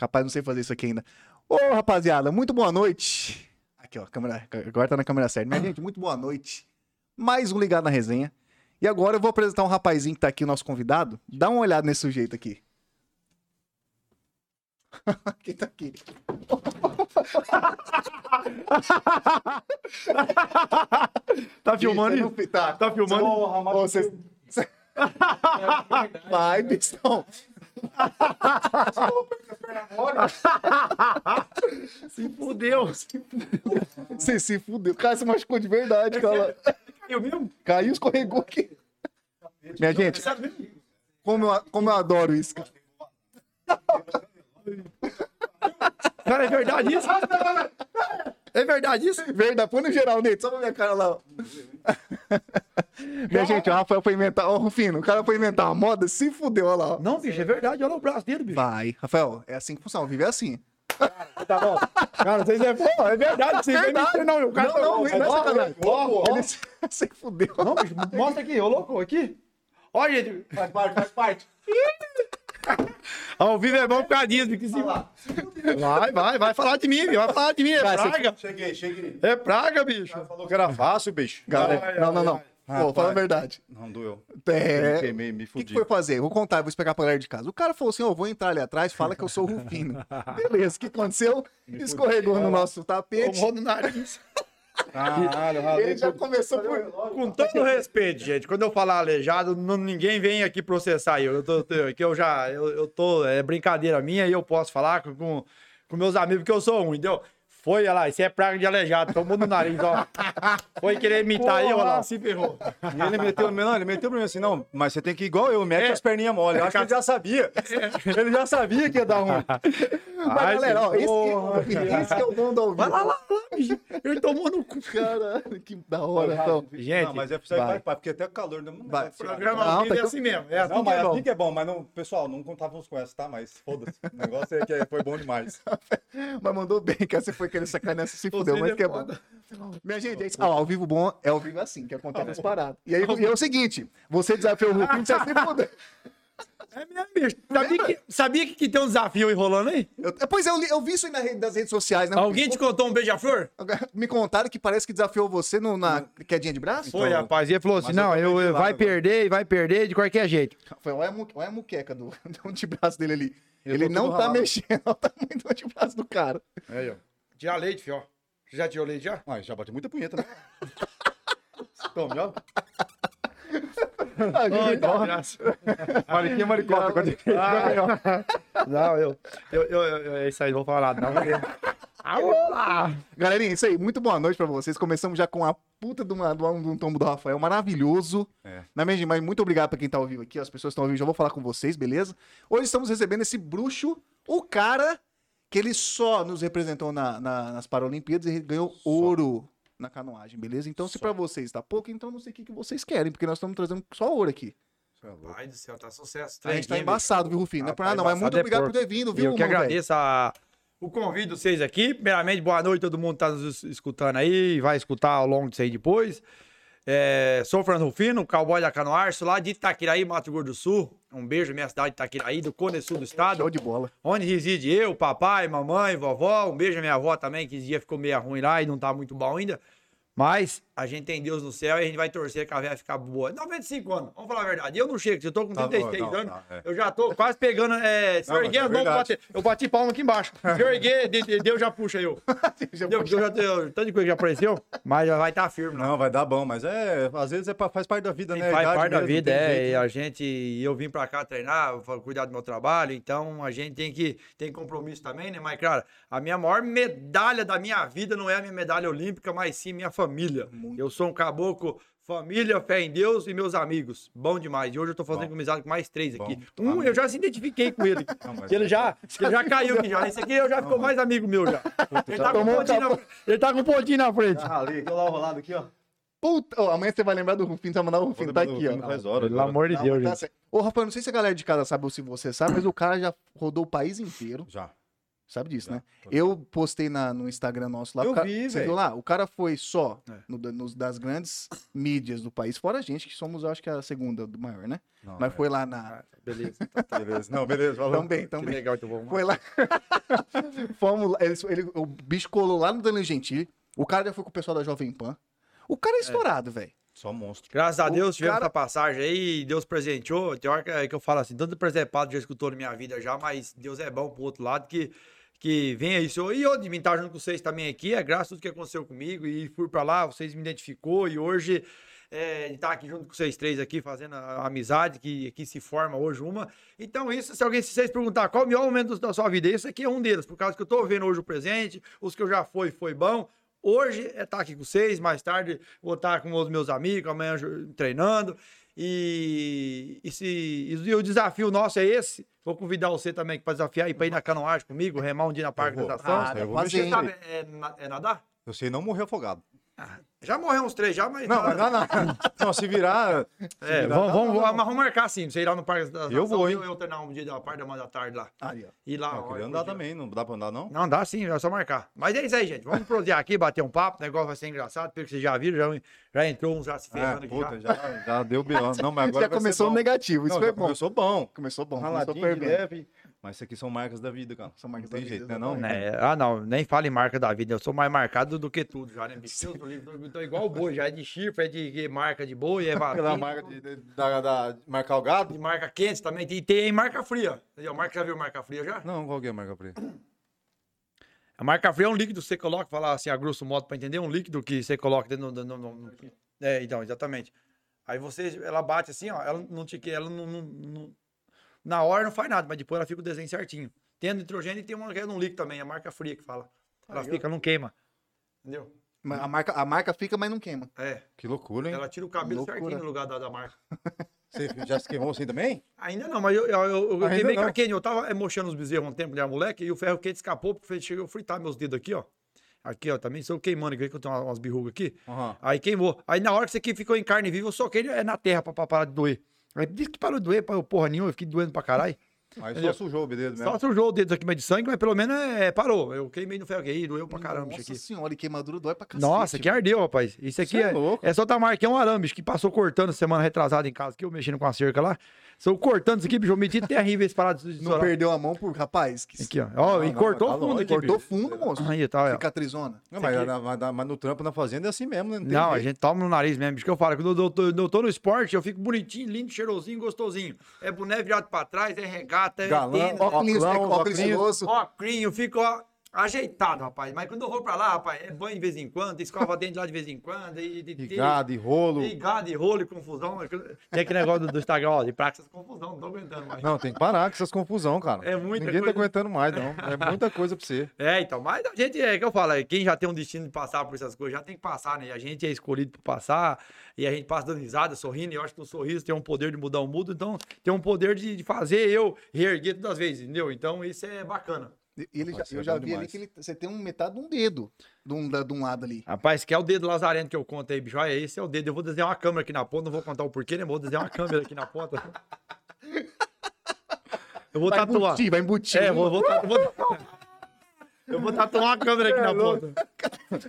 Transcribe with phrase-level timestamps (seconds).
[0.00, 1.04] Capaz, não sei fazer isso aqui ainda.
[1.46, 3.46] Ô, rapaziada, muito boa noite.
[3.76, 5.46] Aqui, ó, câmera, agora tá na câmera certa.
[5.46, 6.66] Minha gente, muito boa noite.
[7.14, 8.32] Mais um Ligado na Resenha.
[8.80, 11.20] E agora eu vou apresentar um rapazinho que tá aqui, o nosso convidado.
[11.28, 12.62] Dá uma olhada nesse sujeito aqui.
[15.44, 15.92] Quem tá aqui?
[21.62, 23.24] Tá filmando não- Tá, Tá filmando?
[23.26, 24.10] Ô, vocês...
[26.30, 26.62] Vai,
[28.86, 29.28] pistão.
[32.08, 32.86] Se fudeu.
[34.10, 34.94] Você se fudeu.
[34.94, 36.56] Cara, você machucou de verdade, cara.
[37.08, 37.50] Eu mesmo?
[37.64, 38.70] Caiu, escorregou aqui.
[39.78, 40.22] Minha gente,
[41.22, 42.68] como eu, como eu adoro isso, cara.
[46.24, 47.08] Cara, é verdade isso?
[48.52, 49.22] É verdade isso?
[49.32, 51.10] Verdade, põe no geral, Neito, só pra minha cara lá.
[51.10, 51.18] ó.
[53.30, 54.48] Minha gente, o Rafael foi inventar.
[54.48, 56.92] Ô, Rufino, o cara foi inventar uma moda, se fudeu, olha lá.
[56.94, 56.98] ó.
[56.98, 57.82] Não, bicho, é verdade.
[57.82, 58.56] Olha o braço dele, bicho.
[58.56, 60.58] Vai, Rafael, é assim que funciona, viver assim.
[61.46, 61.78] Tá bom.
[62.22, 63.64] Cara, vocês é, pô, é verdade.
[63.64, 64.24] Vocês não Verdade.
[64.24, 64.48] não.
[64.48, 65.74] O cara Não, tá- não, Ó, não é ó, sacanagem.
[65.84, 66.24] ó, ó.
[66.30, 66.58] Ele se,
[66.90, 67.54] se fudeu.
[67.58, 69.38] Não, bicho, mostra aqui, ô louco, aqui.
[69.94, 70.46] Olha, gente.
[70.54, 71.48] Faz parte, faz parte.
[73.38, 74.82] Ao vivo é bom por causa disso, porque se...
[75.78, 77.72] Vai, vai, vai falar de mim, vai falar de mim.
[77.72, 78.34] É praga.
[78.36, 79.18] Cheguei, cheguei.
[79.22, 80.18] É praga, bicho.
[80.26, 81.42] Falou que era fácil, bicho.
[81.48, 82.42] Galera, Ai, não, ai, não, não.
[82.70, 82.94] Pô, Rapaz.
[82.94, 83.62] fala a verdade.
[83.68, 84.22] Não, doeu.
[84.46, 85.64] É, Me queimei, me O que, fudi.
[85.64, 86.20] que foi fazer?
[86.20, 87.48] Vou contar, vou explicar pra galera de casa.
[87.48, 90.06] O cara falou assim: ó, vou entrar ali atrás, fala que eu sou o Rufino.
[90.50, 91.44] Beleza, o que aconteceu?
[91.66, 93.34] Escorregou no nosso tapete.
[93.40, 94.20] Tomou no nariz.
[94.92, 96.18] Caralho, ralei Ele já tudo.
[96.18, 96.80] começou por.
[97.12, 101.32] Com todo respeito, gente, quando eu falar aleijado, não- ninguém vem aqui processar eu.
[101.34, 101.64] Eu tô,
[101.94, 105.44] que eu já, eu, eu tô, é brincadeira minha e eu posso falar com, com,
[105.88, 107.22] com meus amigos que eu sou um, entendeu?
[107.62, 110.06] Foi, olha lá, isso é praga de aleijado, tomou no nariz, ó.
[110.80, 112.58] Foi querer imitar eu, olha lá, se ferrou.
[112.96, 115.26] E ele meteu, não, ele meteu pra mim assim, não, mas você tem que ir
[115.26, 115.92] igual eu, mete É.
[115.92, 116.58] as perninhas mole.
[116.58, 117.52] Eu acho que ele já sabia.
[118.16, 119.44] Ele já sabia que ia dar ruim.
[120.16, 122.88] Mas, Ai, galera, ó, esse, porra, que, esse que é o dono do ao Vai
[122.88, 123.78] lá, lá, lá, bicho.
[124.04, 124.78] Ele tomou no cu.
[124.80, 126.64] Caralho, que da hora, então.
[126.72, 127.66] Gente, não, mas é pra você vai.
[127.66, 129.04] vai, pai, porque até o calor não Vai.
[129.04, 129.10] vai.
[129.12, 130.46] programa Não, tá é assim mesmo.
[130.50, 131.10] É assim Não, que mas é bom.
[131.12, 133.28] assim que é bom, mas não, pessoal, não contávamos com essa, tá?
[133.28, 133.98] Mas foda-se.
[134.12, 135.60] O negócio é que é- foi bom demais.
[136.42, 139.06] Mas mandou bem, que você foi sacanear, você se fudeu, mas é que é bom.
[139.82, 140.36] Minha gente, é isso.
[140.40, 142.76] Ah, ao vivo bom é ao vivo assim, que acontece as paradas.
[142.86, 145.68] E aí e é o seguinte: você desafiou o Rufino, você se fudeu.
[146.72, 147.36] É mesmo, bicho.
[147.52, 149.88] Sabia que, sabia que, que tem um desafio aí rolando aí?
[149.98, 152.16] Eu- Pois é, eu, li- eu vi isso aí na rede- das redes sociais, né?
[152.16, 153.50] Alguém te contou um beija-flor?
[153.92, 156.92] Me contaram que parece que desafiou você no, na quedinha de braço?
[156.92, 157.50] Foi, rapaz.
[157.50, 158.74] E ele falou assim: não, eu eu, vai agora.
[158.74, 160.56] perder e vai perder de qualquer jeito.
[160.80, 162.10] Foi, olha a, a muqueca do,
[162.44, 163.36] do de braço dele ali.
[163.64, 164.38] Eu Ele não tá ralado.
[164.38, 166.40] mexendo, olha o tamanho do antebraço do cara.
[166.68, 166.94] Aí, ó.
[167.40, 168.02] Tira leite, fio.
[168.50, 169.22] Você já tirou leite já?
[169.26, 170.24] Ah, já bati muita punheta, né?
[171.94, 172.32] Toma, já.
[174.18, 174.46] Ah,
[176.08, 176.92] ó, Mariquinha, maricota.
[176.92, 177.16] quando-
[178.68, 179.18] Não, eu,
[179.50, 181.10] eu, eu, eu- É isso aí, não vou falar nada.
[181.10, 181.40] Não.
[182.04, 182.92] Ah, vamos lá.
[183.16, 184.76] Galerinha, isso aí, muito boa noite pra vocês.
[184.76, 188.28] Começamos já com a puta de, uma, de um, tombo do Rafael, maravilhoso.
[188.44, 188.64] É.
[188.74, 190.74] Na minha gente, mas muito obrigado pra quem tá ao vivo aqui, as pessoas que
[190.74, 192.14] estão ao vivo, já vou falar com vocês, beleza?
[192.50, 193.96] Hoje estamos recebendo esse bruxo,
[194.28, 195.00] o cara
[195.50, 200.68] que ele só nos representou na- na- nas Paralimpíadas e ganhou ouro na canoagem, beleza?
[200.68, 203.26] Então, se pra vocês tá pouco, então não sei o que, que vocês querem, porque
[203.26, 204.54] nós estamos trazendo só ouro aqui.
[205.00, 205.32] Você é.
[205.32, 206.38] Pai do céu, tá sucesso.
[206.44, 207.64] A gente tá embaçado, viu, Rufino?
[207.64, 209.42] Não é por nada, não, mas muito é obrigado por ter vindo, viu, eu que
[209.42, 210.32] agradeço a-
[210.78, 211.94] o convite de vocês aqui.
[211.94, 215.70] Primeiramente, boa noite, todo mundo tá nos escutando aí, vai escutar ao longo disso aí
[215.70, 216.22] depois.
[216.92, 220.54] É, sou o Fernando Rufino, cowboy da Canoar, sou lá de Itaquiraí, Mato Grosso do
[220.54, 221.00] Sul.
[221.12, 223.36] Um beijo, minha cidade de Itaquiraí, do Cone Sul do estado.
[223.36, 223.92] Show de bola.
[224.02, 226.50] Onde reside eu, papai, mamãe, vovó.
[226.50, 228.76] Um beijo à minha avó também, que esse dia ficou meio ruim lá e não
[228.76, 229.60] tá muito bom ainda.
[230.20, 232.76] Mas a gente tem Deus no céu e a gente vai torcer que a velha
[232.76, 233.32] ficar boa.
[233.32, 234.78] 95 anos, vamos falar a verdade.
[234.78, 236.32] Eu não chego, eu tô com Tá 36 bom, não, anos.
[236.34, 236.60] tá, é.
[236.62, 237.72] Eu já tô quase pegando.
[237.74, 238.98] É, se Não, eu erguer é as mãos pra verdade.
[239.16, 239.20] bater.
[239.32, 240.32] Eu bati palma aqui embaixo.
[240.56, 242.20] Se eu erguer, de- de- Deus já puxa eu.
[242.74, 245.48] Já Deus, Deus já deu tanto de coisa que já apareceu, mas já vai estar
[245.48, 245.78] firme.
[245.78, 245.86] Não.
[245.90, 247.10] Não, vai dar bom, mas é.
[247.14, 248.50] Às vezes é pra- faz parte da vida, né?
[248.50, 249.46] faz parte da vida, é.
[249.54, 249.76] jeito, E né?
[249.78, 253.90] a gente, eu vim pra cá treinar, cuidar do meu trabalho, então a gente tem
[253.90, 255.40] que tem compromisso também, né?
[255.40, 259.32] Mas, cara, a minha maior medalha da minha vida não é a minha medalha olímpica,
[259.32, 260.09] mas sim minha família.
[260.76, 264.10] Eu sou um caboclo, família, fé em Deus e meus amigos.
[264.14, 264.74] Bom demais.
[264.74, 265.34] E hoje eu tô fazendo Bom.
[265.34, 266.36] amizade com mais três Bom, aqui.
[266.36, 266.82] tá Um, bom.
[266.82, 268.04] eu já se identifiquei com ele.
[268.24, 270.08] Não, mas ele é- já, ele já caiu aqui já.
[270.08, 271.62] Esse aqui eu já ficou mais amigo meu já.
[272.08, 274.42] Ele tá, com um na, ele tá com um pontinho na frente.
[274.42, 275.64] Ralei, aqui, olha lá o rolado aqui, ó.
[276.20, 278.68] Puta, ó, amanhã você vai lembrar do Rufino, você vai mandar o Rufino, tá aqui,
[278.68, 278.76] ó.
[278.86, 279.20] Faz hora.
[279.26, 279.48] Pelo agora.
[279.48, 280.32] amor de Deus, tá gente.
[280.52, 282.66] Ô, Rafael, não sei se a galera de casa sabe ou se você sabe, mas
[282.66, 284.44] o cara já rodou o país inteiro.
[284.50, 284.68] Já.
[285.32, 285.82] Sabe disso, Já, né?
[286.02, 288.04] tô Eu postei na, no Instagram nosso lá.
[288.04, 288.92] Eu o cara, vi, Você viu lá?
[288.96, 290.14] O cara foi só É.
[290.28, 293.70] no- nos- das grandes mídias do país, fora a gente, que somos, eu acho que
[293.70, 294.80] a segunda do maior, né?
[295.04, 295.36] Não, Mas é.
[295.36, 295.98] foi lá na.
[296.00, 296.68] Ah, beleza.
[296.98, 297.32] Beleza.
[297.32, 297.76] Não, beleza.
[297.76, 297.92] Falou.
[298.02, 298.54] Também, Que também.
[298.54, 299.08] legal, então vamos.
[299.08, 299.38] Foi lá.
[300.78, 301.18] Fomos lá.
[301.20, 303.48] Ele, ele- o bicho colou lá no Danilo Gentili.
[303.76, 305.16] O cara já foi com o pessoal da Jovem Pan.
[305.68, 306.72] O cara é estourado, velho.
[306.92, 307.48] Só monstro.
[307.52, 310.36] Graças a O Deus tivemos cara- essa passagem aí, Deus presenteou.
[310.36, 313.16] Tem hora que, que eu falo assim, tanto presepado já escutou na minha vida já,
[313.16, 314.90] mas Deus é bom pro outro lado que,
[315.40, 316.06] que vem aí.
[316.06, 318.48] E eu de mim estar junto com vocês também aqui, é graças a tudo que
[318.48, 319.26] aconteceu comigo.
[319.26, 321.64] E fui pra lá, vocês me identificou e hoje
[322.10, 325.96] é, estar aqui junto com vocês três aqui, fazendo a, amizade que, que se forma
[325.96, 326.46] hoje uma.
[326.78, 329.66] Então, isso, se alguém se vocês perguntar qual o melhor momento da sua vida, esse
[329.66, 332.22] aqui é um deles, por causa que eu tô vendo hoje o presente, os que
[332.22, 333.28] eu já fui, foi bom.
[333.62, 337.36] Hoje é estar aqui com vocês, mais tarde vou estar com os meus amigos, amanhã
[337.76, 338.36] treinando.
[338.76, 342.26] E, e, se, e o desafio nosso é esse.
[342.44, 345.44] Vou convidar você também para desafiar e para ir na canoagem comigo, remar um dia
[345.44, 346.20] na Parque da Estação.
[346.20, 346.66] Ah, hein?
[346.66, 347.46] isso Sabe, é,
[347.78, 348.24] é nadar?
[348.46, 349.42] Eu sei não morrer afogado.
[350.22, 351.26] Já morreu uns três já, mas.
[351.26, 351.80] Não, mas não, não.
[352.38, 353.26] Não, se virar.
[353.60, 355.30] É, virar, vamos, vamos, mas vamos marcar sim.
[355.30, 356.56] Você ir lá no Parque da Eu vou, hein?
[356.56, 358.28] Eu, eu treinar um dia da parte da manhã da tarde lá.
[358.40, 358.68] Aí, ó.
[358.86, 359.12] E lá.
[359.12, 360.68] Não, eu ó, queria andar também, não dá pra andar, não?
[360.70, 361.88] Não, dá sim, é só marcar.
[361.94, 362.64] Mas é isso aí, gente.
[362.64, 363.98] Vamos prosear aqui, bater um papo.
[363.98, 365.80] O negócio vai ser engraçado, pelo que vocês já viram, já,
[366.14, 367.28] já entrou uns já se Ah, ferrando aqui.
[367.28, 367.74] puta, já.
[367.74, 368.60] já, já deu B.O.
[368.82, 370.26] Não, mas agora já vai ser começou negativo.
[370.26, 370.62] Isso Não, foi já bom.
[370.64, 371.26] Começou bom.
[371.34, 371.80] Começou bom.
[371.80, 372.88] Começou Raladinho leve.
[373.22, 374.50] Mas isso aqui são marcas da vida, cara.
[374.56, 375.38] São marcas não tem da jeito, vida, né?
[375.38, 375.54] Não?
[375.66, 377.52] É, ah, não, nem fala em marca da vida.
[377.52, 379.46] Eu sou mais marcado do que tudo já, né, bicho?
[379.58, 382.66] Eu tô, igual o boi, já é de chifre, é de, de marca de boi,
[382.68, 385.34] é Aquela vacina, marca de, de- da, da- de marcar o gado?
[385.34, 386.26] de marca quente também.
[386.30, 387.42] E tem marca fria.
[387.52, 387.74] Entendeu?
[387.74, 388.80] Marca, já viu marca fria já?
[388.84, 389.82] Não, qual que é a marca preta?
[391.36, 393.76] A marca fria é um líquido que você coloca, falar assim, a grosso modo, pra
[393.76, 395.44] entender, um líquido que você coloca dentro do.
[395.44, 395.92] no- no- no-
[396.40, 397.32] É, então, exatamente.
[397.86, 400.96] Aí você, ela bate assim, ó, ela não te ela não, não- não-
[401.64, 403.70] na hora não faz nada, mas depois ela fica o desenho certinho.
[403.98, 406.50] Tem nitrogênio e tem uma que é um líquido também, a marca fria que fala.
[406.88, 407.72] Ela fica, não queima.
[408.42, 408.74] Entendeu?
[409.02, 410.70] Mas A marca, a marca fica, mas não queima.
[410.76, 411.74] É, Que loucura, hein?
[411.74, 412.58] ela tira o cabelo Loucura.
[412.60, 413.56] certinho no lugar da, da marca.
[414.30, 415.62] Você já se queimou assim também?
[415.76, 417.48] Ainda não, mas eu, eu, eu, eu queimei com não.
[417.48, 417.70] a quente.
[417.70, 420.54] Eu tava é, mochando os bezerros um tempo, era moleque, e o ferro quente escapou,
[420.54, 422.04] porque chegou a fritar meus dedos aqui, ó.
[422.62, 424.94] Aqui, ó, também estou queimando, aqui, que eu tenho umas birrugas aqui.
[425.08, 425.36] Aham.
[425.40, 426.00] Aí queimou.
[426.06, 428.42] Aí na hora que isso aqui ficou em carne viva, eu soquei é na terra
[428.42, 429.20] pra, pra parar de doer.
[429.54, 431.96] Aí disse que parou de doer, parou porra nenhuma, eu fiquei doendo pra caralho.
[432.40, 432.72] Aí Entendeu?
[432.72, 433.44] só sujou o dedo mesmo.
[433.44, 435.94] Só sujou o dedo aqui mais de sangue, mas pelo menos é, parou.
[435.94, 437.80] Eu queimei no ferro aqui, doeu pra caramba Nossa isso aqui.
[437.80, 439.02] senhora, e queimadura dói pra cacete.
[439.10, 440.16] Nossa, que ardeu, rapaz.
[440.20, 442.92] Isso aqui é é, é só da marca, é um arame, bicho, que passou cortando
[442.92, 444.96] semana retrasada em casa, que eu mexendo com a cerca lá.
[445.38, 448.34] Sou cortando isso aqui, bicho, eu meti terrível esse parado de Não perdeu a mão
[448.34, 449.06] por rapaz.
[449.06, 449.22] Que...
[449.22, 449.46] Aqui, ó.
[449.56, 451.08] Ó, Não, e não, cortou tá fundo aqui, Cortou bicho.
[451.08, 451.62] fundo, moço.
[451.66, 452.10] Aí, tá.
[452.12, 452.78] Cicatrizona.
[452.90, 455.18] Não, mas, aqui- mas mas no trampo na fazenda é assim mesmo, né?
[455.18, 456.94] Não, Não, a gente toma no nariz mesmo, bicho, que eu falo.
[456.94, 460.36] Quando eu tô, eu tô no esporte, eu fico bonitinho, lindo, cheirosinho, gostosinho.
[460.60, 463.98] É boné virado pra trás, é regata, é Galã, tênis, ó, Óculos, Óculos, né, óculos
[463.98, 464.16] óculos.
[464.16, 464.46] grosso.
[464.46, 465.60] Ocrinho, eu fico ó,
[465.92, 466.92] ajeitado, rapaz.
[466.92, 469.58] Mas quando eu vou pra lá, rapaz, é banho de vez em quando, escova dente
[469.58, 471.82] lá de vez em quando, e, e, E gado, e rolo.
[471.82, 473.18] e gado, e rolo, e confusão.
[473.70, 476.42] Tem aquele negócio do, do Instagram, ó, de praxis, confusão, não tô aguentando mais.
[476.42, 478.04] Não, tem que parar com essas confusão, cara.
[478.08, 478.74] É muita Ninguém coisa.
[478.74, 479.54] tá aguentando mais, não.
[479.70, 480.68] É muita coisa pra você.
[480.78, 483.24] É, então, mas a gente, é que eu falo, é, quem já tem um destino
[483.26, 484.86] de passar por essas coisas, já tem que passar, né?
[484.86, 486.38] E a gente é escolhido por passar,
[486.76, 489.00] e a gente passa dando risada, sorrindo, e eu acho que o sorriso tem um
[489.00, 492.72] poder de mudar o mundo, então tem um poder de, de fazer eu reerguer todas
[492.72, 493.30] as vezes, entendeu?
[493.32, 494.52] Então isso é bacana.
[494.94, 495.90] Ele já- Nossa, eu é já vi ali demais.
[495.90, 497.52] que ele- você tem um metade de um dedo
[497.84, 498.82] de um, de um lado ali.
[498.86, 500.78] Rapaz, que é o dedo lazarento que eu conto aí, bicho.
[500.78, 501.48] Olha, esse é o dedo.
[501.48, 503.44] Eu vou desenhar uma câmera aqui na ponta, não vou contar o porquê, né?
[503.44, 504.82] Vou desenhar uma câmera aqui na ponta.
[507.32, 507.92] Eu vou Vai tatuar.
[507.92, 508.60] embutir, vai embutir.
[508.62, 509.78] É, vou, vou, vou-
[510.88, 512.52] Eu vou tatuar uma câmera aqui na ponta.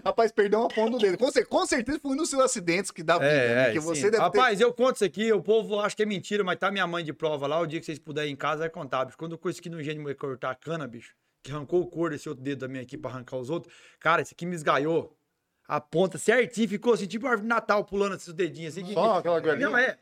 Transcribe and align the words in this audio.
Rapaz, 0.04 0.32
perdeu 0.32 0.60
uma 0.62 0.68
ponta 0.70 0.92
do 0.92 0.98
dedo. 0.98 1.18
Com, 1.18 1.30
com 1.48 1.66
certeza 1.68 2.00
foi 2.00 2.12
um 2.14 2.16
dos 2.16 2.28
seus 2.30 2.42
acidentes 2.42 2.90
que 2.90 3.04
dá 3.04 3.20
vida. 3.20 3.30
né? 3.30 3.70
É, 3.70 3.72
que 3.72 3.78
é, 3.78 3.82
você 3.82 4.10
deve 4.10 4.18
ter... 4.18 4.18
Rapaz, 4.40 4.60
eu 4.60 4.74
conto 4.74 4.96
isso 4.96 5.06
aqui, 5.06 5.32
o 5.32 5.42
povo 5.44 5.80
acha 5.80 5.96
que 5.96 6.02
é 6.02 6.06
mentira, 6.08 6.44
mas 6.44 6.58
tá 6.58 6.72
minha 6.72 6.88
mãe 6.88 7.04
de 7.06 7.14
prova 7.14 7.46
lá, 7.46 7.60
o 7.60 7.68
dia 7.68 7.80
que 7.80 7.86
vocês 7.86 8.00
puderem 8.00 8.32
ir 8.32 8.34
em 8.34 8.36
casa, 8.36 8.62
vai 8.62 8.70
contar, 8.72 9.06
bicho. 9.06 9.18
Quando 9.18 9.34
eu 9.40 9.52
aqui 9.52 9.70
no 9.70 9.80
engenho 9.80 10.04
de 10.04 10.16
cortar 10.16 10.50
a 10.50 10.56
cana, 10.56 10.88
bicho, 10.88 11.14
que 11.44 11.52
arrancou 11.52 11.82
o 11.82 11.88
couro 11.88 12.14
desse 12.14 12.30
outro 12.30 12.44
dedo 12.44 12.60
da 12.60 12.68
minha 12.68 12.84
aqui 12.84 12.98
pra 12.98 13.12
arrancar 13.12 13.38
os 13.38 13.50
outros, 13.50 13.74
cara, 14.00 14.22
esse 14.22 14.34
aqui 14.34 14.46
me 14.46 14.56
esgaiou. 14.56 15.18
A 15.68 15.80
ponta 15.80 16.18
certinho, 16.18 16.68
ficou 16.68 16.94
assim, 16.94 17.08
tipo 17.08 17.26
árvore 17.26 17.44
de 17.44 17.48
Natal, 17.48 17.86
pulando 17.86 18.16
esses 18.16 18.34
dedinhos 18.34 18.78
assim. 18.78 18.94
Só 18.94 19.18
aquela 19.18 19.40
goelinha? 19.40 19.70
Não, 19.70 19.78
é. 19.78 19.98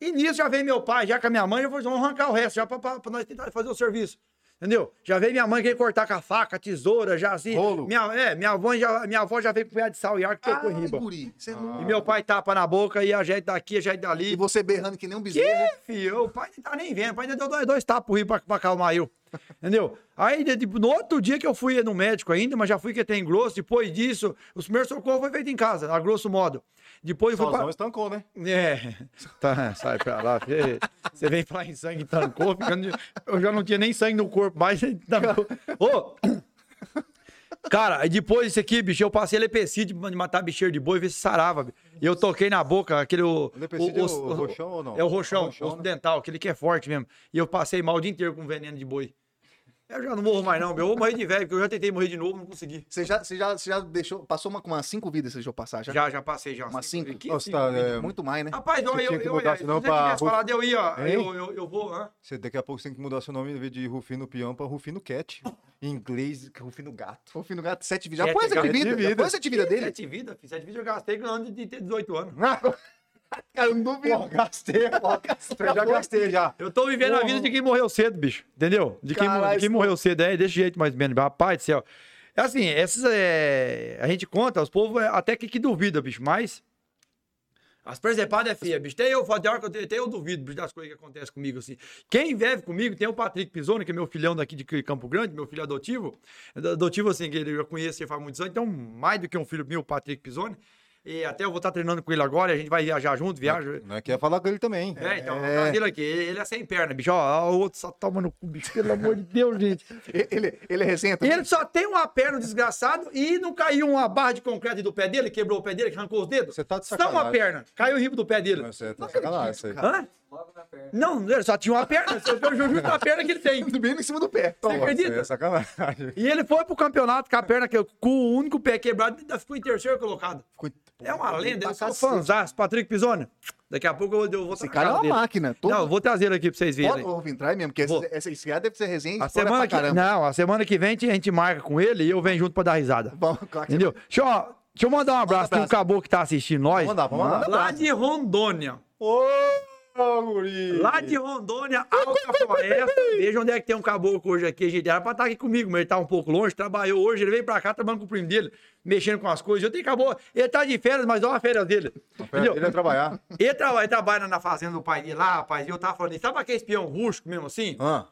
E 0.00 0.10
nisso 0.10 0.34
já 0.34 0.48
veio 0.48 0.64
meu 0.64 0.82
pai, 0.82 1.06
já 1.06 1.20
com 1.20 1.28
a 1.28 1.30
minha 1.30 1.46
mãe, 1.46 1.62
já 1.62 1.70
falou, 1.70 1.84
vamos 1.84 2.04
arrancar 2.04 2.28
o 2.28 2.32
resto, 2.32 2.56
já 2.56 2.66
pra, 2.66 2.78
pra, 2.78 2.98
pra 2.98 3.12
nós 3.12 3.24
tentar 3.24 3.50
fazer 3.52 3.68
o 3.68 3.74
serviço. 3.74 4.18
Entendeu? 4.62 4.92
Já 5.02 5.18
veio 5.18 5.32
minha 5.32 5.44
mãe 5.44 5.60
querer 5.60 5.74
cortar 5.74 6.06
com 6.06 6.14
a 6.14 6.22
faca, 6.22 6.54
a 6.54 6.58
tesoura, 6.58 7.18
já 7.18 7.32
assim. 7.32 7.56
Rolo. 7.56 7.84
Minha, 7.84 8.02
é, 8.14 8.34
minha 8.36 8.50
avó 8.50 8.76
já, 8.76 9.04
minha 9.08 9.18
avó 9.22 9.40
já 9.40 9.50
veio 9.50 9.66
com 9.68 9.76
o 9.76 9.90
de 9.90 9.96
sal 9.98 10.20
e 10.20 10.24
arco 10.24 10.48
e 10.48 10.54
tocou 10.54 10.70
Ai, 10.70 10.80
riba. 10.82 10.98
guri, 11.00 11.34
não- 11.48 11.82
E 11.82 11.84
meu 11.84 12.00
pai 12.00 12.22
tapa 12.22 12.54
na 12.54 12.64
boca 12.64 13.02
e 13.04 13.12
ajeita 13.12 13.52
daqui, 13.54 13.78
ajeita 13.78 13.98
E 13.98 14.00
dali. 14.02 14.36
você 14.36 14.62
berrando 14.62 14.96
que 14.96 15.08
nem 15.08 15.18
um 15.18 15.20
Que, 15.20 15.32
bezerro. 15.32 15.68
filho? 15.84 16.22
O 16.26 16.28
pai 16.28 16.48
não 16.56 16.62
tá 16.62 16.76
nem 16.76 16.94
vendo. 16.94 17.10
O 17.10 17.14
pai 17.16 17.24
ainda 17.26 17.36
deu 17.36 17.48
dois, 17.48 17.66
dois 17.66 17.82
tapas 17.82 18.04
pro 18.06 18.14
rio 18.14 18.24
pra, 18.24 18.38
pra 18.38 18.54
acalmar 18.54 18.94
eu. 18.94 19.10
Entendeu? 19.60 19.98
Aí, 20.16 20.44
tipo, 20.56 20.78
no 20.78 20.88
outro 20.90 21.20
dia 21.20 21.40
que 21.40 21.46
eu 21.46 21.54
fui 21.54 21.82
no 21.82 21.92
médico 21.92 22.32
ainda, 22.32 22.56
mas 22.56 22.68
já 22.68 22.78
fui 22.78 22.94
que 22.94 23.04
tem 23.04 23.24
grosso. 23.24 23.56
Depois 23.56 23.92
disso, 23.92 24.32
os 24.54 24.66
primeiros 24.66 24.88
socorros 24.88 25.18
foi 25.18 25.30
feito 25.30 25.50
em 25.50 25.56
casa, 25.56 25.92
a 25.92 25.98
grosso 25.98 26.30
modo. 26.30 26.62
Depois 27.04 27.36
Sozão 27.36 27.52
pra... 27.60 27.68
estancou, 27.70 28.08
né? 28.08 28.22
É, 28.46 28.94
tá, 29.40 29.74
sai 29.74 29.98
pra 29.98 30.22
lá. 30.22 30.38
Você 31.12 31.28
vem 31.28 31.42
falar 31.44 31.66
em 31.66 31.74
sangue, 31.74 32.04
tancou, 32.04 32.56
ficando... 32.56 32.90
de- 32.90 32.98
Eu 33.26 33.40
já 33.40 33.50
não 33.50 33.64
tinha 33.64 33.78
nem 33.78 33.92
sangue 33.92 34.14
no 34.16 34.28
corpo, 34.28 34.56
mas 34.58 34.80
tancou. 35.08 35.46
Ô! 35.80 36.14
Cara, 37.70 38.06
depois 38.08 38.48
disso 38.48 38.60
aqui, 38.60 38.82
bicho, 38.82 39.02
eu 39.04 39.10
passei 39.10 39.38
lepecide 39.38 39.94
de 39.94 40.16
matar 40.16 40.42
bicheiro 40.42 40.72
de 40.72 40.80
boi 40.80 40.98
e 40.98 41.00
ver 41.00 41.10
se 41.10 41.20
sarava. 41.20 41.72
E 42.00 42.06
eu 42.06 42.16
toquei 42.16 42.50
na 42.50 42.62
boca 42.62 43.00
aquele. 43.00 43.22
O, 43.22 43.52
O 43.54 43.58
lepecide 43.58 43.98
é 43.98 44.02
o 44.02 44.06
o- 44.06 44.34
roxão 44.34 44.68
ou 44.68 44.82
não? 44.82 44.98
É 44.98 45.04
o 45.04 45.06
roxão, 45.08 45.44
Roxão, 45.46 45.68
osso 45.68 45.76
né? 45.76 45.82
dental, 45.84 46.18
aquele 46.18 46.38
que 46.38 46.48
é 46.48 46.54
forte 46.54 46.88
mesmo. 46.88 47.06
E 47.32 47.38
eu 47.38 47.46
passei 47.46 47.80
mal 47.80 47.94
o 47.96 48.00
dia 48.00 48.10
inteiro 48.10 48.34
com 48.34 48.46
veneno 48.46 48.76
de 48.76 48.84
boi. 48.84 49.14
Eu 49.92 50.02
já 50.02 50.16
não 50.16 50.22
morro 50.22 50.42
mais, 50.42 50.60
não, 50.60 50.74
meu. 50.74 50.84
Eu 50.84 50.88
vou 50.88 50.96
morrer 50.96 51.14
de 51.14 51.26
velho, 51.26 51.40
porque 51.40 51.54
eu 51.54 51.60
já 51.60 51.68
tentei 51.68 51.92
morrer 51.92 52.08
de 52.08 52.16
novo, 52.16 52.38
não 52.38 52.46
consegui. 52.46 52.86
Você 52.88 53.04
já, 53.04 53.22
você 53.22 53.36
já, 53.36 53.56
você 53.56 53.70
já 53.70 53.80
deixou. 53.80 54.20
Passou 54.24 54.50
uma, 54.50 54.60
umas 54.60 54.86
cinco 54.86 55.10
vidas, 55.10 55.32
você 55.32 55.38
deixou 55.38 55.52
passar 55.52 55.84
já? 55.84 55.92
Já, 55.92 56.08
já 56.08 56.22
passei, 56.22 56.54
já. 56.54 56.66
Umas 56.66 56.86
cinco? 56.86 57.14
Que 57.14 57.28
Nossa, 57.28 57.44
cinco 57.44 57.58
tá, 57.58 57.72
é, 57.72 58.00
Muito 58.00 58.24
mais, 58.24 58.44
né? 58.44 58.50
Rapaz, 58.52 58.82
eu, 58.82 58.92
Você 58.92 59.00
eu, 59.00 59.12
eu, 59.12 59.20
eu, 59.20 59.40
seu 59.40 59.56
se 59.56 59.64
você 59.64 59.80
pra 59.80 60.02
tivesse 60.04 60.24
falado, 60.24 60.50
eu 60.50 60.62
ia. 60.62 60.94
Hein? 60.98 61.14
Eu, 61.14 61.34
eu, 61.34 61.52
eu 61.54 61.68
vou. 61.68 61.94
hã? 61.94 62.08
Você 62.20 62.38
daqui 62.38 62.56
a 62.56 62.62
pouco 62.62 62.80
você 62.80 62.88
tem 62.88 62.96
que 62.96 63.00
mudar 63.02 63.20
seu 63.20 63.34
nome 63.34 63.52
em 63.52 63.58
vez 63.58 63.70
de 63.70 63.86
Rufino 63.86 64.26
Peão 64.26 64.54
pra 64.54 64.66
Rufino 64.66 65.00
Cat. 65.00 65.42
Em 65.82 65.90
inglês, 65.90 66.48
Rufino 66.60 66.92
Gato. 66.92 67.36
O 67.36 67.42
fim 67.42 67.56
do 67.56 67.62
gato, 67.62 67.84
sete 67.84 68.08
vidas. 68.08 68.24
Já 68.24 68.32
Sete 68.32 68.40
foi 68.40 68.48
sete 68.48 68.68
vidas. 68.68 68.90
Já 69.02 69.08
vidas. 69.08 69.16
foi 69.16 69.30
sete 69.30 69.50
vidas 69.50 69.68
dele? 69.68 69.82
Sete 69.86 70.06
vidas. 70.06 70.36
Sete 70.44 70.60
vidas 70.64 70.76
eu 70.76 70.84
gastei 70.84 71.20
antes 71.24 71.52
de 71.52 71.66
ter 71.66 71.80
18 71.80 72.16
anos. 72.16 72.34
Cara, 73.54 73.68
eu 73.68 73.74
não 73.74 73.82
duvido. 73.82 74.18
Pô, 74.18 74.26
gastei, 74.28 74.88
pô. 75.00 75.08
Eu 75.64 75.74
já 75.74 75.84
gastei 75.84 76.30
já. 76.30 76.54
Eu 76.58 76.70
tô 76.70 76.86
vivendo 76.86 77.14
a 77.14 77.24
vida 77.24 77.40
de 77.40 77.50
quem 77.50 77.60
morreu 77.60 77.88
cedo, 77.88 78.18
bicho. 78.18 78.44
Entendeu? 78.56 78.98
De 79.02 79.14
quem, 79.14 79.26
Caralho, 79.26 79.58
de 79.58 79.60
quem 79.60 79.68
morreu 79.68 79.96
cedo. 79.96 80.22
É 80.22 80.36
desse 80.36 80.54
jeito, 80.54 80.78
mais 80.78 80.92
ou 80.94 80.98
menos. 80.98 81.16
Rapaz 81.16 81.58
do 81.58 81.62
céu. 81.62 81.84
É 82.34 82.40
assim, 82.40 82.66
essas 82.66 83.04
é. 83.06 83.98
A 84.00 84.08
gente 84.08 84.26
conta, 84.26 84.62
os 84.62 84.70
povos 84.70 85.02
é, 85.02 85.08
até 85.08 85.36
que, 85.36 85.46
que 85.48 85.58
duvida, 85.58 86.00
bicho, 86.00 86.22
mas. 86.22 86.62
As 87.84 87.98
presepadas 87.98 88.52
é 88.52 88.54
feia, 88.54 88.78
bicho. 88.78 88.94
Tem 88.94 89.08
eu, 89.08 89.24
tem 89.24 89.50
hora 89.50 89.58
que 89.58 89.66
eu, 89.66 89.70
tenho- 89.70 89.88
eu 90.02 90.06
duvido 90.08 90.44
bicho, 90.44 90.56
das 90.56 90.72
coisas 90.72 90.92
que 90.92 90.98
acontecem 90.98 91.34
comigo, 91.34 91.58
assim. 91.58 91.76
Quem 92.08 92.34
vive 92.36 92.62
comigo 92.62 92.94
tem 92.94 93.08
o 93.08 93.12
Patrick 93.12 93.50
Pisoni, 93.50 93.84
que 93.84 93.90
é 93.90 93.94
meu 93.94 94.06
filhão 94.06 94.36
daqui 94.36 94.54
de 94.54 94.64
Campo 94.84 95.08
Grande, 95.08 95.34
meu 95.34 95.48
filho 95.48 95.64
adotivo. 95.64 96.16
Adotivo, 96.54 97.10
assim, 97.10 97.28
que 97.28 97.36
ele 97.36 97.50
eu 97.50 97.66
conheço 97.66 98.00
ele 98.00 98.06
faz 98.08 98.22
muitos 98.22 98.40
anos. 98.40 98.52
Então, 98.52 98.64
mais 98.64 99.20
do 99.20 99.28
que 99.28 99.36
um 99.36 99.44
filho 99.44 99.66
meu, 99.66 99.80
o 99.80 99.84
Patrick 99.84 100.22
Pisoni. 100.22 100.56
E 101.04 101.24
até 101.24 101.42
eu 101.44 101.50
vou 101.50 101.56
estar 101.56 101.72
treinando 101.72 102.00
com 102.00 102.12
ele 102.12 102.22
agora, 102.22 102.52
e 102.52 102.54
a 102.54 102.58
gente 102.58 102.68
vai 102.70 102.84
viajar 102.84 103.16
junto, 103.16 103.40
viaja. 103.40 103.80
Não 103.84 103.96
é 103.96 104.00
que 104.00 104.12
ia 104.12 104.18
falar 104.20 104.38
com 104.38 104.46
ele 104.46 104.58
também. 104.60 104.96
É, 105.00 105.18
então, 105.18 105.36
ele 105.74 105.84
aqui. 105.84 106.00
Ele 106.00 106.38
é 106.38 106.44
sem 106.44 106.64
perna, 106.64 106.94
bicho. 106.94 107.10
Ó, 107.10 107.50
o 107.50 107.58
outro 107.58 107.78
só 107.80 107.90
toma 107.90 108.20
no 108.20 108.30
cu, 108.30 108.46
bicho. 108.46 108.72
Pelo 108.72 108.92
amor 108.92 109.16
de 109.16 109.22
Deus, 109.22 109.58
gente. 109.60 109.84
Ele, 110.30 110.58
ele 110.68 110.84
é 110.84 110.94
E 110.94 111.16
também? 111.16 111.32
ele 111.32 111.44
só 111.44 111.64
tem 111.64 111.86
uma 111.86 112.06
perna, 112.06 112.38
o 112.38 112.40
desgraçado, 112.40 113.08
e 113.12 113.38
não 113.38 113.52
caiu 113.52 113.88
uma 113.90 114.08
barra 114.08 114.32
de 114.32 114.40
concreto 114.40 114.82
do 114.82 114.92
pé 114.92 115.08
dele, 115.08 115.28
quebrou 115.30 115.58
o 115.58 115.62
pé 115.62 115.74
dele, 115.74 115.90
que 115.90 115.98
arrancou 115.98 116.22
os 116.22 116.28
dedos. 116.28 116.54
Você 116.54 116.62
tá 116.64 116.78
de 116.78 116.86
Só 116.86 116.94
uma 116.94 117.04
sacanagem. 117.04 117.32
perna. 117.32 117.64
Caiu 117.74 117.96
o 117.96 117.98
ribo 117.98 118.14
do 118.14 118.24
pé 118.24 118.40
dele. 118.40 118.62
Você 118.62 118.94
tá 118.94 119.06
de 119.06 119.12
sacanagem 119.12 119.50
isso 119.50 119.66
aí. 119.66 119.74
Hã? 119.76 120.06
Não, 120.92 121.28
ele 121.30 121.42
só 121.42 121.56
tinha 121.58 121.74
uma 121.74 121.84
perna. 121.86 122.18
Só 122.20 122.36
que 122.36 122.44
eu 122.46 122.56
justo 122.56 122.86
a 122.86 122.98
perna 122.98 123.24
que 123.24 123.32
ele 123.32 123.40
tem. 123.40 123.64
Tudo 123.66 123.78
bem 123.80 123.92
em 123.92 124.02
cima 124.02 124.18
do 124.20 124.28
pé. 124.28 124.54
Você 124.62 124.72
acredita? 124.76 125.12
Você 125.14 125.20
é 125.20 125.24
sacanagem. 125.24 126.12
E 126.16 126.28
ele 126.28 126.44
foi 126.44 126.64
pro 126.64 126.74
campeonato 126.76 127.28
com 127.28 127.36
a 127.36 127.42
perna, 127.42 127.68
que, 127.68 127.82
com 128.00 128.08
o 128.10 128.36
único 128.36 128.58
pé 128.60 128.78
quebrado, 128.78 129.18
ainda 129.18 129.38
ficou 129.38 129.56
em 129.56 129.60
terceiro 129.60 129.98
colocado. 129.98 130.42
Ficou- 130.52 130.70
É 131.04 131.14
uma 131.14 131.30
lenda, 131.36 131.66
eu 131.66 131.74
sou 131.74 131.94
fãzaço. 131.94 132.54
Patrick 132.54 132.88
Pisoni. 132.88 133.26
Daqui 133.70 133.86
a 133.86 133.94
pouco 133.94 134.14
eu, 134.14 134.30
eu 134.30 134.44
vou 134.44 134.54
Esse 134.54 134.68
cara 134.68 134.90
é 134.90 134.92
uma 134.92 135.00
dele. 135.00 135.12
máquina. 135.14 135.56
Todo... 135.58 135.70
Não, 135.70 135.80
eu 135.80 135.88
vou 135.88 136.00
trazer 136.00 136.26
ele 136.26 136.34
aqui 136.34 136.50
pra 136.50 136.58
vocês 136.58 136.76
verem. 136.76 137.02
Pode 137.02 137.30
entrar 137.30 137.56
mesmo, 137.56 137.72
porque 137.72 137.86
Vou. 137.86 138.04
esse, 138.12 138.30
esse, 138.30 138.46
cara 138.46 138.60
deve 138.60 138.76
ser 138.76 138.86
resenha 138.86 139.24
A 139.24 139.28
semana 139.30 139.66
que, 139.66 139.74
caramba. 139.74 139.94
não, 139.94 140.24
a 140.24 140.32
semana 140.32 140.64
que 140.64 140.76
vem 140.76 140.90
a 140.90 141.12
gente 141.14 141.30
marca 141.30 141.62
com 141.62 141.80
ele 141.80 142.04
e 142.04 142.10
eu 142.10 142.20
venho 142.20 142.38
junto 142.38 142.52
pra 142.52 142.64
dar 142.64 142.74
risada. 142.74 143.12
Bom, 143.16 143.34
claro 143.50 143.66
que 143.66 143.72
Entendeu? 143.72 143.92
Deixa 143.92 144.20
eu, 144.20 144.26
deixa 144.26 144.86
eu 144.86 144.90
mandar 144.90 145.14
um 145.14 145.18
abraço 145.18 145.48
pra 145.48 145.62
um 145.62 145.66
caboclo 145.66 146.02
que 146.02 146.08
tá 146.08 146.20
assistindo 146.20 146.60
nós. 146.60 146.86
Vamos 146.86 146.88
mandar, 146.88 147.06
vamos 147.06 147.26
mandar. 147.26 147.48
Lá 147.48 147.70
de 147.70 147.88
Rondônia. 147.90 148.78
Ô, 148.98 149.22
guri. 149.22 149.71
Lá 150.80 151.00
de 151.00 151.16
Rondônia, 151.16 151.86
Alta 151.90 152.32
Floresta. 152.46 152.92
Veja 153.16 153.40
onde 153.40 153.50
é 153.50 153.60
que 153.60 153.66
tem 153.66 153.76
um 153.76 153.82
caboclo 153.82 154.32
hoje 154.32 154.46
aqui, 154.46 154.68
gente. 154.70 154.88
Era 154.88 155.00
pra 155.00 155.12
estar 155.12 155.24
aqui 155.26 155.36
comigo, 155.36 155.70
mas 155.70 155.80
ele 155.80 155.88
tá 155.88 155.98
um 155.98 156.06
pouco 156.06 156.30
longe, 156.30 156.54
trabalhou 156.54 157.04
hoje, 157.04 157.22
ele 157.24 157.30
veio 157.30 157.44
pra 157.44 157.60
cá 157.60 157.74
trabalhando 157.74 158.00
com 158.00 158.06
o 158.06 158.08
primo 158.08 158.26
dele, 158.26 158.52
mexendo 158.84 159.18
com 159.20 159.28
as 159.28 159.42
coisas. 159.42 159.62
Eu 159.62 159.70
tenho 159.70 159.84
caboclo. 159.84 160.16
Ele 160.34 160.48
tá 160.48 160.64
de 160.64 160.78
férias, 160.78 161.04
mas 161.06 161.22
olha 161.22 161.36
a 161.36 161.40
férias 161.40 161.66
dele. 161.66 161.92
Ele 162.32 162.60
ia 162.60 162.70
trabalhar. 162.70 163.20
Ele, 163.38 163.54
traba- 163.54 163.80
ele 163.80 163.88
trabalha 163.88 164.28
na 164.28 164.40
fazenda 164.40 164.72
do 164.72 164.82
pai 164.82 165.02
dele 165.02 165.14
lá, 165.14 165.34
rapaz. 165.36 165.66
E 165.66 165.70
eu 165.70 165.78
tava 165.78 165.96
falando, 165.96 166.18
sabe 166.20 166.38
aquele 166.38 166.56
espião 166.58 166.84
rústico 166.86 167.28
mesmo 167.28 167.46
assim? 167.46 167.76
Ah, 167.78 168.06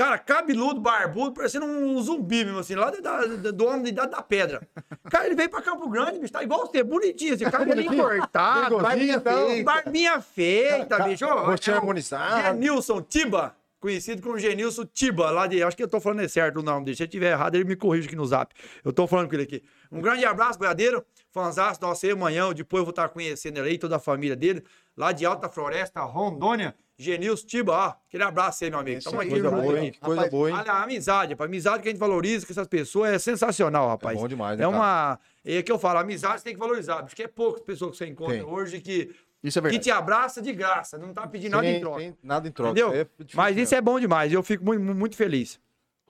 Cara, 0.00 0.16
cabeludo, 0.18 0.80
barbudo, 0.80 1.34
parecendo 1.34 1.66
um 1.66 2.00
zumbi 2.00 2.42
mesmo, 2.42 2.58
assim, 2.60 2.74
lá 2.74 2.88
da, 2.90 3.26
da- 3.26 3.50
do 3.50 3.66
homem 3.66 3.82
da 3.82 3.88
idade 3.90 4.10
da 4.12 4.22
pedra. 4.22 4.66
Cara, 5.10 5.26
ele 5.26 5.34
veio 5.34 5.50
pra 5.50 5.60
Campo 5.60 5.86
Grande, 5.90 6.18
bicho, 6.18 6.32
tá 6.32 6.42
igual 6.42 6.66
você, 6.66 6.82
bonitinho, 6.82 7.34
assim, 7.34 7.44
cabelinho 7.44 7.94
cortado, 7.94 8.78
barbinha 8.78 9.16
então. 9.16 9.46
feita, 9.48 9.62
barbinha 9.62 10.20
feita, 10.22 11.02
bicho. 11.04 11.26
rostinho 11.26 11.74
é 11.74 11.76
harmonizado. 11.76 12.42
Genilson 12.46 13.02
Tiba, 13.02 13.54
conhecido 13.78 14.22
como 14.22 14.38
Genilson 14.38 14.86
Tiba, 14.86 15.30
lá 15.30 15.46
de, 15.46 15.62
acho 15.62 15.76
que 15.76 15.82
eu 15.82 15.88
tô 15.88 16.00
falando 16.00 16.26
certo 16.30 16.60
o 16.60 16.62
nome 16.62 16.86
dele, 16.86 16.96
se 16.96 17.02
eu 17.02 17.06
tiver 17.08 17.32
errado, 17.32 17.56
ele 17.56 17.64
me 17.64 17.76
corrige 17.76 18.06
aqui 18.06 18.16
no 18.16 18.24
zap. 18.24 18.54
Eu 18.82 18.94
tô 18.94 19.06
falando 19.06 19.28
com 19.28 19.34
ele 19.34 19.42
aqui. 19.42 19.62
Um 19.92 20.00
grande 20.00 20.24
abraço, 20.24 20.58
boiadeiro, 20.58 21.04
fanzaço, 21.30 21.78
nossa, 21.82 22.06
aí 22.06 22.12
amanhã, 22.12 22.50
depois 22.54 22.80
eu 22.80 22.86
vou 22.86 22.90
estar 22.90 23.10
conhecendo 23.10 23.58
ele 23.58 23.68
aí, 23.68 23.78
toda 23.78 23.96
a 23.96 24.00
família 24.00 24.34
dele, 24.34 24.64
lá 24.96 25.12
de 25.12 25.26
Alta 25.26 25.46
Floresta, 25.50 26.00
Rondônia, 26.00 26.74
Genilson 27.00 27.46
Tiba, 27.46 27.72
ó, 27.72 27.94
aquele 28.06 28.22
abraço 28.22 28.62
aí, 28.62 28.70
meu 28.70 28.78
amigo. 28.78 29.02
Tamo 29.02 29.20
aqui 29.20 29.30
coisa 29.30 29.48
junto 29.50 29.62
boa, 29.62 29.80
hein? 29.80 29.94
Coisa 30.00 30.14
Rapaz, 30.16 30.30
boa, 30.30 30.50
hein? 30.50 30.56
Olha, 30.58 30.72
a 30.72 30.82
amizade, 30.82 31.32
rapaz. 31.32 31.48
Amizade 31.48 31.82
que 31.82 31.88
a 31.88 31.90
gente 31.92 32.00
valoriza 32.00 32.46
com 32.46 32.52
essas 32.52 32.66
pessoas 32.68 33.10
é 33.12 33.18
sensacional, 33.18 33.88
rapaz. 33.88 34.18
bom 34.20 34.28
demais, 34.28 34.58
né, 34.58 34.64
É 34.64 34.68
uma. 34.68 35.18
É 35.44 35.62
que 35.62 35.72
eu 35.72 35.78
falo, 35.78 35.98
amizade 35.98 36.38
você 36.40 36.44
tem 36.44 36.52
que 36.54 36.60
valorizar. 36.60 37.02
Porque 37.02 37.22
é 37.22 37.28
poucas 37.28 37.62
pessoas 37.62 37.92
que 37.92 37.96
você 37.96 38.06
encontra 38.06 38.34
Tem. 38.36 38.44
hoje 38.44 38.80
que, 38.80 39.10
Isso 39.42 39.58
é 39.58 39.62
que 39.62 39.68
verdade. 39.68 39.84
te 39.84 39.90
abraça 39.90 40.42
de 40.42 40.52
graça. 40.52 40.98
Não 40.98 41.14
tá 41.14 41.26
pedindo 41.26 41.52
nada 41.52 41.66
em 41.66 41.80
troca. 41.80 42.14
nada 42.22 42.48
em 42.48 42.52
troca. 42.52 42.70
Entendeu? 42.72 42.92
É 42.92 43.04
difícil 43.18 43.36
Mas 43.36 43.56
isso 43.56 43.74
é 43.74 43.80
bom 43.80 43.98
demais. 43.98 44.30
Eu 44.32 44.42
fico 44.42 44.62
muito, 44.62 44.82
muito 44.82 45.16
feliz. 45.16 45.58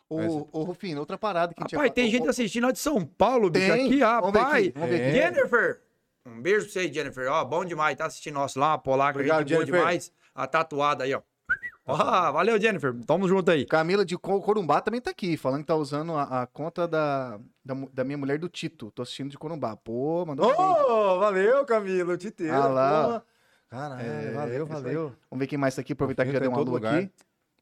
Ô, 0.09 0.49
ô, 0.51 0.65
Rufino, 0.65 0.99
outra 0.99 1.17
parada 1.17 1.55
que 1.55 1.63
a 1.63 1.65
gente 1.65 1.77
Rapaz, 1.77 1.93
tem 1.93 2.11
gente 2.11 2.29
assistindo 2.29 2.65
lá 2.65 2.73
de 2.73 2.81
São 2.81 3.05
Paulo, 3.05 3.49
bicho, 3.49 3.73
Tem. 3.73 3.87
aqui, 3.87 3.99
Vamos 4.01 4.33
ver 4.33 4.39
rapaz. 4.41 4.67
aqui, 4.67 4.73
vamos 4.75 4.91
ver 4.91 5.03
aqui. 5.07 5.13
Jennifer, 5.13 5.81
um 6.27 6.43
beijo 6.43 6.65
pra 6.65 6.73
você, 6.73 6.93
Jennifer. 6.93 7.31
Ó, 7.31 7.45
bom 7.45 7.65
demais, 7.65 7.97
tá 7.97 8.07
assistindo 8.07 8.35
nosso 8.35 8.59
lá, 8.59 8.77
polaca, 8.77 9.19
Obrigado, 9.21 9.41
gente 9.47 9.51
Jennifer. 9.51 9.73
demais. 9.79 10.13
A 10.35 10.47
tatuada 10.47 11.05
aí, 11.05 11.15
ó. 11.15 11.21
Ó, 11.87 12.33
valeu, 12.33 12.61
Jennifer. 12.61 12.95
Tamo 13.07 13.27
junto 13.27 13.51
aí. 13.51 13.65
Camila 13.67 14.05
de 14.05 14.17
Co- 14.17 14.41
Corumbá 14.41 14.81
também 14.81 15.01
tá 15.01 15.11
aqui, 15.11 15.37
falando 15.37 15.63
que 15.63 15.67
tá 15.67 15.75
usando 15.75 16.15
a, 16.15 16.43
a 16.43 16.47
conta 16.47 16.87
da, 16.87 17.39
da, 17.65 17.75
da 17.93 18.05
minha 18.05 18.17
mulher 18.19 18.39
do 18.39 18.49
Tito. 18.49 18.93
Tô 18.93 19.03
assistindo 19.03 19.31
de 19.31 19.39
Corumbá. 19.39 19.77
Pô, 19.77 20.25
mandou. 20.25 20.49
Ô, 20.49 21.19
valeu, 21.19 21.65
Camilo. 21.65 22.17
Titeiro. 22.17 22.55
Ah 22.55 22.67
lá. 22.69 23.23
Caralho, 23.69 24.03
É, 24.03 24.31
valeu, 24.33 24.65
isso 24.65 24.77
aí. 24.77 24.83
valeu. 24.83 25.13
Vamos 25.31 25.41
ver 25.41 25.47
quem 25.49 25.59
mais 25.59 25.75
tá 25.75 25.81
aqui, 25.81 25.93
aproveitar 25.93 26.25
que 26.25 26.33
já 26.33 26.39
deu 26.39 26.51
uma 26.51 26.61
lua 26.61 26.75
lugar. 26.75 26.95
aqui. 26.97 27.11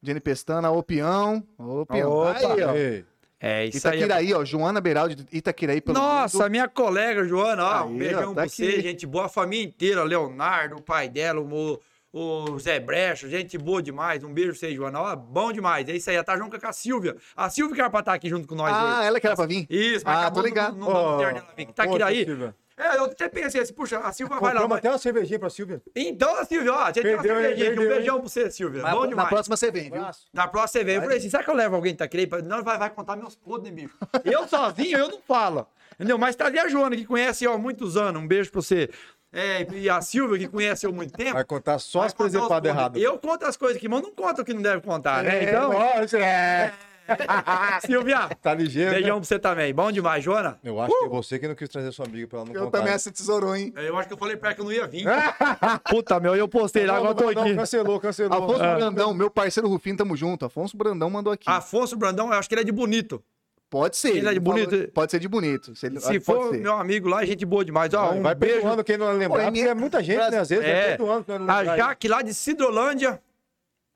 Jenny 0.03 0.19
Pestana, 0.19 0.69
o 0.69 0.83
Peão. 0.83 1.43
Ô, 1.57 1.85
Peão. 1.85 2.11
Opa. 2.11 2.37
Aí, 2.37 2.63
ó. 2.63 2.73
Ei, 2.75 3.05
É 3.39 3.65
isso 3.65 3.87
aí. 3.87 3.97
Itaquiraí, 3.97 4.33
ó. 4.33 4.45
Joana 4.45 4.79
Beraldi 4.81 5.15
de 5.15 5.25
Itaquiraí 5.37 5.81
pelo 5.81 5.97
Nossa, 5.97 6.37
mundo. 6.37 6.51
minha 6.51 6.67
colega 6.67 7.23
Joana, 7.25 7.63
ó, 7.63 7.85
um 7.85 7.93
Aí, 7.93 7.97
beijão 7.99 8.21
ó, 8.23 8.27
tá 8.29 8.33
pra 8.41 8.47
você, 8.49 8.63
aqui. 8.67 8.81
gente 8.81 9.07
boa, 9.07 9.25
a 9.25 9.29
família 9.29 9.65
inteira, 9.65 10.03
Leonardo, 10.03 10.75
o 10.77 10.81
pai 10.81 11.09
dela, 11.09 11.39
o, 11.41 11.79
o 12.11 12.57
Zé 12.59 12.79
Brecha, 12.79 13.29
gente 13.29 13.57
boa 13.57 13.81
demais, 13.81 14.23
um 14.23 14.33
beijo 14.33 14.51
pra 14.51 14.59
você, 14.59 14.73
Joana, 14.75 14.99
ó, 15.01 15.15
bom 15.15 15.51
demais, 15.51 15.87
é 15.89 15.95
isso 15.95 16.09
aí, 16.09 16.15
ela 16.15 16.23
tá 16.25 16.35
junto 16.37 16.59
com 16.59 16.67
a 16.67 16.73
Silvia, 16.73 17.15
a 17.35 17.49
Silvia 17.49 17.75
que 17.75 17.81
era 17.81 17.89
pra 17.89 17.99
estar 17.99 18.13
aqui 18.13 18.29
junto 18.29 18.47
com 18.47 18.55
nós 18.55 18.73
Ah, 18.73 18.97
hoje. 18.99 19.07
ela 19.07 19.19
que 19.19 19.27
era 19.27 19.35
pra 19.35 19.45
vir? 19.45 19.67
Isso, 19.69 20.03
mas 20.05 20.15
Ah, 20.17 20.21
acabou 20.21 20.41
tô 20.41 20.47
ligado. 20.49 20.77
Ó, 20.81 21.17
dela 21.17 21.45
vir, 21.55 21.65
que 21.67 21.73
tá 21.73 21.83
aqui 21.83 21.91
poxa, 21.93 22.05
aí. 22.05 22.25
Silvia. 22.25 22.55
É, 22.81 22.95
eu 22.95 23.03
até 23.03 23.27
pensei 23.27 23.59
assim, 23.61 23.73
puxa, 23.73 23.99
a 23.99 24.09
Silvia 24.13 24.39
vai 24.39 24.53
lá. 24.53 24.65
Vai- 24.65 24.77
até 24.79 24.89
uma 24.89 24.97
cervejinha 24.97 25.37
pra 25.37 25.49
Silvia. 25.49 25.81
Então, 25.93 26.33
a 26.37 26.45
Silvia, 26.45 26.71
ó, 26.73 26.77
a 26.83 26.85
gente 26.87 27.01
tem 27.01 27.13
uma 27.13 27.21
Perdeu, 27.21 27.41
cervejinha 27.41 27.65
aqui, 27.71 27.73
um 27.73 27.81
Perdeu, 27.81 27.97
beijão 27.97 28.15
hein? 28.15 28.21
pra 28.21 28.29
você, 28.29 28.51
Silvia, 28.51 28.81
Mas 28.83 28.93
bom 28.93 29.01
na 29.01 29.07
demais. 29.07 29.27
próxima 29.29 29.57
você 29.57 29.69
vem, 29.69 29.91
viu? 29.91 30.01
Na 30.33 30.47
próxima 30.47 30.67
você 30.79 30.83
vem. 30.85 30.95
Eu 30.95 31.01
falei 31.01 31.17
assim, 31.17 31.29
será 31.29 31.43
que 31.43 31.49
eu 31.49 31.55
levo 31.55 31.75
alguém 31.75 31.91
que 31.91 31.97
tá 31.97 32.07
querendo? 32.07 32.29
pra- 32.29 32.41
Não, 32.41 32.63
vai, 32.63 32.77
vai 32.77 32.89
contar 32.89 33.17
meus 33.17 33.35
podres, 33.35 33.69
né, 33.73 33.81
bicho? 33.81 33.97
Eu 34.23 34.47
sozinho, 34.47 34.97
eu 34.97 35.09
não 35.09 35.19
falo. 35.21 35.67
Entendeu? 35.95 36.17
Mas 36.17 36.37
trazer 36.37 36.59
a 36.59 36.69
Joana, 36.69 36.95
que 36.95 37.03
conhece 37.03 37.43
eu 37.43 37.51
há 37.51 37.57
muitos 37.57 37.97
anos. 37.97 38.21
Um 38.23 38.25
beijo 38.25 38.49
pra 38.49 38.61
você. 38.61 38.89
É, 39.31 39.65
e 39.73 39.89
a 39.89 40.01
Silvia, 40.01 40.39
que 40.39 40.47
conhece 40.47 40.85
eu 40.85 40.89
há 40.91 40.93
muito 40.93 41.13
tempo. 41.13 41.33
Vai 41.33 41.43
contar 41.45 41.77
só 41.79 41.99
vai 41.99 42.07
as 42.07 42.13
podres. 42.13 42.33
erradas. 42.65 43.01
Eu 43.01 43.17
conto 43.19 43.45
as 43.45 43.55
coisas 43.55 43.79
que, 43.79 43.87
mas 43.87 44.01
não 44.01 44.11
conto 44.11 44.41
o 44.41 44.45
que 44.45 44.53
não 44.53 44.61
deve 44.61 44.81
contar, 44.81 45.23
né? 45.23 45.43
É, 45.45 45.49
Então, 45.49 45.71
lógico, 45.71 46.17
é. 46.17 46.73
Silvia, 47.85 48.29
Tá 48.41 48.53
ligeiro, 48.53 48.91
beijão 48.91 49.15
né? 49.15 49.19
pra 49.21 49.25
você 49.27 49.39
também. 49.39 49.73
Bom 49.73 49.91
demais, 49.91 50.23
Joana. 50.23 50.59
Eu 50.63 50.79
acho 50.79 50.95
que 50.95 51.05
é 51.05 51.09
você 51.09 51.39
que 51.39 51.47
não 51.47 51.55
quis 51.55 51.67
trazer 51.69 51.91
sua 51.91 52.05
amiga 52.05 52.27
pra 52.27 52.39
ela 52.39 52.47
não 52.47 52.53
Eu 52.55 52.65
contar. 52.65 52.77
também 52.79 52.93
essa 52.93 53.11
tesourou, 53.11 53.55
hein? 53.55 53.73
Eu 53.75 53.97
acho 53.97 54.07
que 54.07 54.13
eu 54.13 54.17
falei 54.17 54.37
pra 54.37 54.49
ela 54.49 54.55
que 54.55 54.61
eu 54.61 54.65
não 54.65 54.71
ia 54.71 54.85
vir. 54.87 55.05
Puta, 55.89 56.19
meu, 56.19 56.35
eu 56.35 56.47
postei 56.47 56.85
lá, 56.85 56.97
agora 56.97 57.11
eu 57.11 57.15
tô 57.15 57.29
aqui. 57.39 57.55
cancelou, 57.55 57.99
cancelou. 57.99 58.37
Afonso 58.43 58.63
Ah. 58.63 58.75
Brandão, 58.75 59.13
meu 59.13 59.29
parceiro 59.29 59.67
Rufino, 59.67 59.97
tamo 59.97 60.15
junto. 60.15 60.45
Afonso 60.45 60.77
Brandão 60.77 61.09
mandou 61.09 61.33
aqui. 61.33 61.49
Afonso 61.49 61.97
Brandão, 61.97 62.27
eu 62.27 62.33
acho 62.33 62.47
que 62.47 62.53
ele 62.55 62.61
é 62.61 62.65
de 62.65 62.71
bonito. 62.71 63.23
Pode 63.69 63.97
ser. 63.97 64.09
Ele 64.09 64.19
é 64.19 64.21
de 64.21 64.27
ele 64.37 64.39
falou- 64.45 64.65
bonito? 64.67 64.91
Pode 64.91 65.11
ser 65.11 65.19
de 65.19 65.27
bonito. 65.27 65.75
Se, 65.75 65.85
ele- 65.85 65.99
Se 65.99 66.19
for 66.19 66.51
ser. 66.51 66.59
meu 66.59 66.73
amigo 66.73 67.07
lá, 67.07 67.21
é 67.21 67.25
gente 67.27 67.45
boa 67.45 67.63
demais. 67.63 67.93
Ó, 67.93 68.13
um 68.13 68.21
vai 68.23 68.33
beijo. 68.33 68.55
perdoando 68.55 68.83
quem 68.83 68.97
não 68.97 69.11
lembrar, 69.11 69.45
Pô, 69.45 69.51
porque 69.51 69.59
é 69.61 69.73
muita 69.75 70.01
gente, 70.03 70.17
né? 70.31 70.39
Às 70.39 70.49
vezes 70.49 70.65
É. 70.65 70.73
vai 70.73 70.97
perdoando. 70.97 71.39
não 71.45 71.53
A. 71.53 71.77
Jaque 71.77 72.07
lá 72.07 72.21
de 72.23 72.33
Cidrolândia. 72.33 73.21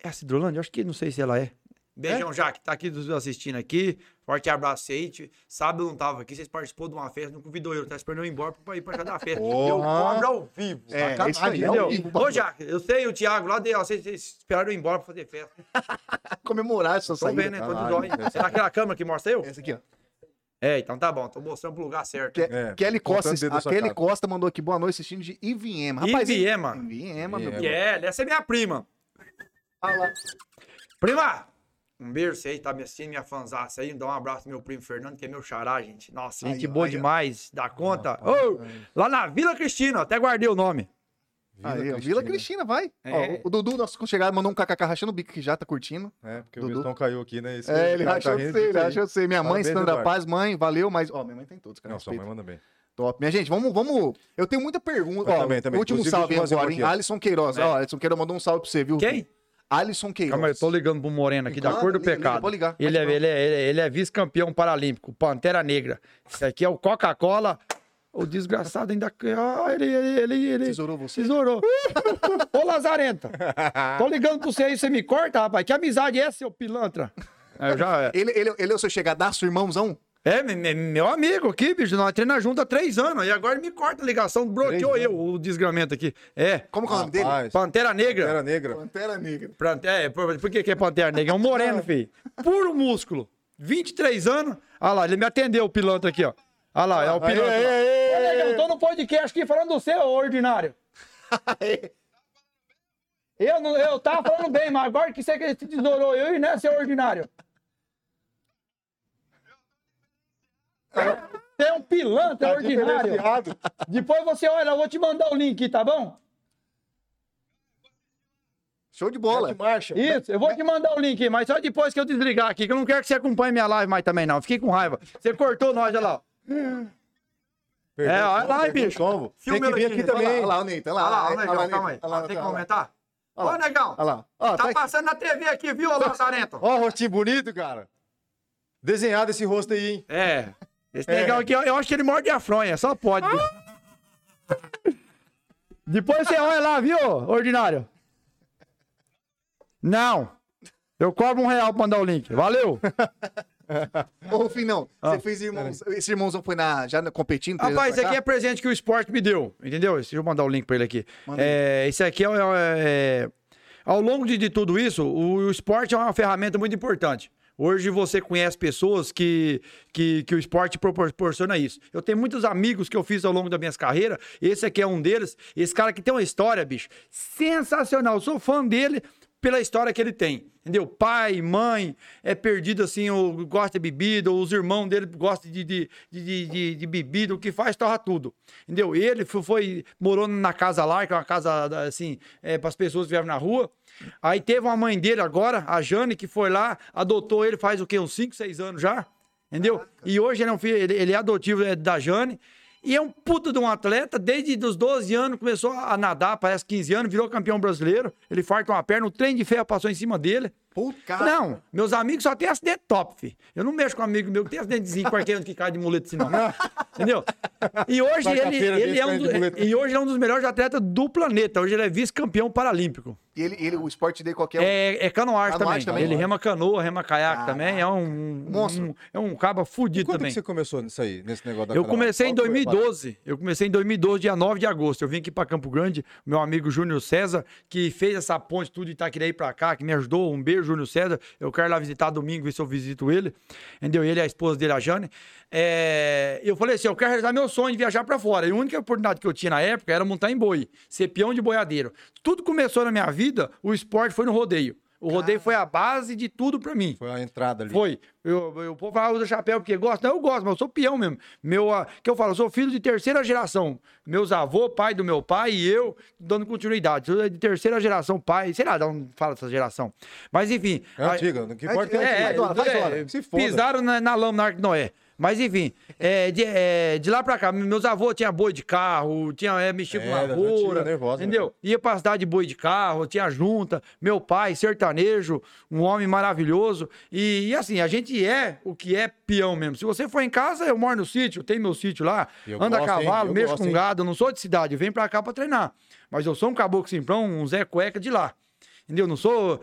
É 0.03 0.09
a 0.09 0.11
Cidrolândia? 0.11 0.59
Acho 0.59 0.71
que 0.71 0.83
não 0.83 0.93
sei 0.93 1.09
se 1.11 1.21
ela 1.21 1.39
é. 1.39 1.51
Beijão, 1.95 2.33
Jaque. 2.33 2.59
Tá 2.59 2.71
aqui 2.71 2.89
nos 2.89 3.09
assistindo 3.09 3.55
aqui. 3.55 3.99
Forte 4.25 4.49
abraço 4.49 4.91
aí. 4.91 5.11
Sábado 5.47 5.83
eu 5.83 5.87
não 5.89 5.95
tava 5.95 6.21
aqui. 6.21 6.35
Vocês 6.35 6.47
participou 6.47 6.87
de 6.87 6.95
uma 6.95 7.09
festa, 7.09 7.31
não 7.33 7.41
convidou 7.41 7.75
eu. 7.75 7.85
Tá 7.85 7.95
esperando 7.95 8.19
eu 8.19 8.25
ir 8.25 8.29
embora 8.31 8.51
pra 8.51 8.75
ir 8.75 8.81
pra 8.81 8.93
casa 8.93 9.05
da 9.05 9.19
festa. 9.19 9.39
Porra. 9.39 9.69
Eu 9.69 9.77
cobro 9.77 10.27
ao 10.27 10.49
vivo. 10.55 10.81
É, 10.89 10.99
sacanagem, 11.11 11.31
isso 11.31 11.45
aí, 11.45 11.57
entendeu? 11.61 11.83
ao 11.83 11.89
vivo, 11.89 12.19
Ô. 12.19 12.31
Jaque, 12.31 12.63
eu 12.63 12.79
sei 12.79 13.05
o 13.05 13.13
Thiago 13.13 13.47
lá, 13.47 13.59
de, 13.59 13.75
ó, 13.75 13.79
vocês, 13.83 14.01
vocês 14.03 14.21
esperaram 14.39 14.69
eu 14.69 14.73
ir 14.73 14.77
embora 14.77 14.97
pra 14.99 15.05
fazer 15.07 15.27
festa. 15.27 15.51
Comemorar 16.43 16.97
essa 16.97 17.13
Tô 17.13 17.17
saída. 17.17 17.41
vendo, 17.43 17.51
né? 17.51 17.59
Tô 17.59 17.67
de 17.67 17.73
caralho. 17.73 17.95
zóio. 18.09 18.31
Será 18.31 18.47
aquela 18.47 18.69
câmera 18.71 18.95
que 18.95 19.05
mostra 19.05 19.31
eu? 19.33 19.41
Essa 19.45 19.59
aqui, 19.59 19.73
ó. 19.73 19.77
É, 20.59 20.79
então 20.79 20.97
tá 20.97 21.11
bom. 21.11 21.27
Tô 21.27 21.41
mostrando 21.41 21.73
pro 21.73 21.83
lugar 21.83 22.05
certo. 22.05 22.35
Que, 22.35 22.41
É, 22.43 22.73
Kelly 22.73 22.99
Costa, 22.99 23.31
a 23.31 23.61
Kelly. 23.69 23.93
Costa 23.93 24.25
mandou 24.27 24.47
aqui 24.47 24.61
boa 24.61 24.79
noite 24.79 24.93
assistindo 24.95 25.21
de 25.21 25.37
Iviema. 25.41 26.01
Rapaz, 26.07 26.29
Iviema. 26.29 26.77
Iviema, 26.77 27.37
meu. 27.37 27.51
Kelly, 27.51 28.05
essa 28.05 28.21
é 28.21 28.25
minha 28.25 28.41
prima. 28.41 28.87
Lá. 29.83 30.13
Prima, 31.01 31.47
Um 32.03 32.11
beijo, 32.11 32.35
você 32.35 32.49
aí, 32.49 32.59
tá 32.59 32.73
me 32.73 32.83
assistindo, 32.83 33.09
minha 33.09 33.23
fanzaça 33.23 33.81
aí. 33.81 33.93
Dá 33.93 34.05
um 34.05 34.11
abraço 34.11 34.43
pro 34.43 34.51
meu 34.51 34.61
primo 34.61 34.81
Fernando, 34.81 35.15
que 35.17 35.25
é 35.25 35.27
meu 35.27 35.41
xará, 35.41 35.81
gente. 35.81 36.13
Nossa, 36.13 36.45
Aí, 36.45 36.53
gente 36.53 36.67
boa 36.67 36.85
aí, 36.85 36.91
demais. 36.91 37.49
Dá 37.53 37.69
conta. 37.69 38.19
Ô, 38.21 38.59
lá 38.95 39.07
na 39.07 39.27
Vila 39.27 39.55
Cristina, 39.55 40.01
até 40.01 40.19
guardei 40.19 40.49
o 40.49 40.55
nome. 40.55 40.89
Aí, 41.63 41.93
ó, 41.93 41.97
Vila 41.97 42.21
Cristina, 42.23 42.65
vai. 42.65 42.91
É. 43.03 43.11
Ó, 43.43 43.47
o 43.47 43.49
Dudu, 43.49 43.77
nosso 43.77 43.97
chegado, 44.07 44.33
mandou 44.33 44.51
um 44.51 44.55
kkk 44.55 44.83
rachando 44.83 45.11
o 45.11 45.15
bico 45.15 45.31
que 45.31 45.41
já 45.41 45.55
tá 45.55 45.65
curtindo. 45.65 46.11
É, 46.23 46.41
porque 46.41 46.59
Dudu. 46.59 46.89
o 46.89 46.95
caiu 46.95 47.21
aqui, 47.21 47.41
né? 47.41 47.59
Esse 47.59 47.71
É, 47.71 47.93
ele 47.93 48.03
tá- 48.03 48.09
tá 48.09 48.15
rachou 48.15 48.33
você, 48.39 48.59
ele 48.69 48.79
rachou 48.79 49.07
você. 49.07 49.27
Minha 49.27 49.43
mãe, 49.43 49.51
Parabéns, 49.63 49.67
Sandra 49.67 49.81
Eduardo. 49.83 50.03
Paz, 50.03 50.25
mãe, 50.25 50.57
valeu, 50.57 50.89
mas. 50.89 51.09
Ó, 51.11 51.23
minha 51.23 51.35
mãe 51.35 51.45
tem 51.45 51.59
todos, 51.59 51.79
cara. 51.79 51.93
Não, 51.93 51.99
sua 51.99 52.11
respeito. 52.11 52.27
mãe 52.27 52.35
manda 52.35 52.43
bem. 52.43 52.59
Top. 52.95 53.17
Minha 53.19 53.31
gente, 53.31 53.49
vamos, 53.49 53.71
vamos. 53.73 54.13
Eu 54.35 54.45
tenho 54.45 54.61
muita 54.61 54.79
pergunta. 54.79 55.31
Eu 55.31 55.35
Ó, 55.37 55.41
também, 55.43 55.61
também. 55.61 55.79
Último 55.79 55.99
Inclusive, 55.99 56.11
salve 56.35 56.35
agora, 56.55 56.71
hein? 56.71 56.77
aqui. 56.79 56.83
Alisson 56.83 57.19
Queiroz. 57.19 57.57
É. 57.57 57.63
Ó, 57.65 57.75
Alisson 57.77 57.97
Queiroz 57.97 58.19
mandou 58.19 58.35
um 58.35 58.39
salve 58.39 58.61
pra 58.61 58.69
você, 58.69 58.83
viu? 58.83 58.97
Quem? 58.97 59.27
Alisson 59.69 60.13
Queiroz. 60.13 60.31
Calma 60.31 60.47
aí, 60.47 60.53
eu 60.53 60.59
tô 60.59 60.69
ligando 60.69 61.01
pro 61.01 61.09
Moreno 61.09 61.47
aqui, 61.49 61.59
da 61.59 61.69
Liga, 61.69 61.81
cor 61.81 61.91
do 61.91 61.97
liga, 61.99 62.11
liga, 62.11 62.21
pecado. 62.23 62.41
pode 62.41 62.55
ligar, 62.55 62.75
Ele, 62.79 62.97
é, 62.97 63.01
ele, 63.03 63.13
é, 63.13 63.17
ele 63.17 63.27
é- 63.55 63.69
ele 63.69 63.79
é 63.81 63.89
vice-campeão 63.89 64.53
paralímpico, 64.53 65.11
Pantera 65.13 65.63
Negra. 65.63 65.99
Isso 66.29 66.45
aqui 66.45 66.63
é 66.63 66.69
o 66.69 66.77
Coca-Cola. 66.77 67.57
O 68.15 68.27
desgraçado 68.27 68.91
ainda. 68.91 69.11
Ah, 69.35 69.73
ele, 69.73 69.85
ele, 69.85 70.21
ele, 70.21 70.45
ele. 70.45 70.65
Tesourou 70.65 70.95
você? 70.95 71.21
Tesourou. 71.23 71.59
Ô, 72.53 72.63
Lazarenta. 72.65 73.31
Tô 73.97 74.07
ligando 74.07 74.37
pra 74.37 74.51
você 74.51 74.63
aí, 74.65 74.77
você 74.77 74.87
me 74.87 75.01
corta, 75.01 75.39
rapaz. 75.39 75.65
Que 75.65 75.73
amizade 75.73 76.19
é 76.19 76.23
essa, 76.25 76.37
seu 76.37 76.51
pilantra? 76.51 77.11
É, 77.59 77.71
eu 77.71 77.77
já. 77.77 78.11
Ele, 78.13 78.31
ele, 78.35 78.53
ele 78.59 78.71
é 78.71 78.75
o 78.75 78.77
seu 78.77 78.89
chegadaço, 78.91 79.43
irmãozão? 79.45 79.97
É, 80.25 80.41
me- 80.41 80.55
me- 80.55 80.73
meu 80.73 81.07
amigo 81.07 81.49
aqui, 81.49 81.73
bicho. 81.75 81.97
Nós 81.97 82.13
treinamos 82.13 82.41
junto 82.43 82.61
há 82.61 82.65
três 82.65 82.97
anos. 82.97 83.25
E 83.25 83.31
agora 83.31 83.55
ele 83.55 83.61
me 83.67 83.71
corta 83.71 84.01
a 84.01 84.05
ligação, 84.05 84.47
bloqueou 84.47 84.95
eu, 84.95 85.13
o 85.19 85.37
desgramento 85.37 85.93
aqui. 85.93 86.13
É. 86.35 86.59
Como 86.71 86.87
que 86.87 86.93
é 86.93 86.95
o 86.95 86.99
nome 86.99 87.11
dele? 87.11 87.49
Pantera 87.51 87.93
Negra. 87.93 88.25
Pantera 88.25 88.41
Negra. 88.43 88.75
Pantera 88.75 89.17
Negra. 89.17 89.51
É, 89.83 90.09
por, 90.09 90.39
por 90.39 90.49
que, 90.49 90.63
que 90.63 90.71
é 90.71 90.75
Pantera 90.75 91.11
Negra? 91.11 91.33
É 91.33 91.35
um 91.35 91.39
moreno, 91.39 91.83
filho. 91.83 92.09
Puro 92.41 92.73
músculo. 92.73 93.29
23 93.59 94.25
anos. 94.27 94.57
Olha 94.79 94.93
lá, 94.93 95.05
ele 95.05 95.17
me 95.17 95.25
atendeu, 95.25 95.65
o 95.65 95.69
pilantra 95.69 96.09
aqui, 96.09 96.23
ó. 96.23 96.33
Olha 96.73 96.85
lá, 96.85 97.03
é 97.05 97.11
o 97.11 97.23
Aê, 97.23 97.33
pilantra. 97.33 97.51
aê, 97.53 97.65
aê, 97.65 98.15
Olha, 98.15 98.29
aê. 98.29 98.51
eu 98.53 98.57
tô 98.57 98.67
no 98.67 98.79
podcast 98.79 99.25
aqui 99.37 99.45
falando 99.45 99.69
do 99.73 99.79
seu, 99.79 99.99
ordinário. 99.99 100.73
Eu, 103.39 103.59
não, 103.59 103.75
eu 103.75 103.99
tava 103.99 104.21
falando 104.23 104.49
bem, 104.51 104.69
mas 104.71 104.85
agora 104.85 105.11
que 105.11 105.21
você 105.23 105.37
que 105.37 105.55
tesourou 105.65 106.15
eu, 106.15 106.39
né, 106.39 106.55
seu 106.57 106.71
ordinário? 106.77 107.27
Você 110.93 111.67
é 111.67 111.73
um 111.73 111.81
pilantra 111.81 112.49
Tá 112.49 112.53
ordinário. 112.55 113.13
Depois 113.87 114.23
você 114.25 114.47
olha, 114.47 114.69
eu 114.69 114.77
vou 114.77 114.87
te 114.87 114.97
mandar 114.99 115.31
o 115.31 115.35
link, 115.35 115.67
tá 115.69 115.83
bom? 115.83 116.17
Show 118.91 119.09
de 119.09 119.17
bola. 119.17 119.47
Mete 119.47 119.57
marcha. 119.57 119.97
Isso, 119.99 120.31
eu 120.31 120.39
vou 120.39 120.55
te 120.55 120.63
mandar 120.63 120.95
o 120.95 120.99
link, 120.99 121.27
mas 121.29 121.47
só 121.47 121.59
depois 121.59 121.93
que 121.93 121.99
eu 121.99 122.05
desligar 122.05 122.49
aqui, 122.51 122.67
que 122.67 122.71
eu 122.71 122.75
não 122.75 122.85
quero 122.85 123.01
que 123.01 123.07
você 123.07 123.15
acompanhe 123.15 123.51
minha 123.51 123.65
live 123.65 123.89
mais 123.89 124.03
também, 124.03 124.25
não. 124.25 124.39
Fiquei 124.41 124.59
com 124.59 124.69
raiva. 124.69 124.99
Você 125.19 125.33
cortou 125.33 125.73
nós, 125.73 125.87
olha 125.95 125.99
lá. 125.99 126.13
ó. 126.15 126.21
Perdeu 127.95 128.15
É, 128.15 128.23
olha 128.23 128.43
lá, 128.45 128.69
bicho. 128.69 128.97
tombo. 128.97 129.33
Tem 129.43 129.59
que 129.59 129.71
vir 129.71 129.85
aqui 129.85 129.93
aqui, 129.93 130.03
também. 130.03 130.27
Olha 130.27 130.45
lá, 130.45 130.59
o 130.59 130.63
Neito. 130.63 130.87
Olha 130.89 130.93
lá, 130.95 131.27
Olha 131.29 131.35
lá, 131.35 131.63
ó, 131.63 131.67
calma 131.69 131.89
aí. 131.89 131.99
Tem 132.27 132.35
que 132.37 132.41
comentar? 132.43 132.91
Lá. 133.35 133.57
negão, 133.57 133.95
Olha 133.97 134.03
lá. 134.03 134.25
Ó, 134.37 134.55
tá 134.55 134.67
tá- 134.67 134.73
passando 134.73 135.05
na 135.05 135.15
TV 135.15 135.47
aqui, 135.47 135.73
viu, 135.73 135.89
ô 135.89 135.97
Lazarento? 135.97 136.59
Ó, 136.61 136.77
rostinho 136.77 137.09
bonito, 137.09 137.51
cara. 137.51 137.89
Desenhado 138.81 139.31
esse 139.31 139.43
rosto 139.43 139.73
aí, 139.73 139.87
hein? 139.91 140.05
É. 140.07 140.49
Esse 140.93 141.09
É. 141.09 141.15
negão 141.21 141.39
aqui, 141.39 141.53
eu- 141.53 141.63
eu 141.63 141.75
acho 141.75 141.87
que 141.87 141.93
ele 141.93 142.03
morde 142.03 142.29
a 142.29 142.39
fronha, 142.39 142.77
só 142.77 142.93
pode. 142.95 143.25
Depois 145.85 146.27
você 146.27 146.35
olha 146.39 146.59
lá, 146.59 146.79
viu, 146.79 146.97
ordinário? 147.27 147.87
Não. 149.81 150.31
Eu 150.99 151.11
cobro 151.11 151.43
um 151.43 151.47
real 151.47 151.73
pra 151.73 151.79
mandar 151.83 151.99
o 151.99 152.05
link. 152.05 152.31
Valeu. 152.33 152.79
Ô, 154.31 154.37
Rufinão, 154.37 154.87
Ah. 155.01 155.11
você 155.11 155.19
fez 155.19 155.41
irmãos. 155.41 155.81
Esse 155.87 156.11
irmãozão 156.11 156.41
foi 156.43 156.55
na, 156.55 156.87
já 156.87 157.01
competindo? 157.11 157.59
Rapaz, 157.59 157.97
esse 157.97 158.05
aqui 158.05 158.15
é 158.15 158.21
presente 158.21 158.61
que 158.61 158.67
o 158.67 158.71
esporte 158.71 159.11
me 159.11 159.19
deu, 159.19 159.53
entendeu? 159.63 159.95
Deixa 159.95 160.15
eu 160.15 160.23
mandar 160.23 160.43
o 160.43 160.49
link 160.49 160.65
pra 160.65 160.75
ele 160.75 160.85
aqui. 160.85 161.05
É, 161.37 161.85
esse 161.89 162.03
aqui 162.03 162.23
é, 162.23 162.27
é- 162.27 162.31
é- 162.77 163.29
Ao 163.85 163.99
longo 163.99 164.25
de, 164.25 164.37
de 164.37 164.49
tudo 164.49 164.79
isso, 164.79 165.03
o, 165.03 165.33
o 165.35 165.51
esporte 165.51 165.93
é 165.93 165.97
uma 165.97 166.13
ferramenta 166.13 166.57
muito 166.57 166.73
importante. 166.73 167.29
Hoje 167.57 167.89
você 167.91 168.19
conhece 168.19 168.57
pessoas 168.57 169.11
que, 169.11 169.61
que, 169.93 170.23
que 170.23 170.33
o 170.33 170.39
esporte 170.39 170.79
proporciona 170.79 171.57
isso. 171.57 171.79
Eu 171.91 172.01
tenho 172.01 172.17
muitos 172.17 172.43
amigos 172.43 172.89
que 172.89 172.97
eu 172.97 173.03
fiz 173.03 173.23
ao 173.23 173.31
longo 173.31 173.49
da 173.49 173.59
minha 173.59 173.71
carreira. 173.73 174.19
Esse 174.41 174.65
aqui 174.65 174.81
é 174.81 174.87
um 174.87 174.99
deles. 175.01 175.37
Esse 175.55 175.73
cara 175.73 175.93
que 175.93 176.01
tem 176.01 176.13
uma 176.13 176.23
história, 176.23 176.65
bicho, 176.65 176.89
sensacional. 177.11 178.15
Eu 178.15 178.21
sou 178.21 178.39
fã 178.39 178.65
dele 178.65 179.03
pela 179.43 179.59
história 179.59 179.91
que 179.91 179.99
ele 179.99 180.13
tem. 180.13 180.45
Entendeu? 180.61 180.87
Pai, 180.87 181.41
mãe, 181.41 181.93
é 182.23 182.33
perdido 182.33 182.81
assim, 182.81 183.09
ou 183.09 183.45
gosta 183.45 183.77
de 183.77 183.81
bebida, 183.81 184.31
ou 184.31 184.41
os 184.41 184.53
irmãos 184.53 184.87
dele 184.87 185.05
gostam 185.05 185.51
de, 185.51 185.61
de, 185.61 185.89
de, 186.09 186.47
de, 186.47 186.75
de 186.75 186.87
bebida, 186.87 187.35
o 187.35 187.37
que 187.37 187.51
faz, 187.51 187.75
torra 187.75 187.97
tudo. 187.99 188.33
Entendeu? 188.63 188.95
Ele 188.95 189.25
foi, 189.25 189.43
foi- 189.43 189.85
morou 189.99 190.25
na 190.25 190.53
casa 190.53 190.85
lá, 190.85 191.05
que 191.05 191.11
é 191.11 191.17
uma 191.17 191.25
casa 191.25 191.65
assim, 191.85 192.17
é, 192.41 192.57
para 192.57 192.69
as 192.69 192.75
pessoas 192.77 193.07
que 193.07 193.11
vivem 193.13 193.27
na 193.27 193.35
rua. 193.35 193.69
Aí 194.21 194.39
teve 194.39 194.61
uma 194.61 194.77
mãe 194.77 194.97
dele 194.97 195.19
agora, 195.19 195.65
a 195.67 195.81
Jane, 195.81 196.15
que 196.15 196.27
foi 196.27 196.49
lá, 196.49 196.77
adotou 196.93 197.45
ele 197.45 197.57
faz 197.57 197.81
o 197.81 197.85
quê? 197.85 197.99
Uns 197.99 198.13
5, 198.13 198.33
6 198.33 198.61
anos 198.61 198.81
já. 198.81 199.05
Entendeu? 199.51 199.85
E 200.05 200.17
hoje 200.17 200.43
ele 200.43 200.49
é 200.49 200.53
um 200.53 200.57
filho, 200.57 200.77
ele, 200.77 200.93
ele 200.93 201.11
é 201.11 201.15
adotivo 201.15 201.61
é, 201.61 201.75
da 201.75 201.99
Jane. 201.99 202.39
E 202.83 202.95
é 202.95 203.01
um 203.01 203.09
puta 203.09 203.53
de 203.53 203.57
um 203.57 203.65
atleta, 203.65 204.19
desde 204.19 204.57
os 204.65 204.75
12 204.75 205.15
anos, 205.15 205.39
começou 205.39 205.71
a 205.71 205.95
nadar, 205.95 206.35
parece 206.35 206.65
15 206.65 206.93
anos, 206.93 207.11
virou 207.11 207.29
campeão 207.29 207.57
brasileiro. 207.57 208.11
Ele 208.29 208.43
farta 208.43 208.73
uma 208.73 208.83
perna, 208.83 209.07
o 209.07 209.11
trem 209.11 209.33
de 209.33 209.45
ferro 209.45 209.65
passou 209.65 209.89
em 209.89 209.95
cima 209.95 210.19
dele. 210.19 210.51
Cara. 211.05 211.25
Não, 211.25 211.61
meus 211.71 211.93
amigos 211.93 212.23
só 212.23 212.35
tem 212.35 212.47
acidente 212.47 212.81
top, 212.87 213.19
filho. 213.19 213.35
Eu 213.55 213.63
não 213.63 213.71
mexo 213.73 213.95
com 213.95 214.01
amigo 214.01 214.31
meu 214.31 214.43
que 214.43 214.49
tem 214.51 214.59
acidentezinho 214.59 215.09
quarteirando 215.09 215.45
que 215.45 215.53
cai 215.53 215.71
de 215.71 215.79
muleta 215.79 216.07
assim, 216.07 216.17
não. 216.17 216.29
Entendeu? 216.93 217.23
E 217.87 218.01
hoje 218.01 218.29
ele, 218.29 218.57
ele 218.57 218.99
é 218.99 219.05
um 219.05 219.17
do- 219.17 219.59
e 219.59 219.73
hoje 219.75 219.93
é 219.95 219.99
um 219.99 220.05
dos 220.05 220.17
melhores 220.17 220.43
atletas 220.45 220.79
do 220.81 221.09
planeta. 221.09 221.61
Hoje 221.61 221.73
ele 221.73 221.83
é 221.83 221.89
vice-campeão 221.89 222.49
paralímpico. 222.51 223.17
E 223.35 223.41
ele, 223.41 223.55
ele, 223.59 223.75
o 223.77 223.87
esporte 223.87 224.23
dele 224.23 224.35
qualquer. 224.35 224.61
É, 224.61 225.07
é 225.07 225.09
canoagem 225.09 225.57
também. 225.57 225.83
Também. 225.83 226.03
Ele 226.03 226.15
rema 226.15 226.37
canoa, 226.37 226.83
rema 226.83 227.03
caiaque 227.03 227.41
Ah, 227.41 227.45
também. 227.45 227.79
É 227.79 227.87
um, 227.87 228.45
monstro. 228.47 228.83
um- 228.89 228.95
é 229.11 229.17
um 229.17 229.35
cabo 229.35 229.65
fudido 229.65 230.05
Quando 230.05 230.17
também. 230.19 230.29
que 230.29 230.35
você 230.35 230.41
começou 230.43 230.83
nisso 230.83 231.01
aí, 231.01 231.23
nesse 231.25 231.43
negócio 231.47 231.69
da 231.69 231.73
Eu 231.75 231.81
canoa? 231.83 231.97
comecei 231.97 232.27
em 232.27 232.35
Qual 232.35 232.45
foi 232.45 232.59
a 232.59 232.63
2012. 232.63 233.17
Eu 233.25 233.35
comecei 233.37 233.67
em 233.67 233.71
2012, 233.71 234.19
dia 234.21 234.35
9 234.35 234.59
de 234.59 234.67
agosto. 234.67 235.01
Eu 235.01 235.07
vim 235.07 235.17
aqui 235.17 235.31
para 235.31 235.47
Campo 235.47 235.67
Grande, 235.71 236.05
meu 236.23 236.39
amigo 236.39 236.69
Júnior 236.69 237.01
César, 237.01 237.43
que 237.67 237.89
fez 237.89 238.15
essa 238.15 238.39
ponte 238.39 238.71
tudo 238.71 238.85
de 238.85 238.91
Itaquiraí 238.91 239.33
para 239.33 239.51
cá, 239.51 239.75
que 239.75 239.83
me 239.83 239.93
ajudou. 239.93 240.31
Um 240.31 240.43
beijo, 240.43 240.62
Júnior 240.63 240.87
César. 240.87 241.19
Eu 241.39 241.51
quero 241.51 241.69
lá 241.69 241.79
visitar 241.79 242.09
domingo, 242.09 242.45
ver 242.45 242.51
se 242.51 242.61
eu 242.61 242.65
visito 242.65 243.11
ele. 243.11 243.33
Entendeu? 243.77 244.03
Ele 244.03 244.19
e 244.19 244.23
a 244.23 244.25
esposa 244.25 244.57
dele, 244.57 244.73
a 244.73 244.79
Jane. 244.79 245.09
É, 245.51 246.41
Eu 246.43 246.55
falei 246.55 246.75
assim: 246.75 246.87
eu 246.87 246.95
quero 246.95 247.09
realizar 247.09 247.31
meu 247.33 247.47
sonho 247.47 247.71
de 247.71 247.77
viajar 247.77 248.03
para 248.03 248.17
fora. 248.17 248.47
E 248.47 248.51
a 248.51 248.55
única 248.55 248.79
oportunidade 248.79 249.19
que 249.19 249.27
eu 249.27 249.33
tinha 249.33 249.49
na 249.49 249.61
época 249.61 249.93
era 249.93 250.03
montar 250.03 250.31
em 250.31 250.37
boi, 250.37 250.67
ser 250.89 251.09
peão 251.09 251.33
de 251.33 251.41
boiadeiro. 251.41 251.93
Tudo 252.21 252.43
começou 252.43 252.83
na 252.85 252.91
minha 252.91 253.09
vida, 253.11 253.51
o 253.61 253.73
esporte 253.73 254.13
foi 254.15 254.25
no 254.25 254.31
rodeio. 254.31 254.75
O 255.03 255.09
rodeio 255.09 255.39
foi 255.39 255.53
a 255.55 255.65
base 255.65 256.15
de 256.15 256.29
tudo 256.29 256.59
para 256.59 256.73
mim. 256.73 256.95
Foi 256.97 257.11
a 257.11 257.19
entrada 257.19 257.63
ali. 257.63 257.71
Foi. 257.73 257.99
Eu, 258.23 258.53
eu, 258.63 258.71
o 258.71 258.75
povo 258.75 258.93
fala, 258.93 259.13
usa 259.17 259.25
chapéu 259.25 259.59
porque 259.59 259.75
gosta. 259.75 260.07
Não, 260.07 260.15
eu 260.15 260.21
gosto, 260.21 260.43
mas 260.45 260.53
eu 260.53 260.57
sou 260.57 260.69
peão 260.69 260.97
mesmo. 260.97 261.17
Meu, 261.43 261.67
que 262.01 262.09
eu 262.09 262.15
falo, 262.15 262.31
eu 262.31 262.35
sou 262.35 262.49
filho 262.49 262.71
de 262.71 262.79
terceira 262.79 263.21
geração. 263.23 263.77
Meus 264.05 264.31
avôs, 264.31 264.71
pai 264.75 264.93
do 264.93 265.03
meu 265.03 265.21
pai 265.21 265.51
e 265.51 265.67
eu, 265.69 265.95
dando 266.19 266.45
continuidade. 266.45 267.07
Sou 267.07 267.29
de 267.29 267.37
terceira 267.37 267.79
geração, 267.81 268.19
pai, 268.19 268.53
sei 268.53 268.63
lá, 268.65 268.79
não 268.79 269.09
fala 269.15 269.33
essa 269.33 269.49
geração. 269.49 269.93
Mas 270.31 270.49
enfim. 270.49 270.81
É 270.97 271.03
a- 271.03 271.13
antiga, 271.13 271.43
o 271.43 271.55
que 271.55 271.65
importa 271.65 271.97
é, 271.97 271.99
é, 272.01 272.33
é, 272.35 272.39
hora, 272.39 272.55
faz 272.55 272.75
hora. 272.75 272.99
é, 273.01 273.07
Se 273.07 273.21
foda. 273.21 273.43
pisaram 273.43 273.81
na, 273.81 273.99
na 273.99 274.15
lama 274.15 274.37
na 274.37 274.43
Arca 274.45 274.55
de 274.55 274.61
Noé. 274.61 274.91
Mas 275.17 275.39
enfim, 275.39 275.71
é, 275.99 276.31
de, 276.31 276.43
é, 276.43 276.97
de 276.97 277.09
lá 277.09 277.21
pra 277.23 277.37
cá, 277.37 277.51
meus 277.51 277.85
avôs 277.85 278.15
tinham 278.15 278.33
boi 278.33 278.51
de 278.51 278.63
carro, 278.63 279.31
tinha, 279.33 279.51
é, 279.61 279.71
mexia 279.71 279.99
com 279.99 280.07
É, 280.07 280.21
lavoura, 280.27 280.83
nervosa, 280.83 281.23
entendeu? 281.23 281.45
né? 281.47 281.69
Ia 281.71 281.79
pra 281.79 281.97
cidade 281.97 282.19
de 282.21 282.25
boi 282.25 282.45
de 282.45 282.55
carro, 282.55 283.05
tinha 283.05 283.29
junta, 283.29 283.81
meu 284.01 284.19
pai, 284.19 284.55
sertanejo, 284.55 285.41
um 285.69 285.81
homem 285.81 286.07
maravilhoso. 286.07 286.89
E, 287.11 287.47
e 287.49 287.55
assim, 287.55 287.79
a 287.79 287.87
gente 287.87 288.25
é 288.25 288.59
o 288.63 288.75
que 288.75 288.95
é 288.95 289.07
peão 289.07 289.55
mesmo. 289.55 289.75
Se 289.75 289.85
você 289.85 290.09
for 290.09 290.21
em 290.21 290.29
casa, 290.29 290.65
eu 290.65 290.77
moro 290.77 290.97
no 290.97 291.05
sítio, 291.05 291.43
tem 291.43 291.59
meu 291.59 291.73
sítio 291.73 292.03
lá, 292.03 292.27
Eu 292.47 292.61
anda 292.61 292.77
a 292.77 292.79
gosto, 292.79 292.87
cavalo, 292.89 293.33
mexo 293.33 293.49
gosto, 293.49 293.61
com 293.61 293.67
hein? 293.67 293.73
gado, 293.73 294.01
eu 294.01 294.05
não 294.05 294.15
sou 294.15 294.31
de 294.31 294.39
cidade, 294.39 294.73
eu 294.73 294.79
venho 294.79 294.91
pra 294.93 295.07
cá 295.07 295.21
pra 295.21 295.31
treinar. 295.31 295.73
Mas 296.09 296.25
eu 296.25 296.33
sou 296.35 296.49
um 296.49 296.53
caboclo 296.53 296.89
simprão, 296.89 297.25
um 297.25 297.45
Zé 297.47 297.63
Cueca 297.65 297.99
de 297.99 298.09
lá. 298.09 298.33
Entendeu? 298.85 299.07
Não 299.07 299.15
sou. 299.15 299.61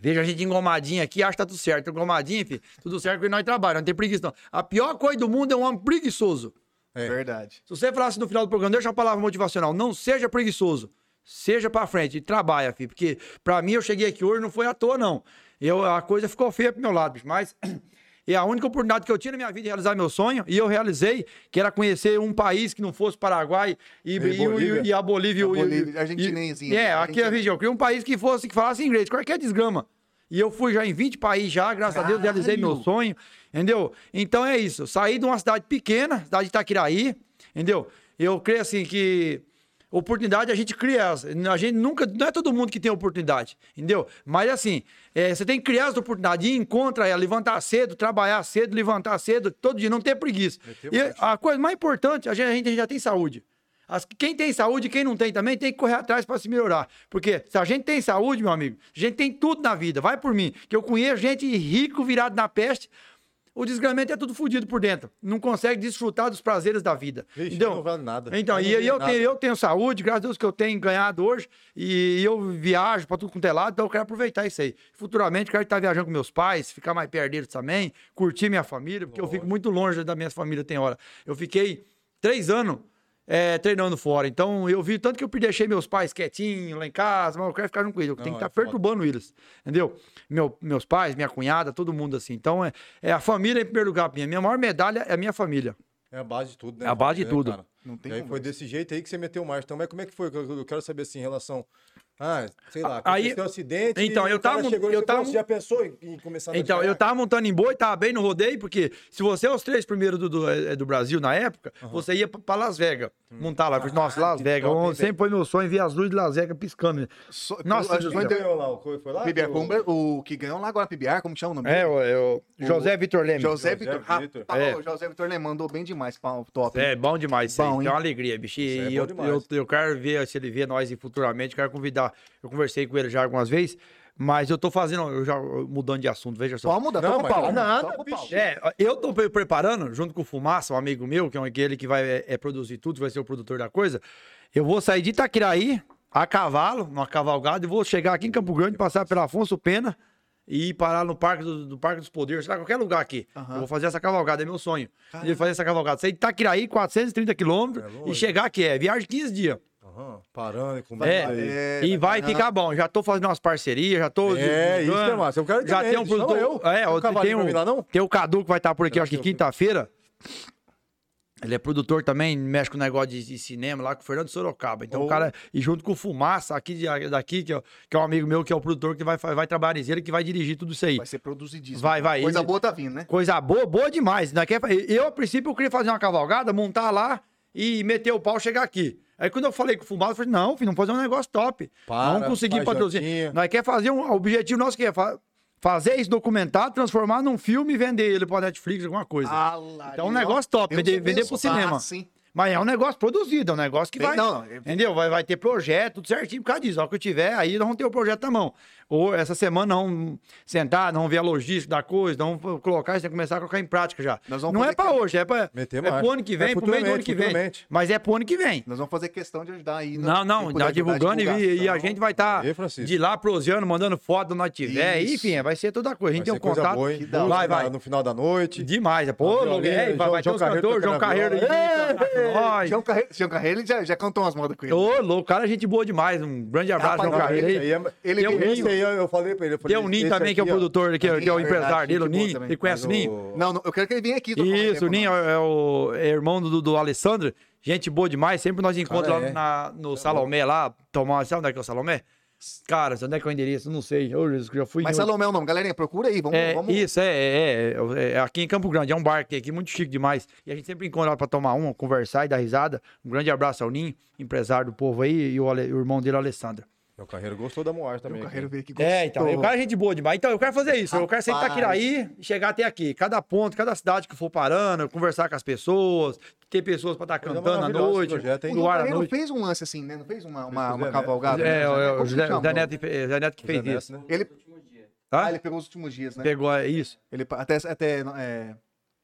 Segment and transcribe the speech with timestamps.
[0.00, 1.90] Veja a gente engomadinha aqui, acha que tá tudo certo.
[1.90, 4.34] Engomadinha, filho, tudo certo porque nós trabalhamos, não tem preguiça não.
[4.50, 6.54] A pior coisa do mundo é um homem preguiçoso.
[6.94, 7.08] É.
[7.08, 7.62] Verdade.
[7.64, 10.90] Se você falasse no final do programa, deixa a palavra motivacional, não seja preguiçoso.
[11.22, 12.88] Seja pra frente e trabalha, filho.
[12.88, 15.22] Porque pra mim eu cheguei aqui hoje não foi à toa, não.
[15.60, 17.28] Eu, a coisa ficou feia pro meu lado, bicho.
[17.28, 17.54] Mas
[18.26, 20.44] é a única oportunidade que eu tinha na minha vida de realizar meu sonho.
[20.46, 24.82] E eu realizei, que era conhecer um país que não fosse Paraguai e, E Bolívia.
[24.82, 25.44] e- e a Bolívia.
[25.44, 27.26] A Bolívia, e- É, aqui Argentina.
[27.26, 27.54] a região.
[27.54, 29.08] Eu queria um país que fosse, que falasse inglês.
[29.08, 29.86] Qualquer desgrama.
[30.30, 32.84] E eu fui já em 20 países já, graças a Deus, realizei meu Caralho!
[32.84, 33.16] sonho,
[33.52, 33.92] entendeu?
[34.14, 34.86] Então é isso.
[34.86, 37.16] Saí de uma cidade pequena, cidade de Itaquiraí,
[37.54, 37.88] entendeu?
[38.16, 39.40] Eu creio assim que
[39.90, 41.10] oportunidade a gente cria.
[41.12, 42.06] A gente nunca.
[42.06, 44.06] Não é todo mundo que tem oportunidade, entendeu?
[44.24, 44.82] Mas assim,
[45.14, 49.18] é, você tem que criar as oportunidades e encontra ela, levantar cedo, trabalhar cedo, levantar
[49.18, 50.58] cedo, todo dia, não ter preguiça.
[50.92, 53.42] E a coisa mais importante, a gente, a gente já tem saúde.
[53.88, 56.48] As- quem tem saúde e quem não tem também tem que correr atrás para se
[56.48, 56.88] melhorar.
[57.10, 60.00] Porque se a gente tem saúde, meu amigo, a gente tem tudo na vida.
[60.00, 60.54] Vai por mim.
[60.68, 62.88] Que eu conheço gente rico virado na peste.
[63.54, 65.10] O desgramento é tudo fodido por dentro.
[65.20, 67.26] Não consegue desfrutar dos prazeres da vida.
[67.34, 67.70] Vixe, entendeu?
[67.70, 68.38] não vale nada.
[68.38, 69.10] Então, e, eu, nada.
[69.10, 71.48] tenho, eu tenho saúde, graças a Deus que eu tenho ganhado hoje.
[71.74, 74.74] E eu viajo para tudo quanto é lado, então eu quero aproveitar isso aí.
[74.92, 79.06] Futuramente, quero estar viajando com meus pais, ficar mais perto deles também, curtir minha família,
[79.06, 80.96] porque eu fico muito longe da minha família, tem hora.
[81.26, 81.84] Eu fiquei
[82.20, 82.78] três anos
[83.32, 84.26] é, treinando fora.
[84.26, 87.54] Então, eu vi tanto que eu deixei meus pais quietinhos lá em casa, mas eu
[87.54, 88.08] quero ficar junto com eles.
[88.08, 88.62] Eu tenho que estar é foda.
[88.62, 89.96] perturbando eles, entendeu?
[90.28, 92.32] Meu- meus pais, minha cunhada, todo mundo assim.
[92.32, 94.24] Então, é, é a família em primeiro lugar pra mim.
[94.24, 95.76] A minha maior medalha é a minha família.
[96.10, 96.86] É a base de tudo, né?
[96.86, 97.52] É a base de tudo.
[97.52, 97.64] cara?
[97.84, 99.64] Não tem e aí foi desse jeito aí que você meteu o marcha.
[99.64, 100.26] Então, mas como é que foi?
[100.26, 101.64] Eu eu quero saber assim, em relação.
[102.22, 104.00] Ah, sei lá, Aí- um acidente.
[104.04, 106.82] Então, e eu tava- Chegou, eu você tava- já pensou em, em começar a Então,
[106.82, 109.86] eu tava montando em boi, tava bem no rodeio, porque se você é os três
[109.86, 113.10] primeiros do, do, é, do Brasil na época, você ia pra- pra Las Vegas.
[113.30, 113.78] Montar lá.
[113.78, 114.68] Falei, Nossa, Las que Vegas.
[114.70, 117.08] top, eu- sempre foi meu sonho ver as luzes de Las Vegas piscando.
[117.30, 118.68] So- Nossa, o- Quem o- ganhou lá?
[118.70, 119.22] O foi lá?
[119.22, 119.48] PBR,
[119.86, 121.86] O- o que ganhou lá agora, PBR, como chama o nome É, dele?
[121.86, 123.40] o, é o José Vitor Leme.
[123.40, 124.00] José José Vitor.
[124.20, 124.40] Vitor.
[124.42, 124.76] Rapaz, É.
[124.76, 126.78] o José Vitor Leme mandou bem demais, pau, top.
[126.78, 127.78] É, bom demais Bom?
[127.78, 128.60] Tem uma alegria, bicho.
[128.60, 132.09] É E eu, eu, eu quero ver se ele vê nós futuramente, quero convidar.
[132.42, 133.76] Eu conversei com ele já algumas vezes,
[134.16, 136.68] mas eu tô fazendo, eu já mudando de assunto, veja só.
[136.70, 137.52] Pode mudar, Não, toca pau.
[137.52, 138.34] nada, bicho.
[138.34, 141.44] É, eu tô pre- preparando, junto com o Fumaça, um amigo meu, que é um-
[141.44, 144.00] aquele que vai é, é produzir tudo, vai ser o produtor da coisa.
[144.54, 148.52] Eu vou sair de Itaquiraí a cavalo, numa cavalgada, e vou chegar aqui em Campo
[148.52, 149.96] Grande, passar pela Afonso Pena
[150.46, 153.28] e ir parar no Parque, do, do Parque dos Poderes, sei lá, qualquer lugar aqui.
[153.36, 153.52] Aham.
[153.54, 154.88] Eu vou fazer essa cavalgada, é meu sonho.
[155.22, 156.00] De fazer essa cavalgada.
[156.00, 159.58] Sair de Itaquiraí, 430 quilômetros, É e chegar aqui, é viagem de 15 dias.
[159.96, 161.48] Aham, parando com É, aí.
[161.48, 162.74] É, e vai ficar bom.
[162.74, 164.36] Já tô fazendo umas parcerias, já tô.
[164.36, 165.40] É, isso é massa.
[165.40, 166.38] Eu quero Já tem um produtor.
[166.38, 166.60] eu.
[166.64, 167.82] É, Tem ó, tem, um, lá, não?
[167.82, 169.90] tem o Cadu que vai estar por aqui, Eu acho que eu- quinta-feira.
[171.42, 174.84] Ele é produtor também, mexe com negócio de, de cinema lá com o Fernando Sorocaba.
[174.84, 175.08] Então, o Oh.
[175.08, 178.02] cara, e junto com o Fumaça, aqui de- daqui, que é, o- que é um
[178.02, 180.72] amigo meu, que é o produtor que vai, vai trabalhar ele que vai dirigir tudo
[180.74, 180.98] isso aí.
[180.98, 181.80] Vai ser produzidíssimo.
[181.80, 183.04] Vai, vai, Coisa ele- boa tá vindo, né?
[183.06, 184.34] Coisa boa, boa demais.
[184.34, 187.22] Nós quer- Eu, a princípio, eu queria fazer uma cavalgada, montar lá
[187.54, 189.00] e meter o pau chegar aqui.
[189.20, 191.30] Aí quando eu falei com o Fumaça, eu falei, não, filho, vamos fazer um negócio
[191.30, 191.70] top.
[191.86, 193.32] Para, vamos conseguir patrocínio.
[193.34, 194.00] Nós quer fazer um.
[194.00, 195.18] O objetivo nosso que é fa-
[195.60, 199.30] fazer esse documentário, transformar num filme e vender ele pra Netflix, alguma coisa.
[199.30, 201.78] Ah, lá, Então é um negócio top, Deus vender, vender pro cinema.
[202.32, 204.16] Mas é um negócio produzido, é um negócio que vai.
[204.16, 204.94] não, não, Entendeu?
[204.94, 206.80] Vai, vai ter projeto, tudo certinho por causa disso.
[206.80, 208.54] Ó, que eu tiver, aí nós vamos ter o projeto na mão.
[208.90, 213.10] Ou essa semana não sentar, não ver a logística da coisa, não colocar, isso tem
[213.10, 214.18] que começar a colocar em prática já.
[214.28, 216.36] Nós vamos não é pra que- hoje, é, pra, Meter é pro ano que É
[216.36, 217.32] vem, pro meio do ano que vem.
[217.68, 218.64] Mas é pro ano que vem.
[218.66, 219.96] Nós vamos fazer questão de ajudar aí.
[219.96, 220.04] né?
[220.06, 222.86] Não, não, tá ajudar, divulgando e, e a gente vai estar Francisco.
[222.88, 225.00] de lá proseando, mandando foto onde nós tiver.
[225.00, 225.14] Isso.
[225.14, 226.12] Enfim, vai ser toda coisa.
[226.12, 226.74] A gente Vai tem um contato.
[226.74, 227.28] boa, hora.
[227.28, 227.70] Vai, vai.
[227.70, 228.64] No final da noite.
[228.64, 229.08] Demais.
[229.08, 230.96] é, Pô, A logo, violinha, é, vai, João- vai ter João os Carreiro cantores, João
[230.96, 232.66] a Carreiro tá.
[232.66, 234.72] João Carreiro, João Carreiro ele já, já cantou umas modas com ele.
[234.74, 236.20] Ô, louco, cara, é gente boa demais.
[236.22, 239.54] Um grande abraço, Rapaz, João Carreiro é- Ele Esse aí eu falei pra ele.
[239.54, 241.38] eu Tem falei, o Ninho também, que é o produtor, que, é- que é o
[241.38, 242.48] é empresário dele, o gente boa Ninho.
[242.48, 243.12] Você conhece o Ninho?
[243.12, 244.32] o- Não, não, eu quero que ele venha aqui.
[244.40, 247.32] Isso, o Ninho é, é o é irmão do, do Alessandro.
[247.62, 248.40] Gente boa demais.
[248.40, 249.32] Sempre nós encontramos é.
[249.32, 251.24] lá na- no Salomé, lá, tomar.
[251.26, 252.02] Sabe onde é que é o Salomé?
[252.66, 253.70] Cara, onde é que é o endereço?
[253.70, 254.14] Não sei.
[254.14, 254.82] Eu já fui.
[254.82, 255.44] Mas Salomé é o nome.
[255.46, 256.22] Galerinha, procura aí.
[256.22, 256.74] Vamos, É, vamos...
[256.74, 259.68] isso, é, é, é, é aqui em Campo Grande, é um bar aqui, aqui muito
[259.68, 260.26] chique demais.
[260.46, 262.80] E a gente sempre encontra lá pra tomar uma, conversar e dar risada.
[263.04, 266.16] Um grande abraço ao Ninho, empresário do povo aí, e o, Ale- o irmão dele,
[266.16, 266.64] o Alessandro.
[267.00, 268.18] Meu carreiro gostou da Moar também.
[268.20, 268.26] Aqui.
[268.26, 268.74] Carreiro veio aqui.
[268.78, 269.38] É, então, gostou.
[269.38, 270.18] o cara é gente boa demais.
[270.18, 270.94] Então, eu quero fazer isso.
[270.94, 271.58] Eu quero sair de Rapaz.
[271.58, 272.92] Itaquiraí e chegar até aqui.
[272.92, 277.18] Cada ponto, cada cidade que for parando, conversar com as pessoas, ter pessoas pra estar
[277.18, 278.44] Coisa cantando à noite, projeto?
[278.44, 279.10] O no João ar à Carreiro noite.
[279.16, 279.96] fez um lance assim, né?
[279.96, 281.42] Não fez uma, uma, o uma cavalgada?
[281.42, 281.68] É, né?
[281.70, 283.92] o, o José, o Neto, o que fez isso.
[283.94, 284.04] Né?
[284.06, 284.28] Ele,
[285.10, 286.22] ah, ele pegou os últimos dias, né?
[286.22, 286.98] Pegou é, isso.
[287.10, 288.54] Ele, até, até é,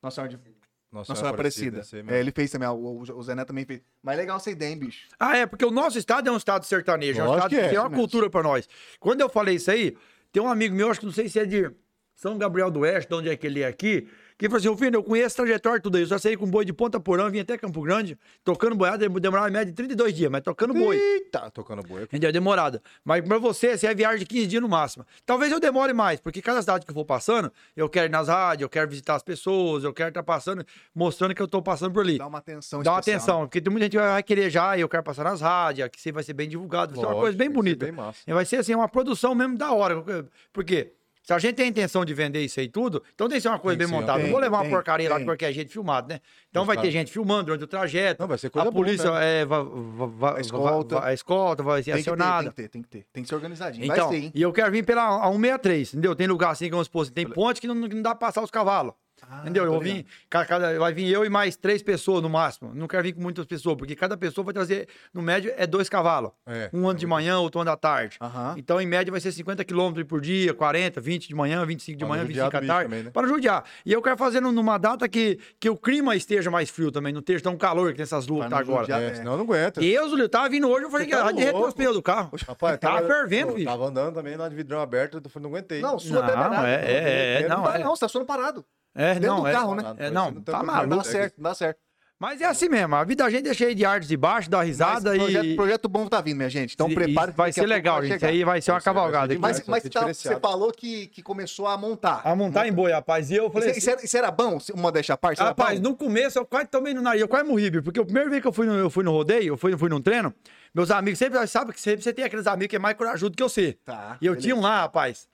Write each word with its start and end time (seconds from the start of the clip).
Nossa 0.02 0.16
Senhora, 0.16 0.28
de, 0.28 0.55
Nossa, 0.90 1.12
Nossa 1.12 1.20
Senhora 1.20 1.34
Aparecida. 1.34 1.82
aí 1.92 2.16
É, 2.16 2.20
ele 2.20 2.30
fez 2.30 2.50
também, 2.50 2.68
o, 2.68 3.02
o, 3.02 3.34
Neto 3.34 3.48
também 3.48 3.64
fez. 3.64 3.82
Mas 4.02 4.16
legal 4.16 4.36
essa 4.36 4.50
ideia, 4.50 4.70
hein, 4.70 4.78
bicho? 4.78 5.08
Ah, 5.18 5.36
é, 5.36 5.46
porque 5.46 5.64
o 5.64 5.70
nosso 5.70 5.98
estado 5.98 6.28
é 6.28 6.32
um 6.32 6.36
estado 6.36 6.64
sertanejo. 6.64 7.20
É 7.20 7.24
um 7.24 7.26
Lógico 7.26 7.46
estado 7.46 7.60
que 7.60 7.66
é, 7.66 7.68
tem 7.70 7.78
uma 7.78 7.90
cultura 7.90 8.30
pra 8.30 8.42
nós. 8.42 8.68
Quando 8.98 9.20
eu 9.20 9.28
falei 9.28 9.56
isso 9.56 9.70
aí, 9.70 9.96
tem 10.32 10.42
um 10.42 10.48
amigo 10.48 10.74
meu, 10.74 10.90
acho 10.90 11.00
que 11.00 11.06
não 11.06 11.12
sei 11.12 11.28
se 11.28 11.38
é 11.38 11.44
de 11.44 11.70
São 12.14 12.38
Gabriel 12.38 12.70
do 12.70 12.80
Oeste, 12.80 13.08
de 13.08 13.14
onde 13.14 13.28
é 13.28 13.36
que 13.36 13.46
ele 13.46 13.62
é 13.62 13.66
aqui, 13.66 14.08
que 14.38 14.46
falou 14.46 14.58
assim: 14.58 14.68
ô 14.68 14.76
filho, 14.76 14.96
eu 14.96 15.02
conheço 15.02 15.40
a 15.40 15.44
trajetória 15.44 15.80
tudo 15.80 15.96
aí. 15.96 16.02
Eu 16.02 16.06
já 16.06 16.18
saí 16.18 16.36
com 16.36 16.46
boi 16.46 16.64
de 16.64 16.72
Ponta 16.72 17.00
Porã, 17.00 17.30
vim 17.30 17.40
até 17.40 17.56
Campo 17.56 17.80
Grande, 17.80 18.18
tocando 18.44 18.76
boiada, 18.76 19.08
demorava 19.08 19.48
em 19.48 19.52
média 19.52 19.66
de 19.66 19.72
32 19.72 20.14
dias, 20.14 20.30
mas 20.30 20.42
tocando 20.42 20.74
boi. 20.74 20.96
Eita, 20.96 21.50
tocando 21.50 21.82
boi. 21.82 22.02
Entendeu? 22.02 22.30
Demorada. 22.30 22.82
Mas 23.04 23.26
pra 23.26 23.38
você, 23.38 23.76
você 23.76 23.86
é 23.86 23.94
viagem 23.94 24.20
de 24.20 24.26
15 24.26 24.46
dias 24.46 24.62
no 24.62 24.68
máximo. 24.68 25.06
Talvez 25.24 25.50
eu 25.50 25.58
demore 25.58 25.92
mais, 25.92 26.20
porque 26.20 26.42
cada 26.42 26.60
cidade 26.60 26.84
que 26.84 26.90
eu 26.90 26.94
for 26.94 27.04
passando, 27.04 27.50
eu 27.76 27.88
quero 27.88 28.06
ir 28.06 28.10
nas 28.10 28.28
rádios, 28.28 28.62
eu 28.62 28.68
quero 28.68 28.88
visitar 28.88 29.14
as 29.14 29.22
pessoas, 29.22 29.84
eu 29.84 29.92
quero 29.92 30.08
estar 30.08 30.22
passando, 30.22 30.64
mostrando 30.94 31.34
que 31.34 31.40
eu 31.40 31.48
tô 31.48 31.62
passando 31.62 31.92
por 31.92 32.02
ali. 32.02 32.18
Dá 32.18 32.26
uma 32.26 32.38
atenção 32.38 32.82
Dá 32.82 32.92
uma 32.92 33.00
especial, 33.00 33.18
atenção, 33.18 33.40
né? 33.40 33.46
porque 33.46 33.60
tem 33.60 33.70
muita 33.70 33.84
gente 33.86 33.92
que 33.92 33.98
vai 33.98 34.22
querer 34.22 34.50
já, 34.50 34.76
e 34.76 34.80
eu 34.80 34.88
quero 34.88 35.02
passar 35.02 35.24
nas 35.24 35.40
rádios, 35.40 35.88
que 35.88 35.98
isso 35.98 36.08
aí 36.08 36.12
vai 36.12 36.22
ser 36.22 36.34
bem 36.34 36.48
divulgado, 36.48 36.94
vai 36.94 37.00
ser 37.00 37.06
uma 37.06 37.20
coisa 37.20 37.36
bem 37.36 37.46
tem 37.46 37.48
que 37.48 37.54
ser 37.54 37.62
bonita. 37.62 37.84
bem 37.86 37.94
massa. 37.94 38.18
Vai 38.26 38.44
ser 38.44 38.56
assim, 38.56 38.74
uma 38.74 38.88
produção 38.88 39.34
mesmo 39.34 39.56
da 39.56 39.72
hora. 39.72 40.04
Porque 40.52 40.92
Se 41.26 41.32
a 41.32 41.38
gente 41.40 41.56
tem 41.56 41.66
a 41.66 41.68
intenção 41.68 42.04
de 42.04 42.14
vender 42.14 42.44
isso 42.44 42.60
aí 42.60 42.68
tudo, 42.68 43.02
então 43.12 43.28
tem 43.28 43.38
que 43.38 43.42
ser 43.42 43.48
uma 43.48 43.58
coisa 43.58 43.76
Tem 43.76 43.84
que 43.84 43.90
bem 43.92 44.00
montada. 44.00 44.18
tem, 44.20 44.26
não 44.26 44.32
vou 44.32 44.40
levar 44.40 44.58
tem, 44.60 44.68
uma 44.68 44.76
porcaria 44.76 45.08
lá 45.10 45.16
de 45.16 45.20
tem. 45.22 45.26
qualquer 45.26 45.52
jeito 45.52 45.72
filmado, 45.72 46.08
né? 46.08 46.20
Então 46.48 46.62
Mas 46.62 46.66
vai 46.68 46.76
tá. 46.76 46.82
ter 46.82 46.90
gente 46.92 47.10
filmando 47.10 47.46
durante 47.46 47.64
o 47.64 47.66
trajeto. 47.66 48.20
Não, 48.20 48.28
vai 48.28 48.38
ser 48.38 48.48
coisa 48.48 48.68
a 48.68 48.72
polícia 48.72 49.08
boa, 49.08 49.18
né? 49.18 49.40
é, 49.40 49.44
vai, 49.44 49.64
vai, 49.64 50.08
vai, 50.08 50.36
A 50.36 50.40
escolta. 50.40 51.00
vai- 51.00 51.10
a 51.10 51.12
escolta 51.14 51.62
vai 51.64 51.82
ser 51.82 51.92
Tem 51.94 51.98
que, 51.98 52.04
ter, 52.04 52.10
acionada. 52.12 52.42
tem 52.44 52.50
que 52.50 52.56
ter, 52.62 52.68
tem 52.68 52.82
que 52.82 52.88
ter. 52.88 53.06
Tem 53.12 53.22
que 53.24 53.28
ser 53.28 53.34
organizadinho. 53.34 53.84
Então, 53.84 54.08
Vai 54.08 54.18
ser, 54.20 54.24
hein? 54.26 54.32
e 54.32 54.40
eu 54.40 54.52
quero 54.52 54.70
vir 54.70 54.84
pela 54.84 55.02
a 55.26 55.26
163, 55.32 55.94
entendeu? 55.94 56.14
Tem 56.14 56.28
lugar 56.28 56.50
assim, 56.52 56.70
como 56.70 56.84
se 56.84 56.90
fosse, 56.90 57.10
tem 57.10 57.28
ponte 57.28 57.60
que 57.60 57.66
não, 57.66 57.74
não 57.74 58.02
dá 58.02 58.14
pra 58.14 58.28
passar 58.28 58.40
os 58.42 58.50
cavalos. 58.52 58.92
Ah, 59.28 59.40
entendeu? 59.42 59.64
Eu 59.64 59.72
vou 59.72 59.80
vir, 59.80 60.06
cada- 60.30 60.78
vai 60.78 60.92
vir 60.92 61.10
eu 61.10 61.24
e 61.24 61.28
mais 61.28 61.56
três 61.56 61.82
pessoas 61.82 62.22
no 62.22 62.28
máximo. 62.28 62.72
Não 62.74 62.86
quero 62.86 63.02
vir 63.02 63.12
com 63.12 63.20
muitas 63.20 63.44
pessoas, 63.44 63.76
porque 63.76 63.96
cada 63.96 64.16
pessoa 64.16 64.44
vai 64.44 64.54
trazer, 64.54 64.88
no 65.12 65.20
médio, 65.20 65.52
é 65.56 65.66
dois 65.66 65.88
cavalos. 65.88 66.30
É. 66.46 66.70
Um 66.72 66.88
ano 66.88 66.98
de 66.98 67.06
manhã, 67.06 67.38
outro 67.38 67.60
ano 67.60 67.70
da 67.70 67.76
tarde. 67.76 68.16
Aham. 68.20 68.54
Então, 68.56 68.80
em 68.80 68.86
média, 68.86 69.10
vai 69.10 69.20
ser 69.20 69.32
50 69.32 69.64
quilômetros 69.64 70.06
por 70.06 70.20
dia, 70.20 70.54
40, 70.54 71.00
20 71.00 71.26
de 71.28 71.34
manhã, 71.34 71.64
25 71.66 71.98
de 71.98 72.02
não 72.04 72.08
manhã, 72.10 72.22
judiar 72.24 72.46
25 72.50 72.56
à 72.56 72.60
do 72.60 72.62
bicho 72.62 72.72
tarde. 72.72 72.88
também, 72.90 73.02
né? 73.04 73.10
Para 73.10 73.22
não 73.26 73.34
judiar. 73.34 73.64
E 73.84 73.92
eu 73.92 74.00
quero 74.00 74.16
fazer 74.16 74.40
num- 74.40 74.52
numa 74.52 74.78
data 74.78 75.08
que, 75.08 75.38
que 75.58 75.68
o 75.68 75.76
clima 75.76 76.14
esteja 76.14 76.50
mais 76.50 76.70
frio 76.70 76.92
também, 76.92 77.12
não 77.12 77.20
esteja 77.20 77.42
tão 77.42 77.56
calor 77.56 77.92
que 77.92 77.98
nessas 77.98 78.26
luas 78.26 78.44
que 78.44 78.50
tá 78.50 78.56
não 78.56 78.62
agora. 78.62 78.80
judiar. 78.82 79.02
É, 79.02 79.06
É. 79.06 79.14
senão 79.14 79.36
não 79.36 79.44
aguenta. 79.44 79.80
Deus, 79.80 80.18
eu 80.18 80.28
tava 80.28 80.48
vindo 80.48 80.68
hoje, 80.68 80.84
eu 80.84 80.90
falei 80.90 81.06
Você 81.06 81.10
que 81.16 81.18
tá 81.42 81.52
louco. 81.52 81.68
os 81.68 81.74
pneus 81.74 81.94
do 81.94 82.02
carro. 82.02 82.30
Rapaz, 82.46 82.78
Tava 82.78 83.06
fervendo, 83.06 83.48
pô, 83.48 83.54
bicho. 83.54 83.66
Tava 83.66 83.86
andando 83.86 84.14
também 84.14 84.36
lá 84.36 84.48
de 84.48 84.54
vidrão 84.54 84.80
aberto, 84.80 85.20
eu 85.22 85.40
não 85.40 85.50
aguentei. 85.50 85.80
Não, 85.80 85.98
sua 85.98 86.22
Não, 86.22 86.50
não, 86.50 86.64
é- 86.66 86.74
é- 86.74 87.42
é- 87.42 87.48
não, 87.48 87.56
não, 87.58 87.64
dá, 87.64 87.74
é. 87.78 87.84
não, 87.84 87.96
você 87.96 88.06
tá 88.08 88.24
parado. 88.24 88.64
É, 88.96 89.14
Dentro 89.14 89.28
não, 89.28 89.40
do 89.42 89.46
é, 89.48 89.52
carro, 89.52 89.74
né? 89.74 89.94
é, 89.98 90.10
não, 90.10 90.30
Não 90.30 90.40
tá 90.42 90.52
tá 90.52 90.58
Não 90.58 90.64
maluco. 90.66 90.96
dá 90.96 91.04
certo, 91.04 91.34
não 91.36 91.42
dá 91.50 91.54
certo. 91.54 91.78
Mas 92.18 92.40
é 92.40 92.46
assim 92.46 92.66
mesmo, 92.70 92.94
a 92.96 93.04
vida 93.04 93.24
da 93.24 93.28
gente 93.28 93.46
é 93.46 93.52
cheia 93.52 93.74
de 93.74 93.84
artes 93.84 94.10
e 94.10 94.16
baixos, 94.16 94.48
dá 94.48 94.62
risada 94.62 95.10
Mas 95.10 95.18
projeto, 95.18 95.44
e. 95.44 95.54
projeto 95.54 95.86
bom 95.86 96.06
tá 96.06 96.18
vindo, 96.22 96.38
minha 96.38 96.48
gente. 96.48 96.72
Então 96.72 96.88
prepare. 96.88 97.30
Vai 97.32 97.52
ser 97.52 97.66
legal, 97.66 98.02
gente. 98.02 98.16
Isso 98.16 98.24
aí 98.24 98.42
vai 98.42 98.62
ser 98.62 98.70
uma 98.70 98.80
cavalgada. 98.80 99.34
aqui. 99.34 99.38
Mas, 99.42 99.60
tá- 99.90 100.06
você 100.08 100.40
falou 100.40 100.72
que, 100.72 101.08
que 101.08 101.22
começou 101.22 101.66
a 101.66 101.76
montar. 101.76 102.22
A 102.24 102.34
montar 102.34 102.66
em 102.66 102.72
boi, 102.72 102.90
rapaz. 102.90 103.30
E 103.30 103.34
eu 103.34 103.50
falei 103.50 103.68
Isso, 103.68 103.72
assim. 103.72 103.78
isso 103.80 103.90
era, 103.90 104.04
isso 104.06 104.16
era 104.16 104.30
bom? 104.30 104.56
Uma 104.72 104.90
deixa 104.90 105.12
a 105.12 105.16
parte? 105.18 105.42
Rapaz, 105.42 105.78
bom? 105.78 105.90
no 105.90 105.94
começo 105.94 106.38
eu 106.38 106.46
quase 106.46 106.68
tomei 106.68 106.94
no 106.94 107.02
nariz, 107.02 107.20
eu 107.20 107.28
quase 107.28 107.44
morri, 107.46 107.70
porque 107.82 108.00
o 108.00 108.04
primeiro 108.06 108.30
vez 108.30 108.40
que 108.40 108.48
eu 108.48 108.52
fui 108.52 108.64
no, 108.66 108.72
eu 108.72 108.88
fui 108.88 109.04
no 109.04 109.10
rodeio, 109.12 109.48
eu 109.48 109.56
fui, 109.58 109.76
fui 109.76 109.90
num 109.90 110.00
treino, 110.00 110.32
meus 110.74 110.90
amigos 110.90 111.18
sempre 111.18 111.46
sabem 111.46 111.74
que 111.74 111.80
sempre 111.82 112.02
você 112.02 112.14
tem 112.14 112.24
aqueles 112.24 112.46
amigos 112.46 112.70
que 112.70 112.76
é 112.76 112.78
mais 112.78 112.96
corajudo 112.96 113.36
que 113.36 113.42
eu 113.42 113.48
sei. 113.50 113.74
Tá, 113.84 114.16
E 114.22 114.24
eu 114.26 114.32
beleza. 114.32 114.40
tinha 114.42 114.56
um 114.56 114.62
lá, 114.62 114.80
rapaz. 114.80 115.28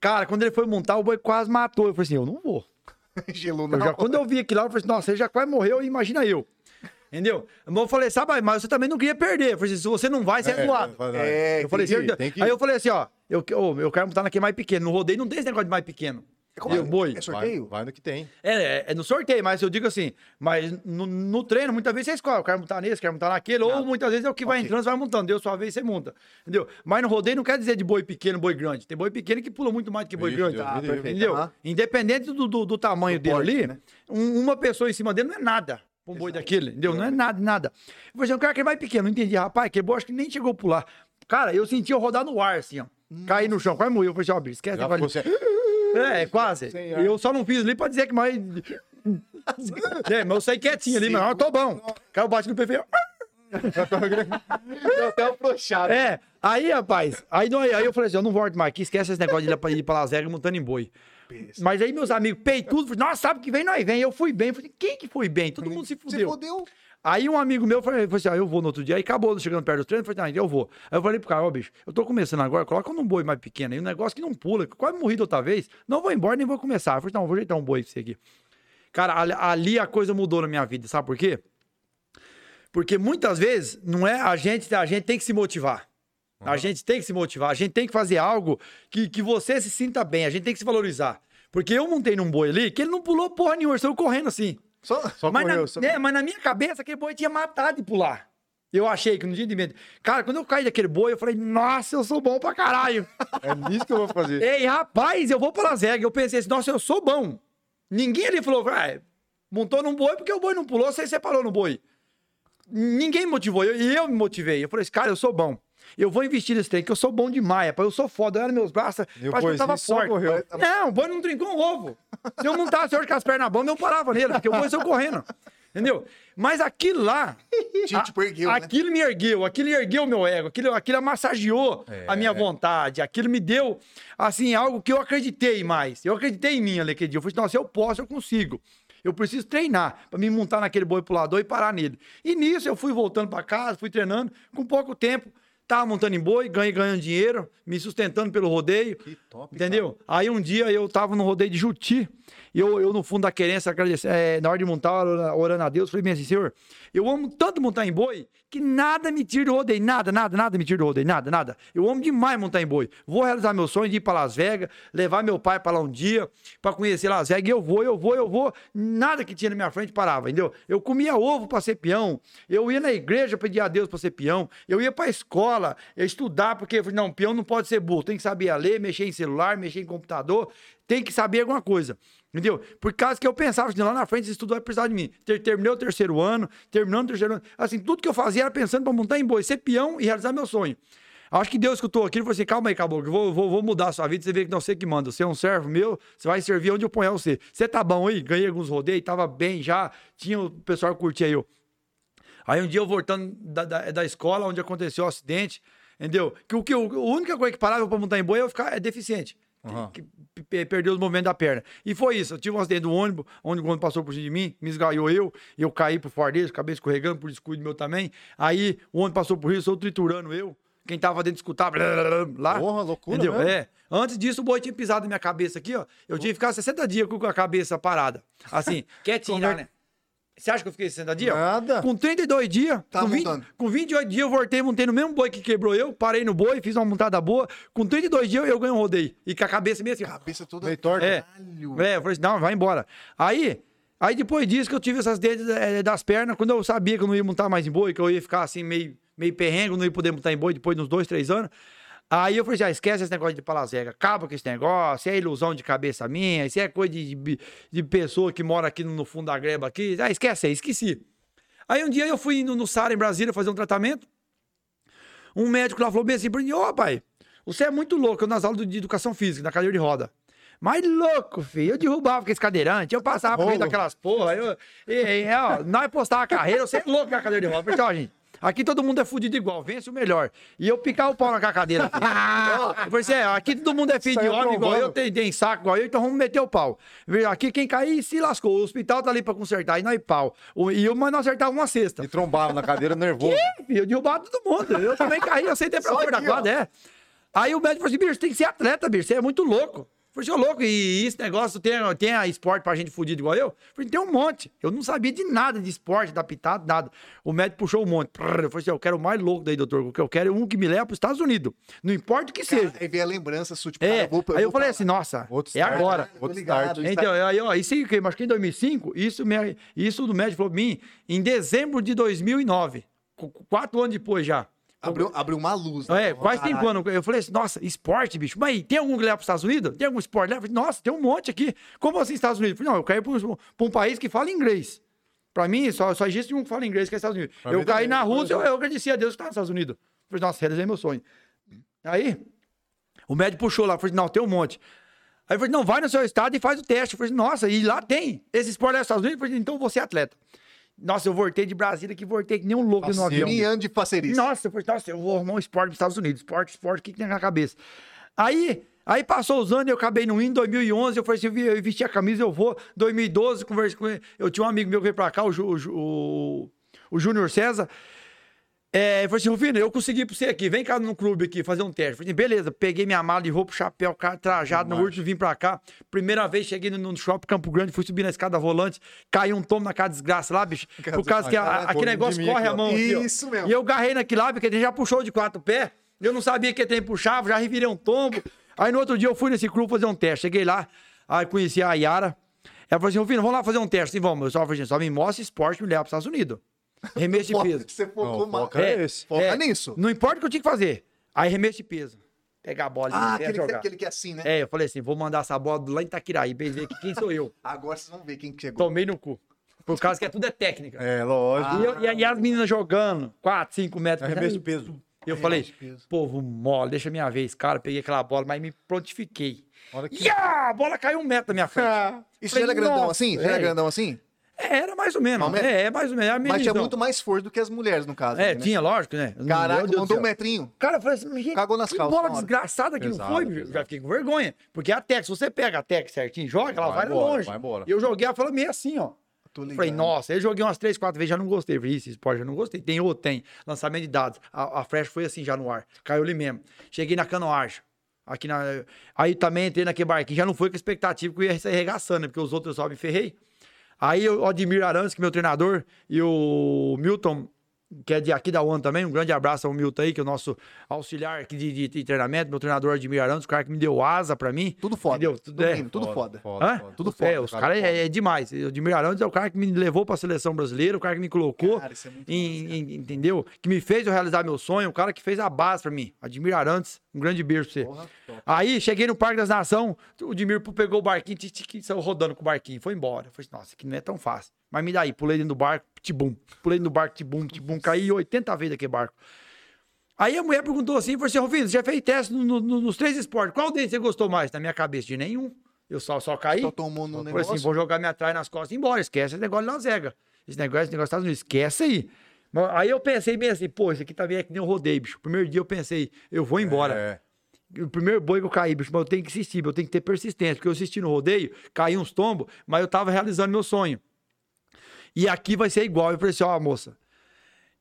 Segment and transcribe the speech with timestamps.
[0.00, 1.88] Cara, quando ele foi montar, o boi quase matou.
[1.88, 2.64] Eu falei assim, eu não vou.
[3.32, 5.82] Gelou Eu quando eu vi aquilo lá, eu falei assim, nossa, ele já quase morreu,
[5.82, 6.46] imagina eu.
[7.12, 7.46] Entendeu?
[7.66, 9.52] Eu falei, sabe, mas você também não queria perder.
[9.54, 10.96] Eu falei assim, se você não vai, você é, zoado.
[11.16, 12.42] É, Eu falei assim, que ir.
[12.42, 14.84] aí eu falei assim, ó, eu, eu, eu quero montar naquele mais pequeno.
[14.86, 16.24] No rodeio não tem esse negócio de mais pequeno.
[16.58, 16.80] Como E é?
[16.80, 17.10] o boi.
[17.10, 17.66] É Vai, sorteio?
[17.66, 18.28] vai no que tem.
[18.42, 22.06] É, é, é no sorteio, mas eu digo assim, mas no, no treino, muitas vezes
[22.06, 24.44] você escolhe, eu quero montar nesse, quero montar naquele, ou muitas vezes é o que
[24.44, 26.66] vai entrando, você vai montando, deu sua vez, você monta, entendeu?
[26.84, 29.50] Mas no rodeio não quer dizer de boi pequeno, boi grande, tem boi pequeno que
[29.50, 30.86] pula muito mais do que boi Ixi, grande, Deus livre.
[30.88, 31.08] perfeito.
[31.16, 31.50] entendeu?
[31.64, 33.78] Independente do, do, do tamanho Do dele porte, ali, né?
[34.10, 35.80] um- uma pessoa em cima dele não é nada.
[36.06, 36.92] Um boi daquele, entendeu?
[36.94, 37.72] Não é nada, nada.
[37.76, 39.36] Eu falei assim, eu quero aquele mais pequeno, não entendi.
[39.36, 40.84] Rapaz, aquele boi acho que nem chegou a pular.
[41.28, 42.86] Cara, eu senti eu rodar no ar, assim, ó.
[43.26, 44.08] Caí no chão, quase morri.
[44.08, 44.88] Eu falei assim, ó, esquece Já.
[45.92, 46.70] sem- É, quase.
[46.70, 47.04] Sem ar.
[47.04, 48.36] Eu só não fiz ali pra dizer que mais.
[50.10, 51.74] é, mas eu saí quietinho ali, mas eu tô bom.
[51.76, 52.82] O cara bate no perfil.
[53.50, 55.92] Deu até uma frouxada.
[55.94, 59.10] É, aí, rapaz, aí, não- aí eu falei assim: eu não volto mais aqui, esquece
[59.12, 60.90] esse negócio de ir pra, ir pra Las Vegas montando em boi.
[61.60, 64.00] Mas aí meus amigos, pei tudo, falei, nossa, sabe que vem, nós vem.
[64.00, 65.52] Eu fui bem, falei, quem que foi bem?
[65.52, 66.64] Todo mundo se Você fudeu.
[67.02, 68.96] Aí um amigo meu falou, assim: ah, eu vou no outro dia.
[68.96, 70.70] Aí acabou chegando perto do treino, falei, ah, então eu vou.
[70.90, 73.38] Aí eu falei pro cara, ó, bicho, eu tô começando agora, coloca num boi mais
[73.38, 75.68] pequeno aí, um negócio que não pula, que quase morri da outra vez.
[75.88, 76.96] Não vou embora, nem vou começar.
[76.96, 78.16] Eu falei, não, eu vou ajeitar um boi pra você aqui.
[78.92, 79.14] Cara,
[79.50, 81.38] ali, a coisa mudou na minha vida, sabe por quê?
[82.72, 85.88] Porque muitas vezes não é a gente, a gente tem que se motivar.
[86.40, 88.58] A gente tem que se motivar, a gente tem que fazer algo
[88.90, 91.20] que, que você se sinta bem, a gente tem que se valorizar.
[91.52, 94.28] Porque eu montei num boi ali que ele não pulou porra nenhuma, ele saiu correndo
[94.28, 94.58] assim.
[94.82, 95.66] Só, Só Mas na, correu.
[95.66, 98.28] só- é, mas na minha cabeça, aquele boi tinha matado de pular.
[98.72, 99.74] Eu achei que no dia de medo.
[100.02, 103.06] Cara, quando eu caí daquele boi, eu falei, nossa, eu sou bom pra caralho.
[103.42, 104.40] É nisso que eu vou fazer.
[104.42, 106.02] Ei, rapaz, eu vou pra Vegas.
[106.02, 107.38] Eu pensei assim, nossa, eu sou bom.
[107.90, 109.00] Ninguém ali falou, ah,
[109.50, 111.80] montou num boi porque o boi não pulou, você separou no boi.
[112.68, 114.62] Ninguém me motivou, eu, e eu me motivei.
[114.62, 115.58] Eu falei assim, cara, eu sou bom.
[115.98, 117.86] Eu vou investir nesse trem, que eu sou bom demais, rapaz.
[117.86, 120.08] Eu sou foda, eu era meus braços, E o parece que eu tava forte.
[120.58, 121.96] Não, o boi não trincou um ovo.
[122.40, 124.82] Se eu montasse hoje com as pernas bambas, eu parava nele, porque o boi saiu
[124.82, 125.24] correndo.
[125.72, 126.04] Entendeu?
[126.36, 127.36] Mas aquilo lá,
[127.94, 128.56] a- tipo, ergueu, né?
[128.56, 132.06] aquilo me ergueu, aquilo ergueu o meu ego, aquilo, aquilo massageou É.
[132.08, 133.78] a minha vontade, aquilo me deu,
[134.18, 136.04] assim, algo que eu acreditei mais.
[136.04, 137.18] Eu acreditei em mim ali aquele dia.
[137.18, 138.60] Eu falei, nossa, eu posso, eu consigo.
[139.04, 141.96] Eu preciso treinar pra me montar naquele boi pulador e parar nele.
[142.24, 145.30] E nisso eu fui voltando pra casa, fui treinando, com pouco tempo,
[145.70, 148.96] tava montando em boi, ganhei ganhando dinheiro, me sustentando pelo rodeio.
[148.96, 149.96] Que top, Entendeu?
[150.06, 152.08] Aí um dia eu tava no rodeio de Juti,
[152.54, 155.68] e eu, eu no fundo da querência, agradecer, é, na hora de montar, orando, a
[155.68, 156.52] Deus, falei bem assim, Senhor,
[156.92, 160.58] eu amo tanto montar em boi, que nada me tira do rodeio, nada, nada, nada
[160.58, 161.56] me tira do rodeio, nada, nada.
[161.72, 162.90] Eu amo demais montar em boi.
[163.06, 165.88] Vou realizar meu sonho de ir pra Las Vegas, levar meu pai pra lá um
[165.88, 166.28] dia,
[166.60, 168.52] pra conhecer Las Vegas, e eu vou, eu vou, eu vou.
[168.74, 170.52] Nada que tinha na minha frente parava, entendeu?
[170.68, 174.10] Eu comia ovo pra ser peão, eu ia na igreja pedir a Deus pra ser
[174.10, 177.78] peão, eu ia pra escola, eu estudar, porque eu falei, não, peão não pode ser
[177.78, 180.50] burro, tem que saber a ler, mexer em celular, mexer em computador,
[180.88, 181.96] tem que saber alguma coisa.
[182.32, 182.60] Entendeu?
[182.80, 185.10] Por causa que eu pensava assim, lá na frente esse estudo vai precisar de mim.
[185.24, 187.42] Ter, terminei o terceiro ano, terminando o terceiro ano.
[187.58, 190.32] Assim, tudo que eu fazia era pensando pra montar em boi, ser peão e realizar
[190.32, 190.76] meu sonho.
[191.30, 193.88] Acho que Deus escutou aquilo e falou assim: calma aí, eu vou, vou, vou mudar
[193.88, 194.24] a sua vida.
[194.24, 195.12] Você vê que não sei que manda.
[195.12, 197.38] Você é um servo meu, você vai servir onde eu ponhar você.
[197.52, 198.20] Você tá bom aí?
[198.20, 201.46] Ganhei alguns rodeios, tava bem já, tinha o pessoal que curtia eu.
[202.46, 205.62] Aí um dia eu voltando da, da, da escola onde aconteceu o acidente,
[206.00, 206.34] entendeu?
[206.48, 208.74] Que o que a única coisa que parava pra montar em boi é eu ficar
[208.74, 209.36] é deficiente.
[210.48, 211.62] Pe- perdeu os movimentos da perna.
[211.84, 212.34] E foi isso.
[212.34, 214.70] Eu tive um acidente do ônibus, onde o ônibus passou por cima de mim, me
[214.70, 218.10] esgaiou eu, eu caí pro fora dele, acabei escorregando por descuido meu também.
[218.38, 220.56] Aí o ônibus passou por isso, eu triturando eu.
[220.86, 222.58] Quem tava dentro escutava blá, blá, blá, lá.
[222.58, 223.34] Porra, loucura Entendeu?
[223.38, 223.48] mesmo.
[223.48, 223.68] É.
[223.90, 225.84] Antes disso, o boi tinha pisado na minha cabeça aqui, ó.
[226.08, 228.24] Eu tinha que ficar 60 dias com a cabeça parada.
[228.50, 229.68] Assim, quietinho lá, né?
[230.40, 231.34] Você acha que eu fiquei 60 dias?
[231.36, 231.82] Nada.
[231.82, 233.46] Com 32 dias, Tá com, 20, montando.
[233.58, 236.60] com 28 dias eu voltei, montei no mesmo boi que quebrou eu, parei no boi,
[236.62, 237.46] fiz uma montada boa.
[237.74, 239.14] Com 32 dias eu ganhei um rodeio.
[239.26, 240.04] E com a cabeça meio assim.
[240.04, 240.64] Cabeça toda.
[240.64, 241.04] Meio torta.
[241.04, 241.20] É.
[241.20, 241.82] Caralho.
[241.82, 242.86] É, eu falei assim, não, vai embora.
[243.18, 243.60] Aí,
[244.00, 247.04] aí depois disso que eu tive essas dedos eh, das pernas, quando eu sabia que
[247.04, 249.76] eu não ia montar mais em boi, que eu ia ficar assim meio, meio perrengue,
[249.76, 251.50] não ia poder montar em boi depois de uns dois, três anos.
[252.12, 255.16] Aí eu falei assim, ah, esquece esse negócio de palazega, acaba com esse negócio, é
[255.16, 257.38] ilusão de cabeça minha, isso é coisa de, de,
[257.70, 259.96] de pessoa que mora aqui no, fundo da greba aqui.
[260.00, 261.00] Ah, esquece aí, esqueci.
[261.68, 264.08] Aí um dia eu fui no, no Sara, em Brasília, fazer um tratamento.
[265.36, 267.00] Um médico lá falou bem assim pra mim, ô pai,
[267.46, 270.10] você é muito louco, eu nas aulas de educação física, na cadeira de roda.
[270.60, 271.74] Mas louco, filho.
[271.74, 274.34] Eu derrubava com esse cadeirante, eu passava por meio daquelas porra.
[274.34, 277.70] Eu, e, e, ó, nós postava a carreira, você é louco na cadeira de roda.
[277.70, 280.30] Eu falei, ó, gente, aqui todo mundo é fudido igual, vence o melhor.
[280.58, 281.84] E eu picar o pau na cadeira.
[281.84, 285.30] eu falei assim, é, aqui todo mundo é filho de homem igual eu, tem, tem
[285.32, 286.78] saco igual eu, então vamos meter o pau.
[287.28, 288.52] Aqui quem cair se lascou.
[288.58, 290.34] O hospital tá ali pra consertar, e nós pau.
[290.54, 292.04] O- E eu, mas não acertava uma cesta.
[292.04, 293.34] E trombava na cadeira nervoso.
[293.66, 294.72] Filho, Eu derrubava todo mundo.
[294.78, 296.68] Eu também caí, eu sentei pra fora da quadra, é.
[297.32, 299.42] Aí o médico falou assim, bicho, você tem que ser atleta, bicho, você é muito
[299.44, 299.86] louco.
[300.20, 303.34] Eu falei, é louco, e esse negócio tem, tem a esporte pra gente fudido igual
[303.34, 303.46] eu?
[303.46, 304.52] Eu falei, tem um monte.
[304.62, 306.90] Eu não sabia de nada de esporte, da pitado, nada.
[307.24, 308.10] O médico puxou um monte.
[308.18, 310.32] Eu falei assim, eu quero o mais louco daí, doutor, o que eu quero é
[310.32, 311.52] um que me leva pros Estados Unidos.
[311.82, 312.72] Não importa o que seja.
[312.80, 315.50] Aí veio a lembrança sua, tipo, É, cara, vou, aí eu falei assim, nossa, Outro
[315.56, 315.74] é start.
[315.80, 316.10] agora.
[316.20, 316.80] Outro ligado.
[316.82, 316.92] start.
[316.98, 320.36] Então, aí, ó, isso aí, que- acho que em 2005, isso, me, isso do médico
[320.38, 320.78] falou pra mim
[321.08, 322.84] em dezembro de 2009.
[323.16, 324.46] qu- Quatro anos depois já.
[324.82, 325.88] Abriu, abriu uma luz.
[325.88, 326.08] né?
[326.08, 326.68] É, quase Caralho.
[326.68, 326.86] anos.
[326.86, 328.38] Eu falei assim, nossa, esporte, bicho.
[328.38, 329.76] Mas tem algum que leva para os Estados Unidos?
[329.76, 330.30] Tem algum esporte?
[330.30, 330.46] Leva?
[330.46, 331.54] Eu falei, Nossa, tem um monte aqui.
[331.78, 332.58] Como assim Estados Unidos?
[332.58, 334.80] Eu falei, não, eu ir para um país que fala inglês.
[335.34, 337.36] Para mim, só, só existe um que fala inglês, que é Estados Unidos.
[337.42, 339.50] Pra eu caí também, na Rússia, eu, eu agradeci a Deus que estava nos Estados
[339.50, 339.76] Unidos.
[339.76, 341.02] Eu falei, nossa, realizei meu sonho.
[341.84, 342.16] Aí,
[343.06, 344.58] o médico puxou lá, falei, não, tem um monte.
[345.28, 346.94] Aí eu falei, não, vai no seu estado e faz o teste.
[346.94, 348.24] Eu falei, nossa, e lá tem.
[348.32, 349.20] Esse esporte é nos Estados Unidos?
[349.20, 350.16] Eu falei, então você é atleta.
[350.80, 353.28] Nossa, eu voltei de Brasília que voltei que nem um louco no avião.
[353.50, 354.14] Anos de parceria.
[354.14, 356.20] Nossa, eu falei, nossa, eu vou arrumar um esporte nos Estados Unidos.
[356.20, 357.56] Esporte, esporte, o que, que tem na cabeça?
[358.16, 361.84] Aí, aí passou os anos, eu acabei no indo, 2011, eu falei assim, eu vesti
[361.84, 362.56] a camisa, eu vou.
[362.76, 364.00] 2012, conversei com ele.
[364.18, 366.50] Eu tinha um amigo meu que veio pra cá, o, o, o,
[366.90, 367.68] o Júnior César.
[368.72, 371.42] É, eu falei assim, Rufino, eu consegui pra você aqui, vem cá no clube aqui
[371.42, 371.92] fazer um teste.
[371.92, 375.34] Eu falei, beleza, peguei minha mala de roupa, chapéu, cara trajado, no último vim pra
[375.34, 375.60] cá.
[375.90, 378.78] Primeira vez cheguei no, no shopping Campo Grande, fui subir na escada rolante,
[379.10, 380.68] caiu um tomo naquela desgraça lá, bicho.
[380.92, 383.00] Por causa que a- Cara, aquele negócio corre aqui, a mão aqui, ó.
[383.02, 383.48] Isso mesmo.
[383.48, 385.70] E eu garrei naquele lá, porque ele já puxou de quatro pés.
[386.00, 388.22] Eu não sabia que ele puxava, já revirei um tombo.
[388.56, 390.22] Aí no outro dia eu fui nesse clube fazer um teste.
[390.22, 390.68] Cheguei lá,
[391.08, 392.16] aí conheci a Yara.
[392.70, 393.96] Ela falou assim, Rufino, vamos lá fazer um teste.
[393.96, 394.26] Sim, vamos.
[394.26, 396.38] Eu só falei assim, só me mostra esporte e me leva para os Estados Unidos.
[396.96, 397.64] Remesso de peso.
[397.68, 399.06] Você focou Não, foca é esse.
[399.06, 399.74] Foca nisso.
[399.76, 400.84] Não importa o que eu tinha que fazer.
[401.14, 401.98] Aí remesso de peso.
[402.42, 403.58] Pegar a bola e Ah, descer, aquele, que- jogar.
[403.58, 404.22] aquele que é assim, né?
[404.24, 407.12] É, eu falei assim, vou mandar essa bola lá em Itaquiraí, pra que quem sou
[407.12, 407.34] eu.
[407.44, 408.66] Agora vocês vão ver quem que chegou.
[408.66, 409.20] Tomei no cu.
[409.66, 410.78] Por causa que é tudo é técnica.
[410.82, 411.56] É, lógico.
[411.60, 414.10] E, eu- e- e as meninas jogando, 4, 5 metros.
[414.10, 414.82] Arremesso de peso.
[415.06, 415.54] Eu falei,
[415.88, 417.34] povo mole, deixa minha vez.
[417.34, 419.44] Cara, peguei aquela bola, mas me prontifiquei.
[419.72, 420.02] Olha que...
[420.04, 420.48] Ya!
[420.48, 421.68] A bola caiu um metro na minha frente.
[422.20, 423.16] Isso já era grandão assim?
[423.16, 423.98] Já era grandão assim?
[424.40, 425.34] É, era mais ou menos.
[425.34, 426.10] É, é mais ou menos.
[426.10, 428.20] Era Mas tinha muito mais força do que as mulheres, no caso.
[428.20, 428.40] É, né?
[428.40, 429.14] tinha, lógico, né?
[429.26, 430.50] Caraca, mandou um metrinho.
[430.58, 433.36] Cara, eu falei assim, Cagou nas que calças bola desgraçada que não Pesado, foi, bicho.
[433.40, 433.52] pesado.
[433.54, 434.34] Já fiquei com vergonha.
[434.52, 437.26] Porque a Tec, se você pega a Tec certinho, joga, ela vai, Vai embora, longe.
[437.26, 437.64] vai embora.
[437.66, 438.92] E eu joguei, ela falou meio assim, ó.
[439.54, 441.56] Falei, nossa, eu joguei umas três, quatro vezes, já não gostei.
[441.56, 442.60] Falei, esse esporte já não gostei.
[442.60, 443.22] Tem outro, tem.
[443.46, 444.20] Lançamento de dados.
[444.32, 445.64] A, a Flash foi assim já no ar.
[445.84, 446.40] Caiu ali mesmo.
[446.70, 447.60] Cheguei na canoagem.
[448.04, 448.42] Aqui na...
[448.96, 450.16] Aí também entrei naquele barquinho.
[450.16, 452.08] Já não foi com a expectativa que eu ia sair arregaçando, né?
[452.08, 453.14] Porque os outros eu só me ferrei.
[453.80, 457.28] Aí o Admir Arantes, que é meu treinador, e o Milton,
[457.86, 460.02] que é de aqui da ONU também, um grande abraço ao Milton aí, que é
[460.02, 460.36] o nosso
[460.68, 463.82] auxiliar aqui de, de- de treinamento, meu treinador Admir Arantes, o cara que me deu
[463.82, 464.56] asa pra mim.
[464.60, 464.96] Tudo foda.
[464.96, 465.18] Entendeu?
[465.18, 465.62] Tudo, é.
[465.64, 466.20] tudo foda.
[466.24, 466.58] Hã?
[466.76, 467.68] Tudo foda, É, os cara, caras foda.
[467.70, 468.32] é, é demais.
[468.32, 471.00] O Admir Arantes é o cara que me levou pra seleção brasileira, o cara que
[471.00, 473.24] me colocou, Cara, isso é muito em- massa, em- entendeu?
[473.40, 475.92] Que me fez eu realizar meu sonho, o cara que fez a base pra mim.
[476.02, 477.64] Admir Arantes, um grande beijo pra você.
[477.64, 477.88] Porra.
[478.26, 481.78] Aí, cheguei no Parque das Nações, o Admir pegou o barquinho, tic, tic, tic, saiu
[481.80, 483.06] rodando com o barquinho, foi embora.
[483.06, 484.32] Eu falei, nossa, aqui não é tão fácil.
[484.50, 486.14] Mas me dá aí, pulei dentro do barco, tibum.
[486.42, 488.94] Pulei dentro do barco, tibum, tibum, caí 80 vezes daquele barco.
[489.96, 492.76] Aí a mulher perguntou assim, falou assim, Rufino, você já fez teste no- no- nos
[492.76, 494.30] três esportes, qual deles você gostou mais?
[494.32, 495.34] Na minha cabeça, de nenhum.
[495.68, 496.40] Eu só, só caí.
[496.40, 497.34] Só tomou no Falei negócio.
[497.34, 498.80] assim, vou jogar minha trás nas costas e embora.
[498.80, 499.92] Esquece esse negócio de Las Vegas.
[500.26, 501.18] Esse negócio, esse negócio dos Estados Unidos.
[501.18, 501.90] Esquece aí.
[502.32, 504.80] Mas Aí eu pensei bem assim, pô, isso aqui também é que nem um rodeio,
[504.80, 504.98] bicho.
[505.00, 506.74] Primeiro dia eu pensei, eu vou embora.
[506.74, 507.00] É.
[507.62, 509.72] O primeiro boi que eu caí, bicho, mas eu tenho que insistir, eu tenho que
[509.72, 510.36] ter persistência.
[510.36, 513.78] Porque eu assisti no rodeio, caí uns tombos, mas eu tava realizando meu sonho.
[514.94, 515.92] E aqui vai ser igual.
[515.92, 516.76] Eu falei assim, ó, moça,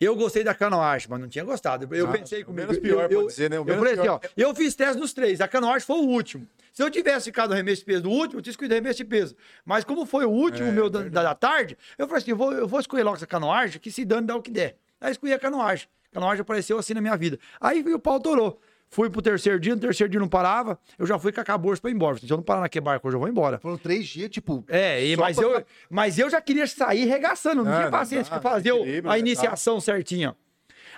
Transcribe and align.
Eu 0.02 0.16
gostei 0.16 0.44
da 0.46 0.56
canoagem, 0.56 1.08
mas 1.10 1.20
não 1.20 1.28
tinha 1.28 1.44
gostado. 1.44 1.94
Eu 1.94 2.08
Ah, 2.08 2.12
pensei 2.12 2.42
o 2.42 2.46
comigo. 2.46 2.68
menos 2.68 2.82
pior, 2.82 3.12
eu, 3.12 3.20
pode 3.22 3.32
dizer, 3.34 3.50
né? 3.50 3.60
O 3.60 3.68
eu 3.68 3.78
falei 3.78 3.94
assim, 3.94 4.02
pior. 4.04 4.22
ó. 4.24 4.28
Eu 4.38 4.56
fiz 4.56 4.74
teste 4.74 4.98
nos 4.98 5.12
três. 5.12 5.42
A 5.42 5.48
canoagem 5.48 5.86
foi 5.86 5.98
o 5.98 6.06
último. 6.08 6.48
Se 6.72 6.82
eu 6.82 6.90
tivesse 6.90 7.26
ficado 7.26 7.50
no 7.50 7.56
remesso 7.56 7.80
de 7.82 7.86
peso 7.86 8.04
do 8.04 8.10
último, 8.10 8.40
eu 8.40 8.42
tinha 8.42 8.52
escolhido 8.52 8.76
remesso 8.76 8.98
de 8.98 9.04
peso. 9.06 9.36
Mas 9.66 9.84
como 9.84 10.06
foi 10.06 10.24
o 10.26 10.30
último 10.30 10.70
É, 10.70 10.72
meu 10.72 10.90
da, 10.90 11.02
da, 11.02 11.24
da 11.24 11.36
tarde, 11.36 11.78
eu 11.98 12.08
falei 12.08 12.22
assim: 12.22 12.32
eu 12.32 12.38
vou, 12.38 12.54
eu 12.54 12.66
vou 12.68 12.80
escolher 12.80 13.04
logo 13.04 13.18
essa 13.18 13.28
canoagem, 13.28 13.78
que 13.82 13.92
se 13.92 14.06
dane 14.06 14.26
dá 14.26 14.36
o 14.38 14.42
que 14.42 14.50
der. 14.52 14.78
Aí 15.02 15.12
escolhi 15.12 15.34
a 15.34 15.40
canoagem. 15.40 15.88
A 16.12 16.14
canoagem 16.14 16.42
apareceu 16.42 16.78
assim 16.78 16.94
na 16.94 17.02
minha 17.02 17.18
vida. 17.18 17.38
Aí 17.60 17.82
o 17.94 18.00
pau 18.00 18.20
torou. 18.22 18.60
Fui 18.90 19.10
pro 19.10 19.22
terceiro 19.22 19.60
dia, 19.60 19.76
no 19.76 19.82
terceiro 19.82 20.10
dia 20.10 20.20
não 20.20 20.28
parava, 20.28 20.80
eu 20.98 21.06
já 21.06 21.20
fui 21.20 21.32
com 21.32 21.40
a 21.40 21.44
caborça 21.44 21.80
pra 21.82 21.92
ir 21.92 21.94
embora. 21.94 22.18
Se 22.18 22.28
eu 22.30 22.38
não 22.38 22.44
parar 22.44 22.62
naquele 22.62 22.84
barco, 22.84 23.08
eu 23.08 23.20
vou 23.20 23.28
embora. 23.28 23.60
Foram 23.60 23.78
três 23.78 24.08
dias, 24.08 24.30
tipo. 24.30 24.66
É, 24.68 25.06
e- 25.06 25.16
mas, 25.16 25.38
pra 25.38 25.46
eu, 25.46 25.66
mas 25.90 26.18
eu 26.18 26.30
já 26.30 26.42
queria 26.42 26.66
sair 26.66 27.06
regaçando, 27.06 27.58
não, 27.64 27.66
Não, 27.66 27.72
tinha 27.72 27.84
não 27.84 27.92
paciência 27.92 28.36
de 28.36 28.42
fazer 28.42 28.72
o- 28.72 28.82
a 29.08 29.12
né, 29.14 29.20
iniciação 29.20 29.80
certinha. 29.80 30.36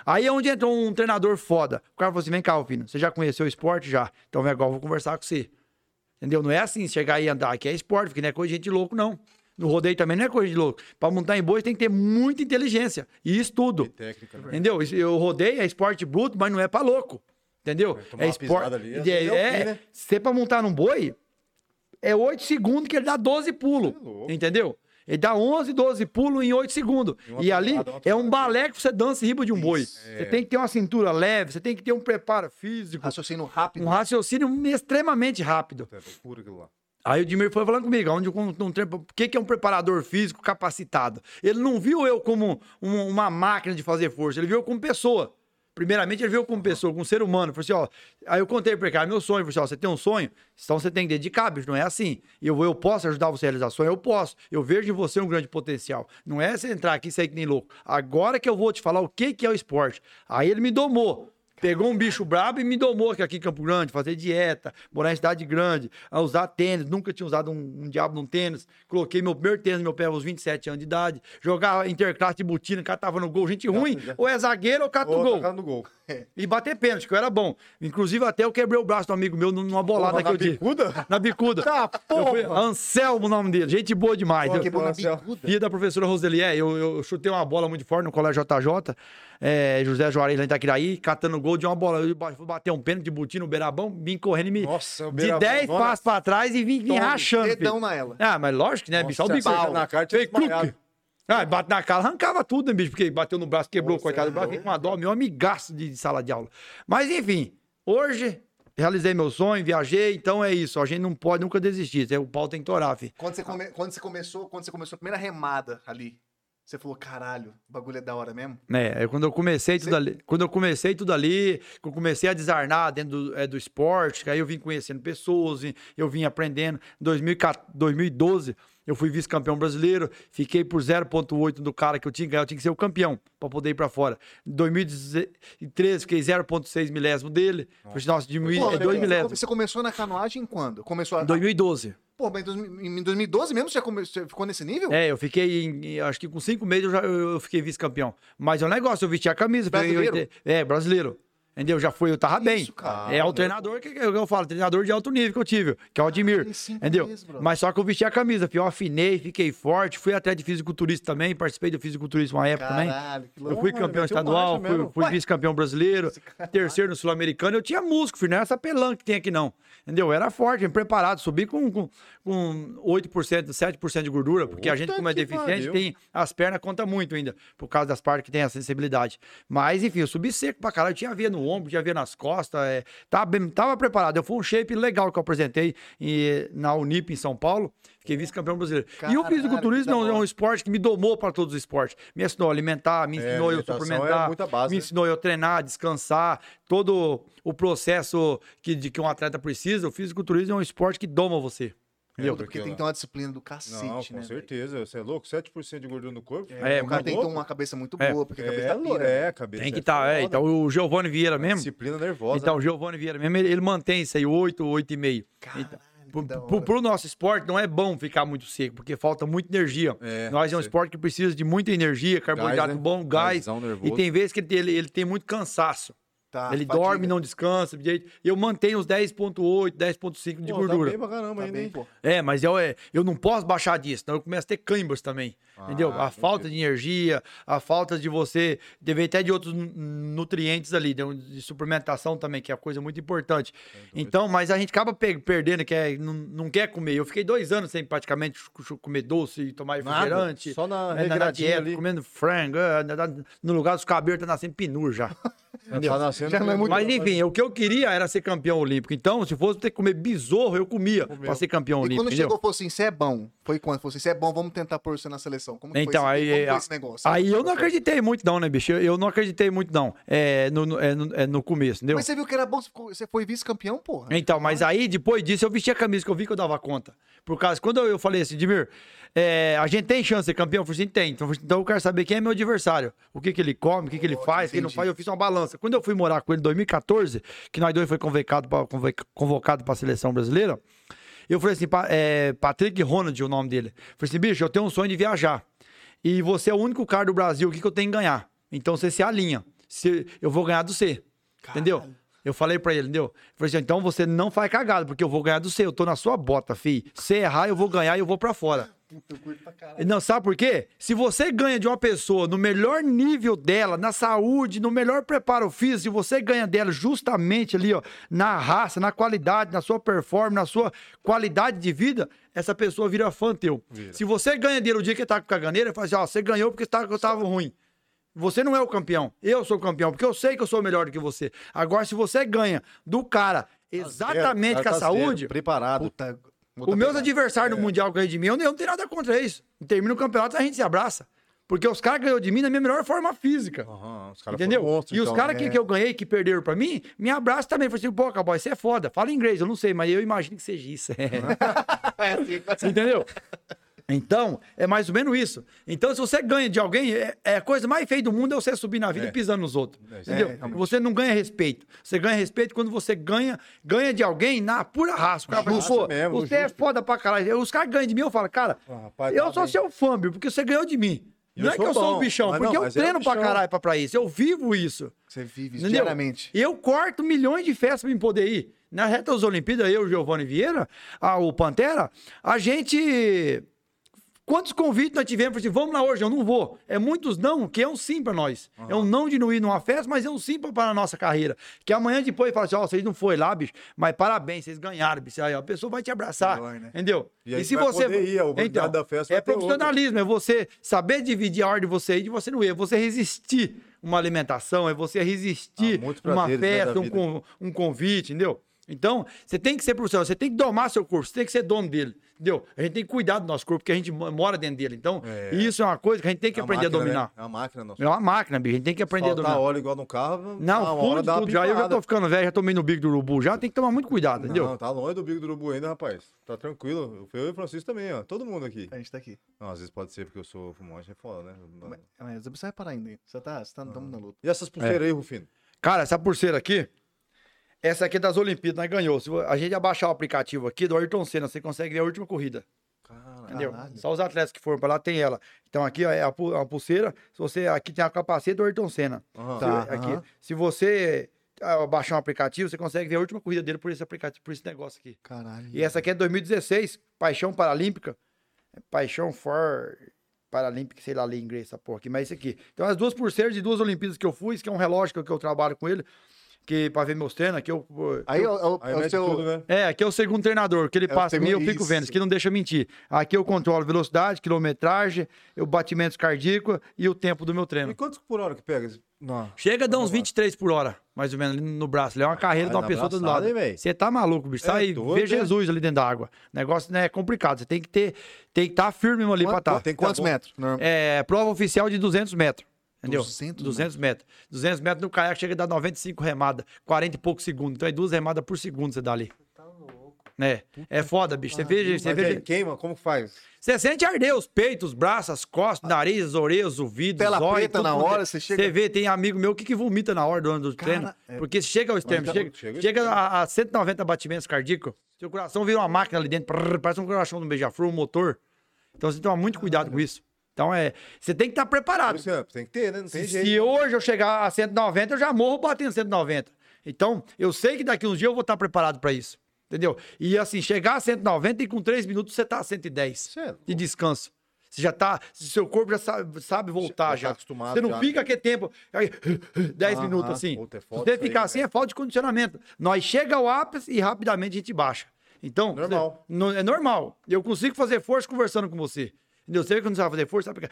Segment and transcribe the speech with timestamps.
[0.06, 1.82] Aí é onde entrou um treinador foda.
[1.94, 3.90] O cara falou assim: vem cá, filho, você já conheceu o esporte?
[3.90, 4.10] Já.
[4.28, 5.50] Então agora, eu vou conversar com você.
[6.20, 6.42] Entendeu?
[6.42, 8.70] Não é assim, chegar e andar, que é esporte, porque não é coisa de gente
[8.70, 9.18] louco, não.
[9.58, 10.80] No rodeio também não é coisa de louco.
[10.98, 13.86] Pra montar em boi tem que ter muita inteligência e estudo.
[13.88, 14.44] Técnica, né?
[14.48, 14.80] Entendeu?
[14.82, 17.22] Eu rodeio, é esporte bruto, mas não é pra louco.
[17.62, 17.98] Entendeu?
[18.18, 18.74] É esporte.
[18.74, 19.78] ali, É, é é, fim, né?
[19.92, 21.14] você pra montar num boi,
[22.00, 23.94] é 8 segundos que ele dá 12 pulos.
[24.28, 24.76] É entendeu?
[25.06, 27.14] Ele dá 11, 12 pulos em 8 segundos.
[27.40, 29.80] E E ali pisada, é um balé que você dança em riba de um boi.
[29.80, 30.00] Isso.
[30.00, 33.44] Você tem que ter uma cintura leve, você tem que ter um preparo físico, Raciocínio
[33.44, 33.84] rápido.
[33.84, 35.88] um raciocínio extremamente rápido.
[35.92, 36.68] É loucura aquilo lá.
[37.04, 39.44] Aí o Dimir foi falando comigo, onde um, um, tre- o que, que é um
[39.44, 41.20] preparador físico capacitado?
[41.42, 44.78] Ele não viu eu como um- uma máquina de fazer força, ele viu eu como
[44.80, 45.34] pessoa.
[45.74, 47.52] Primeiramente, ele eu como pessoa, como ser humano.
[47.54, 47.88] Falei assim, ó.
[48.26, 49.44] Aí eu contei pra ele, cara, meu sonho.
[49.44, 50.30] Falei assim, ó, você tem um sonho?
[50.62, 51.66] Então você tem que dedicar, bicho.
[51.66, 52.20] Não é assim.
[52.40, 53.88] Eu, eu posso ajudar você a realizar sonho?
[53.88, 54.36] Eu posso.
[54.50, 56.06] Eu vejo em você um grande potencial.
[56.26, 57.74] Não é você entrar aqui e sair que nem louco.
[57.84, 60.02] Agora que eu vou te falar o que, que é o esporte.
[60.28, 61.31] Aí ele me domou.
[61.62, 65.12] Pegou um bicho brabo e me domou aqui, aqui em Campo Grande, fazer dieta, morar
[65.12, 68.66] em cidade grande, a usar tênis, nunca tinha usado um, um diabo num tênis.
[68.88, 72.42] Coloquei meu primeiro tênis no meu pé aos 27 anos de idade, jogar interclasse de
[72.42, 75.22] botina, o cara tava no gol, gente ruim, ou é zagueiro ou cata no Ô,
[75.40, 75.52] gol.
[75.52, 75.86] no gol.
[76.36, 77.54] E bater pênalti, que eu era bom.
[77.80, 80.52] Inclusive, até eu quebrei o braço do amigo meu numa bolada Porra, que eu na
[80.52, 81.06] bicuda?
[81.08, 81.62] Na bicuda.
[81.62, 82.60] Tá, Eu fui- porra.
[82.60, 84.50] Anselmo o nome dele, gente boa demais.
[84.50, 85.16] Pô, Eu- na Marcelo.
[85.16, 85.40] bicuda.
[85.46, 88.94] Filha da professora Roseli, é, eu, eu chutei uma bola muito forte no colégio JJ,
[89.40, 92.00] é, José Juarez lá em Itaquiraí, catando gol de uma bola.
[92.00, 94.62] Eu fui bater um pênalti de butim no beirabão, vim correndo e me.
[94.62, 95.84] Nossa, o de beirabão, 10 nossa.
[95.84, 97.48] passos pra trás e vim, vim rachando.
[97.48, 97.86] Dedão filho.
[97.86, 98.16] na ela.
[98.18, 99.22] Ah, mas lógico, né, Nossa, bicho?
[99.22, 100.74] Olha o acerta na cara, tinha desmaiado.
[101.28, 102.90] Ah, bate na cara, arrancava tudo, né, bicho?
[102.90, 105.10] Porque bateu no braço, quebrou, Nossa, coitado do é braço, fiquei com uma dó, meu
[105.10, 106.48] amigaço de, de sala de aula.
[106.86, 107.52] Mas enfim,
[107.86, 108.40] hoje
[108.76, 110.80] realizei meu sonho, viajei, então é isso.
[110.80, 112.12] A gente não pode nunca desistir.
[112.18, 113.12] O pau tem que torar, filho.
[113.16, 116.18] Quando você, come- quando você começou, quando você começou a primeira remada ali,
[116.64, 118.58] você falou, caralho, o bagulho é da hora mesmo?
[118.72, 122.28] É, é quando eu comecei tudo Você- ali, quando eu comecei tudo ali, eu comecei
[122.30, 125.60] a desarnar dentro do, é, do esporte, aí eu vim conhecendo pessoas,
[125.96, 126.78] eu vim aprendendo.
[127.00, 128.56] Em 2014 2012,
[128.86, 132.46] eu fui vice-campeão brasileiro, fiquei por 0.8 do cara que eu tinha que ganhar, eu
[132.46, 134.18] tinha que ser o campeão para poder ir para fora.
[134.46, 137.68] Em 2013, fiquei 0.6 milésimo dele.
[138.06, 139.38] Nossa, diminui, Pô, é você- 2 milésimos.
[139.38, 140.82] Você começou na canoagem quando?
[140.82, 141.22] Começou a...
[141.22, 141.94] Em 2012.
[142.16, 144.92] Pô, mas em 2000 em 2012 mesmo você, já come- você ficou nesse nível?
[144.92, 148.14] É, eu fiquei, em- acho que com cinco meses eu, já, eu, fiquei vice-campeão.
[148.38, 149.70] Mas é um negócio, eu vesti a camisa.
[149.70, 150.30] falei, eu- Brasileiro?
[150.44, 151.18] é, brasileiro.
[151.54, 151.78] Entendeu?
[151.78, 152.62] Já foi, eu tava Que bem.
[152.62, 153.14] isso, cara?
[153.14, 156.00] é o treinador que, que eu falo, treinador de alto nível que eu tive, que
[156.00, 156.46] é o Admir.
[156.48, 157.06] em cinco entendeu?
[157.06, 157.26] meses.
[157.42, 161.04] Mas só que eu vesti a camisa, eu afinei, fiquei forte, fui até de fisiculturista
[161.12, 162.88] também, participei do fisiculturismo uma época também.
[163.38, 166.10] Eu fui campeão estadual, fui, fui vice-campeão brasileiro,
[166.50, 167.56] terceiro no Sul-Americano.
[167.58, 169.52] Eu tinha músculo, filho, não é essa pelanca que tem aqui não.
[169.82, 170.06] Entendeu?
[170.06, 171.90] Eu era forte, bem preparado, subi com, com,
[172.24, 175.72] com 8%, 7% de gordura, porque a gente, Puta como é deficiente, pariu.
[175.72, 179.18] tem as pernas conta muito ainda, por causa das partes que tem a sensibilidade.
[179.48, 182.60] Mas, enfim, eu subi seco pra caralho, tinha veia no ombro, tinha veia nas costas,
[182.62, 184.16] é, tava, bem- tava preparado.
[184.16, 188.16] Eu fui um shape legal que eu apresentei em- na Unip, em São Paulo, fiquei
[188.16, 188.86] vice-campeão brasileiro.
[188.88, 191.60] e o Caralho, fisiculturismo é um, é um esporte que me domou para todos os
[191.60, 191.96] esportes.
[192.14, 194.84] Me ensinou a alimentar, me É, ensinou eu é suplementar, muita base, me né?
[194.84, 199.88] ensinou eu treinar, descansar, todo o processo que, de que um atleta precisa.
[199.88, 201.72] O fisiculturismo é um esporte que doma você.
[202.12, 202.36] Entendeu?
[202.36, 204.04] Porque tem que ter uma disciplina do cacete, Não, né?
[204.06, 204.24] com velho?
[204.26, 204.78] certeza.
[204.80, 205.26] Você é louco?
[205.26, 206.52] 7% de gordura no corpo?
[206.52, 208.12] É, o cara tem que ter uma cabeça muito É.
[208.12, 208.98] boa, porque a cabeça É, tá pira.
[208.98, 209.28] né?
[209.28, 209.62] é, cabeça.
[209.62, 210.08] Tem que é estar.
[210.10, 210.26] é, foda.
[210.26, 211.56] então o Giovanni Vieira mesmo.
[211.56, 212.38] Disciplina nervosa.
[212.42, 215.24] Então, o Giovanni Vieira mesmo, ele, ele mantém isso aí, 8, 8,5.
[215.40, 215.68] Caralho,
[216.14, 219.96] Então, pro, pro, nosso esporte não é bom ficar muito seco, porque falta muita energia.
[220.02, 220.66] É, Nós é um sei.
[220.68, 222.78] esporte que precisa de muita energia, carboidrato né?
[222.78, 223.46] bom, gás.
[223.82, 225.94] E tem vezes que ele, ele, ele tem muito cansaço.
[226.32, 226.74] Tá, ele fadiga.
[226.74, 227.78] dorme, não descansa.
[228.24, 230.90] Eu mantenho os 10,8, 10,5 de Pô, gordura.
[230.90, 231.70] Tá bem pra caramba Tá ainda, bem, hein?
[231.70, 231.86] pô.
[232.02, 235.02] É, mas eu, é, eu não posso baixar disso, senão eu começo a ter cãibras
[235.02, 235.36] também.
[235.64, 235.92] Entendeu?
[235.92, 236.20] A entendi.
[236.20, 238.58] falta de energia, a falta de você.
[238.80, 242.98] Deve até de outros nu- nutrientes ali, de, de suplementação também, que é coisa muito
[243.00, 243.52] importante.
[243.94, 246.94] Então, mas a gente acaba pe- perdendo, que é, não, não quer comer.
[246.94, 248.38] Eu fiquei dois anos sem praticamente
[248.80, 250.54] comer doce e tomar Nada, refrigerante.
[250.54, 251.74] só na né, regradinha dieta, ali.
[251.74, 252.58] comendo frango.
[252.58, 255.10] é, na- na- No lugar dos cabelos tá nascendo pinur já.
[255.66, 255.92] Entendeu?
[255.92, 258.58] Tá nascendo Já não é muito- Mas enfim, o que eu queria era ser campeão
[258.58, 258.92] olímpico.
[258.92, 262.00] Então, se fosse ter que comer besouro, eu comia pra ser campeão E olímpico.
[262.02, 262.24] quando entendeu?
[262.24, 263.30] chegou, falou assim: você é bom.
[263.44, 263.80] Foi quando?
[263.80, 265.51] Falou assim: você é bom, vamos tentar pôr você na seleção.
[265.58, 267.10] Como Então, foi, esse- aí, como foi negócio?
[267.10, 268.72] Aí eu não acreditei muito, não, né, bicho?
[268.72, 269.94] Eu, eu não acreditei muito, não.
[270.06, 271.96] É, no, no, é, no, é no começo, entendeu?
[271.96, 274.08] Mas você viu que era bom, você foi vice-campeão, porra.
[274.12, 276.58] Então, mas aí, depois disso, eu vesti a camisa que eu vi que eu dava
[276.58, 276.94] conta.
[277.24, 278.68] Por causa, quando eu, falei assim, Dimir,
[279.14, 280.62] é, a gente tem chance de ser campeão?
[280.62, 281.12] Eu falei assim, tem.
[281.12, 282.92] Então, assim, então eu quero saber quem é meu adversário.
[283.14, 284.88] O que, que ele come, o que, que ele faz, o que ele não faz.
[284.88, 285.56] Eu fiz uma balança.
[285.56, 287.22] Quando eu fui morar com ele em 2014,
[287.52, 290.58] que nós dois foi convocado convoc- convocado para a seleção brasileira,
[291.28, 293.68] eu falei assim, é, Patrick Ronald, o nome dele.
[293.68, 295.44] Eu falei assim, bicho, eu tenho um sonho de viajar.
[296.04, 298.28] E você é o único cara do Brasil, o que, eu tenho que ganhar?
[298.50, 299.44] Então você se alinha.
[299.68, 301.02] Se, eu vou ganhar do C.
[301.48, 301.82] Entendeu?
[302.24, 303.04] Eu falei pra ele, entendeu?
[303.04, 305.64] Eu falei assim, então você não faz cagada, porque eu vou ganhar do C.
[305.64, 306.84] Eu tô na sua bota, fi.
[306.94, 308.70] Se errar, eu vou ganhar e eu vou pra fora.
[309.86, 310.68] Não, sabe por quê?
[310.78, 315.50] Se você ganha de uma pessoa no melhor nível dela, na saúde, no melhor preparo
[315.50, 320.34] físico, se você ganha dela justamente ali, ó, na raça, na qualidade, na sua performance,
[320.34, 320.72] na sua
[321.02, 323.62] qualidade de vida, essa pessoa vira fã teu.
[323.92, 326.06] Se você ganha dele o dia que ele tá com caganeira, ele fala assim, ó,
[326.06, 327.52] você ganhou porque tá- eu tava ruim.
[328.14, 329.10] Você não é o campeão.
[329.22, 331.32] Eu sou o campeão, porque eu sei que eu sou melhor do que você.
[331.54, 335.84] Agora, se você ganha do cara exatamente Tá Tá com a zero, saúde, Preparado.
[335.84, 336.18] Puta,
[336.56, 339.42] os meus adversários no Mundial ganham de mim, eu não, tenho nada contra isso.
[339.66, 341.06] Termina o campeonato, a gente se abraça.
[341.48, 343.66] Porque os caras ganhou de mim na minha melhor forma física.
[344.10, 344.62] Os caras Entendeu?
[344.90, 345.14] e os então.
[345.14, 347.68] caras que, que eu ganhei, que perderam pra mim, me abraçam também.
[347.68, 348.88] Falei assim, pô, cowboy, você é foda.
[348.88, 350.92] Fala inglês, eu não sei, mas eu imagino que seja isso.
[351.98, 352.14] É
[352.52, 353.04] assim, Entendeu?
[353.92, 355.44] Então, é mais ou menos isso.
[355.66, 358.36] Então, se você ganha de alguém, é, é a coisa mais feia do mundo é
[358.36, 359.08] você subir na vida É.
[359.08, 359.82] e pisando nos outros.
[359.92, 360.28] É, entendeu?
[360.28, 360.56] realmente.
[360.58, 361.66] você não ganha respeito.
[361.82, 365.26] Você ganha respeito quando você ganha, ganha de alguém na pura raça.
[365.26, 367.38] O cara fala, pô, mesmo, você é foda pra caralho.
[367.40, 369.52] Os caras ganham de mim, eu falo, cara, Ah, rapaz, eu tá sou bem.
[369.52, 371.04] seu fã, porque você ganhou de mim.
[371.34, 372.82] Eu não é que eu sou um bom, bichão, porque não, eu mas é um
[372.82, 373.96] treino pra caralho pra, pra isso.
[373.96, 374.92] Eu vivo isso.
[375.08, 375.82] Você vive isso Entendeu?
[375.82, 376.30] diariamente.
[376.34, 378.52] Eu corto milhões de festas pra me poder ir.
[378.70, 380.68] Na reta das Olimpíadas, eu, Giovanni Vieira,
[381.00, 381.90] a, o Pantera,
[382.22, 383.42] a gente.
[384.24, 385.38] Quantos convites nós tivemos?
[385.38, 386.56] Assim, vamos lá hoje, eu não vou.
[386.68, 388.48] É muitos não, que é um sim pra nós.
[388.68, 390.96] É um não de não ir numa festa, mas é um sim para a nossa
[390.96, 391.36] carreira.
[391.64, 395.02] Que amanhã depois fala assim: ó, vocês não foi lá, bicho, mas parabéns, vocês ganharam,
[395.02, 395.20] bicho.
[395.22, 396.40] Aí a pessoa vai te abraçar.
[396.40, 396.68] Né?
[396.68, 397.10] Entendeu?
[397.26, 401.02] E aí você vai poder ir, a oportunidade da festa É profissionalismo, é você saber
[401.02, 402.48] dividir a hora de você ir e de você não ir.
[402.48, 408.12] É você resistir uma alimentação, é você resistir Ah, uma né, festa, um, um convite,
[408.12, 408.40] entendeu?
[408.68, 411.32] Então, você tem que ser profissional, você tem que domar seu corpo, você tem que
[411.32, 412.44] ser dono dele, entendeu?
[412.56, 414.76] A gente tem que cuidar do nosso corpo, porque a gente mo- mora dentro dele.
[414.76, 415.34] Então, É.
[415.34, 417.02] isso é uma coisa que a gente tem que É aprender máquina, a dominar.
[417.04, 417.10] Né?
[417.16, 417.82] É uma máquina, nossa.
[417.82, 419.38] É uma máquina, bicho, a gente tem que aprender a dominar.
[419.38, 421.32] óleo igual no carro, Não, uma hora tudo, dá uma tudo.
[421.32, 423.54] Já eu já tô ficando velho, já tomei no bico do urubu, já tem que
[423.54, 424.46] tomar muito cuidado, entendeu?
[424.46, 426.04] Não, tá longe do bico do urubu ainda, rapaz.
[426.24, 427.08] Tá tranquilo.
[427.12, 428.02] Eu e o Francisco também, ó.
[428.04, 428.68] Todo mundo aqui.
[428.70, 429.18] A gente tá aqui.
[429.40, 431.34] Não, às vezes pode ser porque eu sou fumante, é foda, né?
[431.60, 432.98] Mas, mas você vai parar ainda.
[433.04, 434.18] Você tá, você tá tamo na luta.
[434.22, 435.26] E essas pulseiras aí, Rufino?
[435.60, 436.68] Cara, essa pulseira aqui,
[437.62, 438.98] essa aqui é das Olimpíadas, nós ganhou.
[439.00, 442.06] Se a gente abaixar o aplicativo aqui do Ayrton Senna, você consegue ver a última
[442.06, 442.44] corrida.
[443.24, 443.52] Entendeu?
[443.52, 443.78] Caralho.
[443.78, 445.18] Só os atletas que foram pra lá tem ela.
[445.48, 446.94] Então aqui ó, é a, pu- a pulseira.
[447.12, 449.02] Se você aqui tem a capacete do Ayrton Senna.
[449.14, 449.64] Tá.
[449.64, 449.86] Se- aqui.
[449.92, 450.02] aham.
[450.20, 451.08] Se você
[451.40, 454.32] ah, baixar um aplicativo, você consegue ver a última corrida dele por esse aplicativo, por
[454.32, 454.98] esse negócio aqui.
[455.02, 455.48] Caralho.
[455.52, 457.96] E essa aqui é 2016, Paixão Paralímpica.
[458.54, 459.78] É Paixão for
[460.30, 462.36] Paralímpica, sei lá, ler em inglês essa porra aqui, mas é isso aqui.
[462.52, 464.92] Então, as duas pulseiras de duas Olimpíadas que eu fui, isso que é um relógio
[464.92, 465.82] que eu, que eu trabalho com ele,
[466.46, 467.66] que pra ver meus treinos, aqui eu.
[468.06, 469.04] Aí, eu- é o- Aí é o seu...
[469.04, 469.42] tudo, né?
[469.48, 471.82] é, aqui é o segundo treinador, que ele o passa em mim, eu fico vendo,
[471.84, 471.90] isso.
[471.92, 472.66] aqui não deixa mentir.
[472.90, 475.06] Aqui eu controlo velocidade, quilometragem,
[475.38, 477.74] o batimentos cardíacos e o tempo do meu E treino.
[477.74, 478.70] quantos por hora que pega?
[479.00, 479.32] Não.
[479.36, 479.96] Chega a dar uns Vamos lá.
[479.96, 481.96] 23 por hora, mais ou menos, ali no braço.
[481.98, 483.26] Ele é uma carreira de uma pessoa do lado.
[483.56, 484.44] Você tá maluco, bicho.
[484.44, 485.06] É Sai doido, é?
[485.06, 486.08] Jesus ali dentro da água.
[486.32, 487.38] O negócio né, é complicado.
[487.40, 487.94] Você tem que ter,
[488.32, 489.60] tem que estar firme ali pra Quanto- estar.
[489.60, 490.04] tem que tá Quantos bom.
[490.06, 490.32] metros?
[490.60, 492.46] É, prova oficial de 200 metros.
[492.82, 493.02] Entendeu?
[493.02, 494.08] 200 200 metros.
[494.30, 497.54] 200 metros no caiaque chega a dar 95 remadas, 40 e poucos segundos.
[497.54, 499.10] Então é duas remadas por segundo você dá ali.
[500.20, 501.34] É, é foda, bicho.
[501.34, 503.14] Você vê, você vê, queima, como faz?
[503.40, 507.16] você sente arder os peitos, os braços, as costas, nariz, as orelhas, o ouvido, Tela
[507.16, 507.34] os olhos.
[507.38, 509.54] preta tudo na quanto é- hora, você chega- Você vê, tem amigo meu que, que
[509.54, 510.94] vomita na hora do, do Cara, treino.
[511.08, 515.44] é- Porque chega ao extremo, chega, tá- chega a, a 190 batimentos cardíacos, seu coração
[515.44, 518.18] vira uma máquina ali dentro, prrr, parece um coração do beija-flor, um motor.
[518.76, 520.02] Então você toma muito cuidado com isso.
[520.32, 521.98] Então é, você tem que estar Por preparado.
[522.08, 522.80] é, tem que ter, né?
[522.80, 523.26] Não tem Se, jeito.
[523.26, 526.32] se hoje eu chegar a 190, eu já morro batendo 190.
[526.64, 529.18] Então, eu sei que daqui uns dias eu vou estar preparado para isso.
[529.50, 529.76] Entendeu?
[530.00, 533.34] E assim, chegar a 190 e com 3 minutos você tá a 110 Cê é
[533.46, 534.10] de descanso.
[534.48, 537.08] Você já tá, seu corpo já sabe, sabe voltar Já já.
[537.08, 537.80] tá acostumado você não já.
[537.80, 538.90] fica aquele tempo, aí,
[539.56, 539.84] 10 Aham.
[539.88, 540.36] minutos assim.
[540.36, 542.38] Puta, é você isso aí, ficar assim, é falta de condicionamento.
[542.58, 544.86] Nós chega ao ápice e rapidamente a gente baixa.
[545.22, 546.04] Então, Normal.
[546.08, 546.98] você- é normal.
[547.08, 548.92] Eu consigo fazer força conversando com você.
[549.32, 549.44] Entendeu?
[549.44, 550.48] Você vê quando você vai fazer força, sabe?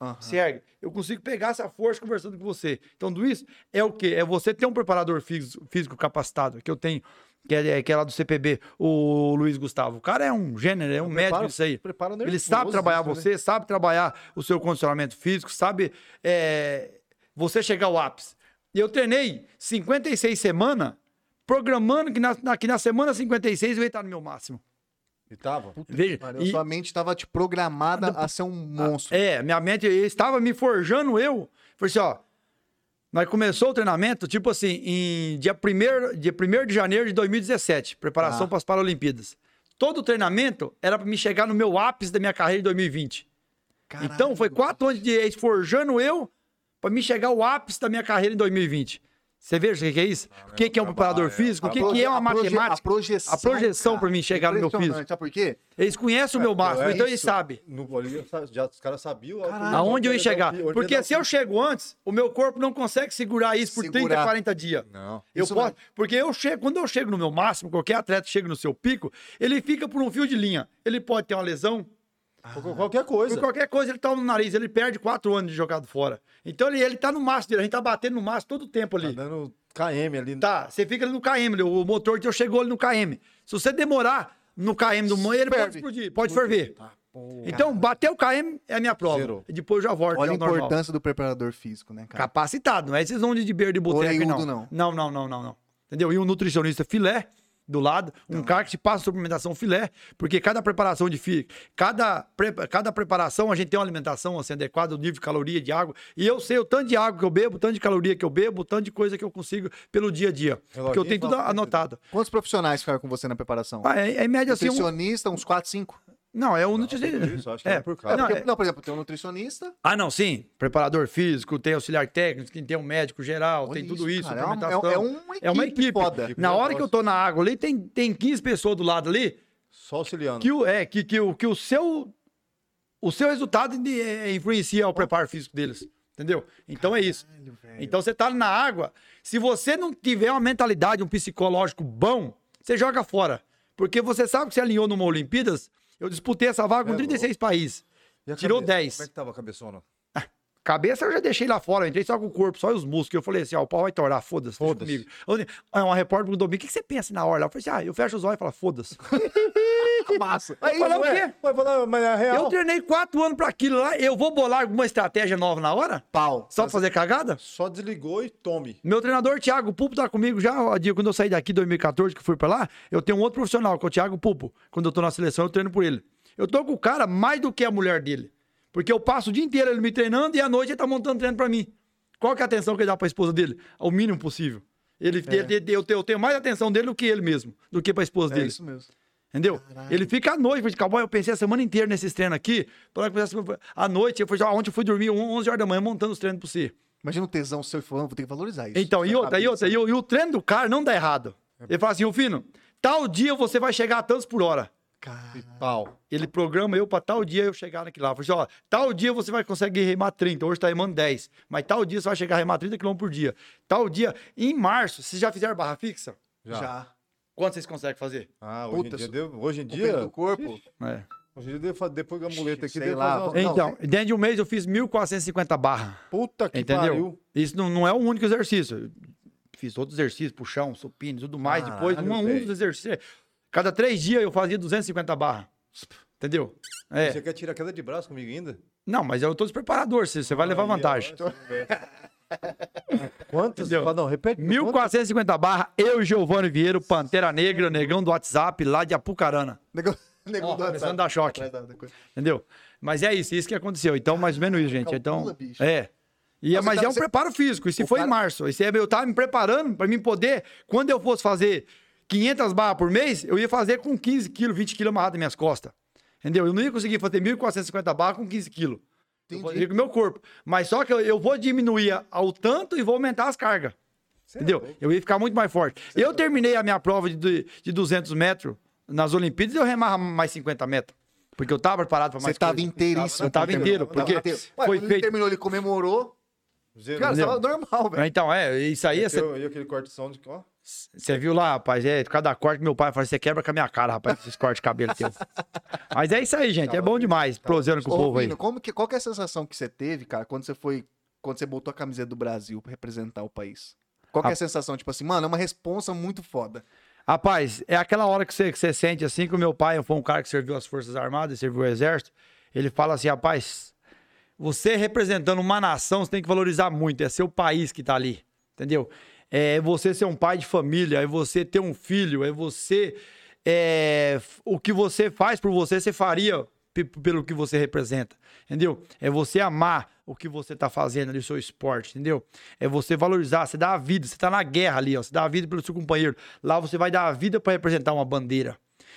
[0.00, 0.16] Aham.
[0.20, 0.62] se ergue.
[0.80, 2.80] Eu consigo pegar essa força conversando com você.
[2.96, 4.14] Então, tudo isso é o quê?
[4.16, 7.02] É você ter um preparador físico, físico capacitado, que eu tenho,
[7.46, 9.98] que é, que é lá do CPB, o Luiz Gustavo.
[9.98, 11.78] O cara é um gênero, é um médico Prepara- isso aí.
[11.78, 13.14] prepara Ele nervoso, sabe trabalhar né?
[13.14, 16.90] você, sabe trabalhar o seu condicionamento físico, sabe é,
[17.36, 18.34] você chegar ao ápice.
[18.74, 20.94] E eu treinei 56 semanas,
[21.46, 24.60] programando que na, na, que na semana 56 eu ia estar no meu máximo.
[25.30, 25.72] E tava?
[25.88, 29.16] Veja, Mano, e- Sua mente estava te programada a ser um monstro.
[29.16, 31.48] é, minha mente estava me forjando eu.
[31.76, 32.18] Falei assim, ó.
[33.12, 37.96] Nós começou o treinamento, tipo assim, em dia 1 dia 1 de janeiro de 2017,
[37.96, 38.48] preparação Ah.
[38.48, 39.36] para as Paralimpíadas.
[39.78, 43.26] Todo o treinamento era para me chegar no meu ápice da minha carreira em 2020.
[43.88, 44.12] Caralho.
[44.12, 46.30] Então, foi quatro anos de forjando eu
[46.80, 49.00] para me chegar ao ápice da minha carreira em 2020.
[49.44, 50.26] Você veja o que é isso?
[50.50, 51.30] o que, que é um preparador é.
[51.30, 51.66] físico?
[51.66, 52.72] O que, que é uma matemática?
[52.72, 55.06] A projeção, A projeção para mim chegar no meu físico.
[55.06, 55.58] Sabe por quê?
[55.76, 57.60] Eles conhecem o meu máximo, é então eles sabem.
[57.66, 60.54] No, ali, já, os caras sabiam onde- Aonde eu ia chegar.
[60.72, 63.98] Porque se eu pi- chego antes, o meu corpo não consegue segurar isso por 30,
[63.98, 64.22] Segurar.
[64.24, 64.82] 40 dias.
[64.90, 65.22] Não.
[65.34, 65.76] Eu posso, mesmo.
[65.94, 69.12] porque eu chego, quando eu chego no meu máximo, qualquer atleta chega no seu pico,
[69.38, 70.66] ele fica por um fio de linha.
[70.86, 71.84] Ele pode ter uma lesão,
[72.52, 73.34] Qual- Qualquer coisa.
[73.36, 76.20] por qualquer coisa ele toma no nariz, ele perde quatro anos de jogado fora.
[76.44, 78.68] Então ele, ele tá no máximo dele, a gente tá batendo no máximo todo o
[78.68, 79.14] tempo Tá ali.
[79.16, 80.36] dando KM ali.
[80.36, 83.18] Tá, você fica ali no KM, o motor teu chegou ali no KM.
[83.46, 85.78] Se você demorar no KM do manhã, ele pode Ferve.
[85.78, 86.74] explodir, pode ferver.
[87.44, 89.18] Então, bater o KM é a minha prova.
[89.20, 89.44] Zerou.
[89.48, 90.56] E depois eu já volto Olha a ao normal.
[90.58, 92.24] importância do preparador físico, né, cara?
[92.24, 94.46] Capacitado, não é esses onde de beira de boteca, Orelhudo, não.
[94.46, 94.68] não.
[94.70, 95.56] Não, não, não, não, não.
[95.86, 96.12] Entendeu?
[96.12, 97.26] E um nutricionista filé
[97.66, 102.22] do lado, um cara que te passa suplementação filé, porque cada preparação de fi, cada,
[102.36, 105.72] pre- cada preparação a gente tem uma alimentação assim, adequada, o nível de caloria de
[105.72, 108.14] água, e eu sei o tanto de água que eu bebo, o tanto de caloria
[108.14, 110.78] que eu bebo, o tanto de coisa que eu consigo pelo dia a dia, porque
[110.78, 111.98] eu Reloginho tenho tudo anotado.
[112.10, 113.82] Quantos profissionais ficaram com você na preparação?
[113.84, 116.00] Ah, é, é em média assim, um, Nutricionista, uns 4, 5.
[116.34, 117.26] Não, é Por nutricionista.
[117.34, 118.16] isso, acho que É, era por causa.
[118.16, 119.72] não, Porque, é- não, por exemplo, tem um nutricionista.
[119.82, 120.44] Ah, não, sim.
[120.58, 124.40] Preparador físico, tem auxiliar técnico, tem um médico geral, Olha tem tudo isso, isso, cara,
[124.40, 124.90] é uma- suplementação.
[124.92, 126.00] é uma É uma equipe equipe.
[126.00, 126.28] foda.
[126.36, 129.38] Na hora que eu tô na água ali, tem, tem 15 pessoas do lado ali
[129.70, 130.40] Só auxiliando.
[130.40, 132.12] que o, é, que, que, o, que o seu
[133.00, 135.86] o seu resultado é, influencia o preparo físico deles.
[136.14, 136.44] Entendeu?
[136.68, 137.26] Então é isso.
[137.78, 138.92] Então você tá na água.
[139.22, 142.32] Se você não tiver uma mentalidade, um psicológico bom,
[142.62, 143.42] você joga fora.
[143.76, 145.68] Porque você sabe que você alinhou numa Olimpíadas.
[145.98, 147.84] Eu disputei essa vaga com É 36 países.
[148.26, 148.78] E a tirou cabeça?
[148.78, 148.96] 10.
[148.96, 149.82] Como é que tava a cabeçona?
[150.62, 153.12] Cabeça eu já deixei lá fora, eu entrei só com o corpo, só os músculos.
[153.12, 155.04] Eu falei assim, ó, o pau vai tornar, foda-se, Foda-se.
[155.26, 155.46] comigo.
[155.70, 157.40] Aí uma repórter perguntou, o que, que você pensa na hora?
[157.40, 158.96] lá?" Eu falei assim, ah, eu fecho os olhos e falo, foda-se.
[160.18, 160.56] Massa.
[160.60, 161.32] Aí falar o quê?
[161.42, 162.36] Vai falar, mas é real.
[162.44, 166.02] Eu treinei quatro anos pra aquilo lá, eu vou bolar alguma estratégia nova na hora?
[166.12, 166.46] Pau.
[166.50, 167.36] Só pra fazer cagada?
[167.38, 168.78] Só desligou e tome.
[168.82, 170.52] Meu treinador, Thiago Pupo, tá comigo já.
[170.94, 173.78] Quando eu saí daqui em 2014, que fui pra lá, eu tenho um outro profissional,
[173.78, 174.52] que é o Thiago Pupo.
[174.70, 176.02] Quando eu tô na seleção, eu treino por ele.
[176.36, 178.30] Eu tô com o cara mais do que a mulher dele.
[178.72, 181.18] Porque eu passo o dia inteiro ele me treinando e à noite ele tá montando
[181.20, 181.66] treino pra mim.
[182.18, 183.56] Qual que é a atenção que ele dá pra esposa dele?
[183.78, 184.60] Ao mínimo possível.
[185.00, 188.02] Ele, ele- ele- eu, tenho, mais atenção dele do que ele mesmo, do que pra
[188.02, 188.48] esposa É dele.
[188.48, 188.92] isso mesmo.
[189.34, 189.60] Entendeu?
[189.92, 192.68] Ele fica à noite, falei, cowboy, eu pensei a semana inteira nesses treinos aqui.
[192.92, 193.36] Pra começar
[193.74, 196.18] À noite, eu falei, ah, ontem eu fui dormir 11 horas da manhã montando os
[196.20, 196.72] treinos pra você.
[197.02, 198.78] Imagina o tesão seu falando, vou ter que valorizar isso.
[198.78, 201.34] Então, e outra, e outra, e, o- e o treino do cara não dá errado.
[201.68, 202.44] Ele fala assim, ô Fino,
[202.80, 204.70] tal dia você vai chegar a tantos por hora.
[205.36, 206.00] E pau.
[206.10, 208.12] Ele programa eu pra tal dia eu chegar naquilo lá.
[208.12, 211.28] Eu Falei assim, ó, tal dia você vai conseguir remar 30, hoje tá remando 10.
[211.48, 213.34] Mas tal dia você vai chegar a remar 30 km por dia.
[213.68, 216.14] Tal dia, em março, vocês já fizeram barra fixa?
[216.44, 216.58] Já.
[216.60, 216.86] Já.
[217.34, 218.28] Quanto vocês conseguem fazer?
[218.40, 220.60] Ah, hoje Puta, em dia, deu- hoje em dia, do corpo.
[220.82, 221.02] É.
[221.34, 224.14] hoje em dia depois da muleta aqui, Sei lá, fazer uma- Não, Então, dentro de
[224.14, 225.98] um mês eu fiz 1.450 barra.
[226.10, 226.80] Puta que Entendeu?
[226.80, 227.20] pariu.
[227.34, 228.90] Isso não, não é o único exercício.
[229.56, 231.64] Fiz outros exercícios, puxão, supino, tudo mais.
[231.64, 232.98] Depois, um a um dos exercícios.
[233.50, 235.48] Cada três dias eu fazia 250 barra.
[236.16, 236.54] Entendeu?
[236.90, 237.10] É.
[237.12, 238.58] Você quer tirar queda de braço comigo ainda?
[238.86, 241.14] Não, mas eu tô despreparador, você, você vai levar vantagem.
[241.20, 241.30] ó,
[243.28, 243.68] Quantos?
[243.70, 243.94] Entendeu?
[243.94, 244.40] Não, repete.
[244.40, 249.60] 1450 barra, eu e Giovanni Vieira, Pantera Negra, negão do WhatsApp, lá de Apucarana.
[249.72, 251.40] Nego Ó, do começando a WhatsApp.
[251.40, 251.90] dar choque.
[252.12, 252.44] Entendeu?
[252.80, 253.94] Mas é isso, isso que aconteceu.
[253.96, 254.94] Então, mais ou menos isso, gente.
[254.94, 255.62] Então, bicho.
[255.62, 255.90] é.
[256.42, 257.68] E, é- Mas tá- é um você- preparo físico.
[257.68, 258.46] Isso foi cara- em março.
[258.48, 261.66] Isso é, eu tava me preparando para mim poder, quando eu fosse fazer
[262.06, 265.34] 500 barras por mês, eu ia fazer com 15 quilos, 20 quilos amarrado nas minhas
[265.34, 265.72] costas.
[266.20, 266.46] Entendeu?
[266.46, 268.78] Eu não ia conseguir fazer 1.450 barras com 15 quilos.
[269.30, 269.66] Eu Entendi.
[269.66, 270.20] com o meu corpo.
[270.44, 273.72] Mas só que eu, eu vou diminuir ao tanto e vou aumentar as cargas.
[273.72, 274.62] é Entendeu?
[274.80, 275.82] Eu ia ficar muito mais forte.
[275.94, 278.54] Eu terminei a minha prova de, de 200 metros
[278.86, 280.96] nas Olimpíadas e eu remava mais 50 metros.
[281.36, 283.26] Porque eu tava preparado para mais Você tava inteiríssimo.
[283.26, 286.16] Eu tava inteiro, porque Tava foi quando ele feito- terminou, ele comemorou.
[286.80, 287.00] Zero.
[287.00, 288.04] Cara, tava normal, velho.
[288.04, 289.06] Então, é, isso aí é.
[289.38, 290.42] E aquele corte de som de ó.
[290.64, 291.84] Você viu lá, rapaz?
[291.84, 294.34] É, cada corte que meu pai fala, você quebra com a minha cara, rapaz, esses
[294.34, 295.10] cortes de cabelo teu.
[295.94, 296.74] Mas é isso aí, gente.
[296.74, 298.34] É bom demais, prosendo com o povo aí.
[298.34, 300.86] Como que, qual que é a sensação que você teve, cara, quando você foi.
[301.20, 303.76] Quando você botou a camiseta do Brasil pra representar o país?
[304.10, 304.76] Qual que é a sensação?
[304.76, 306.64] Tipo assim, mano, é uma responsa muito foda.
[307.06, 309.96] Rapaz, é aquela hora que você, que você sente assim que o meu pai foi
[309.96, 312.12] um cara que serviu as Forças Armadas, serviu o Exército.
[312.54, 313.74] Ele fala assim, rapaz,
[314.38, 317.02] você representando uma nação, você tem que valorizar muito.
[317.02, 318.88] É seu país que tá ali, entendeu?
[319.36, 322.94] É você ser um pai de família, é você ter um filho, é você.
[323.44, 328.80] é, o que você faz por você, você faria pe- pelo que você representa, entendeu?
[329.00, 332.24] É você amar o que você tá fazendo ali, o seu esporte, entendeu?
[332.60, 335.24] É você valorizar, você dá a vida, você tá na guerra ali, ó, você dá
[335.24, 336.14] a vida pelo seu companheiro.
[336.42, 338.56] Lá você vai dar a vida para representar uma bandeira.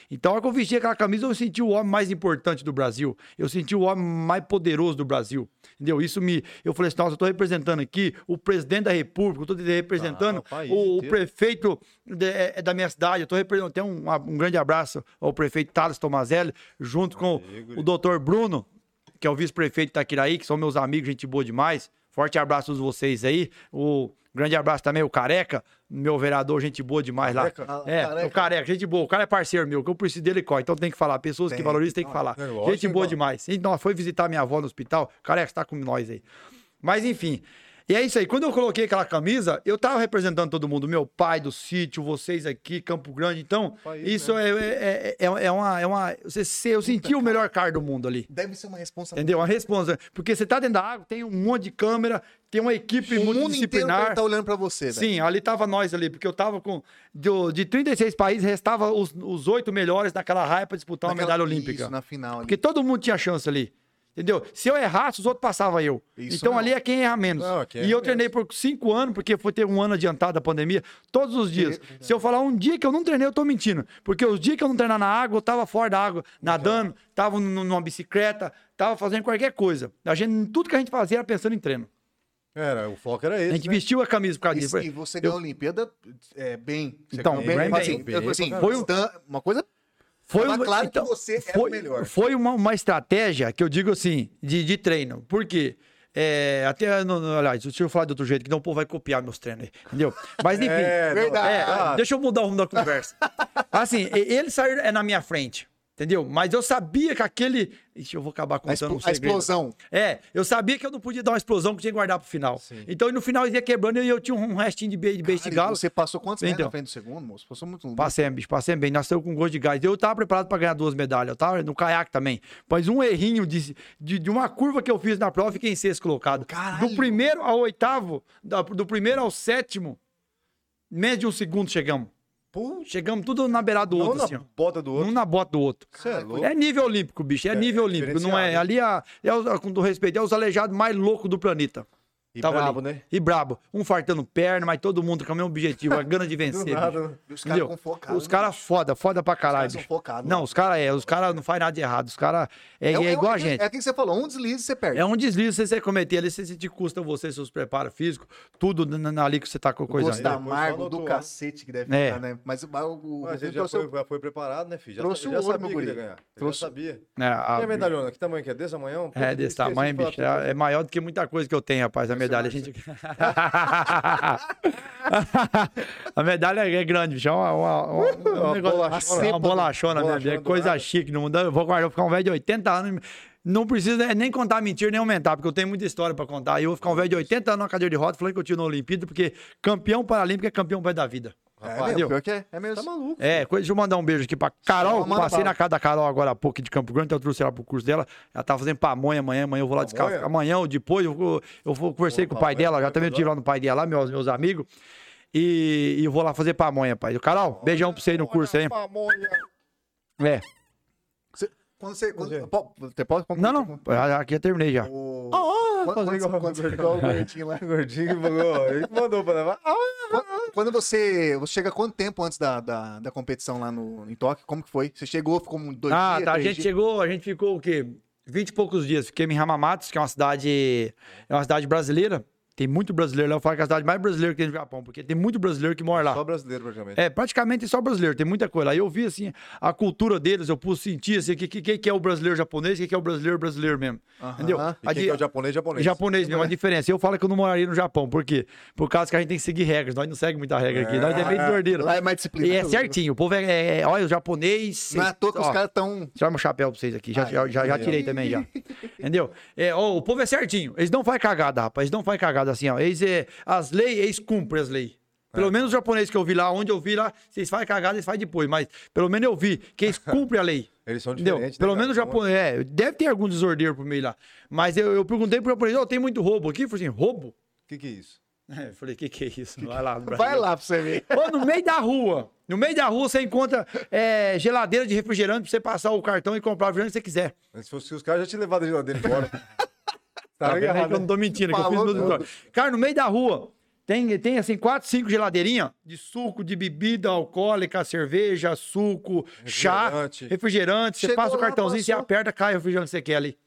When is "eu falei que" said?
278.70-279.10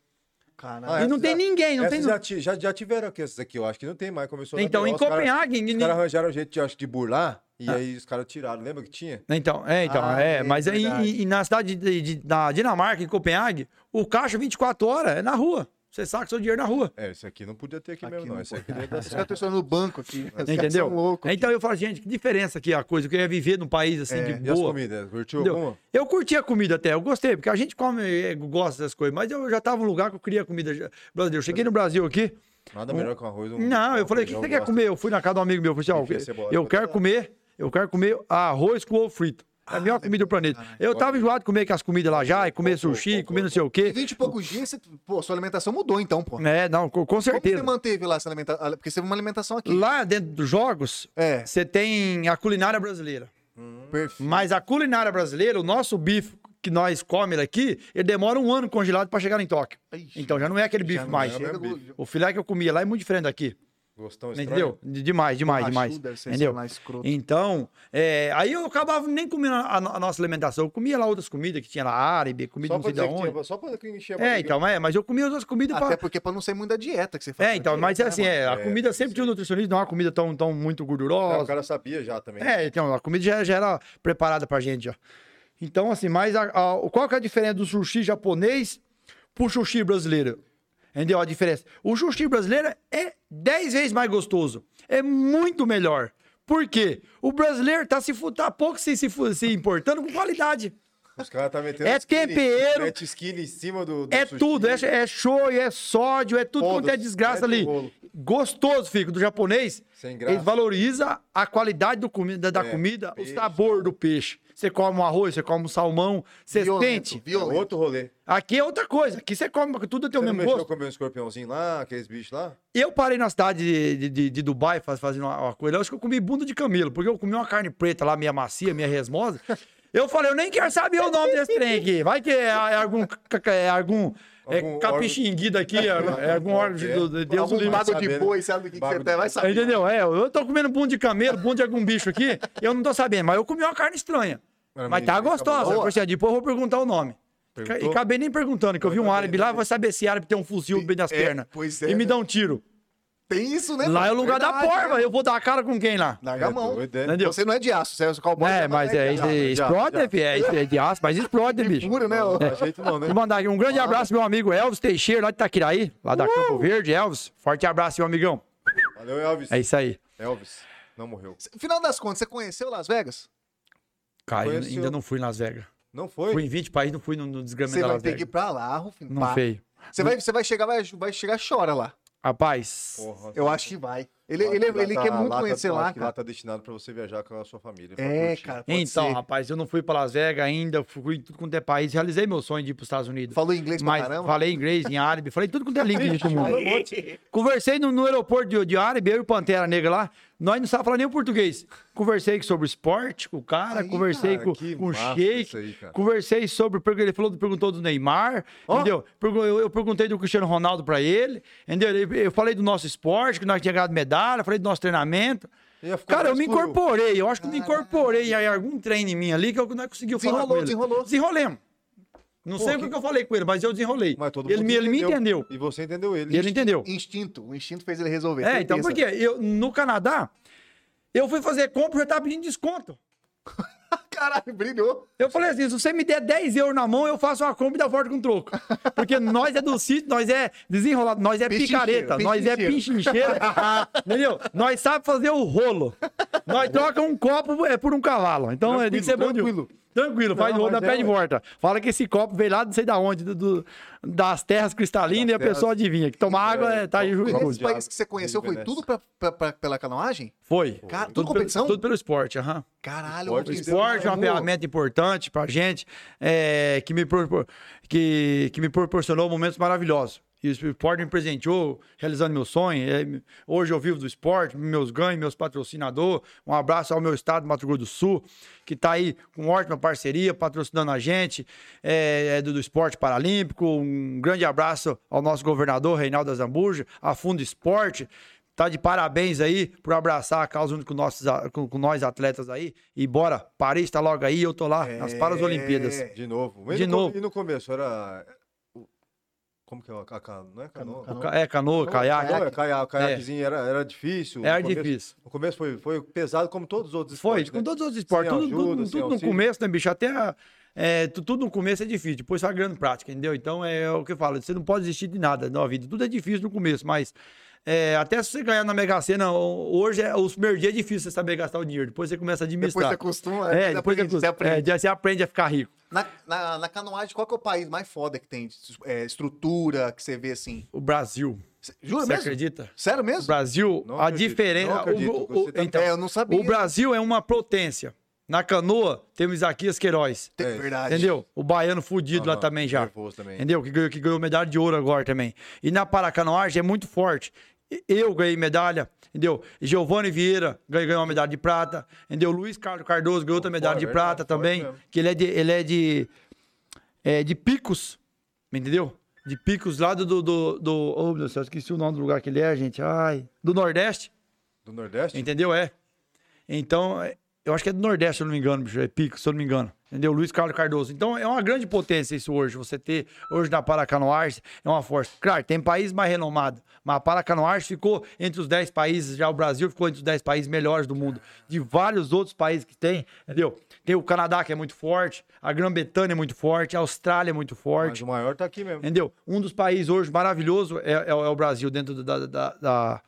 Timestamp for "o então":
335.46-335.82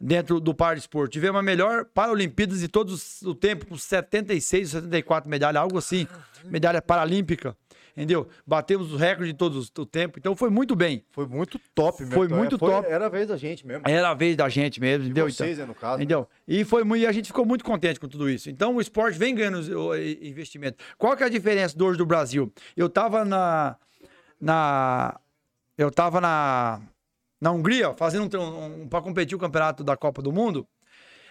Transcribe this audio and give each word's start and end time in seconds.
dentro 0.00 0.40
do 0.40 0.54
par 0.54 0.76
esporte. 0.76 1.12
Tivemos 1.12 1.38
a 1.38 1.42
melhor 1.42 1.84
Paralimpíadas 1.86 2.60
de 2.60 2.68
todos 2.68 3.22
o 3.22 3.34
tempo, 3.34 3.66
com 3.66 3.76
76 3.76 4.74
ou 4.74 4.80
74 4.82 5.28
medalhas, 5.28 5.60
algo 5.62 5.78
assim. 5.78 6.06
Medalha 6.44 6.80
paralímpica. 6.80 7.56
Entendeu? 7.98 8.28
Batemos 8.46 8.92
os 8.92 9.00
recordes 9.00 9.32
de 9.32 9.34
todos 9.34 9.72
o 9.76 9.84
tempo. 9.84 10.20
Então 10.20 10.36
foi 10.36 10.50
muito 10.50 10.76
bem. 10.76 11.04
Foi 11.10 11.26
muito 11.26 11.60
top 11.74 12.00
mesmo. 12.02 12.14
Foi 12.14 12.26
Então, 12.26 12.36
é, 12.36 12.40
muito 12.40 12.56
top. 12.56 12.88
Era 12.88 13.06
a 13.06 13.08
vez 13.08 13.26
da 13.26 13.36
gente 13.36 13.66
mesmo. 13.66 13.82
Era 13.84 14.10
a 14.10 14.14
vez 14.14 14.36
da 14.36 14.48
gente 14.48 14.80
mesmo, 14.80 15.06
entendeu? 15.06 15.28
vocês, 15.28 15.58
Então, 15.58 15.66
né, 15.66 15.66
no 15.66 15.74
caso, 15.74 15.98
né? 15.98 16.04
Entendeu? 16.04 16.28
E 16.46 16.64
foi 16.64 16.84
muito, 16.84 17.02
e 17.02 17.06
a 17.08 17.10
gente 17.10 17.26
ficou 17.26 17.44
muito 17.44 17.64
contente 17.64 17.98
com 17.98 18.06
tudo 18.06 18.30
isso. 18.30 18.48
Então 18.48 18.76
o 18.76 18.80
esporte 18.80 19.18
vem 19.18 19.34
ganhando 19.34 19.58
o 19.76 19.96
investimento. 19.96 20.78
Qual 20.96 21.16
que 21.16 21.24
é 21.24 21.26
a 21.26 21.28
diferença 21.28 21.76
do 21.76 21.86
hoje 21.86 21.98
do 21.98 22.06
Brasil? 22.06 22.52
Eu 22.76 22.88
tava 22.88 23.24
na 23.24 23.76
na 24.40 25.18
eu 25.76 25.90
tava 25.90 26.20
na 26.20 26.80
na 27.40 27.50
Hungria 27.52 27.94
fazendo 27.94 28.38
um, 28.38 28.42
um, 28.42 28.82
um 28.82 28.88
para 28.88 29.02
competir 29.02 29.36
o 29.36 29.40
campeonato 29.40 29.84
da 29.84 29.96
Copa 29.96 30.20
do 30.22 30.32
Mundo. 30.32 30.66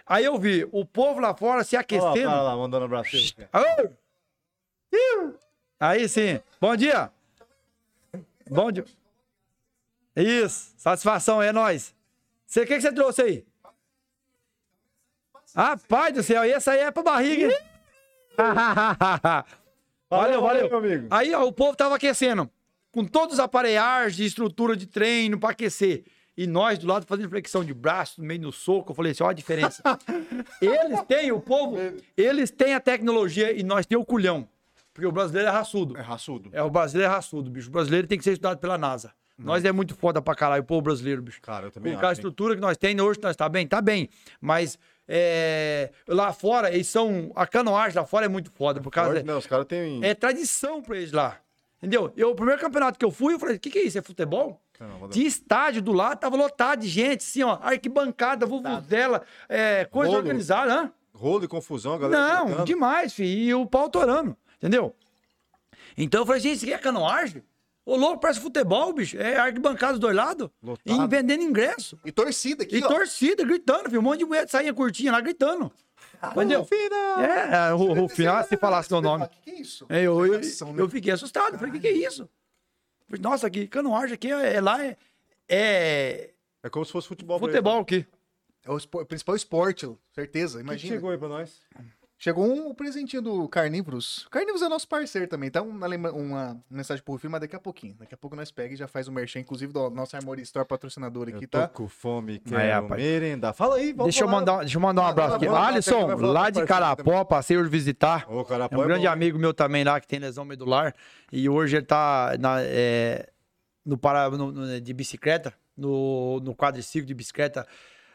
Aí 0.05 0.23
eu 0.23 0.37
vi 0.37 0.67
o 0.71 0.85
povo 0.85 1.19
lá 1.19 1.35
fora 1.35 1.63
se 1.63 1.75
aquecendo. 1.75 2.29
cara 2.29 2.41
lá, 2.41 2.55
mandando 2.55 2.85
abraço. 2.85 3.11
você. 3.11 3.47
Alô? 3.51 3.89
Iu. 4.91 5.35
Aí 5.79 6.07
sim. 6.07 6.39
Bom 6.61 6.75
dia. 6.75 7.11
Bom 8.49 8.71
dia. 8.71 8.85
Isso. 10.15 10.73
Satisfação, 10.77 11.41
é 11.41 11.51
nóis. 11.51 11.93
Você, 12.45 12.61
o 12.61 12.65
que, 12.65 12.75
que 12.75 12.81
você 12.81 12.91
trouxe 12.93 13.21
aí? 13.21 13.45
Rapaz 15.53 16.13
do 16.13 16.23
céu, 16.23 16.43
esse 16.45 16.69
aí 16.69 16.79
é 16.79 16.91
pra 16.91 17.03
barriga. 17.03 17.47
hein? 17.47 17.57
valeu, 20.09 20.41
valeu. 20.41 20.69
meu 20.69 20.77
amigo. 20.77 21.07
Aí, 21.09 21.33
ó, 21.33 21.43
o 21.43 21.51
povo 21.51 21.75
tava 21.75 21.95
aquecendo. 21.95 22.49
Com 22.97 23.05
todos 23.05 23.35
os 23.35 23.39
aparelhagens 23.39 24.15
de 24.15 24.25
estrutura 24.25 24.75
de 24.75 24.87
treino 24.87 25.39
pra 25.39 25.51
aquecer. 25.51 26.03
E 26.35 26.47
nós 26.47 26.79
do 26.79 26.87
lado 26.87 27.05
fazendo 27.05 27.29
flexão 27.29 27.63
de 27.63 27.71
braço, 27.71 28.19
no 28.19 28.25
meio 28.25 28.39
do 28.39 28.51
soco. 28.51 28.91
Eu 28.91 28.95
falei 28.95 29.11
assim: 29.11 29.21
ó 29.21 29.29
a 29.29 29.33
diferença. 29.33 29.83
eles 30.59 31.03
têm, 31.03 31.31
o 31.31 31.39
povo, 31.39 31.77
eles 32.17 32.49
têm 32.49 32.73
a 32.73 32.79
tecnologia 32.79 33.51
e 33.51 33.61
nós 33.61 33.85
temos 33.85 34.01
o 34.01 34.05
culhão. 34.07 34.49
Porque 34.95 35.05
o 35.05 35.11
brasileiro 35.11 35.47
é 35.47 35.51
raçudo. 35.51 35.95
É 35.95 36.01
raçudo. 36.01 36.49
É, 36.51 36.63
o 36.63 36.71
brasileiro 36.71 37.13
é 37.13 37.15
raçudo, 37.15 37.51
bicho. 37.51 37.67
O 37.67 37.71
brasileiro 37.71 38.07
tem 38.07 38.17
que 38.17 38.23
ser 38.23 38.31
estudado 38.31 38.57
pela 38.57 38.79
NASA. 38.79 39.13
Nós 39.37 39.63
é 39.63 39.71
muito 39.71 39.93
foda 39.93 40.19
pra 40.19 40.33
caralho, 40.33 40.63
o 40.63 40.65
povo 40.65 40.81
brasileiro, 40.81 41.21
bicho. 41.21 41.39
Cara, 41.39 41.67
eu 41.67 41.71
também 41.71 41.93
a 41.93 41.97
acho, 41.97 42.05
hein? 42.07 42.11
estrutura 42.13 42.55
que 42.55 42.61
nós 42.61 42.77
temos 42.77 43.03
hoje, 43.03 43.19
nós 43.21 43.35
tá 43.35 43.47
bem? 43.47 43.67
Tá 43.67 43.79
bem. 43.79 44.09
Mas 44.41 44.79
é, 45.07 45.91
lá 46.07 46.33
fora, 46.33 46.73
eles 46.73 46.87
são. 46.87 47.31
A 47.35 47.45
canoagem 47.45 47.95
lá 47.95 48.07
fora 48.07 48.25
é 48.25 48.29
muito 48.29 48.49
foda. 48.49 48.81
Por 48.81 48.89
causa. 48.89 49.11
Forte, 49.11 49.27
né? 49.27 49.35
Os 49.35 49.45
caras 49.45 49.67
têm. 49.67 50.03
É 50.03 50.15
tradição 50.15 50.81
pra 50.81 50.97
eles 50.97 51.11
lá. 51.11 51.39
Entendeu? 51.77 52.11
Eu, 52.17 52.31
o 52.31 52.35
primeiro 52.35 52.59
campeonato 52.59 52.97
que 52.97 53.05
eu 53.05 53.11
fui, 53.11 53.33
eu 53.35 53.39
falei: 53.39 53.57
o 53.57 53.59
que, 53.59 53.69
que 53.69 53.79
é 53.79 53.83
isso? 53.83 53.97
É 53.97 54.01
futebol? 54.01 54.59
Caramba, 54.73 55.07
Tinha 55.09 55.27
estádio 55.27 55.81
do 55.81 55.91
lado, 55.91 56.19
tava 56.19 56.35
lotado 56.35 56.79
de 56.81 56.87
gente, 56.87 57.21
assim, 57.21 57.43
ó, 57.43 57.57
arquibancada, 57.61 58.45
vuvuzela, 58.45 59.23
é, 59.47 59.85
coisa 59.85 60.11
Rolo. 60.11 60.21
organizada, 60.23 60.73
hã? 60.73 60.91
Rolo 61.13 61.45
e 61.45 61.47
confusão, 61.47 61.93
a 61.93 61.97
galera. 61.97 62.43
Não, 62.45 62.63
demais, 62.65 63.13
filho. 63.13 63.39
E 63.39 63.53
o 63.53 63.65
pau 63.65 63.89
torando, 63.89 64.35
entendeu? 64.57 64.95
Então 65.97 66.21
eu 66.21 66.25
falei, 66.25 66.41
gente, 66.41 66.57
isso 66.57 66.65
aqui 66.65 66.73
é 66.73 66.77
canoagem? 66.77 67.43
Ô, 67.85 67.95
louco, 67.95 68.19
parece 68.19 68.39
futebol, 68.39 68.91
bicho. 68.93 69.17
É 69.17 69.37
arquibancada 69.37 69.93
dos 69.93 70.01
dois 70.01 70.15
lados. 70.15 70.49
Lotado. 70.61 71.03
E 71.05 71.07
vendendo 71.07 71.41
ingresso. 71.41 71.97
E 72.05 72.11
torcida 72.11 72.63
aqui, 72.63 72.77
E 72.79 72.83
ó. 72.83 72.87
torcida, 72.87 73.43
gritando, 73.45 73.85
filho. 73.85 73.99
Um 74.01 74.03
monte 74.03 74.19
de 74.19 74.25
mulher 74.25 74.45
de 74.45 74.51
sainha 74.51 74.73
curtinha 74.73 75.11
lá, 75.11 75.21
gritando. 75.21 75.71
Entendeu? 76.31 76.67
É, 77.19 77.73
o 77.73 77.93
Rufino, 77.93 78.31
ah, 78.31 78.43
se 78.43 78.57
falasse 78.57 78.89
teu 78.89 79.01
nome. 79.01 79.25
O 79.25 79.29
que, 79.29 79.41
que 79.41 79.49
é 79.51 79.55
isso? 79.61 79.85
É, 79.89 80.01
Eu, 80.03 80.25
eu, 80.25 80.41
eu 80.77 80.89
fiquei 80.89 81.11
assustado. 81.11 81.57
Falei, 81.57 81.69
o 81.69 81.73
que, 81.73 81.79
que 81.79 81.87
é 81.87 81.91
isso? 81.91 82.27
Falei, 83.07 83.21
Nossa, 83.21 83.49
que 83.49 83.67
canoagem 83.67 84.15
aqui 84.15 84.31
é, 84.31 84.55
é 84.55 84.61
lá, 84.61 84.83
é, 84.83 84.97
é 85.47 86.33
É 86.63 86.69
como 86.69 86.85
se 86.85 86.91
fosse 86.91 87.07
futebol. 87.07 87.39
futebol 87.39 87.79
aqui. 87.79 88.05
É 88.65 88.71
o 88.71 88.77
espo- 88.77 89.05
principal 89.05 89.35
esporte, 89.35 89.89
certeza? 90.11 90.55
O 90.57 90.59
que 90.59 90.65
imagina. 90.65 90.95
chegou 90.95 91.09
aí 91.11 91.17
pra 91.17 91.29
nós? 91.29 91.61
Chegou 92.19 92.45
um 92.51 92.73
presentinho 92.73 93.21
do 93.21 93.47
Carnívoros. 93.47 94.27
Carnívoros 94.31 94.63
é 94.63 94.67
nosso 94.69 94.87
parceiro 94.87 95.27
também. 95.27 95.49
Então, 95.49 95.67
uma, 95.69 95.87
uma 96.11 96.57
mensagem 96.67 97.03
pro 97.03 97.13
Rufino, 97.13 97.29
mas 97.31 97.41
daqui 97.41 97.55
a 97.55 97.59
pouquinho. 97.59 97.93
Daqui 97.99 98.15
a 98.15 98.17
pouco 98.17 98.35
nós 98.35 98.49
pega 98.49 98.73
e 98.73 98.77
já 98.77 98.87
faz 98.87 99.07
o 99.07 99.11
merchan, 99.11 99.39
inclusive 99.39 99.71
do 99.71 99.87
nosso 99.91 100.15
Armory 100.15 100.41
Store 100.41 100.67
patrocinador 100.67 101.27
aqui, 101.29 101.45
Eu 101.45 101.47
tô 101.47 101.59
tá? 101.59 101.67
com 101.67 101.87
fome, 101.87 102.39
quero 102.39 102.89
merendar. 102.89 103.53
Fala 103.53 103.75
aí, 103.75 103.93
vamos 103.93 104.05
Deixa 104.15 104.23
eu, 104.25 104.27
mandar, 104.27 104.61
deixa 104.61 104.77
eu 104.77 104.81
mandar 104.81 105.03
um 105.03 105.05
abraço 105.05 105.35
aqui. 105.35 105.47
vai, 105.47 105.73
Alisson, 105.73 106.07
lá 106.15 106.49
de 106.49 106.65
Carapó, 106.65 107.23
passei 107.23 107.55
hoje 107.55 107.69
visitar. 107.69 108.25
Ô, 108.31 108.43
Carapó 108.43 108.75
É 108.75 108.79
um 108.79 108.81
é 108.83 108.87
grande 108.87 109.05
bom. 109.05 109.11
amigo 109.13 109.37
meu 109.37 109.53
também 109.53 109.83
lá, 109.83 109.99
que 110.01 110.07
tem 110.07 110.17
lesão 110.17 110.43
medular. 110.43 110.95
E 111.31 111.47
hoje 111.47 111.77
ele 111.77 111.85
tá 111.85 112.35
na, 112.39 112.57
é, 112.61 113.29
no, 113.85 113.95
para, 113.95 114.27
no- 114.31 114.51
no- 114.51 114.81
de 114.81 114.91
bicicleta, 114.93 115.53
no, 115.77 116.39
no 116.39 116.55
quadriciclo 116.55 117.05
de 117.05 117.13
bicicleta. 117.13 117.67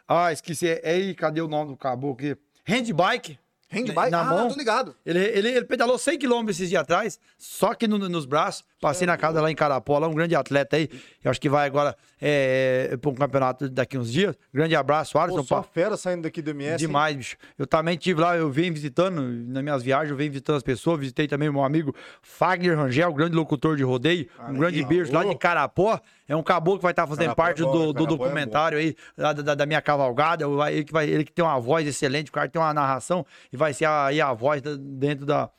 Ah, 0.09 0.33
esqueci. 0.33 0.67
Ei, 0.83 1.15
cadê 1.15 1.41
o 1.41 1.47
nome 1.47 1.71
do 1.71 1.77
caboclo 1.77 2.15
aqui? 2.33 2.41
Handbike. 2.67 3.39
Handbike? 3.73 4.11
Na 4.11 4.21
ah, 4.21 4.25
mão. 4.25 4.49
tô 4.49 4.57
ligado. 4.57 4.95
Ele, 5.05 5.19
ele, 5.19 5.49
ele 5.49 5.65
pedalou 5.65 5.97
100 5.99 6.19
km 6.19 6.49
esses 6.49 6.69
dias 6.69 6.83
atrás, 6.83 7.19
só 7.39 7.75
que 7.75 7.89
no- 7.89 7.99
nos 8.09 8.27
braços. 8.27 8.65
Passei 8.81 9.07
na 9.07 9.17
casa 9.17 9.41
lá 9.41 9.49
em 9.49 9.55
Carapó, 9.55 9.97
lá 9.99 10.09
um 10.09 10.15
grande 10.15 10.35
atleta 10.35 10.77
aí. 10.77 10.91
Eu 11.23 11.31
acho 11.31 11.41
que 11.41 11.49
vai 11.49 11.67
agora 11.69 11.97
é, 12.21 12.97
para 13.01 13.11
um 13.11 13.15
campeonato 13.15 13.69
daqui 13.69 13.97
uns 13.97 14.11
dias. 14.13 14.35
Grande 14.53 14.75
abraço, 14.75 15.17
Alisson. 15.19 15.39
Pô, 15.39 15.45
só 15.45 15.63
pa- 15.63 15.69
fera 15.73 15.97
saindo 15.97 16.23
daqui 16.23 16.43
do 16.43 16.51
MS. 16.51 16.73
hein? 16.73 16.77
Demais, 16.79 17.17
bicho. 17.17 17.37
Eu 17.57 17.65
também 17.65 17.97
tive 17.97 18.21
lá, 18.21 18.37
eu 18.37 18.51
venho 18.51 18.75
visitando, 18.75 19.23
nas 19.23 19.63
minhas 19.63 19.83
viagens, 19.85 20.11
eu 20.11 20.17
venho 20.17 20.33
visitando 20.33 20.57
as 20.57 20.65
pessoas. 20.65 20.99
Visitei 20.99 21.29
também 21.29 21.49
meu 21.49 21.63
amigo 21.63 21.95
Fagner 22.23 22.77
Rangel, 22.77 23.13
grande 23.15 23.37
locutor 23.37 23.77
de 23.77 23.85
rodeio. 23.85 24.27
um 24.49 24.55
grande 24.55 24.85
beijo 24.85 25.13
lá 25.13 25.25
de 25.25 25.37
Carapó. 25.37 26.01
É 26.33 26.37
um 26.37 26.43
caboclo 26.43 26.79
que 26.79 26.83
vai 26.83 26.93
estar 26.93 27.07
fazendo 27.07 27.25
Carapó 27.27 27.43
é 27.43 27.47
parte 27.47 27.59
do, 27.63 27.93
do 27.93 28.05
é 28.05 28.07
documentário 28.07 28.79
aí, 28.79 28.97
lá 29.19 29.33
da, 29.35 29.55
da 29.55 29.67
minha 29.67 29.83
cavalgada. 29.83 30.45
Ele 30.71 30.83
que, 30.85 30.93
vai, 30.93 31.07
ele 31.09 31.25
que 31.25 31.33
tem 31.33 31.45
uma 31.45 31.61
voz 31.61 31.87
excelente, 31.87 32.31
o 32.31 32.33
cara 32.33 32.49
tem 32.49 32.61
uma 32.61 32.73
narração 32.73 33.27
e 33.53 33.57
vai 33.57 33.75
ser 33.75 33.85
aí 33.87 34.21
a 34.21 34.33
voz 34.33 34.63
da- 34.63 34.77
dentro 34.79 35.27
da, 35.27 35.51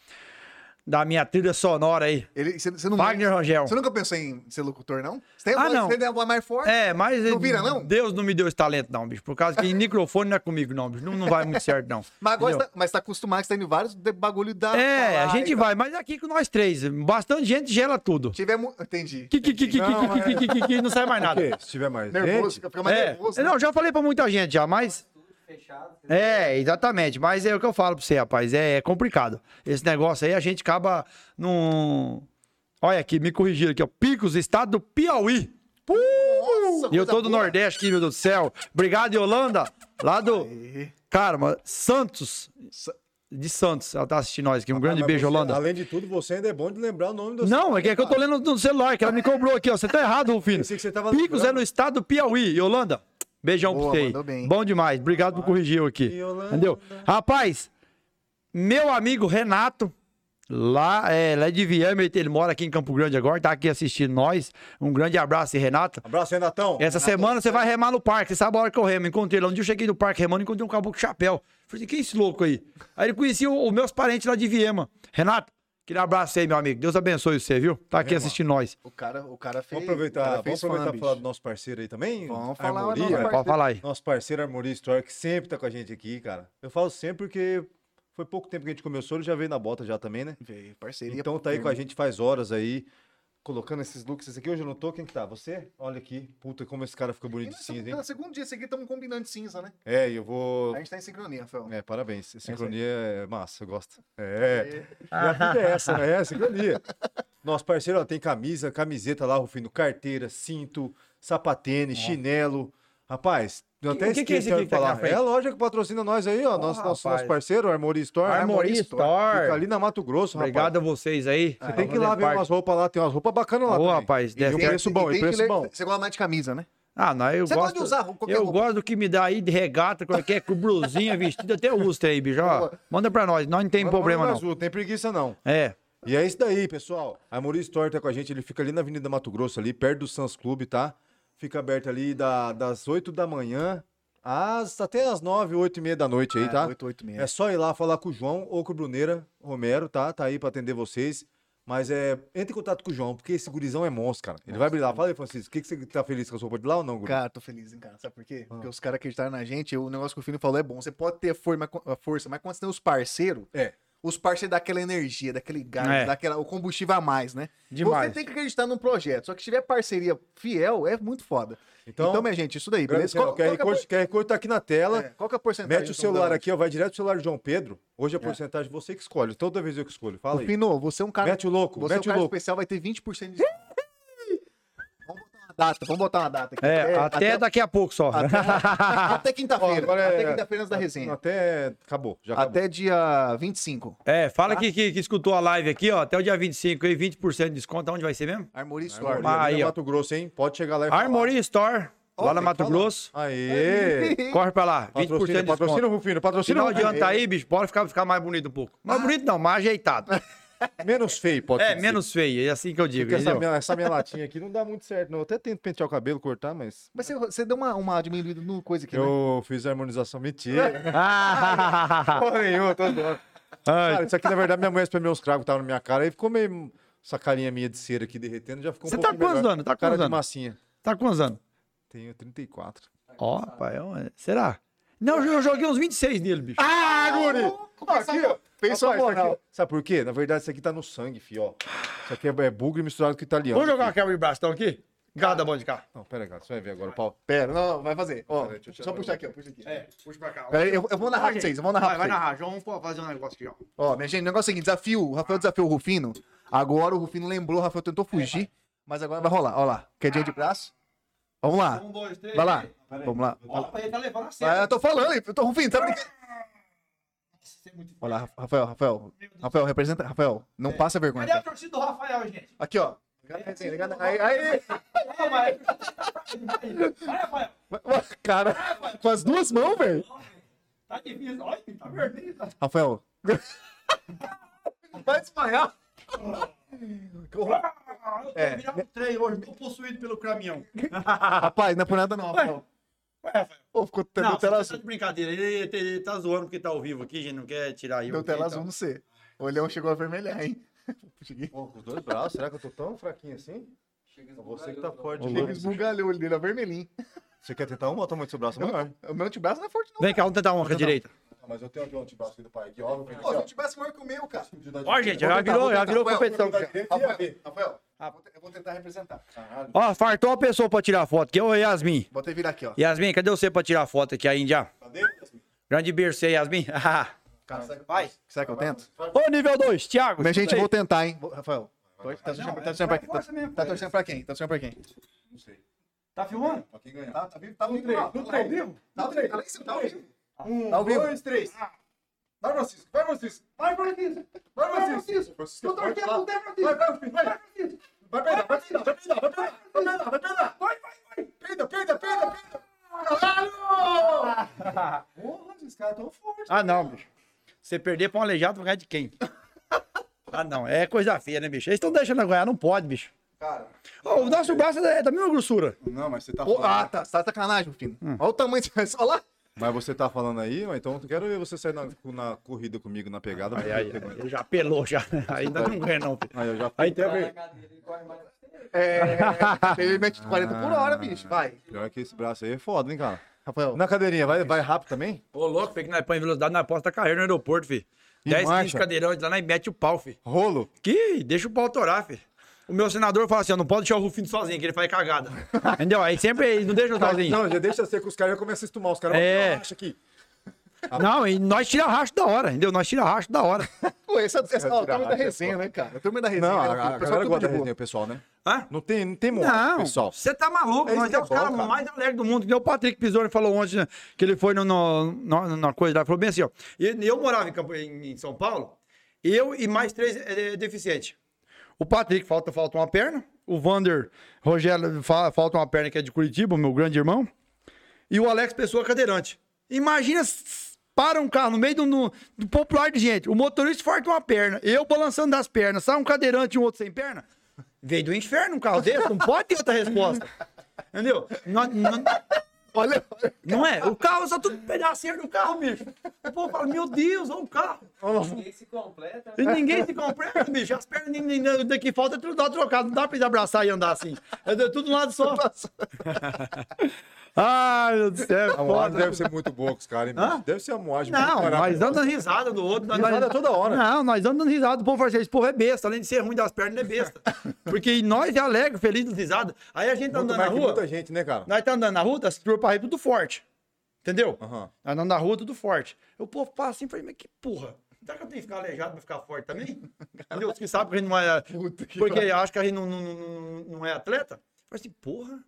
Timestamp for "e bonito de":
97.27-97.63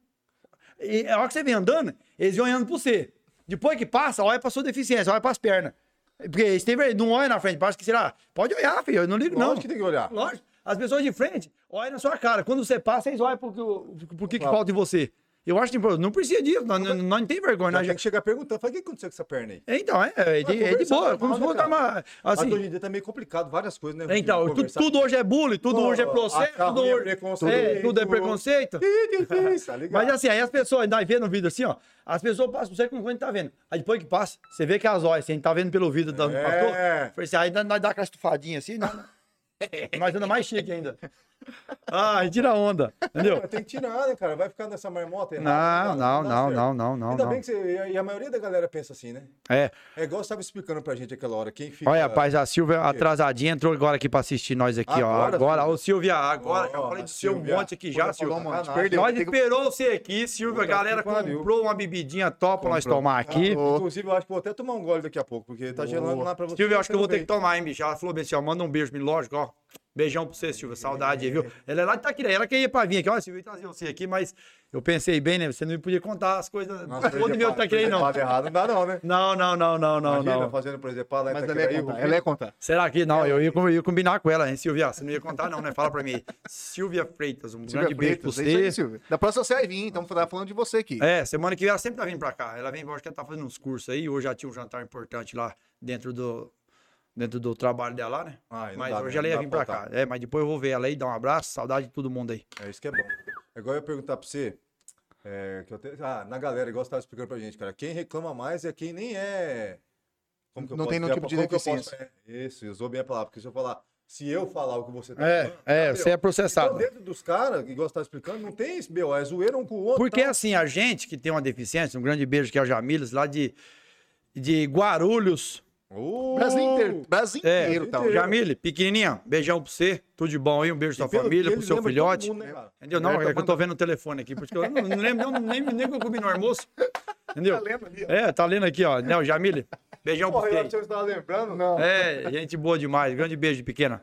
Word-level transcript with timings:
E 0.80 1.07
a 1.07 1.18
hora 1.18 1.27
que 1.27 1.34
você 1.34 1.43
vem 1.43 1.53
andando, 1.53 1.93
eles 2.19 2.35
vão 2.35 2.45
olhando 2.45 2.65
pra 2.65 2.77
você. 2.77 3.11
Depois 3.47 3.77
que 3.77 3.85
passa, 3.85 4.23
olha 4.23 4.39
pra 4.39 4.49
sua 4.49 4.64
deficiência, 4.64 5.11
olha 5.11 5.22
pras 5.22 5.38
pernas. 5.38 5.73
Porque 6.18 6.41
eles 6.41 6.64
têm, 6.64 6.76
não 6.95 7.11
olha 7.11 7.27
na 7.30 7.39
frente, 7.39 7.57
parece 7.57 7.77
que 7.77 7.84
será. 7.85 8.14
Pode 8.34 8.53
olhar, 8.53 8.84
filho, 8.84 8.99
eu 8.99 9.07
não 9.07 9.18
ligo, 9.18 9.38
não. 9.38 9.47
Lógico 9.49 9.61
que 9.64 9.68
tem 9.68 9.77
que 9.77 9.84
olhar. 9.84 10.11
Lógico. 10.11 10.43
As 10.64 10.77
pessoas 10.77 11.03
de 11.03 11.11
frente 11.11 11.52
olham 11.69 11.91
na 11.91 11.99
sua 11.99 12.18
cara. 12.18 12.43
Quando 12.43 12.64
você 12.65 12.80
passa, 12.80 13.10
eles 13.10 13.19
olham 13.22 13.38
pro, 13.38 13.52
que- 13.52 14.06
pro 14.15 14.27
que, 14.27 14.39
que 14.39 14.45
falta 14.45 14.72
em 14.72 14.73
você. 14.73 15.11
Eu 15.45 15.59
acho 15.59 15.72
que 15.72 15.77
não 15.77 16.11
precisa 16.11 16.41
disso, 16.41 16.65
nós, 16.65 16.80
não 16.80 17.26
tem 17.26 17.39
vergonha. 17.39 17.72
Já 17.73 17.77
Nós, 17.77 17.88
tem 17.88 17.95
que 17.95 18.01
chegar 18.01 18.22
perguntando, 18.22 18.59
fala, 18.59 18.72
o 18.72 18.73
que 18.73 18.80
aconteceu 18.80 19.09
com 19.09 19.13
essa 19.13 19.23
perna 19.23 19.53
aí? 19.53 19.63
então, 19.80 20.03
é, 20.03 20.11
é, 20.15 20.43
de, 20.43 20.63
é 20.63 20.76
de 20.76 20.85
boa, 20.85 21.17
como 21.19 21.35
se 21.35 21.39
né, 21.39 21.45
fosse 21.45 21.57
cara? 21.59 21.67
uma. 21.67 22.03
Mas 22.23 22.39
Assim, 22.39 22.51
hoje 22.51 22.65
em 22.65 22.69
dia 22.72 22.80
tá 22.80 22.89
meio 22.89 23.03
complicado, 23.03 23.51
várias 23.51 23.77
coisas, 23.77 24.07
né? 24.07 24.17
então, 24.17 24.39
tudo, 24.47 24.55
Conversar. 24.55 24.80
tudo 24.80 24.99
hoje 24.99 25.15
é 25.15 25.23
bullying, 25.23 25.59
tudo 25.59 25.76
Pô, 25.81 25.88
hoje 25.88 26.01
é 26.01 26.05
processo, 26.07 26.53
tudo 26.57 26.84
é 26.84 26.95
hoje 26.95 27.03
preconceito. 27.03 27.53
é, 27.53 27.80
tudo 27.81 28.01
é 28.01 28.05
preconceito. 28.07 28.80
Tá? 28.80 29.77
Mas 29.91 30.09
assim, 30.09 30.27
aí 30.30 30.41
as 30.41 30.49
pessoas, 30.49 30.89
nós 30.89 31.05
vendo 31.07 31.22
no 31.22 31.30
vídeo 31.30 31.47
assim, 31.47 31.63
ó, 31.63 31.76
as 32.03 32.23
pessoas 32.23 32.49
passam 32.49 32.69
por 32.69 32.76
você 32.76 32.88
como 32.89 33.07
a 33.07 33.11
gente 33.11 33.19
tá 33.19 33.30
vendo. 33.30 33.51
Aí 33.69 33.77
depois 33.77 33.99
que 33.99 34.05
passa, 34.09 34.39
você 34.49 34.65
vê 34.65 34.80
que 34.80 34.88
as 34.88 35.03
olhas, 35.03 35.26
assim, 35.26 35.34
a 35.34 35.35
gente 35.35 35.43
tá 35.43 35.53
vendo 35.53 35.69
pelo 35.69 35.91
vídeo 35.91 36.11
do 36.11 36.23
É. 36.23 36.43
pastor. 36.43 36.72
Falei 37.13 37.23
assim, 37.23 37.35
aí 37.35 37.51
nós 37.63 37.80
dá 37.81 37.89
aquela 37.91 38.03
estufadinha 38.03 38.57
assim, 38.57 38.77
nós, 38.80 38.91
nós 39.99 40.15
anda 40.15 40.26
mais 40.26 40.45
chique 40.47 40.72
ainda. 40.72 40.97
Ah, 41.87 42.27
tira 42.27 42.53
onda, 42.55 42.91
entendeu? 43.03 43.47
Tem 43.47 43.59
que 43.59 43.67
tirar, 43.77 44.07
né, 44.07 44.15
cara? 44.15 44.35
Vai 44.35 44.49
ficar 44.49 44.67
nessa 44.67 44.89
marmota 44.89 45.35
errada, 45.35 45.89
Não, 45.89 45.97
dá- 45.97 46.23
não, 46.23 46.23
não, 46.23 46.49
não, 46.51 46.73
não, 46.73 46.97
não, 46.97 47.09
Ainda 47.11 47.25
bem 47.27 47.39
que 47.39 47.45
você. 47.45 47.87
e 47.91 47.97
a- 47.97 48.01
maioria 48.03 48.31
da 48.31 48.39
galera 48.39 48.67
pensa 48.67 48.93
assim, 48.93 49.13
né? 49.13 49.23
É. 49.47 49.69
É 49.95 50.03
igual 50.03 50.21
você 50.23 50.25
estava 50.25 50.41
explicando 50.41 50.81
pra 50.81 50.95
gente 50.95 51.13
aquela 51.13 51.35
hora. 51.35 51.51
Quem 51.51 51.69
fica. 51.69 51.89
Olha, 51.89 52.01
rapaz, 52.03 52.33
a 52.33 52.43
Silvia 52.45 52.81
atrasadinha 52.81 53.51
entrou 53.53 53.71
agora 53.71 53.97
aqui 53.97 54.09
pra 54.09 54.21
assistir 54.21 54.55
nós 54.55 54.79
aqui, 54.79 55.01
ó. 55.03 55.25
Agora, 55.25 55.65
ô 55.65 55.77
Silvia, 55.77 56.15
agora, 56.15 56.69
eu 56.73 56.81
falei 56.89 57.03
de 57.03 57.11
seu 57.11 57.35
um 57.35 57.43
monte 57.43 57.75
aqui 57.75 57.91
já, 57.91 58.11
Silvia. 58.11 58.39
Nós 58.95 59.17
esperou 59.17 59.63
você 59.65 59.83
aqui, 59.89 60.27
Silvia. 60.27 60.63
A 60.63 60.65
galera 60.65 61.03
comprou 61.03 61.61
uma 61.61 61.75
bebidinha 61.75 62.31
top 62.31 62.61
pra 62.61 62.71
nós 62.71 62.83
tomar 62.83 63.19
aqui. 63.19 63.51
Ah, 63.51 63.75
Inclusive, 63.75 64.07
eu 64.07 64.13
acho 64.13 64.25
que 64.25 64.29
vou 64.31 64.39
até 64.39 64.53
tomar 64.53 64.73
um 64.73 64.83
gole 64.83 65.03
daqui 65.03 65.19
a 65.19 65.23
pouco, 65.23 65.45
porque 65.47 65.71
tá 65.73 65.85
gelando 65.85 66.23
lá 66.23 66.33
pra 66.33 66.47
você. 66.47 66.55
Silvia, 66.55 66.75
eu 66.75 66.79
acho 66.79 66.89
que 66.89 66.95
eu 66.95 66.99
vou 66.99 67.07
ter 67.07 67.19
que 67.19 67.25
tomar, 67.25 67.57
hein, 67.57 67.63
bicho? 67.63 67.83
Ela 67.83 67.95
falou 67.95 68.13
bem 68.13 68.23
assim, 68.23 68.33
ó, 68.35 68.41
manda 68.41 68.63
um 68.63 68.69
beijo 68.69 68.91
mim, 68.91 68.99
lógico, 68.99 69.35
ó. 69.37 69.49
Beijão 69.95 70.26
pra 70.26 70.35
você, 70.35 70.51
Silvia, 70.51 70.76
saudade 70.76 71.26
aí, 71.26 71.31
viu? 71.31 71.45
Ela 71.65 71.81
é 71.81 71.85
lá 71.85 71.93
de 71.95 71.99
Itaquira, 71.99 72.30
ela 72.30 72.45
que 72.45 72.57
ia 72.57 72.67
pra 72.67 72.84
vir 72.85 72.97
aqui, 72.97 73.09
ó, 73.09 73.19
Silvia, 73.22 73.38
eu 73.38 73.39
ia 73.39 73.43
trazer 73.43 73.65
você 73.65 73.88
aqui, 73.88 74.05
mas 74.05 74.35
eu 74.73 74.81
pensei 74.81 75.22
bem, 75.22 75.38
né? 75.38 75.47
Você 75.49 75.63
não 75.65 75.80
podia 75.80 76.01
contar 76.01 76.38
as 76.38 76.49
coisas 76.49 76.85
Nossa, 76.85 77.09
todo 77.11 77.38
meu 77.38 77.51
Itaquira 77.51 77.80
aí, 77.80 77.88
não. 77.88 78.01
presepado 78.01 78.19
errado 78.19 78.43
não 78.45 78.51
dá, 78.51 78.67
não, 78.67 78.85
né? 78.85 78.99
Não, 79.01 79.35
não, 79.35 79.55
não, 79.55 79.77
não, 79.77 80.01
não, 80.01 80.13
Imagina, 80.15 80.39
não. 80.39 80.51
fazendo 80.51 80.80
presepado 80.80 81.23
lá 81.23 81.31
em 81.31 81.34
Mas 81.35 81.43
ela 81.49 81.61
ia 81.61 81.67
contar. 81.67 81.81
Rufino. 81.81 81.99
Ela 82.05 82.15
ia 82.15 82.22
contar. 82.22 82.55
Será 82.59 82.89
que 82.89 83.05
não? 83.05 83.26
Eu 83.26 83.41
ia, 83.41 83.51
eu 83.55 83.69
ia 83.69 83.81
combinar 83.81 84.19
com 84.19 84.30
ela, 84.30 84.49
hein, 84.49 84.57
Silvia? 84.57 84.91
Você 84.91 85.05
não 85.05 85.11
ia 85.13 85.22
contar, 85.22 85.49
não, 85.49 85.61
né? 85.61 85.72
Fala 85.73 85.89
pra 85.89 86.03
mim. 86.03 86.22
Silvia 86.45 87.05
Freitas, 87.05 87.53
um 87.55 87.59
Silvia 87.59 87.80
grande 87.88 87.95
beijo 87.95 88.19
pra 88.19 88.27
é 88.27 88.31
isso 88.31 88.41
aí, 88.41 88.53
você. 88.65 88.72
Silvia. 88.73 89.01
Da 89.09 89.17
próxima 89.17 89.45
você 89.45 89.53
vai 89.53 89.65
vir, 89.65 89.88
então 89.88 90.03
tá 90.03 90.27
falando 90.27 90.47
de 90.47 90.53
você 90.53 90.77
aqui. 90.77 90.99
É, 91.01 91.23
semana 91.23 91.55
que 91.55 91.61
vem 91.61 91.69
ela 91.69 91.77
sempre 91.77 91.97
tá 91.99 92.05
vindo 92.05 92.19
pra 92.19 92.34
cá. 92.34 92.57
Ela 92.57 92.69
vem, 92.69 92.81
eu 92.81 92.91
acho 92.91 93.01
que 93.01 93.07
ela 93.07 93.15
tá 93.15 93.23
fazendo 93.23 93.45
uns 93.45 93.57
cursos 93.57 93.88
aí. 93.88 94.09
Hoje 94.09 94.26
já 94.26 94.35
tinha 94.35 94.49
um 94.49 94.53
jantar 94.53 94.84
importante 94.84 95.38
lá 95.38 95.55
dentro 95.81 96.11
do, 96.11 96.51
dentro 97.15 97.39
do 97.39 97.55
trabalho 97.55 97.95
dela 97.95 98.17
lá, 98.17 98.23
né? 98.25 98.37
Ah, 98.49 98.71
não 98.71 98.77
mas 98.77 98.93
dá, 98.93 99.01
hoje 99.01 99.17
ela 99.17 99.27
ia 99.27 99.39
vir 99.39 99.49
pra 99.49 99.65
cá. 99.65 99.73
faltar. 99.81 99.93
É, 99.93 100.05
mas 100.05 100.19
depois 100.19 100.41
eu 100.43 100.47
vou 100.47 100.59
ver 100.59 100.69
ela 100.69 100.87
aí, 100.87 100.95
dar 100.95 101.05
um 101.07 101.11
abraço, 101.11 101.51
saudade 101.51 101.87
de 101.87 101.93
todo 101.93 102.09
mundo 102.09 102.31
aí. 102.33 102.45
É 102.61 102.69
isso 102.69 102.81
que 102.81 102.87
é 102.87 102.91
bom. 102.91 102.97
Agora 103.55 103.77
eu 103.77 103.81
ia 103.81 103.85
perguntar 103.85 104.17
pra 104.17 104.27
você. 104.27 104.57
é, 105.23 105.63
que 105.65 105.73
eu 105.73 105.79
te- 105.79 105.93
Ah, 106.01 106.23
na 106.27 106.37
galera, 106.37 106.69
igual 106.69 106.83
você 106.85 106.91
tava 106.91 106.99
explicando 106.99 107.27
pra 107.29 107.39
gente, 107.39 107.57
cara. 107.57 107.73
Quem 107.73 107.93
reclama 107.93 108.33
mais 108.33 108.63
é 108.65 108.71
quem 108.71 108.93
nem 108.93 109.15
é. 109.15 109.79
Como 110.53 110.67
que 110.67 110.73
eu 110.73 110.77
Não 110.77 110.85
posso 110.85 110.91
tem 110.91 110.99
nenhum 110.99 111.09
dizer? 111.09 111.21
tipo 111.21 111.27
de 111.27 111.35
eu 111.35 111.49
posso- 111.49 111.69
deficiência. 111.71 112.11
é, 112.27 112.45
Isso, 112.45 112.69
usou 112.69 112.87
bem 112.89 113.01
a 113.01 113.03
palavra. 113.03 113.27
Porque 113.27 113.41
se 113.41 113.47
eu 113.47 113.51
falar, 113.51 113.81
se 114.05 114.29
eu 114.29 114.45
falar 114.45 114.77
o 114.77 114.83
que 114.85 114.91
você 114.91 115.15
tá 115.15 115.27
É, 115.27 115.43
falando, 115.45 115.59
é, 115.65 115.89
tá, 115.89 115.95
você 115.95 116.09
é 116.09 116.11
meu. 116.11 116.19
processado. 116.19 116.67
Então, 116.67 116.77
dentro 116.77 117.01
dos 117.01 117.21
caras, 117.23 117.67
igual 117.67 117.89
você 117.89 117.93
tá 117.95 118.01
explicando, 118.01 118.37
não 118.39 118.51
tem 118.51 118.77
esse 118.77 118.91
BO, 118.93 119.15
é 119.15 119.23
zoeira 119.25 119.57
um 119.57 119.65
com 119.65 119.75
o 119.75 119.83
outro. 119.83 119.97
Porque 119.97 120.21
tá? 120.23 120.29
assim, 120.29 120.53
a 120.53 120.65
gente 120.67 121.07
que 121.07 121.17
tem 121.17 121.31
uma 121.31 121.41
deficiência, 121.41 121.99
um 121.99 122.03
grande 122.03 122.23
beijo 122.25 122.51
que 122.51 122.59
é 122.59 122.61
o 122.61 122.65
Jamiles, 122.65 123.11
lá 123.11 123.25
de, 123.25 123.55
de 124.35 124.65
Guarulhos. 124.65 125.63
Uh, 125.97 126.35
Brasil 126.35 126.59
inteiro. 126.59 127.01
Brasil 127.07 127.41
É, 127.43 127.65
inteiro, 127.65 127.88
tá? 127.88 128.11
Jamile, 128.11 128.55
pequenininha, 128.55 129.22
beijão 129.26 129.61
pra 129.61 129.72
você, 129.72 130.01
tudo 130.15 130.30
de 130.30 130.38
bom 130.38 130.61
aí, 130.61 130.72
um 130.72 130.77
beijo 130.77 130.97
pra 130.97 131.07
sua 131.07 131.22
família, 131.23 131.51
pro 131.51 131.61
seu 131.61 131.77
de 131.77 131.84
filhote. 131.84 132.30
mundo, 132.30 132.43
né? 132.43 132.53
Entendeu? 132.81 132.99
Não, 132.99 133.22
é 133.22 133.34
que 133.34 133.39
eu 133.39 133.45
tô 133.45 133.55
vendo 133.55 133.72
o 133.72 133.76
telefone 133.76 134.22
aqui, 134.22 134.35
porque 134.35 134.57
eu 134.57 134.69
não, 134.69 134.81
não 134.81 134.97
lembro 134.97 135.31
não, 135.31 135.39
nem, 135.39 135.61
nem 135.61 135.88
que 135.88 135.95
eu 135.95 135.99
comi 135.99 136.19
no 136.19 136.27
almoço. 136.27 136.67
Entendeu? 137.31 137.61
É, 138.07 138.31
tá 138.31 138.45
lendo 138.45 138.65
aqui, 138.65 138.84
ó. 138.84 139.01
Não, 139.01 139.23
Jamile, 139.23 139.65
beijão 140.03 140.31
pra 140.31 140.41
você. 140.41 140.76
eu 140.77 140.88
tava 140.88 141.01
lembrando, 141.01 141.55
não. 141.55 141.80
É, 141.80 142.31
gente 142.31 142.55
boa 142.55 142.77
demais. 142.77 143.13
Grande 143.15 143.35
beijo, 143.35 143.63
pequena. 143.63 144.01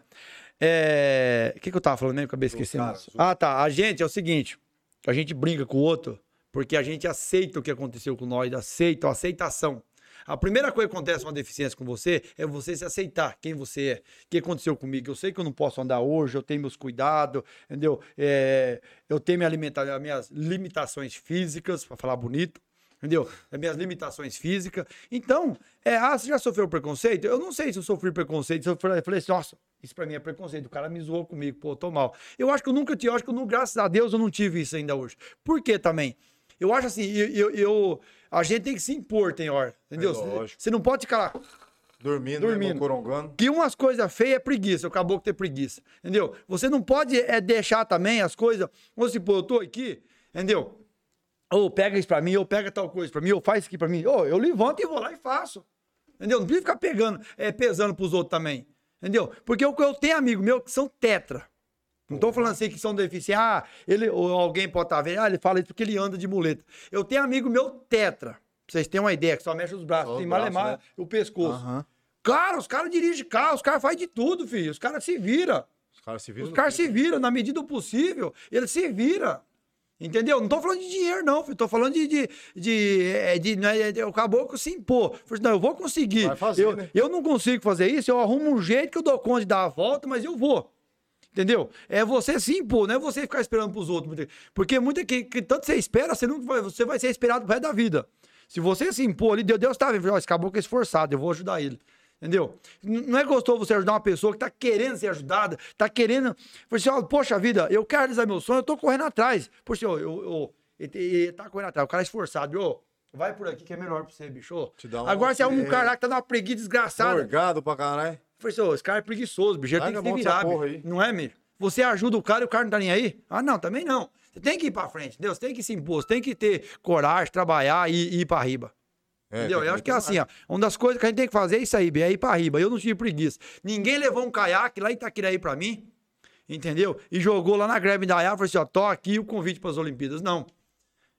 É. 0.60 1.52
O 1.56 1.60
que, 1.60 1.70
que 1.70 1.76
eu 1.76 1.80
tava 1.80 1.96
falando 1.96 2.14
mesmo? 2.16 2.26
Acabei 2.26 2.46
esquecendo. 2.46 2.84
cara, 2.84 2.98
Ah, 3.18 3.34
tá. 3.34 3.62
A 3.62 3.68
gente 3.68 4.02
é 4.02 4.06
o 4.06 4.08
seguinte: 4.08 4.58
a 5.06 5.12
gente 5.12 5.34
brinca 5.34 5.66
com 5.66 5.78
o 5.78 5.80
outro 5.80 6.18
porque 6.52 6.76
a 6.76 6.82
gente 6.82 7.06
aceita 7.08 7.58
o 7.58 7.62
que 7.62 7.70
aconteceu 7.70 8.16
com 8.16 8.26
nós, 8.26 8.52
aceita, 8.52 9.08
a 9.08 9.10
aceitação. 9.12 9.82
A 10.26 10.36
primeira 10.36 10.70
coisa 10.72 10.88
que 10.88 10.94
acontece 10.94 11.20
com 11.20 11.28
uma 11.28 11.32
deficiência 11.34 11.76
com 11.76 11.84
você 11.84 12.22
é 12.36 12.46
você 12.46 12.76
se 12.76 12.84
aceitar 12.84 13.36
quem 13.40 13.54
você 13.54 13.88
é. 13.88 13.94
O 13.94 14.30
que 14.30 14.38
aconteceu 14.38 14.76
comigo? 14.76 15.10
Eu 15.10 15.14
sei 15.14 15.32
que 15.32 15.40
eu 15.40 15.44
não 15.44 15.52
posso 15.52 15.80
andar 15.80 16.00
hoje, 16.00 16.36
eu 16.36 16.42
tenho 16.42 16.60
meus 16.60 16.76
cuidados, 16.76 17.42
entendeu? 17.66 18.00
É, 18.16 18.80
eu 19.08 19.18
tenho 19.18 19.38
minha 19.38 19.48
alimenta- 19.48 19.82
as 19.82 20.00
minhas 20.00 20.30
limitações 20.30 21.14
físicas, 21.14 21.84
para 21.84 21.96
falar 21.96 22.16
bonito 22.16 22.60
entendeu? 23.02 23.28
As 23.50 23.58
minhas 23.58 23.76
limitações 23.76 24.36
físicas. 24.36 24.86
Então, 25.10 25.56
é, 25.84 25.96
ah, 25.96 26.16
você 26.16 26.28
já 26.28 26.38
sofreu 26.38 26.68
preconceito? 26.68 27.24
Eu 27.24 27.36
não 27.36 27.50
sei 27.50 27.72
se 27.72 27.78
eu 27.80 27.82
sofri 27.82 28.12
preconceito. 28.12 28.62
Se 28.62 28.68
eu 28.68 28.76
falei, 28.76 29.18
assim, 29.18 29.32
nossa, 29.32 29.58
isso 29.82 29.92
pra 29.92 30.06
mim 30.06 30.14
é 30.14 30.20
preconceito. 30.20 30.66
O 30.66 30.70
cara 30.70 30.88
me 30.88 31.00
zoou 31.00 31.26
comigo, 31.26 31.58
pô, 31.58 31.74
tô 31.74 31.90
mal. 31.90 32.14
Eu 32.38 32.48
acho 32.48 32.62
que 32.62 32.68
eu 32.68 32.72
nunca 32.72 32.96
tive, 32.96 33.12
acho 33.12 33.24
que 33.24 33.30
eu, 33.30 33.46
graças 33.46 33.76
a 33.76 33.88
Deus 33.88 34.12
eu 34.12 34.20
não 34.20 34.30
tive 34.30 34.60
isso 34.60 34.76
ainda 34.76 34.94
hoje. 34.94 35.16
Por 35.42 35.60
quê 35.60 35.80
também? 35.80 36.16
Eu 36.60 36.72
acho 36.72 36.86
assim, 36.86 37.04
eu, 37.04 37.28
eu- 37.28 37.50
eu- 37.50 38.00
a 38.30 38.42
gente 38.42 38.62
tem 38.62 38.74
que 38.74 38.80
se 38.80 38.92
impor, 38.92 39.32
tem 39.32 39.50
hora, 39.50 39.74
entendeu? 39.90 40.10
É 40.10 40.46
Você- 40.58 40.70
não 40.70 40.80
pode 40.80 41.02
ficar 41.06 41.18
lá, 41.18 41.32
Dormindo, 42.00 42.40
Dormindo. 42.40 42.74
né, 42.74 42.80
corongando. 42.80 43.34
que 43.36 43.48
umas 43.48 43.74
coisas 43.76 44.12
feias 44.12 44.36
é 44.36 44.38
preguiça, 44.40 44.88
o 44.88 44.90
caboclo 44.90 45.22
ter 45.22 45.32
preguiça, 45.34 45.80
entendeu? 46.02 46.34
Você 46.48 46.68
não 46.68 46.82
pode 46.82 47.20
é, 47.20 47.40
deixar 47.40 47.84
também 47.84 48.20
as 48.20 48.34
coisas, 48.34 48.68
ou 48.96 49.08
se 49.08 49.20
pô, 49.20 49.36
eu 49.36 49.42
tô 49.44 49.60
aqui, 49.60 50.02
entendeu? 50.34 50.78
Ou 51.52 51.70
pega 51.70 51.98
isso 51.98 52.08
pra 52.08 52.20
mim, 52.20 52.34
ou 52.36 52.46
pega 52.46 52.70
tal 52.72 52.88
coisa 52.90 53.12
pra 53.12 53.20
mim, 53.20 53.30
ou 53.32 53.40
faz 53.44 53.60
isso 53.60 53.68
aqui 53.68 53.76
pra 53.76 53.86
mim. 53.86 54.04
Ou 54.06 54.26
eu 54.26 54.38
levanto 54.38 54.80
e 54.82 54.86
vou 54.86 54.98
lá 54.98 55.12
e 55.12 55.16
faço. 55.16 55.62
Entendeu? 56.14 56.38
Não 56.40 56.46
precisa 56.46 56.66
ficar 56.66 56.76
pegando, 56.78 57.20
é, 57.36 57.52
pesando 57.52 57.94
pros 57.94 58.14
outros 58.14 58.30
também. 58.30 58.66
Entendeu? 59.02 59.30
Porque 59.44 59.62
eu, 59.62 59.74
eu 59.78 59.94
tenho 59.94 60.16
amigo 60.16 60.42
meu 60.42 60.62
que 60.62 60.70
são 60.70 60.88
tetra. 60.88 61.46
Não 62.12 62.18
tô 62.18 62.32
falando 62.32 62.52
assim 62.52 62.68
que 62.68 62.78
são 62.78 62.94
deficientes. 62.94 63.42
Ah, 63.42 63.64
ele, 63.86 64.08
ou 64.08 64.32
alguém 64.32 64.68
pode 64.68 64.86
estar 64.86 65.02
vendo. 65.02 65.20
Ah, 65.20 65.26
ele 65.26 65.38
fala 65.38 65.58
isso 65.58 65.68
porque 65.68 65.82
ele 65.82 65.96
anda 65.98 66.16
de 66.16 66.28
muleta. 66.28 66.64
Eu 66.90 67.02
tenho 67.04 67.22
amigo 67.22 67.48
meu 67.50 67.70
tetra. 67.70 68.32
Pra 68.32 68.38
vocês 68.68 68.86
terem 68.86 69.04
uma 69.04 69.12
ideia, 69.12 69.36
que 69.36 69.42
só 69.42 69.54
mexe 69.54 69.74
os 69.74 69.84
braços, 69.84 70.12
Só 70.12 70.18
tem 70.18 70.28
braços, 70.28 70.52
malemar 70.54 70.72
né? 70.72 70.78
o 70.96 71.06
pescoço. 71.06 71.58
Aham. 71.64 71.84
Cara, 72.22 72.56
os 72.56 72.68
caras 72.68 72.90
dirigem 72.90 73.24
carro, 73.24 73.56
os 73.56 73.62
caras 73.62 73.82
fazem 73.82 73.98
de 73.98 74.06
tudo, 74.06 74.46
filho. 74.46 74.70
Os 74.70 74.78
caras 74.78 75.02
se 75.02 75.18
viram. 75.18 75.64
Os 75.92 76.00
caras 76.00 76.22
se 76.22 76.32
viram. 76.32 76.46
Os 76.46 76.52
caras 76.52 76.74
se 76.74 76.86
viram, 76.88 77.18
na 77.18 77.30
medida 77.30 77.60
do 77.60 77.66
possível, 77.66 78.32
ele 78.50 78.68
se 78.68 78.88
vira. 78.88 79.42
Entendeu? 80.00 80.40
Não 80.40 80.48
tô 80.48 80.60
falando 80.60 80.80
de 80.80 80.88
dinheiro, 80.90 81.24
não, 81.24 81.44
filho. 81.44 81.56
Tô 81.56 81.68
falando 81.68 81.94
de. 81.94 82.08
de, 82.08 82.28
de, 82.56 83.12
é, 83.14 83.38
de, 83.38 83.56
não 83.56 83.68
é, 83.68 83.92
de 83.92 84.02
o 84.02 84.12
caboclo 84.12 84.58
se 84.58 84.70
impor. 84.70 85.10
Falei 85.24 85.34
assim, 85.34 85.42
Não, 85.42 85.50
eu 85.52 85.60
vou 85.60 85.74
conseguir. 85.76 86.36
Fazer, 86.36 86.64
eu, 86.64 86.76
né? 86.76 86.90
eu 86.92 87.08
não 87.08 87.22
consigo 87.22 87.62
fazer 87.62 87.88
isso, 87.88 88.10
eu 88.10 88.18
arrumo 88.18 88.50
um 88.50 88.60
jeito 88.60 88.90
que 88.90 88.98
eu 88.98 89.02
dou 89.02 89.18
conta 89.18 89.40
de 89.40 89.46
dar 89.46 89.64
a 89.64 89.68
volta, 89.68 90.08
mas 90.08 90.24
eu 90.24 90.36
vou. 90.36 90.72
Entendeu? 91.32 91.70
É 91.88 92.04
você 92.04 92.38
se 92.38 92.58
impor, 92.58 92.86
não 92.86 92.94
é 92.96 92.98
você 92.98 93.22
ficar 93.22 93.40
esperando 93.40 93.72
pros 93.72 93.88
outros. 93.88 94.26
Porque 94.52 94.78
muita 94.78 95.04
que, 95.04 95.24
que 95.24 95.40
tanto 95.40 95.64
você 95.64 95.74
espera, 95.76 96.14
você, 96.14 96.26
não 96.26 96.42
vai, 96.42 96.60
você 96.60 96.84
vai 96.84 96.98
ser 96.98 97.08
esperado 97.08 97.44
pro 97.44 97.48
resto 97.54 97.62
da 97.62 97.72
vida. 97.72 98.06
Se 98.46 98.60
você 98.60 98.92
se 98.92 99.02
impor 99.02 99.32
ali, 99.32 99.42
Deus, 99.42 99.76
tá 99.78 99.90
vendo, 99.90 100.12
ó, 100.12 100.18
esse 100.18 100.26
caboclo 100.26 100.58
é 100.58 100.60
esforçado, 100.60 101.14
eu 101.14 101.18
vou 101.18 101.30
ajudar 101.30 101.62
ele. 101.62 101.80
Entendeu? 102.20 102.56
Não 102.82 103.18
é 103.18 103.24
gostoso 103.24 103.58
você 103.58 103.72
ajudar 103.74 103.92
uma 103.94 104.00
pessoa 104.00 104.32
que 104.34 104.38
tá 104.38 104.50
querendo 104.50 104.96
ser 104.96 105.08
ajudada, 105.08 105.58
tá 105.76 105.88
querendo. 105.88 106.36
Assim, 106.70 106.88
ó, 106.90 107.00
poxa 107.02 107.38
vida, 107.38 107.66
eu 107.70 107.84
quero 107.84 108.02
realizar 108.02 108.26
meu 108.26 108.40
sonho, 108.40 108.58
eu 108.58 108.62
tô 108.62 108.76
correndo 108.76 109.04
atrás. 109.04 109.50
Poxa, 109.64 109.86
eu, 109.86 109.98
eu, 109.98 110.22
eu- 110.22 110.54
ele, 110.78 110.90
ele 110.98 111.32
tá 111.32 111.48
correndo 111.48 111.68
atrás, 111.70 111.84
o 111.84 111.88
cara 111.88 112.02
é 112.02 112.04
esforçado, 112.04 112.60
ô. 112.60 112.80
Vai 113.14 113.34
por 113.34 113.46
aqui 113.48 113.62
que 113.64 113.72
é 113.72 113.76
melhor 113.76 114.04
pra 114.04 114.10
você, 114.14 114.28
bicho. 114.30 114.70
Te 114.76 114.86
dá 114.88 115.02
um 115.02 115.06
Agora 115.06 115.34
você 115.34 115.42
é 115.42 115.46
um 115.46 115.64
cara 115.66 115.84
lá 115.84 115.94
que 115.96 116.00
tá 116.00 116.08
numa 116.08 116.22
preguiça 116.22 116.56
desgraçada. 116.56 117.16
Morgado 117.16 117.62
pra 117.62 117.76
caralho. 117.76 118.18
Esse 118.48 118.82
cara 118.82 118.98
é 118.98 119.02
preguiçoso, 119.02 119.58
bicho. 119.58 119.76
Ele 119.76 119.84
tem 119.84 119.94
que 119.94 120.08
se 120.08 120.14
virar. 120.14 120.44
Não 120.84 121.02
é, 121.02 121.12
mesmo? 121.12 121.32
Você 121.58 121.82
ajuda 121.82 122.16
o 122.16 122.22
cara 122.22 122.42
e 122.42 122.44
o 122.44 122.48
cara 122.48 122.64
não 122.64 122.70
tá 122.70 122.78
nem 122.78 122.90
aí? 122.90 123.20
Ah, 123.30 123.40
não, 123.40 123.58
também 123.58 123.84
não. 123.84 124.10
Você 124.32 124.40
tem 124.40 124.58
que 124.58 124.66
ir 124.66 124.70
pra 124.70 124.88
frente? 124.88 125.16
Você 125.20 125.40
tem 125.40 125.54
que 125.54 125.62
se 125.62 125.72
impor, 125.72 126.02
você 126.02 126.08
tem 126.08 126.20
que 126.20 126.34
ter 126.34 126.64
coragem, 126.82 127.30
trabalhar 127.30 127.88
e, 127.90 127.94
e 127.94 128.20
ir 128.20 128.26
pra 128.26 128.42
riba. 128.42 128.72
É, 129.30 129.40
entendeu? 129.40 129.62
Eu 129.62 129.74
acho 129.74 129.82
que 129.82 129.90
é 129.90 129.94
assim, 129.94 130.18
ó. 130.18 130.26
Uma 130.48 130.58
das 130.58 130.76
coisas 130.76 130.98
que 130.98 131.06
a 131.06 131.08
gente 131.08 131.16
tem 131.16 131.26
que 131.26 131.32
fazer 131.32 131.56
é 131.56 131.58
isso 131.60 131.76
aí, 131.76 131.90
bem, 131.90 132.02
é 132.02 132.10
ir 132.10 132.18
pra 132.18 132.34
riba. 132.34 132.60
Eu 132.60 132.68
não 132.68 132.78
tive 132.78 132.94
preguiça. 132.94 133.38
Ninguém 133.62 133.96
levou 133.96 134.26
um 134.26 134.30
caiaque 134.30 134.80
lá 134.80 134.90
em 134.90 134.94
Itaquiraí 134.94 135.38
pra 135.38 135.54
mim, 135.54 135.86
entendeu? 136.48 136.98
E 137.10 137.20
jogou 137.20 137.56
lá 137.56 137.66
na 137.66 137.78
greve 137.78 138.06
da 138.06 138.20
Iá, 138.22 138.32
falou 138.32 138.44
assim, 138.44 138.58
ó, 138.58 138.64
tô 138.64 138.84
aqui 138.84 139.18
o 139.18 139.24
convite 139.24 139.60
pras 139.60 139.78
Olimpíadas. 139.78 140.20
Não. 140.20 140.46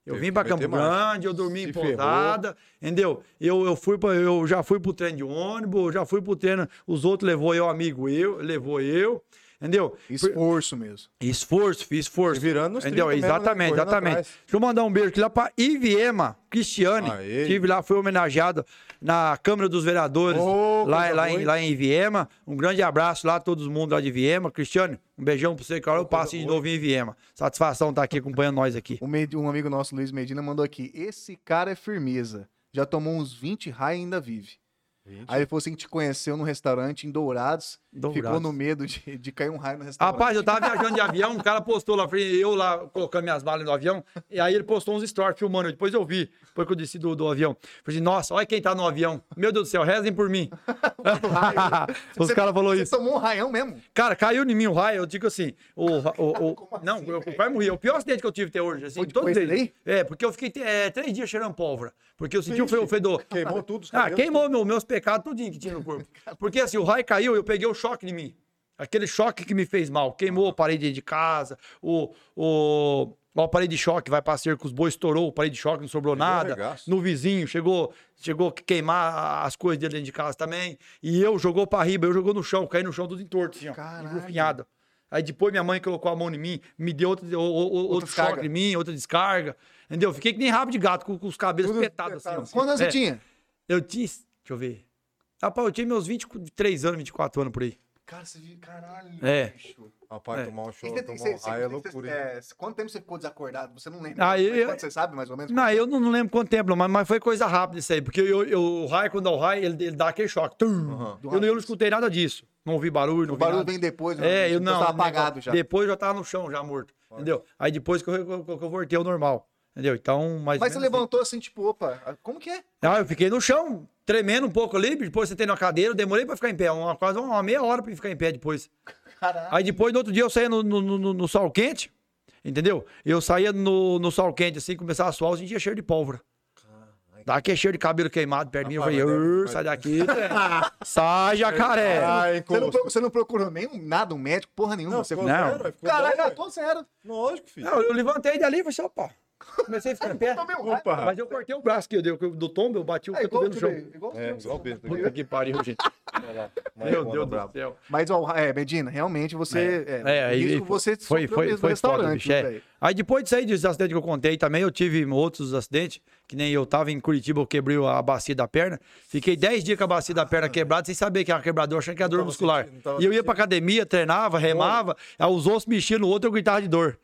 Eu 0.05 0.15
vim 0.15 0.31
pra 0.31 0.43
que 0.43 0.49
Campo. 0.49 0.67
Grande, 0.67 1.27
eu 1.27 1.33
dormi 1.33 1.63
Se 1.63 1.69
em 1.69 1.73
pousada, 1.73 2.57
entendeu? 2.81 3.23
Eu, 3.39 3.65
eu, 3.65 3.75
fui 3.75 3.97
pra, 3.97 4.09
eu 4.09 4.45
já 4.45 4.61
fui 4.61 4.79
pro 4.79 4.93
treino 4.93 5.17
de 5.17 5.23
ônibus, 5.23 5.93
já 5.93 6.05
fui 6.05 6.21
pro 6.21 6.35
treino, 6.35 6.67
os 6.85 7.05
outros 7.05 7.27
levou 7.27 7.55
eu, 7.55 7.69
amigo 7.69 8.09
eu, 8.09 8.37
levou 8.37 8.81
eu, 8.81 9.23
entendeu? 9.61 9.95
Esforço 10.09 10.75
mesmo. 10.75 11.07
Esforço, 11.21 11.85
fiz 11.87 11.99
esforço. 12.05 12.41
Se 12.41 12.45
virando 12.45 12.73
nos 12.73 12.85
Entendeu? 12.85 13.07
30 13.07 13.15
mesmo, 13.15 13.27
né? 13.29 13.35
exatamente, 13.35 13.73
exatamente. 13.73 14.11
atrás. 14.11 14.27
Deixa 14.45 14.55
eu 14.55 14.59
mandar 14.59 14.83
um 14.83 14.91
beijo 14.91 15.09
aqui 15.09 15.21
lá 15.21 15.29
pra 15.29 15.51
Iviema 15.57 16.37
Cristiane. 16.49 17.09
Aê. 17.09 17.41
Estive 17.43 17.67
lá, 17.67 17.81
fui 17.81 17.97
homenageado 17.97 18.65
na 19.03 19.37
Câmara 19.37 19.67
dos 19.67 19.83
Vereadores, 19.83 20.39
Ô, 20.41 20.85
lá, 20.85 21.09
lá, 21.11 21.29
em, 21.29 21.43
lá 21.43 21.59
em 21.59 21.69
Iviema. 21.71 22.29
Um 22.47 22.55
grande 22.55 22.81
abraço 22.81 23.27
lá 23.27 23.35
a 23.35 23.39
todo 23.39 23.69
mundo 23.69 23.91
lá 23.91 23.99
de 23.99 24.07
Iviema. 24.07 24.49
Cristiane, 24.49 24.97
um 25.17 25.23
beijão 25.23 25.53
pra 25.55 25.63
você, 25.63 25.81
que 25.81 25.89
a 25.89 25.91
hora 25.91 26.01
eu 26.01 26.05
passo 26.05 26.37
de 26.37 26.45
novo 26.45 26.65
em 26.65 26.75
Iviema. 26.75 27.17
Satisfação 27.35 27.89
estar 27.89 28.03
aqui 28.03 28.19
acompanhando 28.19 28.55
nós 28.55 28.77
aqui. 28.77 28.97
Um, 29.01 29.41
um 29.41 29.49
amigo 29.49 29.69
nosso, 29.69 29.93
Luiz 29.93 30.09
Medina, 30.11 30.41
mandou 30.41 30.63
aqui. 30.63 30.89
Esse 30.95 31.35
cara 31.35 31.71
é 31.71 31.75
firmeza. 31.75 32.47
Já 32.71 32.85
tomou 32.85 33.13
uns 33.13 33.33
20 33.33 33.69
raios 33.69 33.99
e 33.99 34.03
ainda 34.03 34.21
vive. 34.21 34.62
Gente. 35.05 35.25
Aí 35.27 35.39
ele 35.41 35.45
falou 35.47 35.57
assim 35.57 35.71
que 35.71 35.77
te 35.77 35.89
conheceu 35.89 36.37
num 36.37 36.45
restaurante 36.45 37.05
em 37.05 37.11
Dourados, 37.11 37.77
Dourados. 37.91 38.21
ficou 38.23 38.39
no 38.39 38.53
medo 38.53 38.87
de, 38.87 39.17
de 39.17 39.31
cair 39.33 39.49
um 39.49 39.57
raio 39.57 39.77
no 39.77 39.83
restaurante. 39.83 40.13
Rapaz, 40.13 40.37
eu 40.37 40.43
tava 40.45 40.61
viajando 40.61 40.93
de 40.95 41.01
avião, 41.01 41.33
um 41.33 41.39
cara 41.39 41.59
postou 41.59 41.93
lá, 41.97 42.07
eu 42.13 42.55
lá 42.55 42.77
colocando 42.87 43.23
minhas 43.25 43.43
malas 43.43 43.65
no 43.65 43.71
avião, 43.73 44.01
e 44.31 44.39
aí 44.39 44.55
ele 44.55 44.63
postou 44.63 44.95
uns 44.95 45.03
stories 45.09 45.37
filmando, 45.37 45.69
depois 45.71 45.93
eu 45.93 46.05
vi, 46.05 46.29
depois 46.47 46.65
que 46.65 46.71
eu 46.71 46.77
desci 46.77 46.97
do, 46.97 47.13
do 47.17 47.27
avião. 47.27 47.53
Falei, 47.83 47.97
assim, 47.97 47.99
nossa, 48.03 48.33
olha 48.33 48.45
quem 48.45 48.61
tá 48.61 48.73
no 48.73 48.87
avião. 48.87 49.21
Meu 49.35 49.51
Deus 49.51 49.67
do 49.67 49.71
céu, 49.71 49.83
rezem 49.83 50.13
por 50.13 50.29
mim. 50.29 50.49
Os 52.17 52.27
Você- 52.27 52.35
caras 52.35 52.53
falaram 52.53 52.75
Você 52.77 52.83
isso. 52.83 52.95
tomou 52.95 53.15
um 53.15 53.17
raião 53.17 53.51
mesmo? 53.51 53.75
Cara, 53.93 54.15
caiu 54.15 54.43
em 54.43 54.55
mim 54.55 54.67
o 54.67 54.73
raio, 54.73 54.99
eu 54.99 55.05
digo 55.05 55.27
assim, 55.27 55.53
o, 55.75 55.85
o, 56.17 56.51
o- 56.51 56.69
não, 56.81 56.99
eu 57.03 57.21
quase 57.35 57.53
morri. 57.53 57.67
É 57.67 57.73
o 57.73 57.77
pior 57.77 57.97
acidente 57.97 58.21
que 58.21 58.27
eu 58.27 58.31
tive 58.31 58.49
até 58.49 58.61
hoje, 58.61 58.85
assim, 58.85 59.01
Foi- 59.01 59.07
todos 59.07 59.35
eles. 59.35 59.69
É, 59.85 60.03
porque 60.03 60.23
eu 60.23 60.31
fiquei 60.31 60.63
é, 60.63 60.89
três 60.89 61.11
dias 61.13 61.29
cheirando 61.29 61.53
pólvora, 61.53 61.93
porque 62.17 62.37
eu 62.37 62.43
senti 62.43 62.61
o 62.61 62.67
fe- 62.67 62.77
o 62.77 62.87
fedor. 62.87 63.23
Queimou 63.25 63.61
tudo. 63.61 63.83
os 63.83 63.93
Ah, 63.93 64.09
queimou 64.09 64.49
meu, 64.49 64.63
meus 64.63 64.83
pecados 64.93 65.23
tudinho 65.23 65.51
que 65.51 65.57
tinha 65.59 65.73
no 65.73 65.83
corpo. 65.83 66.05
Porque 66.37 66.59
assim, 66.59 66.77
o 66.77 66.83
raio 66.83 67.03
caiu, 67.05 67.35
eu 67.35 67.43
peguei 67.43 67.67
o 67.67 67.73
choque 67.73 68.07
em 68.07 68.13
mim. 68.13 68.35
Aquele 68.77 69.07
choque 69.07 69.45
que 69.45 69.53
me 69.53 69.65
fez 69.65 69.89
mal. 69.89 70.13
Queimou 70.13 70.47
a 70.47 70.53
parede 70.53 70.91
de 70.91 71.01
casa, 71.01 71.57
o, 71.81 72.13
o, 72.35 73.13
o 73.33 73.41
aparelho 73.41 73.69
de 73.69 73.77
choque 73.77 74.09
vai 74.09 74.21
pra 74.21 74.37
cerca, 74.37 74.65
os 74.65 74.71
bois 74.71 74.93
estourou, 74.93 75.25
o 75.27 75.29
aparelho 75.29 75.53
de 75.53 75.59
choque 75.59 75.81
não 75.81 75.87
sobrou 75.87 76.15
nada. 76.15 76.55
No 76.87 76.99
vizinho, 76.99 77.47
chegou, 77.47 77.93
chegou 78.15 78.49
a 78.49 78.51
queimar 78.51 79.45
as 79.45 79.55
coisas 79.55 79.77
dele 79.79 79.93
dentro 79.93 80.05
de 80.05 80.11
casa 80.11 80.35
também. 80.37 80.77
E 81.01 81.21
eu 81.21 81.37
jogou 81.39 81.65
pra 81.67 81.83
riba, 81.83 82.07
eu 82.07 82.13
jogou 82.13 82.33
no 82.33 82.43
chão, 82.43 82.65
caí 82.67 82.83
no 82.83 82.91
chão 82.91 83.07
tudo 83.07 83.21
entorto, 83.21 83.57
assim, 83.57 83.69
ó. 83.69 84.01
Engrufinhado. 84.03 84.65
Aí 85.11 85.21
depois 85.21 85.51
minha 85.51 85.63
mãe 85.63 85.79
colocou 85.79 86.11
a 86.11 86.15
mão 86.15 86.33
em 86.33 86.39
mim, 86.39 86.59
me 86.77 86.91
deu 86.91 87.09
outro, 87.09 87.27
o- 87.27 87.41
o- 87.41 87.87
outro 87.89 88.07
descarga. 88.07 88.35
choque 88.35 88.45
em 88.47 88.49
mim, 88.49 88.75
outra 88.75 88.91
descarga. 88.91 89.55
Entendeu? 89.85 90.11
Fiquei 90.11 90.33
que 90.33 90.39
nem 90.39 90.49
rabo 90.49 90.71
de 90.71 90.79
gato, 90.79 91.05
com, 91.05 91.17
com 91.19 91.27
os 91.27 91.37
cabelos 91.37 91.69
Tudo 91.69 91.83
espetados 91.83 92.25
assim. 92.25 92.35
ó. 92.35 92.45
Quantos 92.51 92.81
É. 92.81 92.85
você 92.85 92.91
tinha? 92.91 93.21
Eu 93.69 93.79
tinha. 93.79 94.07
Deixa 94.43 94.53
eu 94.53 94.57
ver. 94.57 94.85
Rapaz, 95.41 95.65
eu 95.67 95.71
tinha 95.71 95.87
meus 95.87 96.07
23 96.07 96.85
anos, 96.85 96.97
24 96.97 97.41
anos 97.41 97.53
por 97.53 97.63
aí. 97.63 97.77
Cara, 98.05 98.25
você 98.25 98.37
viu, 98.37 98.57
caralho. 98.59 99.09
É. 99.25 99.47
bicho. 99.47 99.91
Rapaz, 100.11 100.41
É. 100.41 100.45
tomar 100.45 100.63
um 100.63 100.71
show, 100.71 100.89
você- 100.89 101.01
tomar 101.03 101.21
um 101.29 101.37
raio 101.37 101.63
é 101.63 101.67
loucura, 101.67 102.09
é, 102.09 102.39
quanto 102.57 102.75
tempo 102.75 102.89
você 102.89 102.99
ficou 102.99 103.17
desacordado? 103.17 103.79
Você 103.79 103.89
não 103.89 104.01
lembra? 104.01 104.29
Ah, 104.31 104.39
eu- 104.39 104.67
Quanto 104.67 104.81
você 104.81 104.91
sabe, 104.91 105.15
mais 105.15 105.29
ou 105.29 105.37
menos? 105.37 105.51
Não, 105.51 105.69
eu 105.71 105.87
não 105.87 106.09
lembro 106.11 106.29
quanto 106.31 106.49
tempo, 106.49 106.75
mas, 106.75 106.91
mas 106.91 107.07
foi 107.07 107.19
coisa 107.19 107.47
rápida 107.47 107.79
isso 107.79 107.91
aí. 107.93 108.01
Porque 108.01 108.19
eu, 108.21 108.43
eu- 108.43 108.61
o 108.61 108.85
raio, 108.87 109.09
quando 109.09 109.23
dá 109.23 109.31
o 109.31 109.37
raio, 109.39 109.63
ele, 109.65 109.85
ele 109.85 109.95
dá 109.95 110.09
aquele 110.09 110.27
choque. 110.27 110.57
Tum. 110.57 110.91
Aham. 110.93 111.19
Eu, 111.23 111.31
não- 111.31 111.43
eu 111.47 111.53
não 111.53 111.59
escutei 111.59 111.89
nada 111.89 112.09
disso. 112.09 112.45
Não 112.65 112.73
ouvi 112.73 112.89
barulho, 112.91 113.27
não 113.27 113.33
O 113.35 113.37
barulho 113.37 113.59
nada. 113.59 113.71
vem 113.71 113.79
depois. 113.79 114.19
É, 114.19 114.53
eu 114.53 114.59
não. 114.59 114.73
Tava 114.79 114.91
apagado 114.91 115.41
já. 115.41 115.51
Depois 115.51 115.83
eu 115.87 115.93
já 115.93 115.97
tava 115.97 116.19
no 116.19 116.25
chão, 116.25 116.51
já 116.51 116.61
morto. 116.61 116.93
Entendeu? 117.11 117.43
Aí 117.57 117.71
depois 117.71 118.01
que 118.01 118.09
eu, 118.09 118.25
que 118.25 118.31
eu, 118.51 118.57
que 118.57 118.65
eu 118.65 118.69
voltei 118.69 118.97
ao 118.97 119.03
normal. 119.03 119.49
Entendeu? 119.71 119.95
Então, 119.95 120.37
mais 120.39 120.59
Mas 120.59 120.71
você 120.73 120.77
assim. 120.77 120.83
levantou 120.85 121.19
assim, 121.21 121.39
tipo, 121.39 121.63
opa, 121.67 122.17
como 122.21 122.39
que 122.39 122.49
é? 122.49 122.63
Ah, 122.81 122.99
eu 122.99 123.05
fiquei 123.07 123.27
no 123.29 123.41
chão, 123.41 123.87
tremendo 124.05 124.47
um 124.47 124.51
pouco 124.51 124.75
ali, 124.77 124.95
depois 124.95 125.29
sentei 125.29 125.45
na 125.45 125.55
cadeira, 125.57 125.91
eu 125.91 125.95
demorei 125.95 126.25
pra 126.25 126.35
ficar 126.35 126.49
em 126.49 126.55
pé, 126.55 126.71
uma, 126.71 126.95
quase 126.95 127.17
uma 127.19 127.41
meia 127.43 127.63
hora 127.63 127.81
pra 127.81 127.95
ficar 127.95 128.09
em 128.09 128.17
pé 128.17 128.31
depois. 128.31 128.69
Caralho. 129.19 129.47
Aí 129.51 129.63
depois, 129.63 129.93
no 129.93 129.99
outro 129.99 130.11
dia, 130.13 130.23
eu 130.23 130.29
saía 130.29 130.49
no, 130.49 130.61
no, 130.63 130.81
no- 130.81 131.13
no 131.13 131.27
sol 131.27 131.49
quente, 131.49 131.91
entendeu? 132.43 132.85
Eu 133.05 133.21
saía 133.21 133.53
no, 133.53 133.99
no 133.99 134.11
sol 134.11 134.33
quente, 134.33 134.57
assim, 134.57 134.75
começava 134.75 135.09
a 135.09 135.13
suar, 135.13 135.31
eu 135.33 135.37
sentia 135.37 135.59
cheiro 135.59 135.75
de 135.75 135.81
pólvora. 135.83 136.19
Dá 137.25 137.35
aquele 137.35 137.55
cheiro 137.55 137.71
de 137.71 137.79
cabelo 137.79 138.09
queimado 138.09 138.49
perto 138.49 138.65
de 138.67 138.69
mim, 138.71 138.75
eu 138.75 138.83
falei, 138.83 139.01
mas 139.01 139.13
"Ur, 139.13 139.37
deve- 139.37 139.47
sai 139.47 139.63
daqui, 139.63 139.99
sai 140.83 141.37
jacaré. 141.37 142.03
Ai, 142.03 142.43
Você 142.45 142.59
não, 142.59 142.69
pro- 142.69 142.83
você 142.83 142.99
não 142.99 143.09
procurou 143.09 143.49
nem 143.49 143.65
um- 143.65 143.81
nada, 143.81 144.13
um 144.13 144.17
médico, 144.17 144.51
porra 144.53 144.75
nenhuma. 144.75 144.97
Não, 144.97 145.03
você... 145.05 145.15
Não. 145.15 145.23
eu 145.51 145.57
velho. 145.59 146.35
tô 146.35 146.49
sério. 146.49 146.85
Lógico, 147.05 147.49
filho. 147.49 147.65
Não, 147.65 147.81
eu 147.81 147.93
levantei 147.93 148.37
dali 148.37 148.57
e 148.57 148.63
falei, 148.63 148.71
assim, 148.71 148.81
opa, 148.81 149.09
comecei 149.65 149.91
a 149.91 149.95
ficar 149.95 150.11
em 150.13 150.17
pé. 150.17 150.33
Tomei 150.33 150.55
um. 150.55 150.65
Mas 151.05 151.17
eu 151.17 151.27
cortei 151.27 151.55
o 151.55 151.61
braço 151.61 151.87
que 151.89 151.95
eu 151.95 152.01
dei, 152.01 152.15
do 152.15 152.49
tombo, 152.49 152.77
eu 152.79 152.83
bati 152.83 153.11
o 153.11 153.15
É 153.15 153.27
cotovelo 153.27 153.53
no 153.53 153.59
chão. 153.59 153.71
igual 153.93 154.13
É, 154.15 154.31
igual 154.31 154.55
o. 154.57 154.79
Puta 154.87 155.11
que 155.11 155.23
pariu, 155.23 155.63
gente. 155.63 155.77
Meu 156.75 157.05
Deus 157.05 157.27
do 157.29 157.51
céu. 157.53 157.77
Mas, 157.89 158.09
ó, 158.09 158.31
é, 158.35 158.51
Medina, 158.53 158.89
realmente 158.89 159.35
você. 159.35 159.85
É, 159.87 160.01
É, 160.17 160.25
aí 160.25 160.43
risco 160.45 160.65
foi- 160.65 160.79
você 160.79 160.95
foi, 160.95 161.27
foi, 161.27 161.47
foi 161.49 161.57
foda, 161.57 161.67
restaurante, 161.69 162.13
bicho, 162.13 162.31
é. 162.31 162.61
Aí 162.79 162.93
depois 162.93 163.23
disso 163.23 163.35
aí, 163.35 163.45
dos 163.45 163.63
acidentes 163.63 163.93
que 163.93 163.97
eu 163.97 164.01
contei 164.01 164.37
também, 164.37 164.61
eu 164.61 164.71
tive 164.71 165.05
outros 165.05 165.53
acidentes, 165.53 166.01
que 166.27 166.35
nem 166.35 166.51
eu 166.51 166.65
tava 166.65 166.91
em 166.91 166.99
Curitiba, 166.99 167.39
eu 167.39 167.47
quebrei 167.47 167.77
a 167.77 168.01
bacia 168.01 168.35
da 168.35 168.47
perna, 168.47 168.79
fiquei 169.07 169.35
10 169.37 169.63
dias 169.63 169.77
com 169.77 169.83
a 169.85 169.87
bacia 169.87 170.13
da 170.13 170.25
perna 170.25 170.49
quebrada, 170.49 170.85
sem 170.85 170.95
saber 170.95 171.23
que 171.23 171.31
era 171.31 171.41
quebrador, 171.41 171.79
achando 171.79 171.95
que 171.95 172.03
era 172.03 172.09
dor 172.09 172.25
muscular. 172.25 172.67
e 172.99 173.05
eu 173.05 173.13
ia 173.13 173.23
pra 173.23 173.33
academia, 173.33 173.85
treinava, 173.85 174.37
remava, 174.37 174.97
aí 175.17 175.31
os 175.31 175.47
ossos 175.47 175.65
mexiam 175.65 175.99
no 175.99 176.07
outro, 176.07 176.27
eu 176.27 176.31
gritava 176.31 176.61
de 176.61 176.67
dor. 176.67 176.97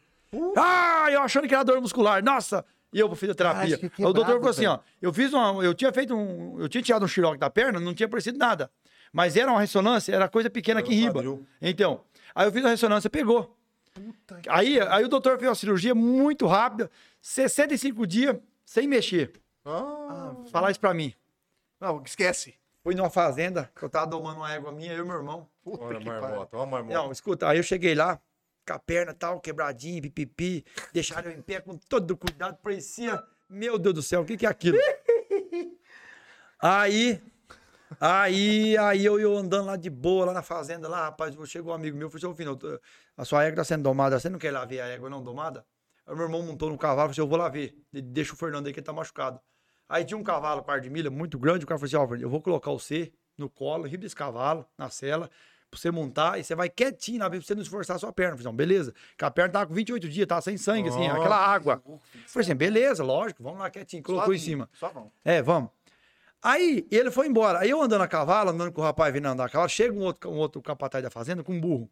Ah, 0.56 1.08
eu 1.12 1.22
achando 1.22 1.48
que 1.48 1.54
era 1.56 1.64
dor 1.64 1.82
muscular, 1.82 2.24
nossa! 2.24 2.66
E 2.92 3.00
eu 3.00 3.08
pra 3.08 3.16
fisioterapia. 3.16 3.78
Caralho, 3.78 3.90
que 3.92 4.04
o 4.04 4.14
doutor 4.14 4.36
falou 4.36 4.50
assim, 4.50 4.62
velho. 4.62 4.74
ó, 4.74 4.80
eu 5.02 5.14
fiz 5.14 5.32
uma, 5.32 5.64
eu 5.64 5.74
tinha 5.74 5.94
feito 5.94 6.16
um, 6.16 6.60
eu 6.60 6.68
tinha 6.68 6.82
tirado 6.82 7.06
um 7.06 7.08
xiroque 7.08 7.38
da 7.38 7.50
perna, 7.50 7.80
não 7.80 7.94
tinha 7.94 8.10
parecido 8.10 8.38
nada. 8.38 8.72
Mas 9.14 9.36
era 9.38 9.52
uma 9.52 9.62
ressonância, 9.62 10.14
era 10.14 10.28
coisa 10.28 10.50
pequena 10.50 10.80
aqui 10.80 10.94
em 10.94 10.98
riba. 10.98 11.24
Então, 11.62 12.02
aí 12.34 12.48
eu 12.48 12.52
fiz 12.52 12.66
a 12.66 12.70
ressonância, 12.70 13.10
pegou. 13.10 13.56
Aí, 14.48 14.80
aí 14.80 15.04
o 15.04 15.08
doutor 15.08 15.38
fez 15.38 15.50
uma 15.50 15.56
cirurgia 15.56 15.94
muito 15.94 16.48
rápida, 16.48 16.90
65 17.22 18.08
dias, 18.08 18.38
sem 18.66 18.88
mexer. 18.88 19.34
Ah, 19.66 20.34
Falar 20.52 20.72
isso 20.72 20.80
pra 20.80 20.94
mim. 20.94 21.14
Não, 21.80 22.02
esquece. 22.04 22.56
Fui 22.84 22.96
numa 22.96 23.10
fazenda, 23.10 23.70
que 23.76 23.84
eu 23.84 23.90
tava 23.90 24.08
domando 24.08 24.38
uma 24.40 24.52
égua 24.52 24.72
minha, 24.72 24.94
eu 24.94 25.04
e 25.04 25.08
meu 25.08 25.18
irmão. 25.18 25.48
Puta 25.64 25.84
olha 25.84 26.00
que 26.00 26.06
marmota, 26.06 26.56
olha 26.58 26.64
a 26.64 26.66
marmota. 26.66 26.94
Não, 26.98 27.12
escuta, 27.12 27.48
aí 27.48 27.58
eu 27.58 27.64
cheguei 27.64 27.94
lá, 27.94 28.20
com 28.70 28.76
a 28.76 28.80
perna 28.80 29.14
tal, 29.14 29.40
quebradinha, 29.40 30.02
pipipi, 30.02 30.64
deixaram 30.94 31.32
eu 31.32 31.38
em 31.38 31.42
pé 31.42 31.60
com 31.60 31.76
todo 31.76 32.16
cuidado, 32.16 32.58
parecia, 32.62 33.22
meu 33.50 33.80
Deus 33.80 33.96
do 33.96 34.02
céu, 34.04 34.22
o 34.22 34.26
que 34.26 34.38
que 34.38 34.46
é 34.46 34.50
aquilo? 34.50 34.78
Aí, 36.62 37.22
aí, 38.02 38.78
aí 38.78 39.06
eu, 39.06 39.18
eu 39.18 39.38
andando 39.38 39.68
lá 39.68 39.78
de 39.78 39.90
boa, 39.90 40.26
lá 40.26 40.34
na 40.34 40.42
fazenda, 40.42 40.90
lá, 40.90 41.06
rapaz, 41.06 41.34
chegou 41.50 41.72
um 41.72 41.76
amigo 41.76 41.98
meu, 41.98 42.10
falou 42.10 42.34
assim, 42.34 42.58
tô- 42.58 42.82
a 43.16 43.24
sua 43.24 43.46
égua 43.46 43.56
tá 43.56 43.64
sendo 43.64 43.84
domada, 43.84 44.20
você 44.20 44.28
não 44.28 44.38
quer 44.38 44.50
ir 44.50 44.52
lá 44.52 44.66
ver 44.66 44.82
a 44.82 44.88
égua 44.88 45.10
não 45.10 45.24
domada? 45.24 45.66
Aí 46.06 46.14
meu 46.14 46.26
irmão 46.26 46.42
montou 46.44 46.70
no 46.70 46.78
cavalo, 46.78 46.98
falou 47.00 47.12
assim, 47.12 47.22
eu 47.22 47.28
vou 47.30 47.38
lá 47.38 47.48
ver, 47.48 47.74
deixa 47.94 48.34
o 48.34 48.36
Fernando 48.36 48.68
aí 48.68 48.74
que 48.74 48.80
ele 48.82 48.86
tá 48.86 48.92
machucado. 48.92 49.40
Aí 49.88 50.04
tinha 50.04 50.18
um 50.18 50.24
cavalo, 50.24 50.62
par 50.62 50.82
de 50.82 50.90
milha, 50.90 51.10
muito 51.10 51.40
grande, 51.40 51.64
o 51.64 51.68
cara 51.68 51.80
falou 51.80 51.88
assim, 51.88 51.96
ó, 51.96 52.02
Fernando, 52.06 52.24
eu 52.24 52.30
vou 52.30 52.42
colocar 52.42 52.72
você 52.72 53.14
no 53.38 53.50
colo, 53.50 53.88
em 53.88 53.90
riba 53.90 54.02
desse 54.02 54.16
cavalo, 54.18 54.66
na 54.78 54.90
cela, 54.90 55.32
pra 55.70 55.80
você 55.80 55.92
montar, 55.92 56.40
e 56.40 56.44
você 56.44 56.56
vai 56.56 56.70
quietinho 56.70 57.20
lá, 57.20 57.30
pra 57.30 57.40
você 57.40 57.54
não 57.54 57.62
esforçar 57.62 57.96
a 57.96 58.00
sua 58.00 58.12
perna. 58.12 58.34
Eu 58.34 58.38
falei, 58.38 58.50
assim, 58.50 58.58
beleza. 58.58 58.94
Porque 59.12 59.26
a 59.26 59.32
perna 59.32 59.52
tava 59.54 59.68
com 59.68 59.74
28 59.74 60.10
dias, 60.10 60.28
tava 60.28 60.42
sem 60.42 60.58
sangue, 60.58 60.90
assim, 60.90 61.08
Nossa. 61.08 61.20
aquela 61.20 61.38
água. 61.38 61.82
Eu 61.86 62.00
falei 62.28 62.46
assim, 62.48 62.56
beleza, 62.56 63.04
lógico, 63.04 63.44
vamos 63.44 63.60
lá 63.60 63.70
quietinho. 63.70 64.02
Colocou 64.04 64.34
em 64.34 64.38
Só 64.38 64.44
cima. 64.46 64.70
Só 64.74 64.90
vão. 64.90 65.12
É, 65.24 65.42
vamos. 65.42 65.70
Aí 66.42 66.88
ele 66.90 67.12
foi 67.12 67.28
embora. 67.28 67.60
Aí 67.60 67.70
eu 67.70 67.82
andando 67.82 68.02
a 68.02 68.08
cavalo, 68.08 68.50
andando 68.52 68.72
com 68.72 68.82
o 68.82 68.84
rapaz 68.84 69.14
vindo 69.14 69.26
andar 69.28 69.46
a 69.46 69.50
cavalo, 69.50 69.70
chega 69.70 69.94
um 69.94 70.02
outro, 70.04 70.30
um 70.32 70.38
outro 70.38 70.62
capataz 70.62 71.04
da 71.04 71.10
fazenda 71.10 71.44
com 71.44 71.54
um 71.54 71.60
burro. 71.60 71.90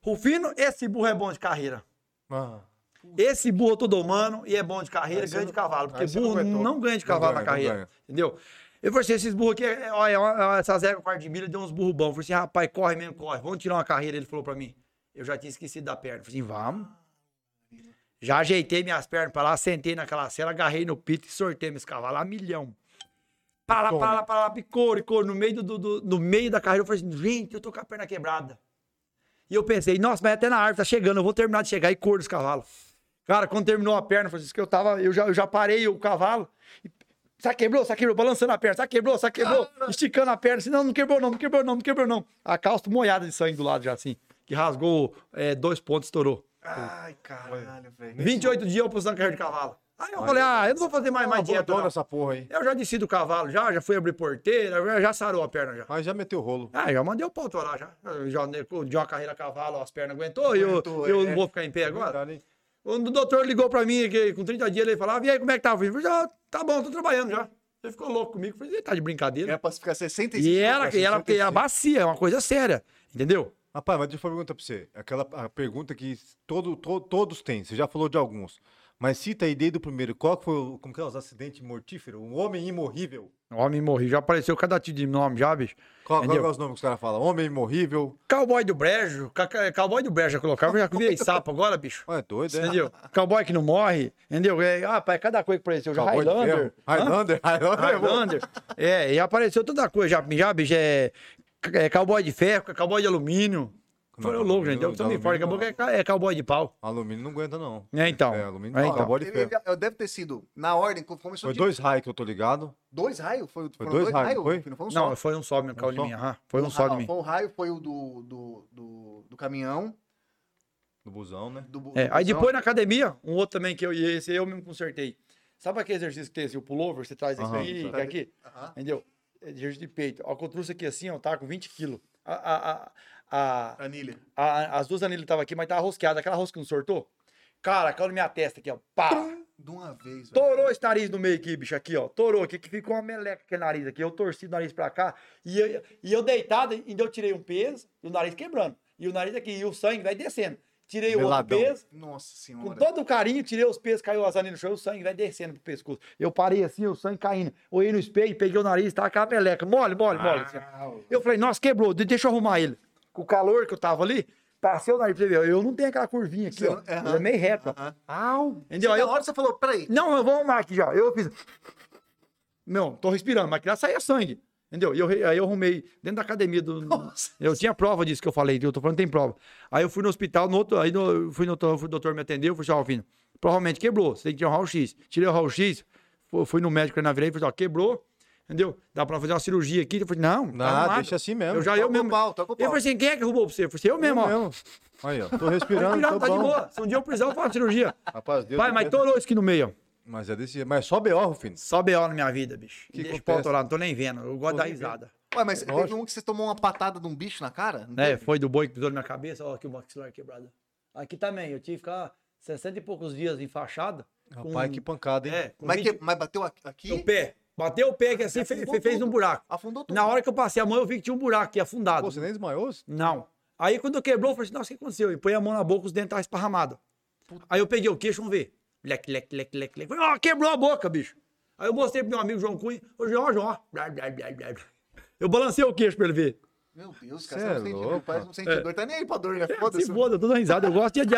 Rufino, 0.00 0.52
esse 0.56 0.86
burro 0.86 1.06
é 1.06 1.14
bom 1.14 1.32
de 1.32 1.38
carreira. 1.38 1.82
Ah, 2.30 2.60
Esse 3.16 3.50
burro 3.50 3.72
eu 3.72 3.76
tô 3.76 3.86
domando 3.86 4.42
e 4.46 4.54
é 4.54 4.62
bom 4.62 4.82
de 4.82 4.90
carreira, 4.90 5.26
ganha 5.26 5.40
de 5.40 5.46
não- 5.46 5.52
cavalo. 5.52 5.88
Porque 5.88 6.04
não 6.04 6.12
burro 6.22 6.38
aguentou. 6.38 6.62
não 6.62 6.80
ganha 6.80 6.98
de 6.98 7.04
Não 7.04 7.08
cavalo 7.14 7.32
ganha, 7.34 7.34
na 7.34 7.40
não 7.40 7.46
carreira. 7.62 7.88
Entendeu? 8.04 8.38
Eu 8.82 8.92
falei 8.92 9.04
assim, 9.04 9.12
esses 9.14 9.34
burros 9.34 9.52
aqui, 9.54 9.64
é- 9.64 9.92
olha, 9.92 10.20
olha, 10.20 10.58
essas 10.58 10.82
éguas 10.82 11.02
quarto 11.02 11.20
de 11.20 11.28
milha 11.28 11.48
deu 11.48 11.60
uns 11.60 11.70
burros 11.72 11.92
bons. 11.94 12.06
Eu 12.08 12.12
falei 12.14 12.24
assim, 12.24 12.32
rapaz, 12.32 12.68
corre 12.72 12.94
mesmo, 12.96 13.14
corre. 13.14 13.40
Vamos 13.40 13.58
tirar 13.58 13.74
uma 13.74 13.84
carreira. 13.84 14.16
Ele 14.16 14.26
falou 14.26 14.44
pra 14.44 14.54
mim. 14.54 14.74
Eu 15.14 15.24
já 15.24 15.36
tinha 15.36 15.50
esquecido 15.50 15.84
da 15.84 15.96
perna. 15.96 16.20
Eu 16.20 16.24
falei 16.24 16.40
assim, 16.40 16.48
vamos. 16.48 16.86
Já 18.20 18.38
ajeitei 18.38 18.82
minhas 18.82 19.06
pernas 19.06 19.32
pra 19.32 19.42
lá, 19.42 19.56
sentei 19.56 19.94
naquela 19.94 20.28
cela, 20.30 20.50
agarrei 20.50 20.84
no 20.84 20.96
pito 20.96 21.28
e 21.28 21.30
sortei 21.30 21.70
meus 21.70 21.84
cavalos 21.84 22.20
a 22.20 22.24
milhão. 22.24 22.74
Pra 23.66 23.82
lá, 23.82 23.90
pra 23.98 24.12
lá, 24.12 24.22
pra 24.22 24.34
lá, 24.40 24.50
picou, 24.50 25.00
cor. 25.04 25.24
No 25.24 25.34
meio, 25.34 25.62
do, 25.62 25.78
do- 25.78 26.00
no 26.02 26.18
meio 26.18 26.50
da 26.50 26.60
carreira, 26.60 26.82
eu 26.82 26.86
falei 26.86 27.00
assim, 27.00 27.12
gente, 27.16 27.54
eu 27.54 27.60
tô 27.60 27.70
com 27.70 27.80
a 27.80 27.84
perna 27.84 28.06
quebrada. 28.06 28.58
E 29.50 29.54
eu 29.54 29.62
pensei, 29.62 29.98
nossa, 29.98 30.22
mas 30.22 30.32
até 30.32 30.48
na 30.48 30.56
árvore 30.56 30.76
tá 30.78 30.84
chegando, 30.84 31.18
eu 31.18 31.22
vou 31.24 31.32
terminar 31.34 31.62
de 31.62 31.68
chegar 31.68 31.90
e 31.90 31.96
cor 31.96 32.18
dos 32.18 32.26
cavalos. 32.28 32.66
Cara, 33.24 33.46
quando 33.46 33.66
terminou 33.66 33.94
a 33.94 34.02
perna, 34.02 34.28
foi 34.30 34.40
isso 34.40 34.52
que 34.54 34.60
eu 34.60 34.66
tava, 34.66 35.00
eu 35.02 35.12
já, 35.12 35.26
eu 35.26 35.34
já 35.34 35.46
parei 35.46 35.86
o 35.86 35.98
cavalo. 35.98 36.48
E, 36.84 36.90
sabe 37.38 37.56
quebrou, 37.56 37.84
sabe 37.84 37.98
quebrou, 37.98 38.16
balançando 38.16 38.52
a 38.52 38.58
perna, 38.58 38.76
sabe 38.76 38.88
quebrou, 38.88 39.18
sabe 39.18 39.32
quebrou, 39.32 39.68
esticando 39.88 40.30
a 40.30 40.36
perna, 40.36 40.58
assim, 40.58 40.70
não, 40.70 40.84
não 40.84 40.92
quebrou 40.92 41.20
não, 41.20 41.30
não 41.30 41.38
quebrou 41.38 41.64
não, 41.64 41.74
não 41.76 41.82
quebrou 41.82 42.06
não. 42.06 42.24
A 42.44 42.58
calça 42.58 42.88
molhada 42.88 43.26
de 43.26 43.32
sangue 43.32 43.56
do 43.56 43.62
lado 43.62 43.84
já, 43.84 43.92
assim, 43.92 44.16
que 44.46 44.54
rasgou 44.54 45.14
é, 45.32 45.54
dois 45.54 45.80
pontos, 45.80 46.06
estourou. 46.06 46.44
Ai, 46.62 47.16
caralho, 47.22 47.92
velho. 47.98 48.14
28 48.16 48.66
dias 48.66 48.76
eu 48.76 48.90
postando 48.90 49.16
carreira 49.16 49.36
de 49.36 49.42
cavalo. 49.42 49.76
Aí 49.98 50.12
eu 50.12 50.24
falei, 50.24 50.40
ah, 50.40 50.68
eu 50.68 50.74
não 50.74 50.80
vou 50.80 50.90
fazer 50.90 51.10
mais, 51.10 51.28
mais 51.28 51.44
dieta 51.44 51.72
não. 51.72 51.84
essa 51.84 52.04
porra 52.04 52.34
aí. 52.34 52.46
Eu 52.48 52.62
já 52.62 52.72
desci 52.72 52.98
do 52.98 53.08
cavalo, 53.08 53.50
já, 53.50 53.72
já 53.72 53.80
fui 53.80 53.96
abrir 53.96 54.12
porteira, 54.12 54.84
já, 54.84 55.00
já 55.00 55.12
sarou 55.12 55.42
a 55.42 55.48
perna 55.48 55.74
já. 55.74 55.84
Mas 55.88 56.06
já 56.06 56.14
meteu 56.14 56.38
o 56.38 56.42
rolo. 56.42 56.70
Ah, 56.72 56.92
já 56.92 57.02
mandei 57.02 57.26
o 57.26 57.30
pau 57.30 57.48
torar 57.48 57.76
já. 57.76 57.90
Já 58.28 58.46
de 58.46 58.96
uma 58.96 59.06
carreira 59.06 59.32
a 59.32 59.34
cavalo, 59.34 59.80
as 59.82 59.90
pernas 59.90 60.16
aguentou, 60.16 60.54
e 60.54 60.60
eu, 60.60 60.70
Aguentou, 60.70 61.08
eu 61.08 61.22
é. 61.22 61.24
não 61.24 61.34
vou 61.34 61.48
ficar 61.48 61.64
em 61.64 61.72
pé 61.72 61.84
agora. 61.86 62.12
Verdade, 62.12 62.32
hein? 62.34 62.42
Quando 62.88 63.08
o 63.08 63.10
doutor 63.10 63.44
ligou 63.46 63.68
pra 63.68 63.84
mim, 63.84 64.08
que 64.08 64.32
com 64.32 64.42
30 64.42 64.70
dias, 64.70 64.86
ele 64.88 64.96
falava, 64.96 65.26
e 65.26 65.28
aí, 65.28 65.38
como 65.38 65.50
é 65.50 65.58
que 65.58 65.60
tá? 65.62 65.72
Eu 65.72 65.76
falei, 65.76 66.00
já, 66.00 66.26
tá 66.50 66.64
bom, 66.64 66.82
tô 66.82 66.90
trabalhando 66.90 67.30
já. 67.32 67.46
Ele 67.84 67.92
ficou 67.92 68.08
louco 68.10 68.32
comigo, 68.32 68.54
eu 68.54 68.58
falei, 68.58 68.72
"Ele 68.72 68.82
tá 68.82 68.94
de 68.94 69.00
brincadeira. 69.02 69.50
Era 69.52 69.58
pra 69.58 69.70
ficar 69.70 69.94
65. 69.94 70.42
E 70.48 70.56
era, 70.58 70.84
e 70.96 71.02
era, 71.02 71.16
65. 71.18 71.32
era 71.32 71.50
bacia, 71.50 72.00
é 72.00 72.04
uma 72.06 72.16
coisa 72.16 72.40
séria, 72.40 72.82
entendeu? 73.14 73.52
Rapaz, 73.74 73.98
mas 73.98 74.08
deixa 74.08 74.26
eu 74.26 74.30
perguntar 74.30 74.54
pra 74.54 74.64
você. 74.64 74.88
Aquela 74.94 75.28
a 75.32 75.50
pergunta 75.50 75.94
que 75.94 76.18
todo, 76.46 76.74
to- 76.76 76.98
todos 77.02 77.42
têm, 77.42 77.62
você 77.62 77.76
já 77.76 77.86
falou 77.86 78.08
de 78.08 78.16
alguns. 78.16 78.58
Mas 78.98 79.18
cita 79.18 79.44
aí 79.44 79.54
desde 79.54 79.78
o 79.78 79.80
primeiro. 79.80 80.14
Qual 80.14 80.36
que 80.36 80.44
foi 80.44 80.56
o. 80.56 80.78
Como 80.78 80.92
que 80.92 81.00
é? 81.00 81.04
Os 81.04 81.14
acidentes 81.14 81.60
mortíferos? 81.60 82.20
Um 82.20 82.34
homem 82.34 82.66
imorrível. 82.66 83.30
Homem 83.50 83.80
morri. 83.80 84.08
Já 84.08 84.18
apareceu 84.18 84.54
cada 84.56 84.78
tipo 84.78 84.98
de 84.98 85.06
nome 85.06 85.38
já, 85.38 85.54
bicho. 85.54 85.74
Qual, 86.04 86.22
qual 86.22 86.36
é 86.36 86.40
os 86.40 86.58
nomes 86.58 86.72
que 86.72 86.74
os 86.74 86.80
caras 86.82 87.00
falam? 87.00 87.22
Homem 87.22 87.46
imorrível. 87.46 88.18
Cowboy 88.28 88.62
do 88.64 88.74
Brejo. 88.74 89.32
Cowboy 89.74 90.02
do 90.02 90.10
Brejo 90.10 90.30
já 90.30 90.40
colocava. 90.40 90.76
Eu 90.76 90.80
já 90.80 90.86
virei 90.88 91.16
sapo 91.16 91.50
agora, 91.50 91.76
bicho. 91.76 92.04
Ué, 92.08 92.22
doido, 92.28 92.56
é? 92.56 92.60
Entendeu? 92.60 92.92
Cowboy 93.14 93.44
que 93.44 93.52
não 93.52 93.62
morre. 93.62 94.12
Entendeu? 94.30 94.60
É, 94.60 94.84
ah, 94.84 95.00
pai, 95.00 95.18
cada 95.18 95.42
coisa 95.44 95.60
que 95.60 95.62
apareceu. 95.62 95.94
Já 95.94 96.04
Cowboy 96.04 96.24
Highlander. 96.24 96.72
Highlander. 96.86 97.40
Highlander. 97.42 97.84
é. 97.84 97.92
Highlander. 97.92 98.42
É, 98.76 99.14
e 99.14 99.20
apareceu 99.20 99.64
toda 99.64 99.88
coisa. 99.88 100.08
Já, 100.08 100.24
já 100.30 100.52
bicho, 100.52 100.74
é, 100.74 101.12
é 101.72 101.88
cowboy 101.88 102.22
de 102.22 102.32
ferro, 102.32 102.74
cowboy 102.74 103.00
de 103.00 103.08
alumínio. 103.08 103.72
Foi 104.20 104.32
Não, 104.32 104.42
louco, 104.42 104.66
gente. 104.66 104.82
Eu 104.82 104.90
de 104.90 104.98
tô 104.98 105.06
meio 105.06 105.20
forte. 105.20 105.38
Daqui 105.38 105.44
a 105.44 105.72
pouco 105.74 105.82
é 105.90 106.00
é 106.00 106.04
cowboy 106.04 106.34
de 106.34 106.42
pau. 106.42 106.76
Alumínio 106.82 107.22
não 107.22 107.30
aguenta, 107.30 107.56
não. 107.56 107.86
É, 107.92 108.08
então. 108.08 108.34
É, 108.34 108.42
alumínio 108.42 108.76
É, 108.76 108.82
não. 108.82 108.88
então. 108.88 108.98
Cowboy 108.98 109.20
de 109.20 109.26
ferro. 109.26 109.50
ele- 109.52 109.62
eu 109.64 109.76
deve 109.76 109.94
ter 109.96 110.08
sido, 110.08 110.44
na 110.56 110.74
ordem, 110.74 111.04
começou 111.04 111.46
Foi 111.48 111.52
de- 111.52 111.58
dois 111.58 111.78
raios 111.78 112.02
que 112.02 112.08
eu 112.08 112.14
tô 112.14 112.24
ligado. 112.24 112.74
dois 112.90 113.18
raios? 113.20 113.48
Foi, 113.50 113.70
foram 113.76 113.90
dois 113.92 114.04
dois 114.04 114.14
raios, 114.14 114.42
foi? 114.42 114.62
Não 114.66 114.76
foi 114.76 114.86
um 114.86 114.90
só. 114.90 115.08
Não, 115.08 115.16
foi 115.16 115.36
um 115.36 115.42
só, 115.42 115.62
meu 115.62 115.72
Um 115.74 115.92
de 115.92 116.00
mim. 116.00 116.10
Foi 116.48 116.62
um 116.62 116.70
só 116.70 116.86
Ah, 116.86 116.88
de 116.88 116.96
mim. 116.96 117.06
Foi 117.06 117.16
um 117.16 117.20
raio, 117.20 117.50
foi 117.50 117.70
o 117.70 117.78
do, 117.78 118.22
do, 118.22 118.68
do, 118.72 119.24
do 119.30 119.36
caminhão. 119.36 119.94
No 121.04 121.12
busão, 121.12 121.48
né? 121.50 121.64
Do, 121.68 121.78
É, 121.94 122.08
do 122.08 122.14
aí 122.14 122.24
busão. 122.24 122.36
depois 122.38 122.52
na 122.52 122.58
academia, 122.58 123.16
um 123.24 123.34
outro 123.34 123.58
também 123.58 123.74
que 123.76 123.86
eu 123.86 123.92
ia, 123.92 124.18
esse 124.18 124.32
eu 124.34 124.44
mesmo 124.44 124.62
consertei. 124.62 125.16
Sabe 125.56 125.80
aquele 125.80 125.96
exercício 125.96 126.26
que 126.26 126.34
tem 126.34 126.44
assim, 126.44 126.56
o 126.56 126.62
pullover? 126.62 127.04
Você 127.06 127.16
traz 127.16 127.38
Aham, 127.38 127.58
aí, 127.58 127.90
que 127.90 127.96
é 127.96 128.02
aqui? 128.02 128.32
Entendeu? 128.72 129.04
É 129.40 129.50
Exercício 129.50 129.80
de 129.80 129.88
peito. 129.88 130.22
Ó, 130.24 130.34
que 130.34 130.44
eu 130.44 130.48
trouxe 130.48 130.72
aqui 130.72 130.84
assim, 130.84 131.08
ó, 131.10 131.18
tá 131.18 131.36
com 131.36 131.46
20 131.46 131.68
quilos. 131.68 132.00
A, 132.24 132.92
a, 133.30 133.38
a, 133.38 133.82
a, 133.82 133.84
Anilha. 133.84 134.18
a- 134.36 134.78
as 134.78 134.86
duas 134.88 135.02
anilhas 135.02 135.22
estavam 135.22 135.42
aqui, 135.42 135.54
mas 135.54 135.66
tava 135.66 135.80
rosqueada. 135.80 136.20
Aquela 136.20 136.36
rosca 136.36 136.54
que 136.54 136.58
não 136.60 136.66
sortou? 136.66 137.08
Cara, 137.62 137.92
caiu 137.92 138.08
na 138.08 138.12
minha 138.14 138.28
testa 138.28 138.60
aqui, 138.60 138.70
ó. 138.70 138.78
Pá! 138.94 139.10
De 139.58 139.70
uma 139.72 139.92
vez, 139.92 140.30
velho. 140.30 140.32
Torou 140.34 140.70
esse 140.70 140.80
nariz 140.80 141.10
no 141.10 141.18
meio 141.18 141.34
aqui, 141.34 141.56
bicho, 141.56 141.74
aqui, 141.74 141.96
ó. 141.96 142.06
Torou 142.08 142.44
aqui, 142.44 142.60
que 142.60 142.68
ficou 142.68 142.94
uma 142.94 143.02
meleca 143.02 143.42
aquele 143.44 143.60
nariz 143.60 143.86
aqui. 143.88 144.00
Eu 144.02 144.10
torci 144.12 144.46
o 144.46 144.50
nariz 144.50 144.72
pra 144.72 144.88
cá. 144.88 145.14
E 145.44 145.58
eu, 145.58 145.82
e 146.00 146.12
eu 146.12 146.22
deitado, 146.22 146.74
ainda 146.86 147.02
eu 147.02 147.08
tirei 147.10 147.32
um 147.32 147.42
peso, 147.42 147.88
e 148.00 148.06
o 148.06 148.10
nariz 148.10 148.34
quebrando. 148.36 148.76
E 148.96 149.08
o 149.08 149.12
nariz 149.12 149.34
aqui, 149.34 149.50
e 149.50 149.64
o 149.64 149.72
sangue 149.74 150.02
vai 150.04 150.14
descendo. 150.14 150.56
Tirei 150.86 151.16
o 151.16 151.26
outro 151.26 151.44
peso, 151.44 151.84
Nossa 151.92 152.30
com 152.32 152.36
senhora. 152.62 152.76
todo 152.78 153.00
o 153.00 153.04
carinho, 153.04 153.42
tirei 153.42 153.64
os 153.66 153.76
pesos, 153.76 154.00
caiu 154.00 154.24
as 154.24 154.36
anilhas 154.36 154.58
no 154.58 154.68
chão, 154.68 154.72
o 154.72 154.78
sangue 154.78 155.02
vai 155.02 155.12
descendo 155.12 155.52
pro 155.54 155.62
pescoço. 155.62 155.98
Eu 156.18 156.30
parei 156.30 156.62
assim, 156.64 156.86
o 156.86 156.94
sangue 156.94 157.18
caindo. 157.18 157.52
Olhei 157.70 157.92
no 157.92 157.98
espelho, 157.98 158.34
peguei 158.38 158.58
o 158.58 158.62
nariz, 158.62 158.92
tava 158.94 159.08
aquela 159.08 159.26
meleca. 159.26 159.66
Mole, 159.66 159.94
mole, 159.96 160.18
mole. 160.18 160.40
assim. 160.42 160.58
Eu 161.10 161.20
falei, 161.20 161.36
nossa, 161.36 161.60
quebrou, 161.60 161.92
de- 161.92 162.04
deixa 162.06 162.26
eu 162.28 162.30
arrumar 162.30 162.60
ele. 162.60 162.78
Com 163.18 163.22
o 163.22 163.26
calor 163.26 163.66
que 163.66 163.74
eu 163.74 163.78
tava 163.78 164.04
ali, 164.04 164.24
passei 164.60 164.94
o 164.94 164.98
nariz 164.98 165.18
ver. 165.18 165.32
Eu 165.48 165.60
não 165.60 165.74
tenho 165.74 165.88
aquela 165.88 166.06
curvinha 166.06 166.48
aqui, 166.50 166.64
ó. 166.68 166.74
aham. 166.88 167.08
Ele 167.08 167.16
é 167.16 167.18
meio 167.18 167.38
reto, 167.38 167.70
ó. 167.70 167.80
Aham. 167.80 167.96
Au! 168.06 168.48
Entendeu? 168.66 168.92
Aí 168.92 168.98
na 169.00 169.04
eu, 169.04 169.08
hora 169.08 169.22
você 169.24 169.34
falou, 169.34 169.54
peraí. 169.54 169.86
não, 169.90 170.16
eu 170.16 170.22
vou 170.22 170.34
arrumar 170.34 170.58
aqui 170.58 170.74
já. 170.76 170.94
Eu 170.94 171.12
fiz. 171.12 171.28
Não, 172.66 172.94
tô 172.94 173.10
respirando, 173.10 173.48
mas 173.48 173.60
que 173.60 173.68
lá 173.68 173.76
saía 173.76 173.98
sangue. 173.98 174.40
Entendeu? 174.70 174.94
E 174.94 174.98
eu, 175.00 175.08
aí 175.08 175.38
eu 175.38 175.44
arrumei 175.44 175.82
dentro 176.02 176.16
da 176.16 176.22
academia 176.22 176.60
do. 176.60 176.82
Nossa. 176.82 177.30
Eu 177.40 177.56
tinha 177.56 177.72
prova 177.74 178.04
disso 178.04 178.20
que 178.20 178.28
eu 178.28 178.32
falei, 178.32 178.60
eu 178.62 178.70
tô 178.70 178.80
falando 178.80 178.98
tem 178.98 179.08
prova. 179.08 179.34
Aí 179.70 179.82
eu 179.82 179.88
fui 179.88 180.02
no 180.02 180.08
hospital, 180.10 180.48
no 180.48 180.58
outro, 180.58 180.78
aí 180.78 180.92
no, 180.92 181.10
eu 181.10 181.32
fui 181.32 181.46
no 181.46 181.56
doutor, 181.56 181.82
o 181.84 181.88
doutor 181.88 182.14
me 182.14 182.20
atendeu, 182.20 182.52
eu 182.52 182.54
falei 182.56 182.70
assim, 182.70 182.80
ó, 182.80 182.84
filho, 182.84 183.04
provavelmente 183.40 183.80
quebrou, 183.80 184.14
você 184.14 184.24
tem 184.24 184.32
que 184.32 184.38
tirar 184.38 184.50
um 184.50 184.52
raio-x. 184.52 184.94
Tirei 185.08 185.28
o 185.28 185.32
raio-x, 185.32 185.84
fu- 186.26 186.44
fui 186.44 186.60
no 186.60 186.70
médico 186.70 187.00
na 187.00 187.12
virei, 187.14 187.32
falei, 187.32 187.48
ó, 187.48 187.50
quebrou, 187.50 188.06
entendeu? 188.48 188.78
Dá 188.94 189.04
pra 189.04 189.20
fazer 189.20 189.32
uma 189.32 189.40
cirurgia 189.40 189.82
aqui. 189.82 189.98
Eu 190.00 190.06
falei, 190.06 190.22
não, 190.22 190.46
tá 190.46 190.52
Não, 190.52 190.64
arrumado. 190.66 190.94
deixa 190.96 191.16
assim 191.16 191.34
mesmo. 191.34 191.56
Eu 191.58 191.62
já 191.62 191.72
Toca 191.72 191.82
eu 191.82 191.90
mesmo. 191.90 192.10
pau, 192.10 192.34
o 192.36 192.40
Eu 192.52 192.56
falei 192.56 192.78
assim, 192.78 192.96
quem 192.96 193.08
é 193.08 193.16
que 193.16 193.22
arrumou 193.22 193.46
pra 193.46 193.54
você? 193.54 193.64
Eu 193.64 193.70
falei 193.70 193.80
assim, 193.80 193.88
eu 193.88 193.98
mesmo, 193.98 194.20
ó. 194.20 194.26
mesmo. 194.26 194.50
Aí, 195.02 195.20
ó. 195.22 195.28
Tô 195.28 195.38
Tô 195.38 195.48
respirando, 195.48 195.94
respirando, 195.96 196.20
tá 196.20 196.26
de 196.26 196.32
bom. 196.32 196.42
boa. 196.42 196.68
Se 196.70 196.80
um 196.80 196.86
dia 196.86 196.96
eu 196.96 197.02
precisar, 197.02 197.26
eu 197.26 197.34
faço 197.34 197.52
cirurgia. 197.52 197.94
Rapaz, 198.12 198.44
Deus 198.44 198.58
mas 198.72 198.88
torou 198.88 199.16
isso 199.16 199.26
aqui 199.26 199.34
no 199.34 199.42
meio, 199.42 199.68
ó. 199.68 199.88
Mas 200.10 200.30
é 200.30 200.36
desse. 200.36 200.64
Mas 200.64 200.86
só 200.86 200.98
B.O., 200.98 201.26
Rufino. 201.26 201.56
Só 201.58 201.82
B.O. 201.82 202.08
na 202.08 202.14
minha 202.14 202.30
vida, 202.32 202.56
bicho. 202.56 202.86
Que 202.90 203.02
Deixa 203.02 203.18
o 203.18 203.22
pau 203.22 203.38
atorar, 203.38 203.62
não 203.62 203.68
tô 203.68 203.76
nem 203.76 203.94
vendo. 203.94 204.22
Eu 204.22 204.38
gosto 204.38 204.56
da 204.56 204.64
risada. 204.64 205.10
Ué, 205.36 205.44
mas 205.44 205.60
teve 205.60 205.70
Lógico. 205.72 206.00
um 206.00 206.04
que 206.06 206.12
você 206.12 206.22
tomou 206.22 206.46
uma 206.46 206.56
patada 206.56 206.98
de 206.98 207.06
um 207.06 207.14
bicho 207.14 207.42
na 207.44 207.50
cara? 207.50 207.86
Não 207.86 208.02
É, 208.02 208.10
teve? 208.12 208.24
foi 208.24 208.38
do 208.38 208.48
boi 208.48 208.66
que 208.66 208.72
pisou 208.74 208.88
na 208.88 208.94
minha 208.94 209.02
cabeça. 209.02 209.44
Ó, 209.44 209.52
aqui 209.54 209.66
o 209.66 209.70
maxilar 209.70 210.10
quebrado. 210.10 210.50
Aqui 210.94 211.18
também, 211.18 211.50
eu 211.50 211.60
tive 211.60 211.76
que 211.76 211.82
ficar 211.82 212.10
60 212.40 212.78
e 212.78 212.80
poucos 212.80 213.14
dias 213.14 213.38
enfaixado. 213.38 214.02
com- 214.34 214.48
Rapaz, 214.48 214.70
que 214.70 214.80
pancada, 214.80 215.28
hein? 215.28 215.34
É, 215.34 215.48
com 215.50 215.66
Mas, 215.66 215.76
20 215.76 215.92
que- 215.92 215.98
mas 216.04 216.18
bateu 216.18 216.42
aqui- 216.42 216.88
no 216.88 217.04
pé. 217.04 217.34
Bateu 217.58 217.88
o 217.88 217.92
pé 217.92 218.12
aqui 218.12 218.22
assim, 218.22 218.44
fe- 218.44 218.64
fe- 218.64 218.80
fez 218.80 219.02
um 219.02 219.08
buraco. 219.10 219.44
Afundou 219.48 219.84
tudo. 219.84 219.94
Na 219.96 220.06
hora 220.06 220.22
que 220.22 220.28
eu 220.28 220.32
passei 220.32 220.62
a 220.62 220.66
mão, 220.66 220.78
eu 220.78 220.86
vi 220.86 220.96
que 220.96 221.02
tinha 221.02 221.14
um 221.14 221.18
buraco 221.18 221.44
aqui 221.46 221.58
afundado. 221.58 222.02
Pô, 222.02 222.10
você 222.10 222.20
nem 222.20 222.28
desmaiou? 222.30 222.70
Não. 222.86 223.26
Aí 223.58 223.78
quando 223.80 224.00
quebrou, 224.00 224.30
eu 224.30 224.36
falei 224.36 224.46
assim, 224.46 224.54
nossa, 224.54 224.66
o 224.66 224.68
que 224.68 224.74
aconteceu? 224.84 225.10
E 225.10 225.16
põe 225.16 225.34
a 225.34 225.40
mão 225.40 225.52
na 225.52 225.64
boca, 225.64 225.86
os 225.86 225.92
dentes 225.92 226.06
estavam 226.06 226.20
esparramados. 226.20 226.78
Aí 227.50 227.58
eu 227.60 227.66
peguei 227.66 227.90
o 227.90 227.96
queixo, 227.96 228.22
vamos 228.22 228.30
ver. 228.36 228.54
Leque, 228.84 229.10
leque, 229.10 229.34
leque, 229.34 229.58
leque, 229.58 229.78
leque. 229.80 229.92
Falei, 229.94 230.14
ó, 230.14 230.18
quebrou 230.20 230.48
a 230.50 230.56
boca, 230.56 230.88
bicho. 230.88 231.16
Aí 231.58 231.66
eu 231.68 231.74
mostrei 231.74 232.02
pro 232.04 232.10
meu 232.10 232.20
amigo 232.20 232.38
João 232.38 232.56
Cunha. 232.56 232.80
Ô, 232.96 233.08
João, 233.08 233.32
João, 233.32 233.46
ó. 233.48 233.56
Blá, 233.72 233.90
blá, 233.90 234.08
blá, 234.08 234.30
blá, 234.30 234.52
blá. 234.52 234.62
Eu 235.18 235.28
balancei 235.28 235.64
o 235.64 235.74
queixo 235.74 235.96
pra 235.96 236.06
ele 236.06 236.12
ver. 236.14 236.40
Meu 236.76 236.94
Deus, 237.02 237.26
cara, 237.26 237.42
é 237.42 237.44
você 237.44 237.54
não 237.54 237.60
sente 237.64 237.72
louco, 237.74 238.00
parece 238.06 238.28
um 238.28 238.32
sentidor. 238.32 238.72
Tá 238.72 238.86
nem 238.86 238.94
aí 238.98 239.04
pra 239.04 239.16
dor, 239.16 239.34
né? 239.34 239.48
Foda-se. 239.48 239.86
Se 239.86 239.92
foda, 239.92 240.14
eu 240.14 240.18
tô 240.20 240.28
dando 240.28 240.38
risada. 240.38 240.68
Eu 240.68 240.72
gosto 240.72 240.94
de, 240.94 241.04
de- 241.06 241.14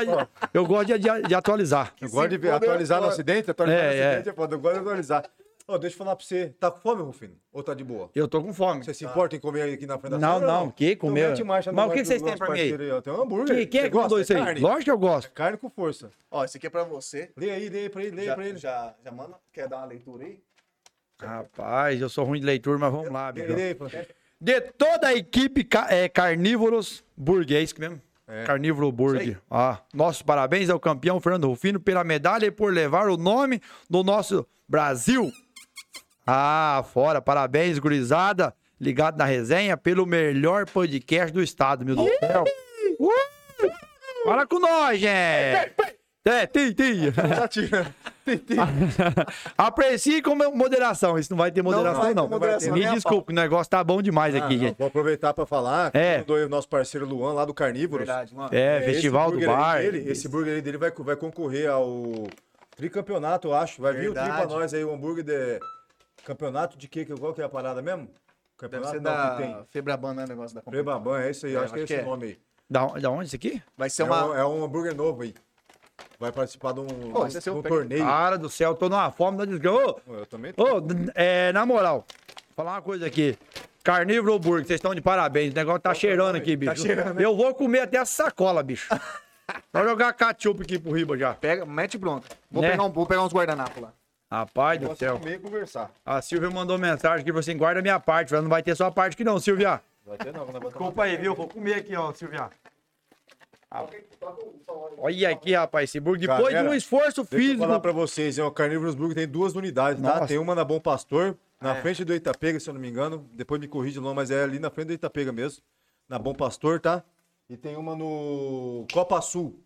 eu 0.55 0.65
gosto 0.67 0.87
de, 0.87 0.99
de- 0.99 1.23
de 1.29 1.35
atualizar. 1.35 1.95
Eu 2.01 2.09
gosto 2.09 2.31
de 2.31 2.39
ver- 2.39 2.53
atualizar 2.53 2.99
no 3.03 3.09
acidente, 3.09 3.51
atualizar 3.51 3.79
É, 3.85 3.89
no 3.89 3.95
é. 3.95 4.07
acidente 4.09 4.29
é 4.31 4.33
foda. 4.33 4.55
Eu 4.55 4.59
gosto 4.61 4.75
de 4.77 4.81
atualizar. 4.81 5.31
Ô, 5.71 5.79
deixa 5.79 5.95
eu 5.95 5.99
falar 5.99 6.17
pra 6.17 6.27
você. 6.27 6.49
Tá 6.59 6.69
com 6.69 6.81
fome, 6.81 7.01
Rufino? 7.01 7.37
Ou 7.53 7.63
tá 7.63 7.75
de 7.75 7.85
boa? 7.85 8.11
Eu 8.13 8.27
tô 8.27 8.43
com 8.43 8.53
fome. 8.53 8.85
Você 8.85 8.93
se 8.93 9.05
importa 9.05 9.37
em 9.37 9.39
comer 9.39 9.73
aqui 9.73 9.87
na 9.87 9.97
frente 9.99 10.11
da 10.11 10.19
Não, 10.19 10.41
não, 10.41 10.69
que 10.69 10.97
comer? 10.97 11.33
Então 11.33 11.47
marcha 11.47 11.71
no 11.71 11.77
Mas 11.77 11.91
o 11.91 11.93
que 11.95 12.05
vocês 12.05 12.21
têm 12.21 12.37
pra 12.37 12.51
mim 12.51 12.59
aí? 12.59 12.77
Tem 13.03 13.13
um 13.13 13.23
hambúrguer. 13.23 13.57
Quem, 13.57 13.67
quem 13.69 13.81
é 13.83 13.89
que 13.89 13.95
mandou 13.95 14.19
gosta? 14.19 14.21
isso 14.21 14.33
aí? 14.33 14.45
Carne. 14.45 14.61
Lógico 14.61 14.85
que 14.85 14.91
eu 14.91 14.99
gosto. 14.99 15.31
Carne 15.31 15.59
com 15.59 15.71
força. 15.71 16.11
Ó, 16.29 16.45
esse 16.45 16.57
aqui 16.57 16.67
é 16.67 16.71
pra 16.71 16.83
você. 16.83 17.31
Lê 17.37 17.53
aí, 17.53 17.69
lê 17.69 17.79
aí 17.83 17.89
pra 17.89 18.03
ele, 18.03 18.17
lê 18.17 18.23
aí 18.23 18.27
Já, 18.27 18.35
pra 18.35 18.49
ele. 18.49 18.59
já, 18.59 18.95
já 19.05 19.13
manda? 19.13 19.37
Quer 19.53 19.69
dar 19.69 19.77
uma 19.77 19.87
leitura 19.87 20.25
aí? 20.25 20.41
Rapaz, 21.21 22.01
eu 22.01 22.09
sou 22.09 22.25
ruim 22.25 22.41
de 22.41 22.47
leitura, 22.47 22.77
mas 22.77 22.91
vamos 22.91 23.09
lá, 23.09 23.31
bicho. 23.31 23.47
aí. 23.55 24.07
De 24.41 24.61
toda 24.61 25.07
a 25.07 25.15
equipe 25.15 25.69
é, 25.89 26.09
Carnívoros 26.09 27.05
Burguês, 27.17 27.73
que 27.73 27.79
mesmo? 27.81 28.03
É. 28.27 28.43
Carnívoro 28.45 28.91
Burg. 28.91 29.37
Ah, 29.49 29.81
nossos 29.95 30.23
parabéns 30.23 30.69
ao 30.71 30.81
campeão 30.81 31.21
Fernando 31.21 31.49
Rufino 31.49 31.79
pela 31.79 32.03
medalha 32.03 32.47
e 32.47 32.51
por 32.51 32.73
levar 32.73 33.09
o 33.09 33.17
nome 33.17 33.61
do 33.89 34.03
nosso 34.03 34.47
Brasil. 34.69 35.33
Ah, 36.27 36.85
fora. 36.93 37.21
Parabéns, 37.21 37.79
gurizada. 37.79 38.55
Ligado 38.81 39.19
na 39.19 39.25
resenha 39.25 39.77
pelo 39.77 40.07
melhor 40.07 40.65
podcast 40.67 41.33
do 41.33 41.43
estado, 41.43 41.85
meu 41.85 41.95
Deus 41.97 42.09
do 42.11 42.27
céu. 42.27 42.45
Uh! 42.99 43.11
Fala 44.25 44.47
com 44.47 44.59
nós, 44.59 44.99
gente. 44.99 45.73
É, 46.25 46.47
tem, 46.47 46.73
tem. 46.73 46.95
Aprecie 49.57 50.23
com 50.23 50.35
moderação. 50.35 51.19
Isso 51.19 51.31
não 51.33 51.39
vai 51.39 51.51
ter 51.51 51.63
moderação, 51.63 52.03
vai 52.03 52.15
não. 52.15 52.25
ter 52.29 52.35
moderação, 52.35 52.73
Me 52.75 52.85
desculpe, 52.91 53.33
o 53.33 53.35
negócio 53.37 53.71
tá 53.71 53.83
bom 53.83 54.01
demais 54.03 54.35
Ah, 54.35 54.39
aqui, 54.45 54.57
não, 54.57 54.61
gente. 54.65 54.79
Vou 54.79 54.89
aproveitar 54.89 55.33
pra 55.35 55.47
falar. 55.47 55.91
que 55.91 55.99
É. 55.99 56.19
Mandou 56.19 56.37
aí 56.37 56.45
o 56.45 56.49
nosso 56.49 56.69
parceiro 56.69 57.07
Luan 57.07 57.33
lá 57.33 57.45
do 57.45 57.55
Carnívoros. 57.55 58.07
Verdade, 58.07 58.35
mano. 58.35 58.51
É, 58.53 58.79
É, 58.79 58.81
Festival 58.83 59.31
do 59.33 59.41
Bar. 59.45 59.79
dele- 59.81 60.11
esse 60.11 60.29
burger 60.29 60.55
aí 60.55 60.63
dele 60.63 60.79
vai, 60.79 60.91
vai 60.91 61.17
concorrer 61.17 61.69
ao 61.71 62.29
tricampeonato, 62.77 63.49
eu 63.49 63.55
acho. 63.55 63.81
Vai 63.83 63.93
vir 63.95 64.11
o 64.11 64.15
tri 64.15 64.23
pra 64.25 64.33
Verdade. 64.37 64.55
nós 64.55 64.75
aí, 64.75 64.85
o 64.85 64.93
hambúrguer 64.93 65.25
de. 65.25 65.59
Campeonato 66.25 66.77
de 66.79 66.89
quê? 66.89 67.05
Que- 67.05 67.15
Qual 67.15 67.33
que 67.35 67.41
é 67.41 67.45
a 67.45 67.49
parada 67.49 67.81
mesmo? 67.83 68.05
Deve 68.05 68.15
Campeonato 68.57 68.91
ser 68.93 69.01
não, 69.01 69.31
que 69.37 69.43
tem. 69.43 69.53
da 69.53 69.65
Febraban, 69.65 70.15
né? 70.15 70.25
O 70.25 70.29
negócio 70.29 70.55
da 70.55 70.61
competição. 70.63 70.85
Prebaban, 70.85 71.21
é 71.21 71.31
isso 71.31 71.47
aí, 71.47 71.55
É, 71.55 71.59
acho 71.59 71.73
que 71.75 71.81
é 71.81 71.83
esse 71.85 71.95
é. 71.95 72.03
nome 72.05 72.25
aí. 72.27 72.39
Da, 72.69 72.87
da 72.87 73.11
onde 73.11 73.27
isso 73.27 73.37
aqui? 73.37 73.63
Vai 73.77 73.89
ser 73.91 74.03
É, 74.03 74.05
uma. 74.05 74.27
um, 74.27 74.35
é 74.35 74.47
um 74.47 74.65
hambúrguer 74.65 74.95
novo 74.95 75.23
aí. 75.23 75.35
Vai 76.19 76.31
participar 76.31 76.73
de 76.73 76.81
um, 76.81 76.87
é 76.87 77.29
de 77.41 77.51
um 77.51 77.63
pega- 77.63 77.75
torneio. 77.75 78.05
Cara 78.05 78.37
do 78.39 78.51
céu, 78.51 78.75
tô 78.75 78.89
numa 78.89 79.11
fome 79.11 79.39
da 79.39 79.45
desgraça. 79.47 79.95
Pô, 80.05 80.15
Eu 80.15 80.27
também 80.27 80.53
tô. 80.53 80.81
d- 80.81 81.11
é, 81.15 81.53
na 81.53 81.65
moral, 81.65 82.05
vou 82.07 82.55
falar 82.55 82.73
uma 82.73 82.83
coisa 82.83 83.07
aqui. 83.07 83.37
Carnívoro 83.83 84.39
Burger, 84.39 84.67
vocês 84.67 84.77
estão 84.79 84.95
de 84.95 85.01
parabéns. 85.01 85.53
O 85.53 85.57
negócio 85.57 85.81
tá 85.81 85.95
cheirando 85.95 86.37
aqui, 86.37 86.55
bicho. 86.55 86.77
cheirando, 86.83 87.15
né? 87.15 87.25
Eu 87.25 87.35
vou 87.35 87.55
comer 87.55 87.81
até 87.81 87.97
essa 87.97 88.25
sacola, 88.25 88.63
bicho. 88.63 88.89
Vou 89.73 89.83
jogar 89.83 90.13
ketchup 90.13 90.63
aqui 90.63 90.79
pro 90.79 90.93
Riba 90.93 91.19
já. 91.19 91.35
Pega, 91.35 91.67
mete 91.67 91.99
bronca. 91.99 92.29
Vou, 92.49 92.63
Né? 92.63 92.71
pegar, 92.71 92.85
um, 92.85 92.91
vou 92.93 93.05
pegar 93.05 93.25
uns 93.25 93.33
guardanapos 93.33 93.83
lá. 93.83 93.93
Rapaz 94.31 94.81
do 94.81 94.95
céu. 94.95 95.19
comer 95.19 95.35
e 95.35 95.39
conversar. 95.41 95.91
A 96.07 96.23
Silvia 96.23 96.51
mandou 96.51 96.79
mensagem 96.79 97.21
aqui, 97.23 97.31
falou 97.31 97.41
assim, 97.41 97.57
guarda 97.57 97.81
a 97.81 97.83
minha 97.83 97.99
parte. 97.99 98.29
Falou, 98.31 98.43
Não 98.45 98.51
vai 98.51 98.63
ter 98.63 98.77
só 98.77 98.87
a 98.87 98.91
parte 98.93 99.15
aqui 99.15 99.25
não, 99.25 99.41
Silvia. 99.41 99.81
Vai 100.07 100.17
ter 100.19 100.33
não, 100.33 100.45
quando 100.45 100.53
vai 100.61 100.69
Desculpa 100.69 101.03
aí, 101.05 101.17
viu? 101.17 101.35
Vou 101.35 101.49
comer 101.49 101.75
aqui, 101.75 101.97
ó, 101.97 102.13
Silvia. 102.13 102.49
Ah, 103.71 103.85
Olha 104.99 105.31
aqui, 105.31 105.55
rapaz, 105.55 105.89
esse 105.91 106.01
burger. 106.01 106.29
Depois 106.29 106.53
Galera, 106.53 106.63
de 106.69 106.75
um 106.75 106.77
esforço 106.77 107.23
Deixa 107.23 107.35
eu 107.35 107.39
físico. 107.41 107.61
falar 107.61 107.81
pra 107.81 107.93
vocês, 107.93 108.39
hein, 108.39 108.45
o 108.45 108.51
Carnívoros 108.51 108.95
Burger 108.95 109.15
tem 109.17 109.29
duas 109.29 109.55
unidades, 109.55 110.03
tá? 110.03 110.15
Nossa. 110.15 110.27
Tem 110.27 110.39
uma 110.39 110.55
na 110.55 110.65
Bom 110.65 110.81
Pastor, 110.81 111.37
na 111.61 111.77
É. 111.77 111.81
frente 111.81 112.05
do 112.05 112.13
Itapega, 112.15 112.59
se 112.59 112.69
eu 112.69 112.75
não 112.75 112.81
me 112.81 112.89
engano. 112.89 113.25
Depois 113.33 113.61
me 113.61 113.69
corrige, 113.69 114.01
não, 114.01 114.13
mas 114.15 114.31
é 114.31 114.43
ali 114.43 114.59
na 114.59 114.71
frente 114.71 114.89
do 114.89 114.93
Itapega 114.95 115.33
mesmo. 115.33 115.63
Na 116.09 116.19
Bom 116.19 116.35
Pastor, 116.35 116.81
tá? 116.81 117.03
E 117.49 117.57
tem 117.57 117.77
uma 117.77 117.95
no 117.95 118.87
Copa 118.93 119.21
Sul. 119.21 119.59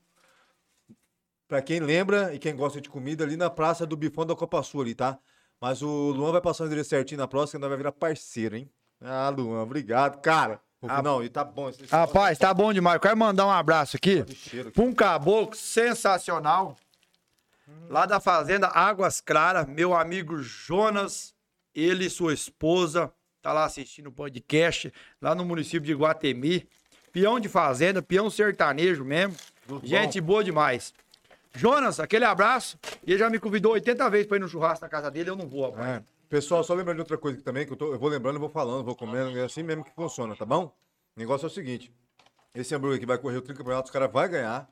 Pra 1.46 1.60
quem 1.60 1.80
lembra 1.80 2.34
e 2.34 2.38
quem 2.38 2.56
gosta 2.56 2.80
de 2.80 2.88
comida, 2.88 3.24
ali 3.24 3.36
na 3.36 3.50
praça 3.50 3.86
do 3.86 3.96
Bifão 3.96 4.24
da 4.24 4.34
Copa 4.34 4.62
Sul 4.62 4.82
ali, 4.82 4.94
tá? 4.94 5.18
Mas 5.60 5.82
o 5.82 6.10
Luan 6.10 6.32
vai 6.32 6.40
passar 6.40 6.64
o 6.64 6.66
endereço 6.66 6.90
certinho 6.90 7.18
na 7.18 7.28
próxima, 7.28 7.58
que 7.58 7.60
nós 7.62 7.68
vai 7.68 7.78
virar 7.78 7.92
parceiro, 7.92 8.56
hein? 8.56 8.70
Ah, 9.00 9.28
Luan, 9.28 9.62
obrigado, 9.62 10.20
cara. 10.20 10.60
Ah, 10.88 11.02
não, 11.02 11.22
e 11.22 11.28
tá 11.28 11.44
bom. 11.44 11.68
Esse 11.68 11.84
Rapaz, 11.86 12.38
tá 12.38 12.52
bom 12.52 12.72
demais. 12.72 12.96
Eu 12.96 13.00
quero 13.00 13.16
mandar 13.16 13.46
um 13.46 13.50
abraço 13.50 13.96
aqui 13.96 14.24
cheiro 14.34 14.68
aqui. 14.68 14.74
pra 14.74 14.84
um 14.84 14.92
caboclo 14.92 15.56
sensacional. 15.56 16.76
lá 17.88 18.04
da 18.04 18.20
Fazenda 18.20 18.68
Águas 18.68 19.20
Claras, 19.20 19.66
meu 19.66 19.94
amigo 19.94 20.42
Jonas, 20.42 21.34
ele 21.74 22.06
e 22.06 22.10
sua 22.10 22.34
esposa, 22.34 23.12
tá 23.40 23.52
lá 23.52 23.64
assistindo 23.64 24.08
o 24.08 24.12
podcast, 24.12 24.92
lá 25.20 25.34
no 25.34 25.44
município 25.44 25.86
de 25.86 25.94
Guatemi. 25.94 26.68
Peão 27.12 27.38
de 27.38 27.48
fazenda, 27.48 28.02
peão 28.02 28.28
sertanejo 28.28 29.04
mesmo. 29.04 29.36
Tudo 29.66 29.86
Gente 29.86 30.20
boa 30.20 30.42
demais. 30.42 30.92
Jonas, 31.54 32.00
aquele 32.00 32.24
abraço. 32.24 32.78
E 33.06 33.12
ele 33.12 33.18
já 33.18 33.30
me 33.30 33.38
convidou 33.38 33.72
80 33.72 34.10
vezes 34.10 34.26
pra 34.26 34.36
ir 34.36 34.40
no 34.40 34.48
churrasco 34.48 34.84
na 34.84 34.88
casa 34.88 35.10
dele, 35.10 35.30
eu 35.30 35.36
não 35.36 35.46
vou, 35.46 35.70
rapaz. 35.70 35.88
É. 35.96 36.02
Pessoal, 36.28 36.64
só 36.64 36.74
lembrando 36.74 36.96
de 36.96 37.02
outra 37.02 37.16
coisa 37.18 37.36
aqui 37.36 37.44
também, 37.44 37.64
que 37.66 37.72
eu, 37.72 37.76
tô- 37.76 37.92
eu 37.92 37.98
vou 37.98 38.08
lembrando, 38.08 38.36
eu 38.36 38.40
vou 38.40 38.48
falando, 38.48 38.82
vou 38.84 38.96
comendo, 38.96 39.38
é 39.38 39.44
assim 39.44 39.62
mesmo 39.62 39.84
que 39.84 39.92
funciona, 39.94 40.34
tá 40.34 40.44
bom? 40.44 40.64
O 41.16 41.20
negócio 41.20 41.46
é 41.46 41.48
o 41.48 41.50
seguinte: 41.50 41.92
esse 42.54 42.74
hambúrguer 42.74 42.96
aqui 42.96 43.06
vai 43.06 43.18
correr 43.18 43.36
o 43.36 43.42
tricampeonato, 43.42 43.86
os 43.86 43.90
caras 43.92 44.10
vão 44.10 44.28
ganhar. 44.28 44.68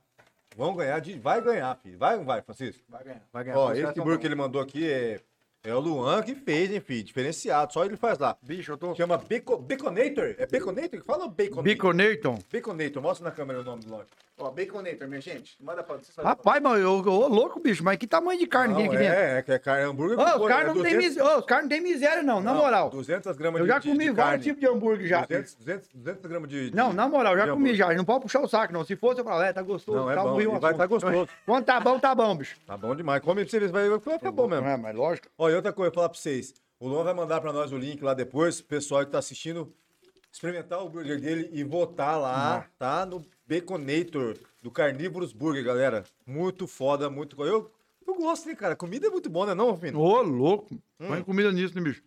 Vão 0.57 0.75
ganhar, 0.75 0.99
de, 1.01 1.19
vai 1.19 1.41
ganhar, 1.41 1.75
filho. 1.77 1.97
Vai 1.99 2.13
ou 2.15 2.19
não 2.19 2.27
vai, 2.27 2.43
Francisco? 2.43 2.83
Vai 2.89 3.05
ganhar. 3.05 3.23
Vai 3.33 3.45
ganhar. 3.45 3.59
Ó, 3.59 3.73
esse 3.73 3.85
hambúrguer 4.01 4.19
que 4.19 4.27
ele 4.27 4.35
mandou 4.35 4.61
aqui 4.61 4.91
é, 4.91 5.21
é 5.65 5.75
o 5.75 5.79
Luan 5.81 6.21
que 6.23 6.35
fez, 6.35 6.71
hein, 6.71 6.81
filho? 6.81 7.05
Diferenciado, 7.05 7.73
só 7.73 7.85
ele 7.87 7.97
faz 7.97 8.19
lá. 8.19 8.37
Bicho, 8.43 8.73
eu 8.73 8.77
tô. 8.77 8.95
Chama 8.95 9.17
Beco, 9.17 9.57
Baconator? 9.57 10.35
É 10.37 10.47
Baconator 10.47 11.01
que 11.01 11.07
fala 11.07 11.25
ou 11.25 11.31
Baconator? 11.31 11.63
Biconator. 11.63 12.39
Baconator, 12.53 13.03
mostra 13.03 13.25
na 13.25 13.31
câmera 13.31 13.61
o 13.61 13.65
nome 13.65 13.83
do 13.85 13.91
lote. 13.93 14.11
Ó, 14.39 14.51
Baconator, 14.51 15.07
minha 15.07 15.21
gente. 15.21 15.55
Manda 15.63 15.83
pra 15.85 15.97
vocês 15.97 16.17
Rapaz, 16.17 16.61
mano, 16.63 16.77
eu, 16.77 17.03
eu, 17.05 17.13
ô, 17.13 17.29
louco, 17.29 17.61
bicho, 17.61 17.85
mas 17.85 17.97
que 17.99 18.07
tamanho 18.07 18.39
de 18.41 18.47
carne 18.47 18.75
tem 18.75 18.87
aqui 18.87 18.97
dentro? 18.97 19.15
é, 19.15 19.39
é 19.39 19.43
que 19.43 19.53
é 19.53 19.59
carne, 19.59 19.85
hambúrguer. 19.85 20.19
Ô, 20.19 20.25
com 20.25 20.39
cor, 20.39 20.49
caras 20.49 20.65
é 20.65 20.67
não, 20.69 20.83
tem 20.83 20.95
200 20.95 21.17
mis... 21.17 21.17
Ô, 21.25 21.39
os 21.39 21.45
caras 21.45 21.65
não 21.65 21.69
tem 21.69 21.81
miséria, 21.83 22.23
não, 22.23 22.41
na 22.41 22.53
não, 22.53 22.61
moral. 22.61 22.91
200 22.91 23.37
gramas 23.37 23.61
Eu 23.61 23.67
de 23.67 23.73
já 23.73 23.79
de- 23.79 23.89
comi 23.89 23.99
de 24.05 24.11
vários 24.11 24.17
carne. 24.25 24.43
tipos 24.45 24.61
de 24.61 24.67
hambúrguer 24.67 25.07
já. 25.07 25.21
200, 25.27 25.55
200, 25.57 25.89
200 25.95 26.27
gramas 26.27 26.49
de, 26.49 26.71
de- 26.71 26.77
Não, 26.77 26.93
na 26.93 27.07
moral, 27.09 27.35
eu 27.35 27.39
já 27.39 27.45
comi 27.45 27.53
hambúrguer. 27.71 27.77
já. 27.77 27.95
Não 27.95 28.05
pode 28.05 28.23
puxar 28.23 28.41
o 28.41 28.49
saco, 28.49 28.73
não. 28.73 28.85
Se 28.85 28.97
fosse, 28.97 29.21
eu 29.21 29.25
falava, 29.25 29.45
é, 29.47 29.53
tá 29.53 29.63
gostoso. 29.63 29.99
Não, 29.99 30.11
é 30.11 30.15
tá 30.15 30.23
bom, 30.23 30.41
e 30.41 30.47
vai 30.47 30.73
estar 30.73 30.87
gostoso. 30.87 31.29
Quando 31.47 31.65
tá 31.65 31.79
bom, 31.79 31.99
tá 31.99 32.15
bom, 32.15 32.35
bicho. 32.35 32.57
Tá 32.67 32.77
bom 32.77 32.97
demais. 32.97 33.23
Come 33.23 33.43
pra 33.43 33.51
você 33.51 33.61
ver, 33.61 33.69
vai, 33.71 34.01
ficar 34.01 34.33
bom 34.33 34.49
mesmo. 34.49 34.67
É, 34.67 34.77
mas 34.79 34.97
lógico. 34.97 35.29
Ó, 35.39 35.51
e 35.51 35.55
outra 35.55 35.73
coisa, 35.73 35.89
eu 35.89 35.93
vou 35.93 35.95
falar 35.97 36.09
pra 36.09 36.19
vocês. 36.19 36.55
O 36.81 36.89
Luan 36.89 37.05
vai 37.05 37.15
mandar 37.15 37.41
pra 37.41 37.53
nós 37.53 37.71
o 37.71 37.77
link 37.77 38.03
lá 38.03 38.13
depois, 38.13 38.61
pessoal 38.61 39.05
que 39.05 39.13
tá 39.13 39.19
assistindo, 39.19 39.73
experimentar 40.33 40.83
o 40.83 40.89
burger 40.89 41.21
dele 41.21 41.51
e 41.53 41.63
votar 41.63 42.19
lá, 42.19 42.67
tá? 42.79 43.05
No 43.05 43.25
Baconator, 43.47 44.37
do 44.63 44.71
Carnívoros 44.71 45.33
Burger, 45.33 45.63
galera. 45.63 46.05
Muito 46.27 46.67
foda, 46.67 47.11
muito... 47.11 47.41
Eu, 47.45 47.71
eu 48.07 48.15
gosto, 48.15 48.49
né, 48.49 48.55
cara? 48.55 48.75
Comida 48.75 49.07
é 49.09 49.11
muito 49.11 49.29
bom, 49.29 49.45
né 49.45 49.55
não, 49.55 49.71
Rufino? 49.73 50.01
Ô, 50.01 50.23
louco. 50.23 50.75
Hum. 50.99 51.09
Põe 51.09 51.23
comida 51.23 51.53
nisso, 51.53 51.75
né, 51.75 51.83
bicho? 51.83 52.03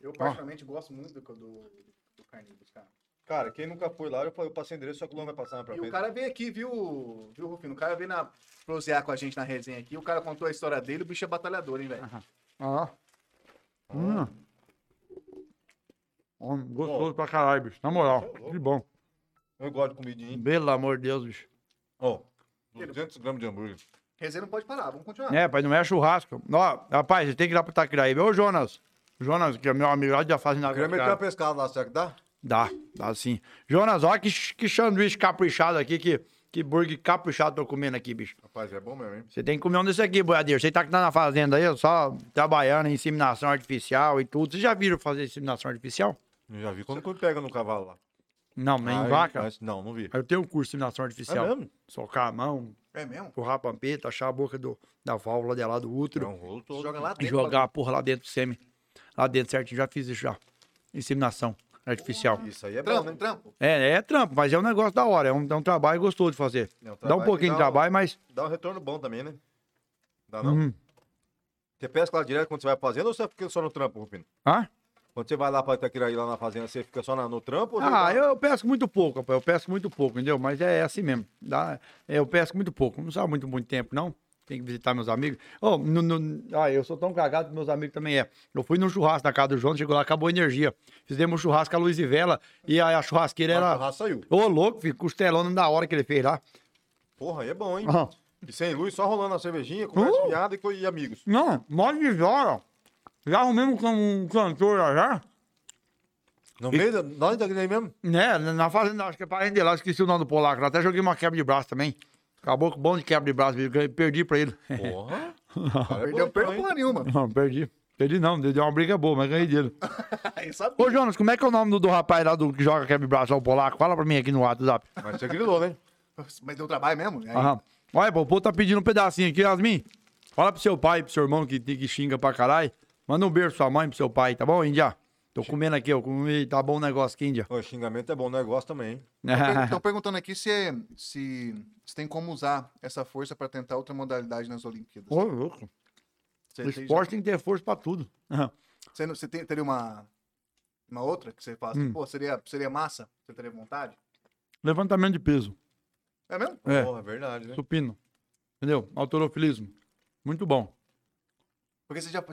Eu, 0.00 0.12
particularmente, 0.12 0.64
gosto 0.64 0.92
muito 0.92 1.12
do, 1.12 1.20
do, 1.20 1.70
do 2.16 2.24
Carnívoros, 2.30 2.70
cara. 2.70 2.86
Cara, 3.24 3.50
quem 3.52 3.66
nunca 3.68 3.88
foi 3.88 4.10
lá, 4.10 4.24
eu, 4.24 4.32
falei- 4.32 4.50
eu 4.50 4.54
passei 4.54 4.76
endereço, 4.76 4.98
só 4.98 5.06
que 5.06 5.12
o 5.12 5.16
Luan 5.16 5.26
vai 5.26 5.34
passar 5.34 5.58
na 5.58 5.64
pra 5.64 5.74
E 5.74 5.78
o 5.78 5.82
frente. 5.82 5.92
cara 5.92 6.10
veio 6.10 6.26
aqui, 6.26 6.50
viu, 6.50 7.30
viu, 7.36 7.46
Rufino? 7.46 7.74
O 7.74 7.76
cara 7.76 7.94
veio 7.94 8.08
na, 8.08 8.28
prosear 8.66 9.04
com 9.04 9.12
a 9.12 9.16
gente 9.16 9.36
na 9.36 9.44
resenha 9.44 9.78
aqui. 9.78 9.96
O 9.96 10.02
cara 10.02 10.20
contou 10.20 10.48
a 10.48 10.50
história 10.50 10.80
dele, 10.80 11.02
o 11.04 11.06
bicho 11.06 11.24
é 11.24 11.28
batalhador, 11.28 11.80
hein, 11.80 11.88
velho? 11.88 12.10
Ah. 12.58 12.88
Hum. 13.94 14.26
Hum, 16.42 16.66
gostoso 16.74 17.14
pra 17.14 17.28
caralho, 17.28 17.62
bicho. 17.62 17.78
Na 17.82 17.90
moral, 17.90 18.22
que 18.50 18.58
bom. 18.58 18.82
Eu 19.60 19.70
gosto 19.70 19.90
de 19.90 19.96
comidinha. 19.96 20.32
hein? 20.32 20.42
Pelo 20.42 20.70
amor 20.70 20.96
de 20.96 21.04
Deus, 21.04 21.24
bicho. 21.24 21.46
Ó, 22.00 22.20
200 22.74 23.16
gramas 23.18 23.40
de 23.40 23.46
hambúrguer. 23.46 23.76
Resenha 24.16 24.42
não 24.42 24.48
pode 24.48 24.64
parar, 24.64 24.90
vamos 24.90 25.04
continuar. 25.04 25.32
É, 25.32 25.46
pai, 25.46 25.62
não 25.62 25.72
é 25.72 25.82
churrasco. 25.84 26.42
Ó, 26.52 26.78
rapaz, 26.90 27.28
você 27.28 27.34
tem 27.34 27.46
que 27.46 27.54
ir 27.54 27.56
lá 27.56 27.62
pro 27.62 27.72
Taquiraí. 27.72 28.18
Ô, 28.18 28.32
Jonas. 28.32 28.80
Jonas, 29.20 29.56
que 29.56 29.68
é 29.68 29.72
meu 29.74 29.88
amigo 29.88 30.12
lá 30.12 30.24
da 30.24 30.36
Fazenda 30.36 30.68
Eu 30.68 30.74
queria 30.74 30.88
meter 30.88 31.04
uma 31.06 31.16
pescada 31.16 31.52
lá, 31.52 31.68
será 31.68 31.84
que 31.84 31.92
dá? 31.92 32.14
Dá, 32.42 32.68
dá 32.96 33.14
sim. 33.14 33.40
Jonas, 33.68 34.02
olha 34.02 34.18
que, 34.18 34.30
que 34.54 34.68
sanduíche 34.68 35.16
caprichado 35.16 35.78
aqui, 35.78 35.96
que, 35.96 36.20
que 36.50 36.62
burger 36.64 37.00
caprichado 37.00 37.54
tô 37.54 37.64
comendo 37.64 37.96
aqui, 37.96 38.12
bicho. 38.14 38.34
Rapaz, 38.42 38.72
é 38.72 38.80
bom 38.80 38.96
mesmo, 38.96 39.14
hein? 39.14 39.24
Você 39.28 39.44
tem 39.44 39.56
que 39.56 39.62
comer 39.62 39.78
um 39.78 39.84
desse 39.84 40.02
aqui, 40.02 40.24
boiadeiro. 40.24 40.60
Você 40.60 40.72
tá 40.72 40.84
que 40.84 40.90
tá 40.90 41.00
na 41.00 41.12
fazenda 41.12 41.56
aí, 41.56 41.76
só 41.76 42.16
trabalhando 42.34 42.88
em 42.88 42.94
inseminação 42.94 43.48
artificial 43.48 44.20
e 44.20 44.24
tudo. 44.24 44.50
Vocês 44.50 44.62
já 44.62 44.74
viram 44.74 44.98
fazer 44.98 45.22
inseminação 45.24 45.70
artificial? 45.70 46.16
Eu 46.50 46.60
já 46.60 46.72
vi 46.72 46.84
quando, 46.84 47.02
pega 47.18 47.40
no 47.40 47.50
cavalo 47.50 47.86
lá. 47.86 47.98
Não, 48.54 48.76
nem 48.78 48.94
Ah, 48.96 49.08
vaca. 49.08 49.42
mas- 49.42 49.58
não, 49.60 49.82
não 49.82 49.94
vi. 49.94 50.10
Eu 50.12 50.22
tenho 50.22 50.42
um 50.42 50.44
curso 50.44 50.70
de 50.72 50.76
inseminação 50.76 51.04
artificial. 51.04 51.46
É 51.46 51.48
mesmo? 51.48 51.70
Socar 51.88 52.28
a 52.28 52.32
mão, 52.32 52.74
É 52.92 53.06
mesmo? 53.06 53.28
empurrar 53.28 53.54
a 53.54 53.58
pampeta, 53.58 54.08
achar 54.08 54.28
a 54.28 54.32
boca 54.32 54.58
do, 54.58 54.78
da 55.04 55.16
válvula 55.16 55.56
de 55.56 55.64
lá 55.64 55.78
do 55.78 55.88
É 55.88 55.90
útero. 55.90 56.28
um 56.28 56.36
rolo 56.36 56.62
todo. 56.62 56.82
Joga 56.82 57.00
lá 57.00 57.12
E 57.12 57.14
dentro. 57.14 57.26
jogar 57.28 57.62
a 57.62 57.68
porra 57.68 57.92
lá 57.92 58.00
dentro 58.02 58.26
do 58.26 58.28
sêmen. 58.30 58.58
Lá 59.16 59.26
dentro 59.26 59.50
certinho, 59.50 59.78
já 59.78 59.88
fiz 59.88 60.06
isso 60.06 60.20
já. 60.20 60.36
Inseminação 60.92 61.56
artificial. 61.86 62.38
Isso 62.46 62.66
aí 62.66 62.76
é 62.76 62.82
bom, 62.82 62.90
Trampo, 62.92 63.10
né? 63.10 63.16
trampo. 63.16 63.54
É, 63.58 63.90
é 63.92 64.02
trampo, 64.02 64.34
mas 64.36 64.52
é 64.52 64.58
um 64.58 64.62
negócio 64.62 64.92
da 64.92 65.06
hora. 65.06 65.28
É 65.30 65.32
um, 65.32 65.46
é 65.48 65.54
um 65.54 65.62
trabalho 65.62 66.00
gostoso 66.00 66.32
de 66.32 66.36
fazer. 66.36 66.68
É 66.82 66.84
um 66.84 66.88
Dá 66.88 66.92
um 66.92 66.96
trabalho 66.98 67.24
pouquinho 67.24 67.38
que 67.38 67.44
de 67.44 67.48
dá 67.48 67.54
um- 67.54 67.58
trabalho, 67.72 67.92
mas. 67.92 68.18
Dá 68.30 68.44
um 68.44 68.48
retorno 68.48 68.78
bom 68.80 68.98
também, 68.98 69.22
né? 69.22 69.34
Dá 70.28 70.42
não? 70.42 70.54
Uhum. 70.54 70.74
Você 71.78 71.88
pesca 71.88 72.16
lá 72.18 72.22
direto 72.22 72.48
quando 72.48 72.60
você 72.60 72.66
vai 72.68 72.76
fazendo 72.76 73.06
ou 73.06 73.14
você 73.14 73.26
fica 73.26 73.48
só 73.48 73.62
no 73.62 73.70
trampo, 73.70 73.98
Rufino? 73.98 74.24
Hã? 74.46 74.68
Quando 75.14 75.28
você 75.28 75.36
vai 75.36 75.50
lá 75.50 75.62
pra 75.62 75.74
Itaquiraí, 75.74 76.16
lá 76.16 76.26
na 76.26 76.36
fazenda, 76.38 76.66
você 76.66 76.82
fica 76.82 77.02
só 77.02 77.14
na- 77.14 77.28
no 77.28 77.40
trampo? 77.40 77.78
Ah, 77.80 77.90
vai- 78.04 78.18
eu 78.18 78.34
pesco 78.36 78.66
muito 78.66 78.88
pouco, 78.88 79.18
rapaz. 79.20 79.36
Eu 79.36 79.42
pesco 79.42 79.70
muito 79.70 79.90
pouco, 79.90 80.16
entendeu? 80.18 80.38
Mas 80.38 80.60
é 80.60 80.82
assim 80.82 81.02
mesmo. 81.02 81.26
Dá, 81.40 81.78
é, 82.08 82.18
eu 82.18 82.26
pesco 82.26 82.56
muito 82.56 82.72
pouco. 82.72 83.02
Não 83.02 83.10
sabe 83.10 83.28
muito, 83.28 83.46
muito 83.46 83.66
tempo, 83.66 83.94
não. 83.94 84.14
Tem 84.46 84.58
que 84.58 84.64
visitar 84.64 84.92
meus 84.94 85.08
amigos. 85.08 85.38
Oh, 85.60 85.76
no, 85.78 86.00
no- 86.02 86.42
ah, 86.58 86.70
eu 86.70 86.82
sou 86.82 86.96
tão 86.96 87.12
cagado 87.12 87.48
que 87.50 87.54
meus 87.54 87.68
amigos 87.68 87.92
também 87.94 88.18
é. 88.18 88.28
Eu 88.54 88.62
fui 88.62 88.78
num 88.78 88.88
churrasco 88.88 89.26
na 89.28 89.32
casa 89.32 89.48
do 89.48 89.58
João, 89.58 89.76
chegou 89.76 89.94
lá, 89.94 90.00
acabou 90.02 90.26
a 90.28 90.30
energia. 90.30 90.74
Fizemos 91.04 91.38
um 91.38 91.42
churrasco 91.42 91.76
a 91.76 91.78
Luiz 91.78 91.98
e 91.98 92.06
Vela 92.06 92.40
e 92.66 92.80
a, 92.80 92.98
a 92.98 93.02
churrasqueira 93.02 93.52
Ah, 93.52 93.56
era. 93.56 93.66
o 93.70 93.72
churrasco 93.74 93.98
saiu. 94.04 94.20
Ô, 94.30 94.48
louco, 94.48 94.80
filho, 94.80 94.94
costelona 94.96 95.50
da 95.54 95.68
hora 95.68 95.86
que 95.86 95.94
ele 95.94 96.04
fez 96.04 96.24
lá. 96.24 96.40
Porra, 97.16 97.42
aí 97.42 97.50
é 97.50 97.54
bom, 97.54 97.78
hein? 97.78 97.86
Aham. 97.88 98.08
E 98.46 98.52
sem 98.52 98.74
luz, 98.74 98.94
só 98.94 99.06
rolando 99.06 99.34
a 99.34 99.38
cervejinha, 99.38 99.86
conversa 99.86 100.20
Uh! 100.22 100.26
fiada 100.28 100.56
e, 100.56 100.80
e 100.80 100.86
amigos. 100.86 101.22
Não, 101.24 101.64
mó 101.68 101.92
de 101.92 102.20
hora. 102.22 102.60
Já 103.26 103.40
arrumamos 103.40 103.80
com 103.80 103.88
um 103.92 104.28
cantor 104.28 104.78
lá 104.78 104.94
já. 104.94 105.20
No 106.60 106.70
meio 106.70 106.92
da... 106.92 107.26
Lá 107.26 107.32
em 107.32 107.34
Itaquiraí 107.34 107.68
mesmo? 107.68 107.92
Né, 108.02 108.38
na 108.38 108.70
fazenda, 108.70 109.04
acho 109.04 109.16
que 109.16 109.24
é 109.24 109.26
parente 109.26 109.54
dele 109.54 109.64
lá, 109.64 109.74
esqueci 109.74 110.02
o 110.02 110.06
nome 110.06 110.20
do 110.20 110.26
polaco. 110.26 110.60
lá. 110.60 110.68
Até 110.68 110.82
joguei 110.82 111.00
uma 111.00 111.16
quebra 111.16 111.36
de 111.36 111.42
braço 111.42 111.68
também. 111.68 111.94
Acabou 112.42 112.72
com 112.72 112.80
bom 112.80 112.96
de 112.98 113.04
quebra 113.04 113.24
de 113.24 113.32
braço, 113.32 113.56
perdi 113.94 114.24
pra 114.24 114.38
ele. 114.38 114.54
Porra. 114.66 115.34
Perdeu, 116.00 116.30
porra 116.30 116.74
nenhuma. 116.74 117.04
Não, 117.04 117.28
perdi. 117.28 117.70
Perdi 117.96 118.18
não, 118.18 118.40
deu 118.40 118.62
uma 118.62 118.72
briga 118.72 118.96
boa, 118.96 119.16
mas 119.16 119.30
ganhei 119.30 119.46
dele. 119.46 119.72
Ô, 120.78 120.90
Jonas, 120.90 121.16
como 121.16 121.30
é 121.30 121.36
que 121.36 121.44
é 121.44 121.46
o 121.46 121.50
nome 121.50 121.70
do, 121.70 121.78
do 121.78 121.88
rapaz 121.88 122.24
lá 122.24 122.34
do, 122.34 122.52
que 122.52 122.64
joga 122.64 122.86
quebra 122.86 123.06
de 123.06 123.08
braço 123.08 123.34
o 123.34 123.42
polaco? 123.42 123.76
Fala 123.76 123.94
pra 123.94 124.04
mim 124.04 124.16
aqui 124.16 124.32
no 124.32 124.40
WhatsApp. 124.40 124.88
Mas 125.02 125.20
você 125.20 125.28
grilou, 125.28 125.60
né? 125.60 125.76
Mas 126.42 126.56
deu 126.56 126.66
trabalho 126.66 126.96
mesmo? 126.96 127.20
Aí, 127.20 127.30
Aham. 127.30 127.60
Olha, 127.94 128.10
pô, 128.10 128.22
o 128.22 128.26
povo 128.26 128.40
tá 128.40 128.52
pedindo 128.52 128.80
um 128.80 128.82
pedacinho 128.82 129.28
aqui, 129.28 129.42
Yasmin. 129.42 129.84
Fala 130.34 130.50
pro 130.50 130.60
seu 130.60 130.76
pai, 130.78 131.02
pro 131.02 131.12
seu 131.12 131.22
irmão 131.22 131.46
que, 131.46 131.60
que 131.60 131.86
xinga 131.86 132.18
pra 132.18 132.32
caralho. 132.32 132.72
Manda 133.06 133.26
um 133.26 133.30
beijo 133.30 133.48
pra 133.50 133.56
sua 133.56 133.70
mãe, 133.70 133.88
pro 133.88 133.96
seu 133.96 134.08
pai, 134.08 134.34
tá 134.36 134.46
bom, 134.46 134.64
Índia? 134.64 134.96
Tô 135.34 135.42
comendo 135.44 135.74
aqui, 135.76 135.92
ó. 135.92 136.00
Comi, 136.00 136.46
tá 136.46 136.62
bom 136.62 136.76
o 136.76 136.80
negócio 136.80 137.14
aqui, 137.16 137.26
Índia. 137.26 137.46
O 137.48 137.62
xingamento 137.62 138.12
é 138.12 138.14
bom 138.14 138.28
negócio 138.28 138.68
também, 138.68 138.92
hein? 138.92 139.06
Estão 139.64 139.80
perguntando 139.80 140.18
aqui 140.18 140.34
se, 140.34 140.50
se, 140.96 141.54
se 141.86 141.94
tem 141.94 142.06
como 142.06 142.32
usar 142.32 142.70
essa 142.82 143.04
força 143.04 143.34
para 143.34 143.48
tentar 143.48 143.76
outra 143.76 143.94
modalidade 143.94 144.48
nas 144.48 144.64
Olimpíadas. 144.64 145.10
Ô, 145.10 145.22
louco. 145.24 145.68
Você, 146.48 146.62
O 146.62 146.72
tem- 146.72 146.82
esporte 146.84 147.10
tem 147.10 147.22
que 147.22 147.30
ter 147.30 147.38
força 147.38 147.64
pra 147.64 147.74
tudo. 147.76 148.10
Você, 148.92 149.06
não- 149.06 149.14
você 149.14 149.26
tem- 149.26 149.44
teria 149.46 149.62
uma, 149.64 150.06
uma 150.90 151.02
outra 151.02 151.32
que 151.32 151.42
você 151.42 151.56
fala 151.56 151.72
assim, 151.72 151.86
Hum. 151.86 151.92
pô, 151.92 152.06
seria, 152.06 152.40
seria 152.44 152.68
massa? 152.68 153.08
Você 153.24 153.32
teria 153.32 153.50
vontade? 153.50 153.96
Levantamento 154.62 155.14
de 155.14 155.18
peso. 155.18 155.56
É 156.28 156.38
mesmo? 156.38 156.58
É, 156.64 156.84
Porra, 156.84 156.98
é 156.98 157.02
verdade, 157.02 157.48
né? 157.48 157.54
supino. 157.54 157.96
Entendeu? 158.58 158.90
Autorofilismo. 158.94 159.72
Muito 160.24 160.44
bom. 160.46 160.72
Porque 161.92 162.00
você 162.02 162.10
já. 162.10 162.24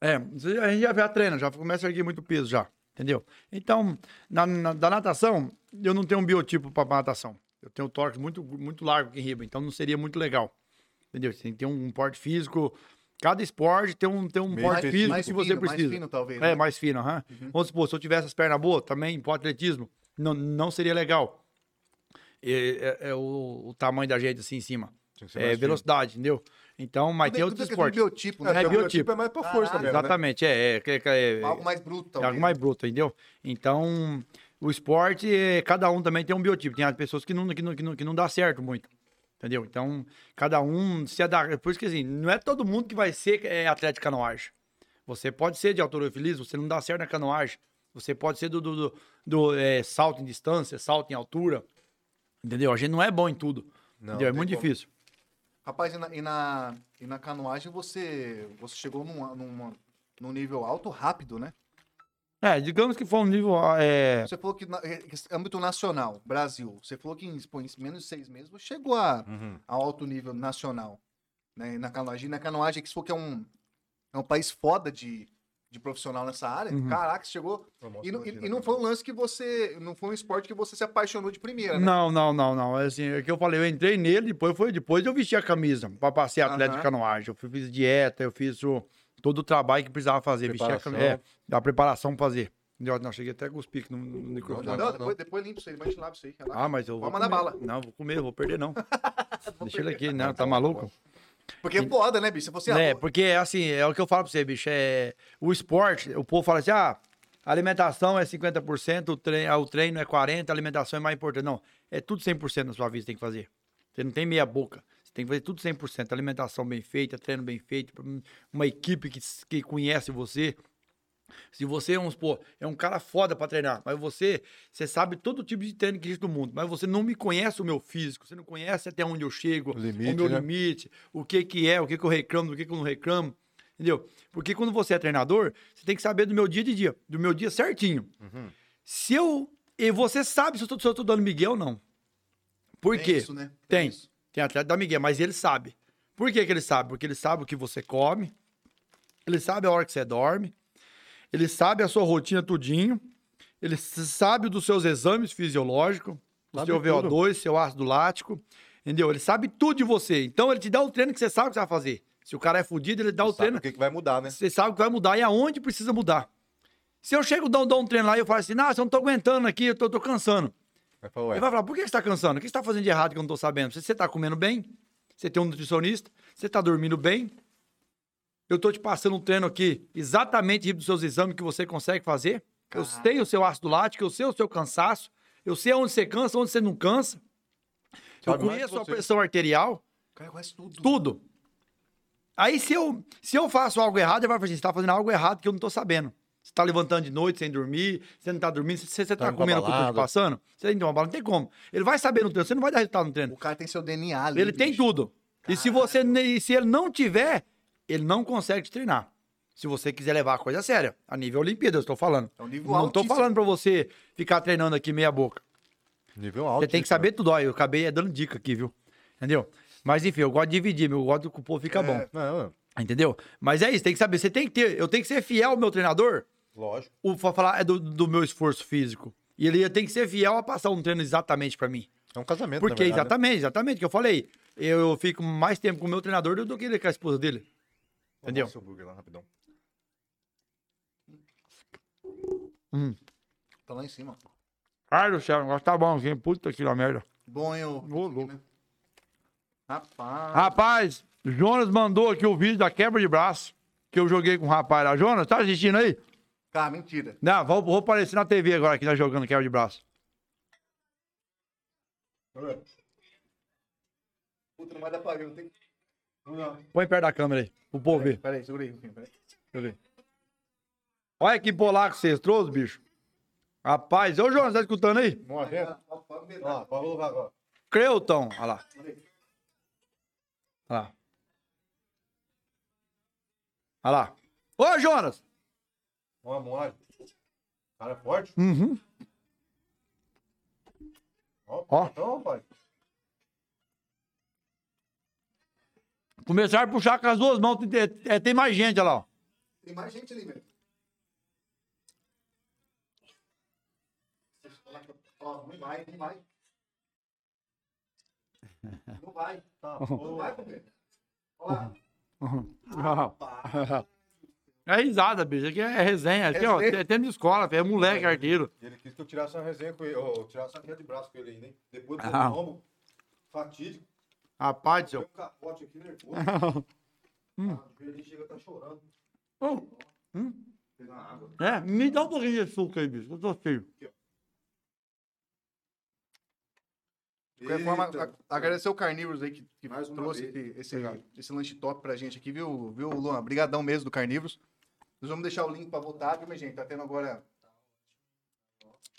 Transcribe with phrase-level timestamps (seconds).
[0.00, 0.16] é, É,
[0.60, 3.24] a gente já, já treina, já começa a erguer muito peso já, entendeu?
[3.50, 3.98] Então,
[4.30, 5.52] na, na- da natação,
[5.82, 7.38] eu não tenho um biotipo para natação.
[7.60, 10.54] Eu tenho um tórax muito, muito largo aqui em riba, então não seria muito legal.
[11.10, 11.32] Entendeu?
[11.32, 12.76] Você tem que ter um porte físico.
[13.20, 15.82] Cada esporte tem um, tem um Meio porte físico mais que você fino, precisa.
[15.82, 16.38] Mais fino, talvez.
[16.38, 16.54] É, né?
[16.56, 17.22] mais fino, aham.
[17.52, 21.44] Vamos supor, se eu tivesse as pernas boas, também pro atletismo, não, não seria legal.
[22.42, 24.92] É, é- é o, o tamanho da gente assim em cima.
[25.14, 25.58] Que É mais fino.
[25.60, 26.42] velocidade, entendeu?
[26.78, 27.96] Então, mas tem outros é esportes.
[27.96, 28.60] biotipo, É, né?
[28.60, 28.78] É biotipo.
[28.80, 29.98] biotipo é mais pra força Caralho, mesmo, né?
[30.00, 30.76] Exatamente, é.
[30.76, 33.14] é, é, é- Algo mais bruto, é algo mais bruto, entendeu?
[33.44, 34.24] Então,
[34.60, 36.74] o esporte, é, cada um também tem um biotipo.
[36.76, 38.88] Tem as pessoas que não, que não, que não, que não dá certo muito.
[39.38, 39.64] Entendeu?
[39.64, 41.58] Então, cada um se adapta.
[41.58, 44.50] Por isso que assim, não é todo mundo que vai ser é, atleta de canoagem.
[45.06, 47.58] Você pode ser de autorofilismo, você não dá certo na canoagem.
[47.92, 48.94] Você pode ser do, do, do-
[49.26, 51.64] do, é, salto em distância, salto em altura.
[52.42, 52.72] Entendeu?
[52.72, 53.66] A gente não é bom em tudo.
[54.00, 54.28] Não, entendeu?
[54.28, 54.60] É muito como.
[54.62, 54.88] difícil.
[55.64, 59.72] Rapaz, e na, e na, e na canoagem você, você chegou num, num,
[60.20, 61.52] num nível alto rápido, né?
[62.40, 63.54] É, digamos que foi um nível.
[63.76, 67.60] É, Você falou que, na, eh, que âmbito nacional, Brasil, você falou que em, pô,
[67.60, 69.60] em menos de seis meses você chegou a, Uhum.
[69.68, 71.00] a alto nível nacional.
[71.56, 71.74] Né?
[71.74, 73.46] E na canoagem, na canoagem que você falou que é um,
[74.12, 75.28] é um país foda de,
[75.72, 76.70] de profissional nessa área.
[76.70, 76.86] Uhum.
[76.86, 77.66] Caraca, você chegou.
[78.02, 78.62] E, não- e- e não cara.
[78.62, 79.76] foi um lance que você.
[79.80, 81.84] Não foi um esporte que você se apaixonou de primeira, né?
[81.84, 82.78] Não, não, não, não.
[82.78, 85.42] É assim, é que eu falei, eu entrei nele, depois foi depois eu vesti a
[85.42, 86.76] camisa pra passear atleta Aham.
[86.76, 87.28] de canoagem.
[87.42, 88.82] Eu fiz dieta, eu fiz o,
[89.22, 91.02] todo o trabalho que precisava fazer, vestir a camisa.
[91.02, 91.20] É,
[91.50, 92.52] a preparação pra fazer.
[92.78, 94.66] Não, cheguei até a cuspir aqui no, no microfone.
[94.66, 96.34] Não, Não, depois, depois limpa isso aí, mas lava isso aí.
[96.38, 96.60] relaxa.
[96.64, 97.50] Ah, mas eu Pode vou mandar comer.
[97.52, 97.66] bala.
[97.66, 98.74] Não, vou comer, vou perder não.
[99.62, 100.90] Deixa ele aqui, não, tá maluco?
[101.60, 102.50] Porque é foda, né, bicho?
[102.50, 106.10] Você É, porque assim, é o que eu falo pra você, bicho, é o esporte,
[106.16, 106.96] o povo fala assim, ah,
[107.44, 111.44] a alimentação é 50%, o treino, o treino é 40%, a alimentação é mais importante.
[111.44, 111.60] Não,
[111.90, 113.48] é tudo 100% na sua vida tem que fazer.
[113.92, 114.82] Você não tem meia boca.
[115.02, 116.12] Você tem que fazer tudo 100%.
[116.12, 117.92] Alimentação bem feita, treino bem feito,
[118.52, 120.56] uma equipe que, que conhece você.
[121.50, 124.42] Se você, vamos supor, é um cara foda pra treinar, mas você,
[124.72, 127.60] você sabe todo tipo de treino que existe no mundo, mas você não me conhece
[127.60, 130.40] o meu físico, você não conhece até onde eu chego, O limite, o meu né?
[130.40, 132.84] limite, o que que é, o que que eu reclamo, do que que eu não
[132.84, 133.36] reclamo,
[133.74, 134.08] entendeu?
[134.30, 137.18] Porque quando você é treinador, você tem que saber do meu dia de dia, do
[137.18, 138.08] meu dia certinho.
[138.20, 138.48] Uhum.
[138.84, 141.80] Se eu, e você sabe se eu tô, se eu tô dando Miguel ou não.
[142.80, 143.16] Por Tem quê?
[143.18, 143.50] isso, né?
[143.68, 143.88] Tem.
[143.88, 144.10] isso.
[144.32, 145.76] Tem atleta da Miguel, mas ele sabe.
[146.16, 146.88] Por que, que ele sabe?
[146.88, 148.34] Porque ele sabe o que você come,
[149.26, 150.54] ele sabe a hora que você dorme,
[151.32, 153.00] ele sabe a sua rotina tudinho,
[153.60, 156.14] ele sabe dos seus exames fisiológicos,
[156.52, 157.08] o Sabe seu tudo.
[157.08, 158.40] VO2, seu ácido lático,
[158.84, 159.08] entendeu?
[159.10, 160.24] Ele sabe tudo de você.
[160.24, 162.02] Então ele te dá o treino que você sabe o que você vai fazer.
[162.24, 164.20] Se o cara é fudido, ele dá o Sabe treino o que, que vai mudar,
[164.20, 164.30] né?
[164.30, 166.28] você sabe que vai mudar e aonde precisa mudar.
[167.00, 168.88] Se eu chego, dou, dou um treino lá e eu falo assim, não, eu não
[168.88, 170.52] tô aguentando aqui, eu tô, tô cansando.
[171.00, 172.38] Vai falar, ué, Ele vai falar, por que você tá cansando?
[172.38, 173.72] O que você tá fazendo de errado que eu não tô sabendo?
[173.72, 174.64] Você, você tá comendo bem?
[175.16, 176.10] Você tem um nutricionista?
[176.34, 177.30] Você tá dormindo bem?
[178.52, 182.42] Eu tô te passando um treino aqui exatamente dos seus exames que você consegue fazer.
[182.74, 185.10] Eu sei o seu ácido lático, eu sei o seu cansaço,
[185.44, 187.20] eu sei onde você cansa, onde você não cansa.
[188.26, 188.92] Eu conheço a você.
[188.92, 190.82] pressão arterial, O cara conhece tudo.
[190.82, 191.22] tudo.
[192.36, 194.90] Aí se eu, se eu faço algo errado, ele vai falar assim, você tá fazendo
[194.90, 196.12] algo errado que eu não tô sabendo.
[196.42, 199.32] Você tá levantando de noite sem dormir, você não tá dormindo, você, você tá, pra
[199.32, 199.96] comendo o que eu tô te balada.
[199.96, 201.50] passando, você tem que tomar bala, não tem como.
[201.72, 203.32] Ele vai saber no treino, você não vai dar resultado no treino.
[203.34, 204.40] O cara tem seu DNA ali.
[204.40, 204.82] Ele tem bicho.
[204.82, 205.12] tudo.
[205.48, 207.44] E se você ne- se ele não tiver,
[207.92, 209.10] ele não consegue te treinar.
[209.54, 212.30] Se você quiser levar a coisa séria, a nível Olimpíada, eu estou falando.
[212.38, 215.42] É um nível Não estou falando pra você ficar treinando aqui meia boca.
[216.16, 216.62] nível alto.
[216.62, 216.88] Você tem que né?
[216.88, 217.30] saber tudo.
[217.30, 218.72] Ó, eu acabei dando dica aqui, viu?
[219.16, 219.48] Entendeu?
[219.84, 222.00] Mas enfim, eu gosto de dividir, eu gosto que o povo fica bom.
[222.12, 223.16] Não, não, Entendeu?
[223.40, 224.18] Mas é isso, tem que saber.
[224.18, 224.78] Você tem que ter.
[224.78, 226.24] Eu tenho que ser fiel ao meu treinador.
[226.56, 226.94] lógico.
[227.02, 229.14] O fa- falar é do, do meu esforço físico.
[229.36, 231.86] E ele tem que ser fiel a passar um treino exatamente pra mim.
[232.14, 233.00] É um casamento, Porque, verdade, né?
[233.02, 234.28] exatamente, exatamente, que eu falei.
[234.56, 237.44] Eu fico mais tempo com o meu treinador do que ele com a esposa dele.
[238.22, 238.46] Entendeu?
[238.46, 239.24] seu hambúrguer lá, rapidão.
[243.66, 244.16] Tá lá em cima.
[244.90, 246.14] Ai do céu, o negócio tá bom aqui.
[246.14, 247.04] Puta que lá merda.
[247.26, 247.78] Bom, eu.
[247.78, 248.40] Ô, louco.
[249.68, 250.34] Rapaz.
[250.34, 253.54] Rapaz, Jonas mandou aqui o vídeo da quebra de braço
[253.90, 254.96] que eu joguei com o rapaz lá.
[254.96, 255.98] Jonas, tá assistindo aí?
[256.50, 257.16] Cara, mentira.
[257.20, 259.84] Não, vou, vou aparecer na TV agora que tá jogando quebra de braço.
[264.56, 265.28] Puta, não vai dar pra ver.
[265.28, 265.50] Não tem...
[266.72, 268.20] Põe perto da câmera aí, pro povo ver.
[268.20, 268.92] Peraí, segura aí, peraí.
[268.92, 269.78] Deixa eu ver.
[271.20, 272.82] Olha que polaco vocês trouxe, bicho.
[273.64, 275.16] Rapaz, ô Jonas, tá escutando aí?
[275.24, 275.76] Morrendo.
[275.88, 277.32] Ó, pode colocar agora.
[277.70, 278.66] Creuton, olha lá.
[280.68, 280.94] Olha lá.
[283.84, 284.16] Olha lá.
[284.58, 285.24] Ô, Jonas!
[286.24, 286.72] Ó, mole.
[287.78, 288.32] Cara forte.
[288.38, 288.78] Uhum.
[291.46, 291.86] Ó, Ó.
[291.86, 292.42] Então, pai.
[296.26, 297.56] Começaram a puxar com as duas mãos.
[297.58, 298.96] Tem, tem- tem mais gente, olha lá.
[298.98, 299.04] ó.
[299.64, 300.42] Tem mais gente ali, velho.
[305.20, 306.16] Ó, não vai, não vai.
[309.02, 309.42] Não vai.
[309.60, 310.64] Tá, Não vai, companheiro.
[311.38, 311.72] Olha
[312.76, 313.86] lá.
[314.66, 315.46] É risada, bicho.
[315.48, 316.28] Aqui é resenha.
[316.28, 316.80] Aqui, ó, Resenha.
[316.80, 318.52] é tempo de escola, é moleque arteiro.
[318.60, 321.10] Ele quis que eu tirasse uma resenha com ele, ou tirasse uma queda de braço
[321.10, 321.56] com ele ainda, hein?
[321.72, 322.30] Depois do Ah.
[322.30, 322.64] tombo,
[323.32, 323.84] fatídico,
[324.42, 325.08] Rapaz do deu céu.
[325.12, 326.12] um capote aqui nervoso.
[327.38, 327.52] Hum.
[327.54, 328.82] Ah, ele chega a tá chorando.
[329.40, 329.62] Ô,
[330.14, 330.34] hum,
[330.76, 331.32] Fez uma água.
[331.40, 333.10] É, me dá um pouquinho de açúcar aí, bicho.
[333.10, 333.66] Eu tô cheio.
[333.80, 333.88] De
[337.46, 340.76] qualquer forma, a- agradecer o Carnívoros aí que, que trouxe esse, esse,
[341.16, 343.18] esse lanche top pra gente aqui, viu, viu Luan?
[343.18, 344.38] Obrigadão mesmo do Carnívoros.
[345.00, 346.54] Nós vamos deixar o link pra votar, viu, minha gente?
[346.54, 347.24] Tá tendo agora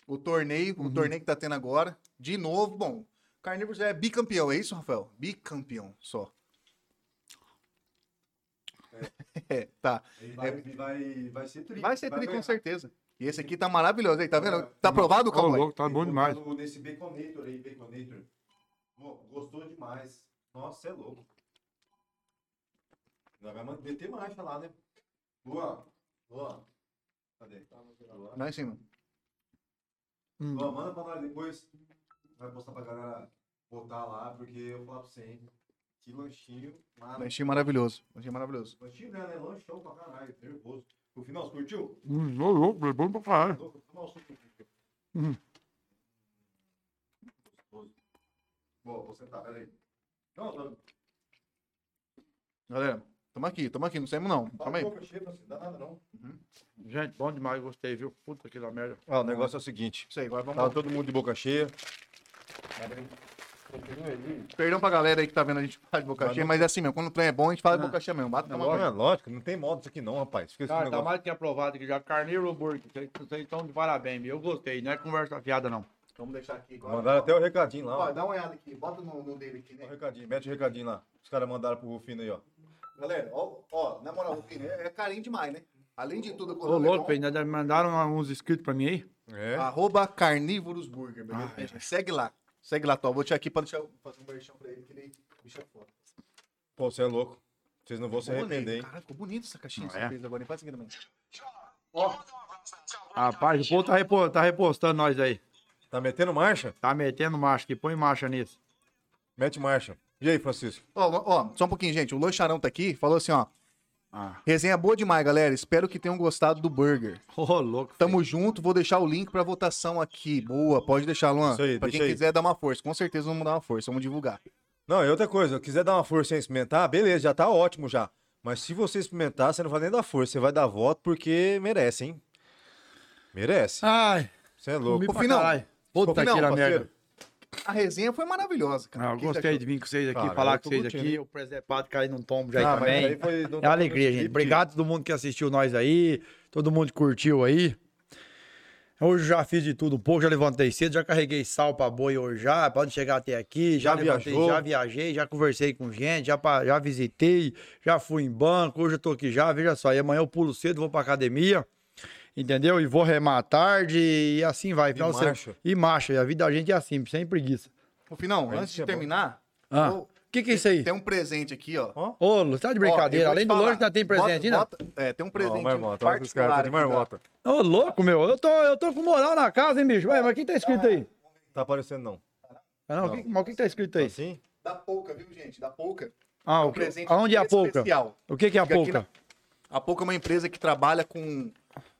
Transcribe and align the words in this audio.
o 0.08 0.18
torneio, 0.18 0.74
o 0.82 0.92
torneio 0.92 1.22
que 1.22 1.28
tá 1.28 1.36
tendo 1.36 1.54
agora. 1.54 1.96
De 2.20 2.36
novo, 2.36 2.76
bom, 2.76 3.06
Carnívoros 3.44 3.82
é 3.82 3.94
bicampeão, 3.94 4.50
é 4.50 4.56
isso, 4.56 4.74
Rafael? 4.74 5.12
Bicampeão 5.20 5.94
só. 6.00 6.34
É. 8.94 9.12
é 9.62 9.70
tá. 9.82 10.02
Ele 10.22 10.34
vai, 10.34 10.48
é... 10.48 10.62
vai, 10.74 11.30
vai 11.30 11.48
ser 11.48 11.64
tri. 11.64 11.82
Vai 11.82 11.98
ser 11.98 12.10
tri, 12.10 12.26
vai 12.26 12.36
com 12.36 12.42
certeza. 12.42 12.90
E 13.20 13.26
esse 13.26 13.42
aqui 13.42 13.58
tá 13.58 13.68
maravilhoso, 13.68 14.22
aí, 14.22 14.30
tá 14.30 14.40
vendo? 14.40 14.62
Tá, 14.62 14.72
tá 14.82 14.90
aprovado, 14.90 15.30
tá 15.30 15.36
Calma? 15.36 15.58
Louco, 15.58 15.74
tá 15.74 15.90
bom 15.90 16.06
demais. 16.06 16.38
Nesse 16.56 16.80
Baconator 16.80 17.46
aí, 17.46 17.58
Baconator. 17.62 18.24
Gostou 19.30 19.68
demais. 19.68 20.26
Nossa, 20.54 20.88
é 20.88 20.94
louco. 20.94 21.28
Nós 23.42 23.54
vamos 23.54 23.82
meter 23.82 24.10
marcha 24.10 24.42
lá, 24.42 24.60
né? 24.60 24.72
Boa. 25.44 25.86
Boa. 26.30 26.66
Cadê? 27.40 27.60
Tá 27.60 27.78
lá 28.38 28.48
em 28.48 28.52
cima. 28.54 28.78
Hum. 30.40 30.54
Manda 30.56 30.94
pra 30.94 31.04
nós 31.04 31.22
depois. 31.22 31.68
Vai 32.44 32.52
postar 32.52 32.74
pra 32.74 32.84
galera 32.84 33.32
botar 33.72 34.04
lá, 34.04 34.34
porque 34.34 34.60
eu 34.60 34.80
vou 34.80 34.88
falar 34.88 35.00
pra 35.00 35.10
você, 35.10 35.24
hein? 35.24 35.50
Que 36.04 36.12
lanchinho 36.12 36.78
maravilhoso. 36.98 37.24
Lanchinho 37.24 37.48
maravilhoso. 37.48 38.04
Lanchinho 38.14 38.34
maravilhoso. 38.34 38.78
Lanchinho 38.82 39.12
né, 39.12 39.28
né? 39.28 39.36
Lanchão 39.36 39.80
pra 39.80 39.96
caralho, 39.96 40.36
nervoso. 40.42 40.86
No 41.16 41.24
final, 41.24 41.46
você 41.46 41.52
curtiu? 41.52 41.98
Hum, 42.06 42.38
louco, 42.38 42.86
é 42.86 42.92
bom 42.92 43.10
pra 43.10 43.22
caralho. 43.22 43.84
Uhum. 45.16 45.38
Gostoso. 47.72 47.96
Bom, 48.84 49.06
vou 49.06 49.16
sentar, 49.16 49.42
peraí. 49.42 49.70
Não, 50.36 50.54
não. 50.54 50.78
Galera, 52.70 53.02
tamo 53.34 53.46
aqui, 53.46 53.70
tamo 53.70 53.86
aqui, 53.86 54.00
não 54.02 54.08
saímos 54.08 54.28
não. 54.28 54.50
Calma 54.50 54.80
aí. 54.80 54.84
não. 54.84 56.02
Gente, 56.86 57.14
bom 57.14 57.32
demais, 57.32 57.64
gostei, 57.64 57.96
viu? 57.96 58.12
Puta 58.26 58.50
que 58.50 58.60
da 58.60 58.70
merda. 58.70 58.98
Ó, 59.08 59.22
o 59.22 59.24
negócio 59.24 59.56
é 59.56 59.60
o 59.60 59.62
seguinte. 59.62 60.08
Isso 60.10 60.20
aí, 60.20 60.26
agora 60.26 60.44
vamos 60.44 60.58
Tava 60.58 60.74
todo 60.74 60.90
mundo 60.90 61.06
de 61.06 61.14
boca 61.14 61.34
cheia. 61.34 61.68
Perdão 64.56 64.80
pra 64.80 64.90
galera 64.90 65.22
aí 65.22 65.28
que 65.28 65.34
tá 65.34 65.44
vendo 65.44 65.58
a 65.58 65.62
gente 65.62 65.80
falar 65.90 66.02
de 66.02 66.08
boca 66.08 66.26
Mas 66.26 66.36
cheia, 66.36 66.46
mas 66.46 66.62
é 66.62 66.66
assim 66.66 66.82
mesmo, 66.82 66.94
quando 66.94 67.08
o 67.08 67.12
trem 67.12 67.28
é 67.28 67.32
bom, 67.32 67.48
a 67.48 67.54
gente 67.54 67.62
fala 67.62 67.78
de 67.78 67.84
boca 67.84 68.00
cheia 68.00 68.14
mesmo. 68.14 68.30
Bata 68.30 68.56
Não, 68.56 68.76
é 68.76 68.90
lógico, 68.90 69.30
não 69.32 69.42
tem 69.42 69.58
modo 69.58 69.80
isso 69.80 69.90
aqui 69.90 70.00
não, 70.00 70.18
rapaz. 70.20 70.52
Fica 70.52 70.68
Cara, 70.68 70.92
tá 70.92 71.02
mais 71.02 71.22
que 71.22 71.30
aprovado 71.30 71.76
aqui 71.76 71.88
já. 71.88 72.00
Carneiro 72.00 72.48
hambúrguer. 72.50 72.82
Vocês 72.92 73.10
vocês 73.18 73.42
estão 73.42 73.66
de 73.66 73.74
parabéns, 73.74 74.22
viu? 74.22 74.36
Eu 74.36 74.40
gostei, 74.40 74.82
não 74.82 74.92
é 74.92 74.98
conversa 74.98 75.42
fiada, 75.42 75.70
não. 75.70 75.84
Vamos 76.18 76.34
deixar 76.34 76.54
aqui 76.54 76.76
agora. 76.76 76.98
Mandaram 76.98 77.20
até 77.20 77.34
o 77.34 77.40
recadinho 77.40 77.86
lá. 77.88 77.98
Ó, 77.98 78.12
dá 78.12 78.24
uma 78.24 78.34
olhada 78.34 78.54
aqui, 78.54 78.76
bota 78.76 79.02
no, 79.02 79.24
no 79.24 79.36
dele 79.36 79.58
aqui, 79.60 79.74
o 79.74 79.78
né? 79.78 79.88
recadinho, 79.90 80.28
mete 80.28 80.48
o 80.48 80.52
recadinho 80.52 80.86
lá. 80.86 81.02
Os 81.24 81.30
caras 81.30 81.50
mandaram 81.50 81.78
pro 81.78 81.90
Rufino 81.90 82.22
aí, 82.22 82.30
ó. 82.30 82.38
Galera, 83.00 83.32
ó, 83.34 83.58
ó, 83.72 84.02
na 84.04 84.12
moral, 84.12 84.34
o 84.34 84.44
Pino 84.44 84.66
é, 84.66 84.86
é 84.86 84.90
carinho 84.90 85.24
demais, 85.24 85.52
né? 85.52 85.62
Além 85.98 86.22
de 86.22 86.34
tudo, 86.34 86.58
Ô, 86.60 86.78
louco, 86.78 87.12
ainda 87.12 87.44
mandaram 87.44 88.16
uns 88.16 88.30
inscritos 88.30 88.64
pra 88.64 88.74
mim 88.74 88.88
aí. 88.88 89.06
É. 89.34 89.56
Arroba 89.56 90.06
Carnívoros 90.08 90.88
Burger, 90.88 91.26
beleza? 91.26 91.52
Ah, 91.56 91.60
gente? 91.60 91.80
Segue 91.84 92.12
lá. 92.12 92.32
Segue 92.64 92.88
lá, 92.88 92.98
Tó. 92.98 93.12
Vou 93.14 93.24
deixar 93.24 93.36
aqui 93.36 93.50
pra 93.52 93.62
deixar, 93.62 93.82
fazer 94.02 94.20
um 94.22 94.24
merchan 94.26 94.54
pra 94.56 94.72
ele, 94.72 94.82
que 94.84 94.92
ele 94.94 95.12
bicho 95.44 95.60
é 95.62 95.66
foda. 95.66 95.86
Pô, 96.76 96.90
você 96.90 97.04
é 97.04 97.06
louco. 97.06 97.38
Vocês 97.86 98.00
não 98.00 98.10
vão 98.10 98.22
se 98.22 98.32
arrepender, 98.32 98.78
hein? 98.78 98.82
Caralho, 98.82 99.02
ficou 99.02 99.18
bonito 99.18 99.46
essa 99.46 99.60
caixinha 99.60 99.88
de 99.88 99.94
Não 99.94 100.00
é? 100.00 100.04
surpresa 100.04 100.26
agora. 100.28 100.42
hein? 100.44 100.48
Faz 100.48 100.62
aqui 100.64 100.72
também. 100.72 100.88
Rapaz, 103.14 103.66
o 103.66 103.70
povo 103.70 103.84
tá, 103.84 103.96
repo- 103.98 104.30
tá 104.30 104.42
repostando 104.42 104.94
nós 104.96 105.20
aí. 105.20 105.40
Tá 105.90 106.02
metendo 106.02 106.34
marcha? 106.34 106.74
Tá 106.82 106.94
metendo 106.94 107.38
marcha 107.38 107.66
aqui, 107.66 107.76
põe 107.76 107.96
marcha 107.96 108.28
nisso. 108.28 108.60
Mete 109.38 109.60
marcha. 109.60 109.98
E 110.22 110.30
aí, 110.30 110.40
Francisco? 110.40 110.84
Ó, 110.96 111.10
ó, 111.26 111.52
só 111.56 111.66
um 111.66 111.70
pouquinho, 111.70 111.94
gente. 111.94 112.16
O 112.16 112.18
Lancharão 112.20 112.60
tá 112.60 112.68
aqui, 112.68 112.96
falou 112.96 113.18
assim, 113.18 113.32
ó. 113.32 113.46
Ah. 114.16 114.36
Resenha 114.46 114.78
boa 114.78 114.96
demais, 114.96 115.26
galera. 115.26 115.56
Espero 115.56 115.88
que 115.88 115.98
tenham 115.98 116.16
gostado 116.16 116.62
do 116.62 116.70
burger. 116.70 117.20
Ô, 117.36 117.60
louco. 117.60 117.96
Tamo 117.98 118.24
junto, 118.24 118.62
vou 118.62 118.72
deixar 118.72 119.00
o 119.00 119.08
link 119.08 119.32
pra 119.32 119.42
votação 119.42 120.00
aqui. 120.00 120.40
Boa, 120.42 120.86
pode 120.86 121.04
deixar, 121.08 121.32
Luan. 121.32 121.54
Isso 121.54 121.62
aí, 121.64 121.80
pra 121.80 121.88
deixa 121.88 121.98
quem 121.98 122.08
aí. 122.08 122.14
quiser 122.14 122.32
dar 122.32 122.42
uma 122.42 122.54
força. 122.54 122.84
Com 122.84 122.94
certeza 122.94 123.26
vamos 123.26 123.44
dar 123.44 123.56
uma 123.56 123.62
força, 123.62 123.90
vamos 123.90 124.04
divulgar. 124.04 124.40
Não, 124.88 125.04
e 125.04 125.10
outra 125.10 125.28
coisa, 125.28 125.60
quiser 125.60 125.84
dar 125.84 125.96
uma 125.96 126.04
força 126.04 126.30
sem 126.30 126.38
experimentar, 126.38 126.88
beleza, 126.90 127.20
já 127.24 127.34
tá 127.34 127.50
ótimo 127.50 127.90
já. 127.90 128.08
Mas 128.44 128.60
se 128.60 128.74
você 128.74 129.00
experimentar, 129.00 129.52
você 129.54 129.64
não 129.64 129.70
vai 129.70 129.80
nem 129.80 129.90
dar 129.90 130.04
força, 130.04 130.34
você 130.34 130.40
vai 130.40 130.52
dar 130.52 130.68
voto 130.68 131.00
porque 131.02 131.58
merece, 131.62 132.04
hein? 132.06 132.22
Merece. 133.34 133.80
Ai, 133.84 134.30
Você 134.58 134.72
é 134.72 134.78
louco. 134.78 135.06
Ô, 135.10 135.14
caralho. 135.14 135.66
Puta 135.92 136.14
que 136.14 136.26
parceiro. 136.26 136.56
merda. 136.56 136.90
A 137.66 137.72
resenha 137.72 138.12
foi 138.14 138.26
maravilhosa, 138.26 138.88
cara. 138.90 139.10
Ah, 139.12 139.14
eu 139.14 139.20
gostei 139.20 139.52
achou? 139.52 139.60
de 139.60 139.66
vir 139.66 139.80
com 139.80 139.86
vocês 139.86 140.10
aqui, 140.10 140.20
Cara, 140.22 140.34
falar 140.34 140.58
com 140.60 140.70
vocês 140.70 140.82
curtindo, 140.84 141.04
aqui. 141.04 141.20
O 141.20 141.26
presepado 141.26 141.88
cair 141.90 142.10
num 142.10 142.22
tombo 142.22 142.52
já 142.52 142.60
aí 142.60 142.66
Ah, 142.66 142.70
mas 142.72 142.80
também. 142.80 143.06
aí 143.06 143.18
foi- 143.18 143.44
É 143.58 143.62
tá 143.62 143.72
alegria, 143.72 144.12
gente. 144.12 144.28
Obrigado 144.28 144.68
a 144.70 144.72
todo 144.76 144.86
mundo 144.86 145.04
que 145.04 145.12
assistiu 145.12 145.50
nós 145.50 145.74
aí. 145.74 146.22
Todo 146.52 146.72
mundo 146.72 146.88
que 146.88 146.94
curtiu 146.94 147.44
aí. 147.44 147.76
Hoje 149.02 149.24
eu 149.24 149.28
já 149.30 149.44
fiz 149.44 149.64
de 149.64 149.74
tudo 149.74 149.98
um 149.98 150.00
pouco, 150.00 150.22
já 150.22 150.30
levantei 150.30 150.72
cedo, 150.72 150.94
já 150.94 151.04
carreguei 151.04 151.44
sal 151.44 151.76
pra 151.76 151.90
boi 151.90 152.18
hoje 152.18 152.44
já, 152.44 152.70
pode 152.70 152.92
chegar 152.92 153.18
até 153.18 153.36
aqui, 153.36 153.78
já, 153.78 153.90
Já 153.90 153.96
levantei, 154.02 154.32
viajou. 154.34 154.48
já 154.50 154.62
viajei, 154.62 155.14
já 155.14 155.28
conversei 155.28 155.74
com 155.74 155.92
gente, 155.92 156.28
já, 156.28 156.40
já 156.64 156.80
visitei, 156.80 157.54
já 157.84 158.00
fui 158.00 158.24
em 158.24 158.32
banco, 158.32 158.82
hoje 158.82 158.96
eu 158.96 159.00
tô 159.00 159.12
aqui 159.12 159.30
já, 159.30 159.52
veja 159.52 159.76
só, 159.76 159.94
e 159.94 160.00
amanhã 160.00 160.20
eu 160.20 160.28
pulo 160.28 160.54
cedo, 160.54 160.80
vou 160.80 160.90
pra 160.90 161.02
academia, 161.02 161.66
entendeu? 162.36 162.80
E 162.82 162.86
vou 162.86 163.04
remar 163.04 163.42
tarde 163.44 164.00
e 164.00 164.44
assim 164.44 164.74
vai. 164.74 164.94
final 164.94 165.10
de 165.10 165.16
semana. 165.16 165.30
marcha. 165.32 165.56
E 165.64 165.76
marcha, 165.76 166.14
e 166.14 166.18
a 166.18 166.24
vida 166.24 166.46
da 166.46 166.52
gente 166.52 166.72
é 166.72 166.76
assim, 166.76 167.06
sem 167.06 167.26
preguiça. 167.26 167.70
Ô, 168.10 168.16
Finão, 168.16 168.52
antes 168.52 168.74
de 168.74 168.82
é 168.82 168.86
terminar, 168.86 169.42
Ah, 169.72 169.92
ô, 169.92 169.98
o 170.02 170.08
que 170.32 170.44
que 170.44 170.52
é 170.52 170.54
isso 170.56 170.68
aí? 170.68 170.84
tem 170.84 170.94
um 170.94 171.00
presente 171.00 171.54
aqui, 171.54 171.78
ó. 171.78 172.14
Ô, 172.20 172.44
Lu, 172.44 172.52
você 172.52 172.60
tá 172.60 172.74
de 172.74 172.80
brincadeira, 172.80 173.26
Ó, 173.26 173.28
eu 173.30 173.32
além 173.32 173.48
do 173.48 173.54
lanche 173.56 173.72
ainda 173.74 173.92
tem 173.92 174.06
presente, 174.06 174.50
né? 174.50 174.58
Bota- 174.58 174.78
bota- 174.84 175.02
É, 175.02 175.14
tem 175.14 175.26
um 175.26 175.30
presente 175.30 175.60
ó, 175.60 175.62
marmota, 175.62 176.06
olha 176.06 176.22
os 176.22 176.34
caras 176.34 176.56
tá 176.56 176.62
de 176.64 176.70
tá? 176.70 176.72
marmota. 176.72 177.22
Ô, 177.44 177.62
louco, 177.62 178.04
meu, 178.04 178.22
eu 178.24 178.38
tô, 178.38 178.48
eu 178.50 178.78
tô 178.78 178.94
com 178.94 179.02
moral 179.04 179.36
na 179.36 179.52
casa, 179.52 179.80
hein, 179.82 179.88
bicho? 179.88 180.08
Ué, 180.10 180.22
mas 180.22 180.32
o 180.32 180.36
que 180.36 180.46
tá 180.46 180.54
escrito 180.54 180.86
aí? 180.88 181.08
Tá 181.54 181.62
aparecendo 181.62 182.04
não. 182.04 182.22
Ah, 182.88 182.96
não, 182.98 183.06
o 183.06 183.12
que- 183.12 183.28
mas 183.30 183.42
o 183.42 183.46
que 183.46 183.56
tá 183.56 183.66
escrito 183.66 183.98
aí? 183.98 184.06
Assim? 184.06 184.40
Da 184.64 184.76
Pouca, 184.76 185.14
viu, 185.14 185.28
gente? 185.34 185.60
Da 185.60 185.70
Pouca. 185.70 186.12
Ah, 186.46 186.66
Um 186.66 186.70
o 186.70 186.72
que, 186.74 186.80
presente 186.80 187.12
aonde 187.12 187.36
é 187.36 187.40
a 187.40 187.44
especial. 187.44 188.18
O 188.30 188.36
que 188.38 188.52
que 188.52 188.58
é 188.58 188.62
a 188.62 188.66
Fica 188.66 188.80
aqui 188.80 188.92
polca? 188.92 189.08
A 189.70 189.80
Pouca 189.82 190.04
é 190.04 190.06
uma 190.06 190.14
empresa 190.16 190.50
que 190.50 190.60
trabalha 190.60 191.04
com, 191.04 191.50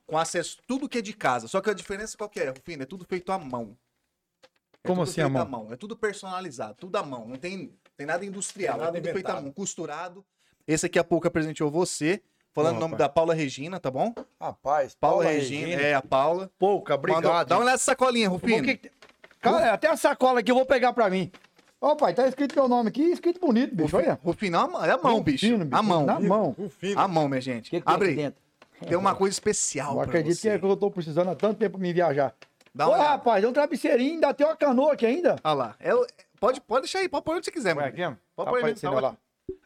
com 0.06 0.18
acesso 0.18 0.58
tudo 0.66 0.88
que 0.88 0.98
é 0.98 1.02
de 1.02 1.12
casa. 1.12 1.48
Só 1.48 1.60
que 1.60 1.70
a 1.70 1.74
diferença 1.74 2.16
qual 2.16 2.28
que 2.28 2.40
é, 2.40 2.48
Rufino? 2.50 2.82
É 2.82 2.86
tudo 2.86 3.04
feito 3.04 3.32
à 3.32 3.38
mão. 3.38 3.76
É 4.82 4.88
Como 4.88 5.00
tudo 5.00 5.10
assim 5.10 5.20
à 5.20 5.30
feito 5.30 5.48
mão? 5.50 5.72
É 5.72 5.76
tudo 5.76 5.96
personalizado, 5.96 6.74
tudo 6.78 6.96
à 6.96 7.02
mão. 7.02 7.26
Não 7.26 7.36
tem, 7.36 7.72
tem 7.96 8.06
nada 8.06 8.24
industrial. 8.24 8.74
Tem 8.76 8.84
nada 8.84 8.98
é 8.98 9.00
tudo 9.00 9.12
feito 9.12 9.26
à 9.26 9.30
inventado. 9.30 9.44
mão, 9.44 9.52
costurado. 9.52 10.24
Esse 10.66 10.86
aqui 10.86 10.98
a 10.98 11.04
Pouca 11.04 11.30
presenteou 11.30 11.70
você. 11.70 12.22
Falando 12.52 12.76
o 12.76 12.80
nome 12.80 12.94
da 12.96 13.08
Paula 13.08 13.34
Regina, 13.34 13.80
tá 13.80 13.90
bom? 13.90 14.14
Rapaz, 14.40 14.94
Paula, 14.94 15.24
Regina, 15.24 15.72
é 15.72 15.92
a 15.92 16.00
Paula. 16.00 16.48
Pouca, 16.56 16.96
Mandou- 16.96 17.16
obrigado. 17.16 17.48
Dá 17.48 17.56
uma 17.56 17.62
olhada 17.62 17.72
nessa 17.72 17.84
sacolinha, 17.86 18.28
Rufino. 18.28 18.62
que 18.62 18.90
Cara, 19.40 19.72
até 19.74 19.88
a 19.88 19.96
sacola 19.96 20.38
aqui 20.38 20.52
eu 20.52 20.54
vou 20.54 20.64
pegar 20.64 20.92
pra 20.92 21.10
mim. 21.10 21.32
Ó, 21.80 21.96
pai, 21.96 22.14
tá 22.14 22.26
escrito 22.28 22.54
meu 22.54 22.68
nome 22.68 22.90
aqui, 22.90 23.02
escrito 23.10 23.40
bonito, 23.40 23.74
bicho, 23.74 23.96
olha. 23.96 24.18
Rufino, 24.22 24.56
é 24.56 24.60
a 24.60 24.66
mão- 24.68 24.84
é 24.84 24.90
a 24.92 24.96
mão, 24.96 25.20
bicho. 25.20 25.44
Rufino, 25.46 25.64
bicho, 25.64 25.76
A 25.76 25.82
mão. 25.82 26.06
Na 26.06 26.20
mão. 26.20 26.54
O 26.56 26.68
fino. 26.68 26.98
A 27.00 27.08
mão, 27.08 27.28
minha 27.28 27.40
gente. 27.40 27.66
O 27.66 27.70
que 27.70 27.80
que 27.80 27.84
tem 27.86 27.94
Abre 27.94 28.14
dentro? 28.14 28.40
Tem 28.86 28.96
uma 28.96 29.14
coisa 29.14 29.32
especial 29.32 29.94
Eu 29.94 30.00
acredito 30.00 30.34
que 30.36 30.40
você. 30.42 30.58
que 30.58 30.64
eu 30.64 30.76
tô 30.76 30.90
precisando 30.90 31.30
há 31.30 31.34
tanto 31.34 31.58
tempo 31.58 31.72
pra 31.78 31.80
me 31.80 31.92
viajar. 31.92 32.34
Dá 32.74 32.86
Ô, 32.86 32.90
uma 32.90 32.96
olhada. 32.98 33.10
rapaz, 33.10 33.44
é 33.44 33.48
um 33.48 33.52
travesseirinho, 33.52 34.14
ainda 34.14 34.34
tem 34.34 34.46
uma 34.46 34.56
canoa 34.56 34.92
aqui 34.94 35.06
ainda. 35.06 35.36
Olha 35.44 35.54
lá. 35.54 35.76
É 35.80 35.90
pode, 36.40 36.60
pode 36.60 36.82
deixar 36.82 36.98
aí, 37.00 37.08
pode 37.08 37.24
pôr 37.24 37.36
onde 37.36 37.44
você 37.46 37.50
quiser, 37.52 37.74
mano. 37.74 37.88
Pode 37.90 37.96
Tá 38.36 38.44
pôr 38.44 38.64
aí, 38.64 38.74
tá 38.74 38.90
lá. 38.90 39.16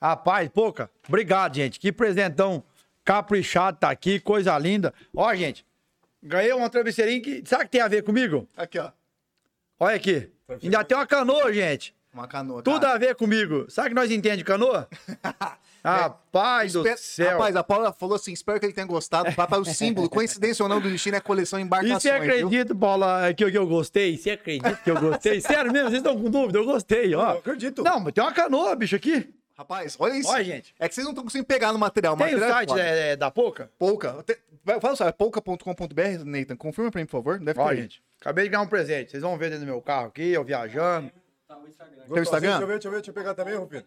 Rapaz, 0.01 0.49
pouca. 0.51 0.90
Obrigado, 1.09 1.55
gente. 1.55 1.81
Que 1.81 1.90
presentão 1.93 2.62
caprichado 3.05 3.78
tá 3.78 3.90
aqui, 3.90 4.20
coisa 4.20 4.57
linda. 4.59 4.93
Ó, 5.16 5.35
gente, 5.35 5.65
ganhei 6.23 6.53
uma 6.53 6.69
travesseirinha 6.69 7.20
que. 7.23 7.43
Sabe 7.47 7.62
o 7.62 7.66
que 7.66 7.73
tem 7.73 7.81
a 7.81 7.89
ver 7.89 8.03
comigo? 8.03 8.47
Aqui, 8.57 8.78
ó. 8.78 8.90
Olha 9.81 9.97
aqui. 9.97 10.31
Ainda 10.62 10.85
tem 10.85 10.97
uma 10.97 11.07
canoa, 11.07 11.53
gente. 11.53 11.95
Uma 12.12 12.27
canoa. 12.27 12.62
Tudo 12.62 12.81
cara. 12.81 12.95
a 12.95 12.99
ver 12.99 13.15
comigo. 13.15 13.70
Sabe 13.70 13.90
que 13.90 13.95
nós 13.95 14.11
entendemos 14.11 14.39
de 14.39 14.45
canoa? 14.45 14.89
Rapaz 15.85 16.73
do 16.73 16.87
Espe- 16.87 17.01
céu. 17.01 17.33
Rapaz, 17.33 17.57
a 17.57 17.65
Paula 17.65 17.93
falou 17.93 18.17
assim: 18.17 18.33
espero 18.33 18.59
que 18.61 18.67
ele 18.67 18.73
tenha 18.73 18.87
gostado. 18.87 19.33
Papai, 19.35 19.59
o 19.61 19.65
símbolo, 19.65 20.09
coincidência 20.09 20.63
ou 20.63 20.69
não, 20.69 20.81
do 20.81 20.91
destino 20.91 21.17
é 21.17 21.21
coleção 21.21 21.59
E 21.59 21.63
embarcações. 21.63 22.03
você 22.03 22.13
viu? 22.21 22.23
acredita, 22.49 22.75
Paula, 22.75 23.33
que 23.35 23.45
eu, 23.45 23.51
que 23.51 23.59
eu 23.59 23.67
gostei? 23.67 24.17
Você 24.17 24.31
acredita 24.33 24.77
que 24.77 24.91
eu 24.91 25.01
gostei? 25.01 25.41
Sério 25.43 25.73
mesmo, 25.73 25.89
vocês 25.91 25.99
estão 26.03 26.21
com 26.21 26.31
dúvida? 26.31 26.59
Eu 26.59 26.65
gostei, 26.65 27.15
ó. 27.15 27.33
Eu 27.33 27.39
acredito. 27.39 27.83
Não, 27.83 28.01
mas 28.01 28.13
tem 28.13 28.23
uma 28.23 28.33
canoa, 28.33 28.75
bicho, 28.77 28.97
aqui. 28.97 29.33
Rapaz, 29.57 29.97
olha 29.99 30.15
isso. 30.15 30.29
Olha, 30.31 30.45
gente. 30.45 30.73
É 30.79 30.89
que 30.89 30.95
vocês 30.95 31.05
não 31.05 31.11
estão 31.13 31.25
conseguindo 31.25 31.47
pegar 31.47 31.73
no 31.73 31.79
material. 31.79 32.17
Tem 32.17 32.27
o 32.27 32.31
material 32.31 32.51
é 32.51 32.53
site 32.53 32.79
é, 32.81 33.11
é, 33.13 33.17
da 33.17 33.31
Pouca? 33.31 33.71
Pouca. 33.79 34.23
Te- 34.25 34.39
Fala 34.81 34.95
só, 34.95 35.09
é 35.09 35.13
pouca.com.br, 35.13 36.25
Nathan. 36.25 36.55
Confirma 36.57 36.91
pra 36.91 37.01
mim, 37.01 37.07
por 37.07 37.13
favor. 37.13 37.39
Deve 37.41 37.59
Olha, 37.59 37.83
gente. 37.83 38.03
Acabei 38.21 38.45
de 38.45 38.51
ganhar 38.51 38.63
um 38.63 38.67
presente. 38.69 39.11
Vocês 39.11 39.23
vão 39.23 39.37
ver 39.39 39.51
dentro 39.51 39.65
do 39.65 39.71
meu 39.71 39.81
carro 39.81 40.09
aqui, 40.09 40.29
eu 40.29 40.45
viajando. 40.45 41.11
Tá 41.49 41.57
no 41.57 41.67
Instagram. 41.67 41.97
Teu 41.97 42.09
Gostosinho, 42.09 42.21
Instagram? 42.23 42.51
Deixa 42.51 42.63
eu 42.63 42.67
ver, 42.67 42.73
deixa 42.75 42.89
eu 42.89 42.93
ver, 42.93 42.97
deixa 42.99 43.11
eu 43.11 43.15
pegar 43.15 43.35
também, 43.35 43.55
Rufino. 43.55 43.85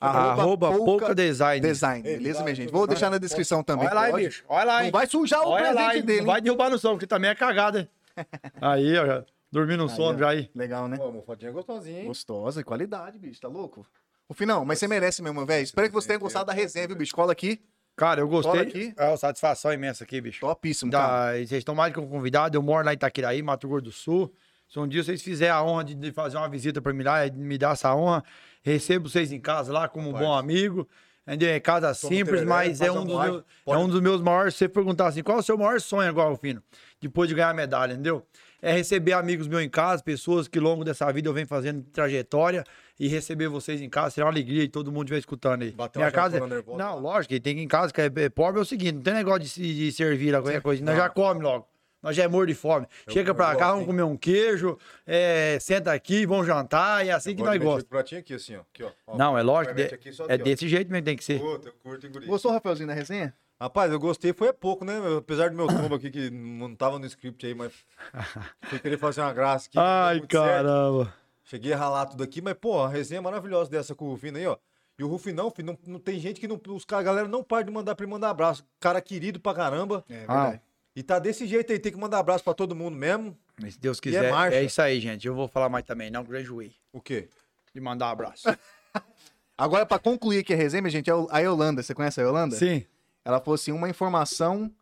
Arroba 0.00 0.70
Pouca 0.72 1.14
Design. 1.14 1.60
Design, 1.66 2.02
beleza, 2.02 2.42
minha 2.42 2.54
gente? 2.54 2.70
Vou 2.72 2.86
deixar 2.86 3.10
na 3.10 3.18
descrição 3.18 3.62
também. 3.62 3.86
Olha 3.86 3.94
lá, 3.94 4.10
pode? 4.10 4.24
bicho. 4.24 4.44
Olha 4.48 4.64
lá, 4.64 4.78
Não 4.78 4.84
hein. 4.86 4.90
vai 4.90 5.06
sujar 5.06 5.42
o 5.42 5.48
Olha 5.48 5.72
lá, 5.72 5.74
presente 5.88 5.96
hein. 5.98 6.04
dele. 6.04 6.20
Não 6.20 6.26
vai 6.26 6.40
derrubar 6.40 6.70
no 6.70 6.78
som, 6.78 6.90
porque 6.90 7.06
também 7.06 7.30
é 7.30 7.34
cagada, 7.34 7.80
hein. 7.80 7.88
Aí, 8.60 8.98
ó. 8.98 9.06
já 9.06 9.24
Dormi 9.50 9.76
no 9.76 9.88
sono 9.88 10.16
ó. 10.16 10.18
já 10.18 10.28
aí. 10.30 10.50
Legal, 10.54 10.88
né? 10.88 10.96
Uma 11.00 11.22
fotinha 11.22 11.52
gostosinha, 11.52 12.00
hein? 12.00 12.06
Gostosa, 12.06 12.60
e 12.60 12.64
qualidade, 12.64 13.18
bicho. 13.18 13.40
Tá 13.40 13.46
louco? 13.48 13.86
O 14.28 14.34
final, 14.34 14.64
mas 14.64 14.78
você 14.80 14.88
merece 14.88 15.22
mesmo, 15.22 15.44
velho. 15.46 15.62
Espero 15.62 15.86
que 15.88 15.94
você 15.94 16.08
tenha 16.08 16.18
gostado 16.18 16.46
da 16.46 16.52
resenha, 16.52 16.88
viu, 16.88 16.96
bicho? 16.96 17.14
Cola 17.14 17.30
aqui. 17.32 17.60
Cara, 17.96 18.20
eu 18.20 18.26
gostei. 18.28 18.50
Cola 18.50 18.62
aqui. 18.64 18.92
É 18.96 19.06
uma 19.08 19.16
satisfação 19.16 19.72
imensa 19.72 20.02
aqui, 20.02 20.20
bicho. 20.20 20.40
Topíssimo, 20.40 20.90
cara. 20.90 21.32
Da... 21.32 21.38
e 21.38 21.46
Vocês 21.46 21.58
estão 21.60 21.74
mais 21.74 21.94
que 21.94 22.00
convidados. 22.00 22.54
Eu 22.56 22.62
moro 22.62 22.84
lá 22.84 22.92
em 22.92 22.96
Itaquiraí, 22.96 23.40
Mato 23.42 23.68
Grosso 23.68 23.84
do 23.84 23.92
Sul. 23.92 24.34
Se 24.68 24.78
um 24.80 24.88
dia 24.88 25.04
vocês 25.04 25.22
fizerem 25.22 25.52
a 25.52 25.62
honra 25.62 25.84
de- 25.84 26.10
fazer 26.10 26.36
uma 26.36 26.48
visita 26.48 26.82
para 26.82 26.92
mim 26.92 27.04
lá, 27.04 27.28
de 27.28 27.38
me 27.38 27.56
dar 27.56 27.74
essa 27.74 27.94
honra, 27.94 28.24
recebo 28.64 29.08
vocês 29.08 29.30
em 29.30 29.38
casa 29.38 29.72
lá 29.72 29.86
como 29.86 30.08
um 30.08 30.12
bom 30.12 30.32
amigo. 30.32 30.88
Entendeu? 31.26 31.48
É 31.50 31.60
casa 31.60 31.94
simples, 31.94 32.26
tereré, 32.26 32.44
mas 32.44 32.80
é 32.82 32.92
um, 32.92 33.04
dos 33.04 33.18
meus, 33.18 33.44
é 33.66 33.76
um 33.76 33.88
dos 33.88 34.00
meus 34.00 34.20
maiores. 34.20 34.54
Se 34.54 34.58
você 34.58 34.68
perguntar 34.68 35.06
assim, 35.06 35.22
qual 35.22 35.38
é 35.38 35.40
o 35.40 35.42
seu 35.42 35.56
maior 35.56 35.80
sonho 35.80 36.08
agora, 36.08 36.28
Rufino? 36.28 36.62
Depois 37.00 37.28
de 37.28 37.34
ganhar 37.34 37.48
a 37.48 37.54
medalha, 37.54 37.94
entendeu? 37.94 38.26
É 38.60 38.72
receber 38.72 39.14
amigos 39.14 39.46
meus 39.46 39.62
em 39.62 39.68
casa, 39.68 40.02
pessoas 40.02 40.48
que 40.48 40.58
ao 40.58 40.64
longo 40.64 40.84
dessa 40.84 41.10
vida 41.12 41.28
eu 41.28 41.32
venho 41.32 41.46
fazendo 41.46 41.82
trajetória 41.82 42.62
e 43.00 43.08
receber 43.08 43.48
vocês 43.48 43.80
em 43.80 43.88
casa. 43.88 44.10
Será 44.10 44.26
uma 44.26 44.32
alegria 44.32 44.62
e 44.62 44.68
todo 44.68 44.92
mundo 44.92 45.04
estiver 45.04 45.18
escutando 45.18 45.62
aí. 45.62 45.70
Bater 45.70 45.98
Minha 45.98 46.10
casa. 46.10 46.38
nervosa 46.46 46.78
Não, 46.78 46.98
lógico, 46.98 47.40
tem 47.40 47.54
que 47.54 47.60
ir 47.60 47.64
em 47.64 47.68
casa, 47.68 47.92
que 47.92 48.00
é 48.02 48.10
é 48.14 48.28
pobre 48.28 48.58
é 48.58 48.62
o 48.62 48.66
seguinte: 48.66 48.96
não 48.96 49.02
tem 49.02 49.14
negócio 49.14 49.40
de, 49.40 49.74
de 49.74 49.92
servir 49.92 50.30
lá, 50.30 50.42
qualquer 50.42 50.60
coisa. 50.60 50.84
Nós 50.84 50.96
já 50.96 51.08
come 51.08 51.42
logo. 51.42 51.66
Nós 52.04 52.14
já 52.14 52.22
é 52.24 52.28
morto 52.28 52.48
de 52.48 52.54
fome. 52.54 52.86
Chega 53.08 53.30
eu 53.30 53.34
pra 53.34 53.46
gosto, 53.46 53.58
cá, 53.58 53.70
vamos 53.72 53.86
comer 53.86 54.02
um 54.02 54.16
queijo, 54.16 54.78
é, 55.06 55.58
senta 55.60 55.92
aqui, 55.92 56.26
vamos 56.26 56.46
jantar, 56.46 57.04
e 57.04 57.08
é 57.08 57.12
assim 57.12 57.34
que 57.34 57.40
Agora 57.42 57.56
nós 57.56 57.64
gostamos. 57.64 57.88
pratinho 57.88 58.20
aqui, 58.20 58.34
assim, 58.34 58.56
ó. 58.56 58.60
Aqui, 58.60 58.82
ó. 58.84 58.90
Ó, 59.06 59.16
Não, 59.16 59.36
é 59.36 59.42
lógico, 59.42 59.74
de- 59.74 59.82
aqui, 59.84 60.10
é 60.28 60.34
aqui, 60.34 60.42
desse 60.44 60.68
jeito 60.68 60.88
mesmo 60.92 61.02
que 61.02 61.06
tem 61.10 61.16
que 61.16 61.24
ser. 61.24 61.40
Puta, 61.40 61.68
eu 61.68 61.72
curto? 61.82 62.26
Gostou, 62.26 62.52
Rafaelzinho, 62.52 62.86
da 62.88 62.94
resenha? 62.94 63.34
Rapaz, 63.58 63.90
eu 63.90 63.98
gostei, 63.98 64.32
foi 64.32 64.52
pouco, 64.52 64.84
né? 64.84 64.94
Apesar 65.18 65.48
do 65.48 65.56
meu 65.56 65.66
tombo 65.66 65.94
aqui, 65.94 66.10
que 66.10 66.28
não 66.30 66.74
tava 66.76 66.98
no 66.98 67.06
script 67.06 67.46
aí, 67.46 67.54
mas. 67.54 67.72
Fui 68.68 68.78
querer 68.78 68.98
fazer 68.98 69.20
uma 69.22 69.32
graça 69.32 69.68
aqui. 69.68 69.78
deu 69.78 70.18
muito 70.18 70.32
certo. 70.36 70.44
caramba. 70.66 71.14
Cheguei 71.44 71.72
a 71.72 71.76
ralar 71.76 72.06
tudo 72.06 72.22
aqui, 72.24 72.42
mas, 72.42 72.54
pô, 72.54 72.82
a 72.82 72.88
resenha 72.88 73.22
maravilhosa 73.22 73.70
dessa 73.70 73.94
com 73.94 74.06
o 74.06 74.10
Rufino 74.10 74.36
aí, 74.38 74.46
ó. 74.46 74.56
E 74.98 75.02
o 75.02 75.08
Rufinão, 75.08 75.50
filho, 75.50 75.66
não, 75.66 75.78
não 75.94 75.98
tem 75.98 76.18
gente 76.20 76.40
que 76.40 76.46
não. 76.46 76.60
Os 76.68 76.84
caras, 76.84 77.04
a 77.04 77.06
galera 77.06 77.28
não 77.28 77.42
para 77.42 77.64
de 77.64 77.70
mandar 77.72 77.94
pra 77.96 78.04
ele 78.04 78.12
mandar 78.12 78.30
abraço. 78.30 78.64
Cara 78.78 79.00
querido 79.00 79.40
pra 79.40 79.52
caramba. 79.52 80.04
É 80.08 80.24
Ah, 80.28 80.58
E 80.96 81.02
tá 81.02 81.18
desse 81.18 81.46
jeito 81.46 81.72
aí, 81.72 81.78
tem 81.78 81.90
que 81.92 81.98
mandar 81.98 82.18
abraço 82.20 82.44
pra 82.44 82.54
todo 82.54 82.74
mundo 82.74 82.96
mesmo. 82.96 83.36
se 83.70 83.78
Deus 83.78 83.98
é 83.98 84.00
quiser, 84.00 84.24
é, 84.26 84.30
marcha. 84.30 84.62
isso 84.62 84.80
aí, 84.80 85.00
gente. 85.00 85.26
Eu 85.26 85.34
vou 85.34 85.48
falar 85.48 85.68
mais 85.68 85.84
também, 85.84 86.10
não 86.10 86.22
enjoei 86.36 86.72
O 86.92 87.00
quê? 87.00 87.28
de 87.74 87.80
mandar 87.80 88.06
um 88.06 88.10
abraço. 88.10 88.44
Agora, 89.58 89.84
pra 89.86 89.98
concluir 89.98 90.38
aqui 90.40 90.52
a 90.52 90.56
resenha, 90.56 90.88
gente, 90.88 91.10
é 91.10 91.12
a 91.30 91.38
Yolanda. 91.40 91.82
Você 91.82 91.94
conhece 91.94 92.20
a 92.20 92.24
Yolanda? 92.24 92.54
Sim. 92.56 92.84
Ela 93.24 93.40
falou 93.40 93.54
assim: 93.54 93.72
uma 93.72 93.88
informação 93.88 94.72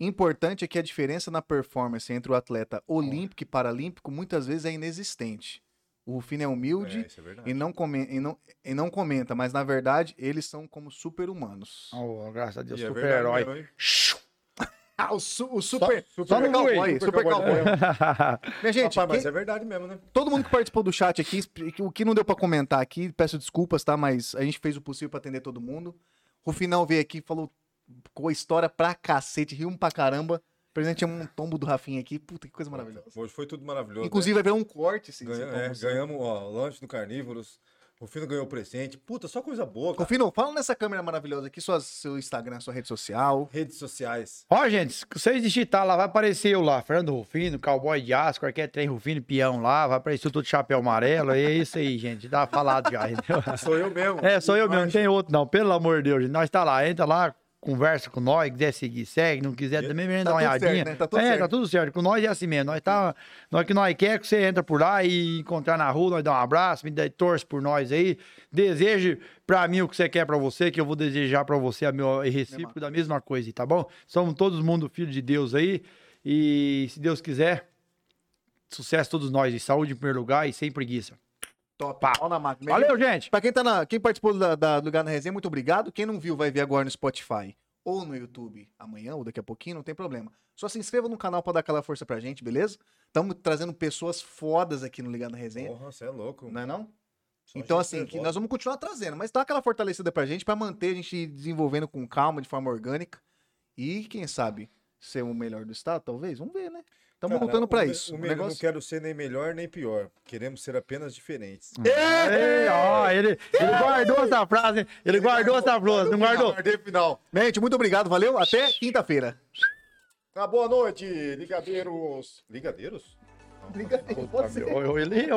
importante 0.00 0.64
é 0.64 0.68
que 0.68 0.78
a 0.78 0.82
diferença 0.82 1.30
na 1.30 1.42
performance 1.42 2.12
entre 2.12 2.32
o 2.32 2.34
atleta 2.34 2.82
olímpico 2.86 3.42
e 3.42 3.46
paralímpico 3.46 4.10
muitas 4.10 4.46
vezes 4.46 4.64
é 4.64 4.72
inexistente. 4.72 5.62
O 6.06 6.14
Rufino 6.14 6.42
é 6.42 6.48
humilde 6.48 7.06
É, 7.18 7.46
é 7.46 7.50
e, 7.50 7.54
não 7.54 7.72
come- 7.72 8.06
e 8.10 8.18
não- 8.18 8.36
e 8.64 8.74
não 8.74 8.90
comenta, 8.90 9.34
mas 9.34 9.52
na 9.52 9.62
verdade 9.62 10.14
eles 10.18 10.46
são 10.46 10.66
como 10.66 10.90
super-humanos. 10.90 11.90
Oh, 11.92 12.32
graças 12.32 12.58
a 12.58 12.62
Deus, 12.62 12.80
E 12.80 12.84
é 12.84 12.86
super-herói. 12.88 13.44
verdade 13.44 13.60
mesmo, 13.60 13.68
hein? 13.86 14.70
Ah, 15.08 15.14
o, 15.14 15.20
su- 15.20 15.48
o 15.52 15.62
super, 15.62 16.04
só 16.14 16.22
super 16.24 16.40
no 16.50 16.52
cowboy, 16.52 16.78
Whey, 16.78 17.00
super 17.00 17.22
cowboy. 17.24 17.60
Minha 18.62 18.72
gente, 18.72 18.96
Rapaz, 18.98 19.08
mas 19.08 19.22
quem- 19.22 19.28
é 19.28 19.32
verdade 19.32 19.64
mesmo, 19.64 19.86
né? 19.86 19.98
todo 20.12 20.30
mundo 20.30 20.44
que 20.44 20.50
participou 20.50 20.82
do 20.82 20.92
chat 20.92 21.20
aqui, 21.20 21.40
o 21.80 21.90
que 21.90 22.04
não 22.04 22.14
deu 22.14 22.24
pra 22.24 22.34
comentar 22.34 22.80
aqui, 22.80 23.12
peço 23.12 23.38
desculpas, 23.38 23.82
tá? 23.84 23.96
Mas 23.96 24.34
a 24.34 24.42
gente 24.42 24.58
fez 24.58 24.76
o 24.76 24.80
possível 24.80 25.08
pra 25.10 25.18
atender 25.18 25.40
todo 25.40 25.60
mundo. 25.60 25.94
O 26.44 26.52
final 26.52 26.84
veio 26.86 27.00
aqui, 27.00 27.20
falou 27.20 27.50
com 28.14 28.28
a 28.28 28.32
história 28.32 28.68
pra 28.68 28.94
cacete, 28.94 29.54
riu 29.54 29.68
um 29.68 29.76
pra 29.76 29.90
caramba. 29.90 30.42
Presente 30.72 31.04
um 31.04 31.26
tombo 31.26 31.58
do 31.58 31.66
Rafinha 31.66 32.00
aqui. 32.00 32.16
Puta, 32.18 32.46
que 32.46 32.52
coisa 32.52 32.70
maravilhosa. 32.70 33.06
Hoje 33.16 33.32
foi 33.32 33.44
tudo 33.44 33.64
maravilhoso. 33.64 34.06
Inclusive, 34.06 34.34
vai 34.34 34.42
ver 34.44 34.52
um 34.52 34.62
corte 34.62 35.10
esse, 35.10 35.24
né? 35.24 35.32
esse 35.32 35.40
Ganha- 35.40 35.50
tombo. 35.52 35.62
é, 35.64 35.66
assim. 35.70 35.82
ganhamos, 35.82 36.16
ó, 36.20 36.48
lanche 36.48 36.80
do 36.80 36.86
Carnívoros. 36.86 37.58
O 38.00 38.06
Rufino 38.06 38.26
ganhou 38.26 38.46
presente. 38.46 38.96
Puta, 38.96 39.28
só 39.28 39.42
coisa 39.42 39.66
boa, 39.66 39.92
cara. 39.92 40.04
Rufino, 40.04 40.32
fala 40.34 40.54
nessa 40.54 40.74
câmera 40.74 41.02
maravilhosa 41.02 41.48
aqui, 41.48 41.60
suas- 41.60 41.84
seu 41.84 42.18
Instagram, 42.18 42.58
sua 42.58 42.72
rede 42.72 42.88
social. 42.88 43.46
Redes 43.52 43.76
sociais. 43.76 44.46
Ó, 44.48 44.66
gente, 44.70 44.94
se 44.94 45.04
vocês 45.14 45.42
digitar 45.42 45.84
lá, 45.84 45.96
vai 45.96 46.06
aparecer 46.06 46.48
eu 46.54 46.62
lá, 46.62 46.80
Fernando 46.80 47.12
Rufino, 47.14 47.58
cowboy 47.58 48.00
de 48.00 48.14
aço, 48.14 48.40
qualquer 48.40 48.68
trem 48.68 48.86
Rufino, 48.88 49.20
peão 49.20 49.60
lá, 49.60 49.86
vai 49.86 49.98
aparecer 49.98 50.30
todo 50.30 50.42
de 50.42 50.48
chapéu 50.48 50.78
amarelo, 50.78 51.32
é 51.32 51.52
isso 51.52 51.76
aí, 51.76 51.98
gente, 51.98 52.26
dá 52.26 52.46
falado 52.46 52.90
já, 52.90 53.10
entendeu? 53.10 53.42
Sou 53.58 53.76
eu 53.76 53.90
mesmo. 53.90 54.18
É, 54.24 54.40
sou 54.40 54.56
eu 54.56 54.66
mesmo, 54.66 54.84
não 54.86 54.90
tem 54.90 55.06
outro 55.06 55.30
não, 55.30 55.46
pelo 55.46 55.70
amor 55.70 56.02
de 56.02 56.08
Deus, 56.08 56.22
gente. 56.22 56.32
nós 56.32 56.48
tá 56.48 56.64
lá, 56.64 56.88
entra 56.88 57.04
lá, 57.04 57.34
conversa 57.60 58.08
com 58.08 58.20
nós, 58.20 58.50
quiser 58.50 58.72
seguir, 58.72 59.04
segue, 59.04 59.42
não 59.42 59.52
quiser 59.52 59.86
também 59.86 60.08
vem 60.08 60.24
dar 60.24 60.30
Tá 60.30 60.36
uma 60.36 60.40
tudo 60.40 60.48
olhadinha. 60.48 60.74
certo, 60.76 60.88
né? 60.88 60.94
Tá 60.94 61.06
tudo 61.06 61.20
é, 61.20 61.26
certo. 61.26 61.38
tá 61.40 61.48
tudo 61.48 61.68
certo, 61.68 61.92
com 61.92 62.00
nós 62.02 62.24
é 62.24 62.26
assim 62.26 62.46
mesmo, 62.46 62.64
nós 62.70 62.80
tá, 62.80 63.14
nós 63.50 63.66
que 63.66 63.74
nós 63.74 63.94
quer 63.94 64.18
que 64.18 64.26
você 64.26 64.42
entra 64.44 64.62
por 64.62 64.80
lá 64.80 65.04
e 65.04 65.40
encontrar 65.40 65.76
na 65.76 65.90
rua, 65.90 66.10
nós 66.10 66.24
dá 66.24 66.32
um 66.32 66.36
abraço, 66.36 66.86
me 66.86 66.90
dá, 66.90 67.08
torce 67.10 67.44
por 67.44 67.60
nós 67.60 67.92
aí, 67.92 68.16
deseje 68.50 69.18
pra 69.46 69.68
mim 69.68 69.82
o 69.82 69.88
que 69.88 69.94
você 69.94 70.08
quer 70.08 70.24
pra 70.24 70.38
você, 70.38 70.70
que 70.70 70.80
eu 70.80 70.86
vou 70.86 70.96
desejar 70.96 71.44
pra 71.44 71.58
você 71.58 71.84
a 71.84 71.92
meu 71.92 72.20
recíproco 72.20 72.80
da 72.80 72.90
mesma 72.90 73.20
coisa, 73.20 73.52
tá 73.52 73.66
bom? 73.66 73.84
Somos 74.06 74.32
todos 74.34 74.60
mundo 74.60 74.88
filho 74.88 75.10
de 75.10 75.20
Deus 75.20 75.54
aí 75.54 75.82
e 76.24 76.86
se 76.90 76.98
Deus 76.98 77.20
quiser, 77.20 77.68
sucesso 78.70 79.08
a 79.08 79.10
todos 79.10 79.30
nós, 79.30 79.52
e 79.52 79.60
saúde 79.60 79.92
em 79.92 79.96
primeiro 79.96 80.20
lugar 80.20 80.48
e 80.48 80.52
sem 80.52 80.70
preguiça. 80.70 81.14
Top. 81.80 81.98
Pá. 81.98 82.12
Pau 82.18 82.28
na 82.28 82.38
máquina. 82.38 82.72
Valeu, 82.72 82.98
gente! 82.98 83.30
Pra 83.30 83.40
quem, 83.40 83.50
tá 83.50 83.64
na, 83.64 83.86
quem 83.86 83.98
participou 83.98 84.38
da, 84.38 84.54
da 84.54 84.80
do 84.80 84.84
Lugar 84.84 85.02
na 85.02 85.10
Resenha, 85.10 85.32
muito 85.32 85.48
obrigado. 85.48 85.90
Quem 85.90 86.04
não 86.04 86.20
viu, 86.20 86.36
vai 86.36 86.50
ver 86.50 86.60
agora 86.60 86.84
no 86.84 86.90
Spotify 86.90 87.56
ou 87.82 88.04
no 88.04 88.14
YouTube 88.14 88.68
amanhã 88.78 89.14
ou 89.16 89.24
daqui 89.24 89.40
a 89.40 89.42
pouquinho, 89.42 89.76
não 89.76 89.82
tem 89.82 89.94
problema. 89.94 90.30
Só 90.54 90.68
se 90.68 90.78
inscreva 90.78 91.08
no 91.08 91.16
canal 91.16 91.42
pra 91.42 91.54
dar 91.54 91.60
aquela 91.60 91.82
força 91.82 92.04
pra 92.04 92.20
gente, 92.20 92.44
beleza? 92.44 92.78
Estamos 93.06 93.34
trazendo 93.42 93.72
pessoas 93.72 94.20
fodas 94.20 94.82
aqui 94.84 95.02
no 95.02 95.10
Ligar 95.10 95.30
na 95.30 95.38
Resenha, 95.38 95.70
Porra, 95.70 95.90
você 95.90 96.04
é 96.04 96.10
louco. 96.10 96.50
não 96.50 96.60
é 96.60 96.66
não? 96.66 96.92
Só 97.46 97.58
então, 97.58 97.78
assim, 97.78 98.04
que 98.04 98.20
nós 98.20 98.34
vamos 98.34 98.50
continuar 98.50 98.76
trazendo, 98.76 99.16
mas 99.16 99.30
dá 99.30 99.40
aquela 99.40 99.62
fortalecida 99.62 100.12
pra 100.12 100.26
gente 100.26 100.44
pra 100.44 100.54
manter 100.54 100.92
a 100.92 100.94
gente 100.94 101.26
desenvolvendo 101.26 101.88
com 101.88 102.06
calma, 102.06 102.42
de 102.42 102.48
forma 102.48 102.70
orgânica. 102.70 103.18
E, 103.76 104.04
quem 104.04 104.26
sabe, 104.26 104.70
ser 105.00 105.22
o 105.22 105.32
melhor 105.32 105.64
do 105.64 105.72
estado, 105.72 106.02
talvez? 106.02 106.38
Vamos 106.38 106.52
ver, 106.52 106.70
né? 106.70 106.84
Estamos 107.22 107.38
lutando 107.38 107.68
me- 107.70 107.84
isso. 107.92 108.12
O 108.14 108.16
O 108.16 108.18
me- 108.18 108.28
Não 108.28 108.36
negócio... 108.36 108.58
quero 108.58 108.80
ser 108.80 109.02
nem 109.02 109.12
melhor 109.12 109.54
nem 109.54 109.68
pior. 109.68 110.08
Queremos 110.24 110.62
ser 110.62 110.74
apenas 110.74 111.14
diferentes. 111.14 111.72
Ei, 111.84 112.66
ó, 112.70 113.10
ele, 113.10 113.38
ele 113.52 113.78
guardou 113.78 114.24
essa 114.24 114.46
frase, 114.46 114.86
ele 115.04 115.20
guardou 115.20 115.58
essa 115.58 115.78
frase, 115.78 116.10
não 116.10 116.18
guardou? 116.18 116.52
Guardei 116.52 116.78
final. 116.78 117.20
Gente, 117.30 117.60
muito 117.60 117.74
obrigado, 117.74 118.08
valeu. 118.08 118.38
Até 118.38 118.72
quinta-feira. 118.72 119.38
Tá, 120.32 120.46
boa 120.46 120.66
noite, 120.66 121.04
ligadeiros. 121.36 122.42
Ligadeiros? 122.48 123.18
Liga 123.74 124.02
aí, 124.08 124.14
Puta, 124.14 124.48
meu, 124.48 124.98
ele- 124.98 125.18
ele- 125.18 125.30